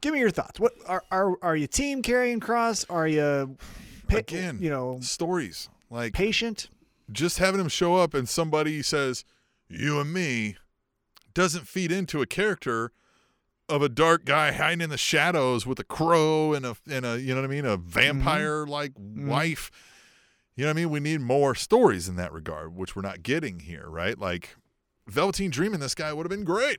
Give 0.00 0.12
me 0.12 0.20
your 0.20 0.30
thoughts. 0.30 0.60
What 0.60 0.72
are 0.86 1.02
are, 1.10 1.36
are 1.42 1.56
you 1.56 1.66
team 1.66 2.02
Karrion 2.02 2.38
Kross? 2.38 2.84
Are 2.88 3.08
you 3.08 3.56
pa- 4.08 4.18
Again, 4.18 4.58
you 4.60 4.70
know 4.70 4.98
Stories 5.00 5.68
like 5.90 6.12
patient? 6.12 6.68
just 7.10 7.38
having 7.38 7.60
him 7.60 7.68
show 7.68 7.96
up 7.96 8.14
and 8.14 8.28
somebody 8.28 8.82
says 8.82 9.24
you 9.68 10.00
and 10.00 10.12
me 10.12 10.56
doesn't 11.34 11.66
feed 11.68 11.90
into 11.92 12.20
a 12.20 12.26
character 12.26 12.92
of 13.68 13.82
a 13.82 13.88
dark 13.88 14.24
guy 14.24 14.52
hiding 14.52 14.80
in 14.80 14.90
the 14.90 14.98
shadows 14.98 15.66
with 15.66 15.78
a 15.80 15.84
crow 15.84 16.52
and 16.52 16.64
a 16.64 16.76
and 16.88 17.04
a 17.04 17.20
you 17.20 17.34
know 17.34 17.40
what 17.40 17.50
I 17.50 17.52
mean 17.52 17.64
a 17.64 17.76
vampire 17.76 18.64
like 18.66 18.92
wife. 18.98 19.70
You 20.54 20.64
know 20.64 20.70
what 20.70 20.76
I 20.78 20.80
mean? 20.80 20.90
We 20.90 21.00
need 21.00 21.20
more 21.20 21.54
stories 21.54 22.08
in 22.08 22.16
that 22.16 22.32
regard, 22.32 22.74
which 22.74 22.96
we're 22.96 23.02
not 23.02 23.22
getting 23.22 23.60
here, 23.60 23.88
right? 23.88 24.18
Like 24.18 24.56
Velveteen 25.06 25.50
Dream 25.50 25.74
in 25.74 25.80
this 25.80 25.94
guy 25.94 26.12
would 26.12 26.24
have 26.24 26.30
been 26.30 26.44
great. 26.44 26.78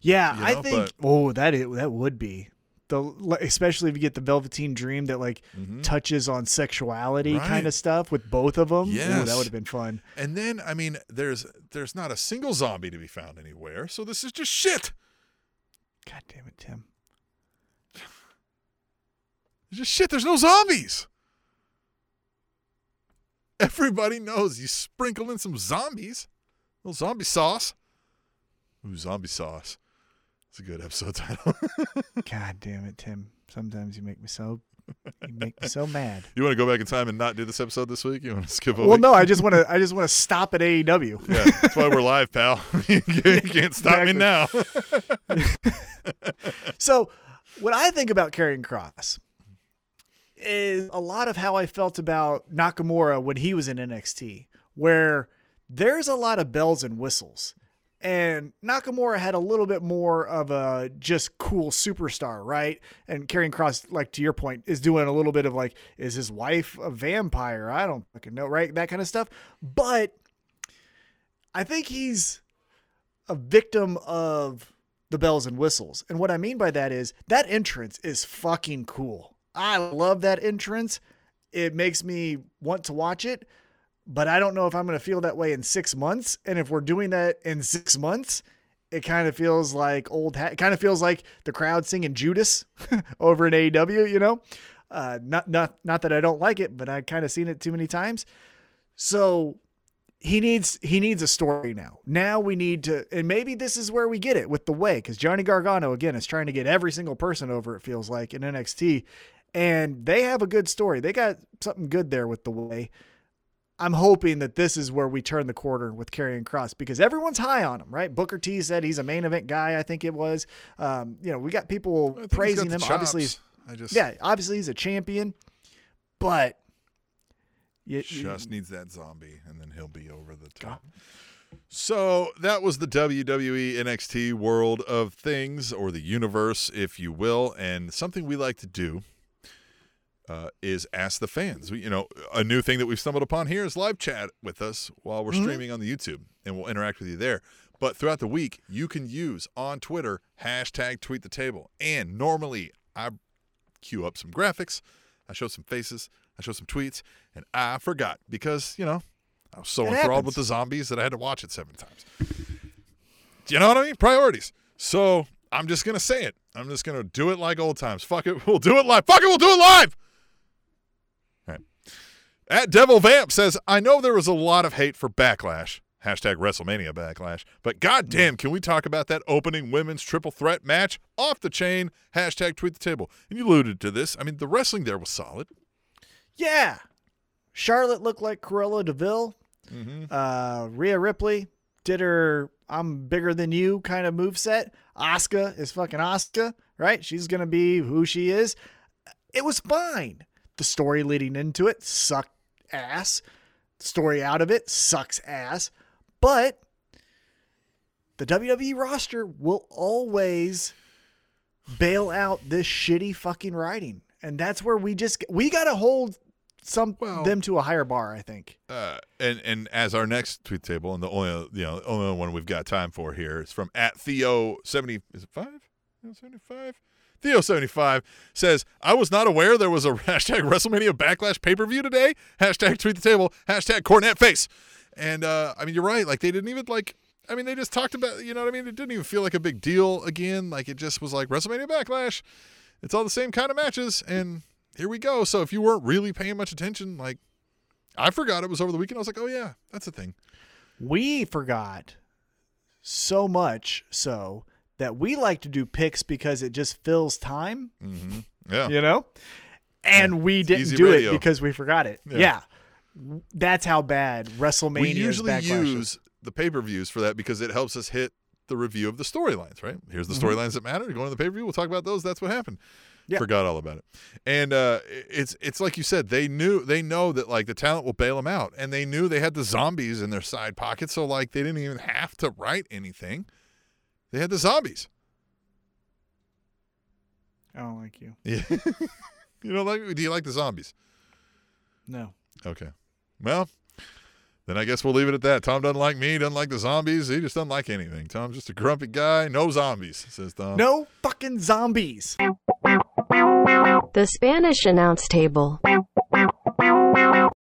Yeah, 0.00 0.36
You 0.38 0.44
I 0.44 0.52
know, 0.54 0.62
think. 0.62 0.92
Oh, 1.02 1.32
that 1.32 1.54
is, 1.54 1.74
that 1.76 1.90
would 1.90 2.18
be 2.18 2.48
the 2.88 3.38
especially 3.40 3.90
if 3.90 3.96
you 3.96 4.00
get 4.00 4.14
the 4.14 4.20
Velveteen 4.20 4.74
Dream 4.74 5.06
that 5.06 5.18
like 5.18 5.42
touches 5.82 6.28
on 6.28 6.46
sexuality 6.46 7.30
Mm-hmm. 7.30 7.38
Right. 7.40 7.48
kind 7.48 7.66
of 7.66 7.74
stuff 7.74 8.12
with 8.12 8.30
both 8.30 8.58
of 8.58 8.68
them. 8.68 8.88
Yes. 8.90 9.26
that 9.28 9.36
would 9.36 9.44
have 9.44 9.52
been 9.52 9.64
fun. 9.64 10.02
And 10.16 10.36
then 10.36 10.60
I 10.64 10.74
mean, 10.74 10.98
there's 11.08 11.46
there's 11.72 11.94
not 11.94 12.12
a 12.12 12.16
single 12.16 12.52
zombie 12.52 12.90
to 12.90 12.98
be 12.98 13.06
found 13.08 13.38
anywhere, 13.38 13.88
so 13.88 14.04
this 14.04 14.22
is 14.22 14.32
just 14.32 14.50
shit. 14.52 14.92
God 16.10 16.22
damn 16.28 16.46
it, 16.46 16.56
Tim. 16.56 16.84
Just 19.72 19.90
shit. 19.90 20.10
There's 20.10 20.24
no 20.24 20.36
zombies. 20.36 21.06
Everybody 23.58 24.20
knows 24.20 24.60
you 24.60 24.66
sprinkle 24.66 25.30
in 25.30 25.38
some 25.38 25.56
zombies. 25.56 26.28
little 26.84 26.94
zombie 26.94 27.24
sauce. 27.24 27.74
Ooh, 28.86 28.96
zombie 28.96 29.28
sauce. 29.28 29.78
It's 30.50 30.58
a 30.60 30.62
good 30.62 30.80
episode 30.82 31.14
title. 31.16 31.54
God 32.30 32.60
damn 32.60 32.84
it, 32.84 32.98
Tim. 32.98 33.30
Sometimes 33.48 33.96
you 33.96 34.02
make 34.02 34.20
me 34.20 34.28
so 34.28 34.60
you 35.22 35.34
make 35.34 35.60
me 35.60 35.68
so 35.68 35.86
mad. 35.86 36.24
you 36.34 36.42
want 36.42 36.52
to 36.52 36.56
go 36.56 36.70
back 36.70 36.80
in 36.80 36.86
time 36.86 37.08
and 37.08 37.18
not 37.18 37.36
do 37.36 37.44
this 37.44 37.60
episode 37.60 37.88
this 37.88 38.04
week? 38.04 38.22
You 38.22 38.34
want 38.34 38.48
to 38.48 38.52
skip 38.52 38.74
over? 38.78 38.82
Well, 38.88 38.96
week? 38.96 39.02
no, 39.02 39.12
I 39.14 39.24
just 39.24 39.42
want 39.42 39.54
to 39.54 39.70
I 39.70 39.78
just 39.78 39.92
want 39.92 40.08
to 40.08 40.14
stop 40.14 40.54
at 40.54 40.60
AEW. 40.60 41.28
Yeah, 41.36 41.44
that's 41.60 41.76
why 41.76 41.88
we're 41.88 42.02
live, 42.02 42.32
pal. 42.32 42.60
you 42.88 43.00
can't 43.02 43.74
stop 43.74 44.04
me 44.04 44.12
now. 44.12 44.46
So, 46.78 47.10
what 47.60 47.74
I 47.74 47.90
think 47.90 48.10
about 48.10 48.30
Karrion 48.32 48.62
Kross 48.62 49.18
is 50.36 50.88
a 50.92 51.00
lot 51.00 51.26
of 51.26 51.36
how 51.36 51.56
I 51.56 51.66
felt 51.66 51.98
about 51.98 52.54
Nakamura 52.54 53.20
when 53.20 53.36
he 53.38 53.54
was 53.54 53.66
in 53.66 53.78
NXT, 53.78 54.46
where 54.74 55.28
there's 55.68 56.06
a 56.06 56.14
lot 56.14 56.38
of 56.38 56.52
bells 56.52 56.84
and 56.84 56.98
whistles. 56.98 57.54
And 58.06 58.52
Nakamura 58.64 59.18
had 59.18 59.34
a 59.34 59.38
little 59.40 59.66
bit 59.66 59.82
more 59.82 60.28
of 60.28 60.52
a 60.52 60.92
just 61.00 61.38
cool 61.38 61.72
superstar, 61.72 62.44
right? 62.44 62.78
And 63.08 63.26
Karrion 63.26 63.50
Kross, 63.50 63.84
like 63.90 64.12
to 64.12 64.22
your 64.22 64.32
point, 64.32 64.62
is 64.66 64.80
doing 64.80 65.08
a 65.08 65.12
little 65.12 65.32
bit 65.32 65.44
of 65.44 65.54
like, 65.54 65.74
is 65.98 66.14
his 66.14 66.30
wife 66.30 66.78
a 66.78 66.88
vampire? 66.88 67.68
I 67.68 67.84
don't 67.84 68.06
fucking 68.12 68.32
know, 68.32 68.46
right? 68.46 68.72
That 68.72 68.88
kind 68.88 69.02
of 69.02 69.08
stuff. 69.08 69.28
But 69.60 70.14
I 71.52 71.64
think 71.64 71.88
he's 71.88 72.42
a 73.28 73.34
victim 73.34 73.98
of 74.06 74.72
the 75.10 75.18
bells 75.18 75.44
and 75.44 75.58
whistles. 75.58 76.04
And 76.08 76.20
what 76.20 76.30
I 76.30 76.36
mean 76.36 76.58
by 76.58 76.70
that 76.70 76.92
is 76.92 77.12
that 77.26 77.46
entrance 77.48 77.98
is 78.04 78.24
fucking 78.24 78.84
cool. 78.84 79.34
I 79.52 79.78
love 79.78 80.20
that 80.20 80.40
entrance. 80.44 81.00
It 81.50 81.74
makes 81.74 82.04
me 82.04 82.38
want 82.62 82.84
to 82.84 82.92
watch 82.92 83.24
it, 83.24 83.48
but 84.06 84.28
I 84.28 84.38
don't 84.38 84.54
know 84.54 84.66
if 84.66 84.74
I'm 84.74 84.86
going 84.86 84.98
to 84.98 85.04
feel 85.04 85.20
that 85.22 85.36
way 85.36 85.52
in 85.52 85.62
six 85.62 85.96
months. 85.96 86.38
And 86.44 86.58
if 86.58 86.70
we're 86.70 86.80
doing 86.80 87.10
that 87.10 87.38
in 87.44 87.62
six 87.62 87.98
months, 87.98 88.42
it 88.90 89.00
kind 89.00 89.26
of 89.26 89.36
feels 89.36 89.74
like 89.74 90.10
old 90.10 90.36
hat. 90.36 90.52
It 90.52 90.56
kind 90.56 90.72
of 90.72 90.80
feels 90.80 91.02
like 91.02 91.24
the 91.44 91.52
crowd 91.52 91.86
singing 91.86 92.14
Judas 92.14 92.64
over 93.20 93.46
in 93.46 93.52
AEW, 93.52 94.10
you 94.10 94.18
know? 94.18 94.40
Uh, 94.90 95.18
not, 95.22 95.48
not, 95.48 95.74
not 95.84 96.02
that 96.02 96.12
I 96.12 96.20
don't 96.20 96.40
like 96.40 96.60
it, 96.60 96.76
but 96.76 96.88
I 96.88 97.00
kind 97.00 97.24
of 97.24 97.32
seen 97.32 97.48
it 97.48 97.60
too 97.60 97.72
many 97.72 97.88
times. 97.88 98.24
So 98.94 99.58
he 100.18 100.40
needs 100.40 100.78
he 100.82 101.00
needs 101.00 101.22
a 101.22 101.26
story 101.26 101.74
now. 101.74 101.98
Now 102.06 102.40
we 102.40 102.56
need 102.56 102.84
to, 102.84 103.06
and 103.12 103.28
maybe 103.28 103.54
this 103.54 103.76
is 103.76 103.92
where 103.92 104.08
we 104.08 104.18
get 104.18 104.36
it 104.36 104.48
with 104.48 104.66
the 104.66 104.72
way, 104.72 104.96
because 104.96 105.16
Johnny 105.16 105.42
Gargano 105.42 105.92
again 105.92 106.14
is 106.14 106.26
trying 106.26 106.46
to 106.46 106.52
get 106.52 106.66
every 106.66 106.90
single 106.92 107.14
person 107.16 107.50
over. 107.50 107.76
It 107.76 107.82
feels 107.82 108.08
like 108.08 108.32
in 108.32 108.42
NXT, 108.42 109.04
and 109.54 110.06
they 110.06 110.22
have 110.22 110.42
a 110.42 110.46
good 110.46 110.68
story. 110.68 111.00
They 111.00 111.12
got 111.12 111.38
something 111.60 111.88
good 111.88 112.10
there 112.10 112.26
with 112.26 112.44
the 112.44 112.50
way. 112.50 112.90
I'm 113.78 113.92
hoping 113.92 114.38
that 114.38 114.54
this 114.54 114.76
is 114.76 114.90
where 114.90 115.06
we 115.08 115.20
turn 115.20 115.46
the 115.46 115.52
corner 115.54 115.92
with 115.92 116.10
Karrion 116.10 116.44
Kross 116.44 116.76
because 116.76 116.98
everyone's 117.00 117.38
high 117.38 117.62
on 117.64 117.80
him, 117.80 117.88
right? 117.90 118.12
Booker 118.14 118.38
T 118.38 118.62
said 118.62 118.84
he's 118.84 118.98
a 118.98 119.02
main 119.02 119.24
event 119.24 119.46
guy. 119.46 119.78
I 119.78 119.82
think 119.82 120.02
it 120.04 120.14
was. 120.14 120.46
Um, 120.78 121.16
you 121.22 121.30
know, 121.30 121.38
we 121.38 121.50
got 121.50 121.68
people 121.68 122.14
I 122.16 122.20
he's 122.22 122.28
got 122.28 122.36
praising 122.36 122.70
him. 122.70 122.80
Obviously. 122.82 123.26
I 123.68 123.74
just 123.74 123.94
yeah, 123.94 124.14
obviously 124.22 124.56
he's 124.56 124.68
a 124.68 124.74
champion, 124.74 125.34
but 126.18 126.58
you, 127.84 127.98
you- 128.06 128.22
just 128.22 128.50
needs 128.50 128.68
that 128.70 128.90
zombie, 128.92 129.40
and 129.46 129.60
then 129.60 129.72
he'll 129.74 129.88
be 129.88 130.08
over 130.08 130.34
the 130.34 130.48
top. 130.58 130.82
So 131.68 132.28
that 132.40 132.62
was 132.62 132.78
the 132.78 132.86
WWE 132.86 133.74
NXT 133.76 134.34
world 134.34 134.82
of 134.82 135.14
things, 135.14 135.72
or 135.72 135.90
the 135.90 136.00
universe, 136.00 136.70
if 136.74 136.98
you 136.98 137.12
will. 137.12 137.54
And 137.58 137.92
something 137.92 138.24
we 138.24 138.36
like 138.36 138.56
to 138.58 138.66
do 138.66 139.02
uh, 140.28 140.48
is 140.62 140.86
ask 140.92 141.20
the 141.20 141.26
fans. 141.28 141.70
We, 141.70 141.80
you 141.82 141.90
know, 141.90 142.08
a 142.34 142.42
new 142.42 142.62
thing 142.62 142.78
that 142.78 142.86
we've 142.86 142.98
stumbled 143.00 143.22
upon 143.22 143.46
here 143.46 143.64
is 143.64 143.76
live 143.76 143.98
chat 143.98 144.30
with 144.42 144.60
us 144.60 144.90
while 145.02 145.24
we're 145.24 145.32
streaming 145.32 145.70
on 145.70 145.80
the 145.80 145.90
YouTube, 145.94 146.20
and 146.44 146.56
we'll 146.56 146.68
interact 146.68 146.98
with 146.98 147.08
you 147.08 147.16
there. 147.16 147.42
But 147.78 147.96
throughout 147.96 148.18
the 148.20 148.26
week, 148.26 148.60
you 148.68 148.88
can 148.88 149.08
use 149.08 149.46
on 149.56 149.80
Twitter 149.80 150.20
hashtag 150.42 151.00
tweet 151.00 151.22
the 151.22 151.28
table. 151.28 151.70
And 151.78 152.16
normally, 152.16 152.72
I 152.96 153.10
cue 153.82 154.06
up 154.06 154.16
some 154.16 154.30
graphics, 154.30 154.80
I 155.28 155.32
show 155.34 155.46
some 155.48 155.64
faces, 155.64 156.08
I 156.38 156.42
show 156.42 156.52
some 156.52 156.66
tweets, 156.66 157.02
and 157.34 157.44
I 157.54 157.78
forgot 157.78 158.18
because 158.28 158.74
you 158.78 158.84
know 158.86 159.02
I 159.54 159.60
was 159.60 159.68
so 159.68 159.84
It 159.84 159.88
enthralled 159.90 160.08
happens. 160.10 160.26
with 160.26 160.34
the 160.36 160.42
zombies 160.44 160.88
that 160.88 160.98
I 160.98 161.02
had 161.02 161.12
to 161.12 161.18
watch 161.18 161.44
it 161.44 161.52
seven 161.52 161.74
times. 161.74 162.04
Do 162.18 163.54
you 163.54 163.60
know 163.60 163.68
what 163.68 163.76
I 163.76 163.82
mean? 163.82 163.94
Priorities. 163.96 164.52
So 164.76 165.26
I'm 165.52 165.66
just 165.68 165.84
gonna 165.84 166.00
say 166.00 166.24
it. 166.24 166.34
I'm 166.54 166.68
just 166.68 166.84
gonna 166.84 167.04
do 167.04 167.30
it 167.30 167.38
like 167.38 167.60
old 167.60 167.76
times. 167.76 168.02
Fuck 168.02 168.26
it, 168.26 168.46
we'll 168.46 168.58
do 168.58 168.78
it 168.78 168.86
live. 168.86 169.04
Fuck 169.06 169.22
it, 169.22 169.26
we'll 169.26 169.36
do 169.38 169.48
it 169.50 169.58
live. 169.58 169.96
At 172.48 172.70
Devil 172.70 173.00
Vamp 173.00 173.32
says, 173.32 173.58
I 173.66 173.80
know 173.80 174.00
there 174.00 174.14
was 174.14 174.28
a 174.28 174.32
lot 174.32 174.64
of 174.64 174.74
hate 174.74 174.96
for 174.96 175.08
Backlash. 175.08 175.80
Hashtag 176.04 176.36
WrestleMania 176.36 176.92
Backlash. 176.92 177.44
But 177.64 177.80
goddamn, 177.80 178.36
can 178.36 178.52
we 178.52 178.60
talk 178.60 178.86
about 178.86 179.08
that 179.08 179.22
opening 179.26 179.72
women's 179.72 180.02
triple 180.02 180.30
threat 180.30 180.64
match? 180.64 181.00
Off 181.18 181.40
the 181.40 181.50
chain. 181.50 181.90
Hashtag 182.14 182.54
tweet 182.54 182.74
the 182.74 182.78
table. 182.78 183.10
And 183.28 183.38
you 183.38 183.46
alluded 183.48 183.80
to 183.80 183.90
this. 183.90 184.16
I 184.20 184.22
mean, 184.22 184.36
the 184.36 184.46
wrestling 184.46 184.84
there 184.84 184.98
was 184.98 185.10
solid. 185.10 185.48
Yeah. 186.36 186.78
Charlotte 187.52 188.02
looked 188.02 188.22
like 188.22 188.40
Cruella 188.40 188.84
de 188.84 188.92
Vil. 188.92 189.34
Mm-hmm. 189.72 190.04
Uh, 190.08 190.68
Rhea 190.68 190.98
Ripley 191.00 191.48
did 191.82 191.98
her 191.98 192.50
I'm 192.68 193.06
bigger 193.06 193.34
than 193.34 193.52
you 193.52 193.80
kind 193.80 194.06
of 194.06 194.14
move 194.14 194.38
set. 194.38 194.74
Asuka 194.96 195.58
is 195.58 195.72
fucking 195.72 196.00
Asuka, 196.00 196.54
right? 196.78 197.04
She's 197.04 197.26
going 197.28 197.40
to 197.40 197.46
be 197.46 197.78
who 197.78 198.04
she 198.04 198.30
is. 198.30 198.56
It 199.32 199.44
was 199.44 199.60
fine. 199.60 200.24
The 200.56 200.64
story 200.64 201.02
leading 201.02 201.36
into 201.36 201.66
it 201.66 201.82
sucked 201.82 202.30
ass. 202.72 203.22
Story 203.78 204.22
out 204.22 204.40
of 204.40 204.50
it 204.50 204.68
sucks 204.70 205.20
ass. 205.26 205.70
But 206.20 206.60
the 208.16 208.26
WWE 208.26 208.74
roster 208.74 209.26
will 209.26 209.66
always 209.70 210.72
bail 211.78 212.10
out 212.10 212.40
this 212.48 212.66
shitty 212.66 213.14
fucking 213.14 213.54
writing. 213.54 214.02
And 214.22 214.38
that's 214.38 214.62
where 214.62 214.76
we 214.78 214.94
just 214.94 215.24
we 215.28 215.50
got 215.50 215.64
to 215.64 215.74
hold 215.74 216.16
some 216.62 216.96
Well- 216.98 217.22
them 217.22 217.40
to 217.42 217.58
a 217.58 217.62
higher 217.62 217.84
bar, 217.84 218.14
I 218.14 218.22
think. 218.22 218.58
Uh, 218.68 218.98
and 219.20 219.40
and 219.44 219.68
as 219.68 219.94
our 219.94 220.06
next 220.06 220.42
tweet 220.44 220.62
table, 220.62 220.94
and 220.94 221.02
the 221.02 221.10
only 221.10 221.48
you 221.52 221.62
know 221.64 221.80
only 221.84 222.16
one 222.18 222.32
we've 222.32 222.46
got 222.46 222.66
time 222.66 222.90
for 222.90 223.12
here 223.12 223.40
is 223.42 223.52
from 223.52 223.70
at 223.74 224.00
Theo 224.00 224.56
seventy 224.64 225.00
is 225.14 225.24
it 225.24 225.28
five? 225.30 225.60
Seventy 226.14 226.38
five. 226.38 226.80
Theo 227.20 227.40
seventy 227.40 227.66
five 227.66 228.02
says, 228.34 228.64
"I 228.82 228.94
was 228.94 229.10
not 229.10 229.26
aware 229.26 229.56
there 229.58 229.70
was 229.70 229.84
a 229.84 229.90
hashtag 229.92 230.42
WrestleMania 230.42 230.90
Backlash 230.90 231.40
pay 231.40 231.54
per 231.54 231.66
view 231.66 231.82
today. 231.82 232.14
Hashtag 232.40 232.78
tweet 232.78 232.96
the 232.96 233.02
table. 233.02 233.32
Hashtag 233.48 233.84
Cornet 233.84 234.18
face." 234.18 234.48
And 234.96 235.24
uh, 235.24 235.54
I 235.58 235.64
mean, 235.64 235.74
you're 235.74 235.84
right. 235.84 236.06
Like 236.06 236.20
they 236.20 236.30
didn't 236.30 236.48
even 236.48 236.64
like. 236.68 236.94
I 237.28 237.34
mean, 237.34 237.44
they 237.44 237.54
just 237.54 237.72
talked 237.72 237.94
about. 237.94 238.24
You 238.24 238.34
know 238.34 238.44
what 238.44 238.48
I 238.48 238.52
mean? 238.52 238.66
It 238.66 238.76
didn't 238.76 238.92
even 238.92 239.04
feel 239.04 239.22
like 239.22 239.34
a 239.34 239.40
big 239.40 239.60
deal 239.60 240.02
again. 240.04 240.50
Like 240.50 240.68
it 240.68 240.76
just 240.76 241.02
was 241.02 241.12
like 241.12 241.28
WrestleMania 241.28 241.66
Backlash. 241.66 242.22
It's 242.82 242.94
all 242.94 243.04
the 243.04 243.10
same 243.10 243.32
kind 243.32 243.50
of 243.50 243.56
matches, 243.56 244.02
and 244.06 244.42
here 244.76 244.88
we 244.88 244.98
go. 244.98 245.24
So 245.24 245.42
if 245.42 245.52
you 245.52 245.60
weren't 245.62 245.84
really 245.84 246.12
paying 246.12 246.36
much 246.36 246.52
attention, 246.52 246.96
like 246.96 247.18
I 247.96 248.10
forgot 248.10 248.44
it 248.44 248.50
was 248.50 248.60
over 248.60 248.72
the 248.72 248.78
weekend. 248.78 248.98
I 248.98 249.00
was 249.00 249.06
like, 249.06 249.18
oh 249.18 249.26
yeah, 249.26 249.54
that's 249.72 249.86
a 249.86 249.90
thing. 249.90 250.14
We 250.78 251.24
forgot 251.24 251.96
so 252.82 253.26
much 253.26 253.84
so 253.90 254.44
that 254.78 254.96
we 254.96 255.16
like 255.16 255.40
to 255.42 255.48
do 255.48 255.64
picks 255.66 256.02
because 256.02 256.42
it 256.42 256.52
just 256.52 256.82
fills 256.84 257.16
time, 257.18 257.70
hmm 257.80 258.20
Yeah. 258.50 258.68
you 258.68 258.80
know? 258.80 259.06
And 259.84 260.22
we 260.22 260.42
didn't 260.42 260.76
do 260.76 260.90
radio. 260.90 261.10
it 261.10 261.14
because 261.14 261.40
we 261.40 261.52
forgot 261.52 261.86
it. 261.86 262.00
Yeah. 262.08 262.18
Yeah. 262.18 262.40
That's 263.34 263.64
how 263.66 263.82
bad 263.82 264.26
WrestleMania 264.30 264.80
we 264.80 264.92
usually 264.92 265.38
use 265.40 265.98
the 266.22 266.32
pay 266.32 266.50
per 266.50 266.60
views 266.62 266.90
for 266.90 267.00
that 267.02 267.16
because 267.16 267.40
it 267.40 267.50
helps 267.50 267.76
us 267.76 267.90
hit 267.90 268.12
the 268.48 268.56
review 268.56 268.88
of 268.88 268.96
the 268.96 269.04
storylines, 269.04 269.62
right? 269.62 269.76
Here's 269.90 270.08
the 270.08 270.14
storylines 270.14 270.54
that 270.54 270.64
matter. 270.64 270.86
Going 270.86 271.06
to 271.06 271.10
the 271.10 271.16
pay 271.16 271.26
per 271.28 271.30
view, 271.32 271.44
we'll 271.44 271.52
talk 271.52 271.66
about 271.66 271.84
those. 271.84 272.02
That's 272.02 272.20
what 272.22 272.30
happened. 272.30 272.58
Yeah. 273.08 273.18
Forgot 273.18 273.44
all 273.46 273.56
about 273.58 273.76
it. 273.78 273.84
And 274.24 274.52
uh, 274.52 274.80
it's 274.88 275.36
it's 275.40 275.60
like 275.60 275.76
you 275.76 275.84
said, 275.84 276.08
they 276.08 276.26
knew 276.26 276.64
they 276.64 276.82
know 276.82 277.12
that 277.12 277.28
like 277.28 277.46
the 277.46 277.54
talent 277.54 277.84
will 277.84 277.92
bail 277.92 278.16
them 278.16 278.26
out, 278.26 278.52
and 278.58 278.72
they 278.72 278.84
knew 278.84 279.06
they 279.08 279.20
had 279.20 279.34
the 279.34 279.44
zombies 279.44 280.02
in 280.02 280.10
their 280.10 280.20
side 280.22 280.56
pocket, 280.56 280.90
so 280.90 281.04
like 281.04 281.30
they 281.30 281.42
didn't 281.44 281.62
even 281.62 281.78
have 281.78 282.16
to 282.16 282.30
write 282.36 282.66
anything. 282.70 283.26
They 284.12 284.20
had 284.20 284.30
the 284.30 284.38
zombies. 284.38 284.88
I 287.54 287.60
don't 287.60 287.80
like 287.80 288.00
you. 288.00 288.14
Yeah. 288.24 288.42
you 289.42 289.52
know, 289.52 289.62
like 289.62 289.94
do 289.94 290.02
you 290.02 290.10
like 290.10 290.24
the 290.24 290.32
zombies? 290.32 290.74
No. 291.88 292.12
Okay. 292.44 292.68
Well, 293.20 293.48
then 294.46 294.56
I 294.58 294.64
guess 294.64 294.84
we'll 294.84 294.94
leave 294.94 295.08
it 295.08 295.14
at 295.14 295.22
that. 295.22 295.42
Tom 295.42 295.62
doesn't 295.62 295.78
like 295.78 295.96
me, 295.96 296.18
doesn't 296.18 296.34
like 296.34 296.50
the 296.50 296.58
zombies. 296.58 297.08
He 297.08 297.20
just 297.20 297.34
doesn't 297.34 297.48
like 297.48 297.68
anything. 297.70 298.06
Tom's 298.06 298.36
just 298.36 298.50
a 298.50 298.52
grumpy 298.52 298.86
guy. 298.86 299.28
No 299.28 299.50
zombies, 299.50 300.06
says 300.08 300.34
Tom. 300.34 300.56
No 300.56 300.86
fucking 301.02 301.40
zombies. 301.40 302.16
The 302.18 304.06
Spanish 304.06 304.64
announce 304.66 305.08
table. 305.08 305.60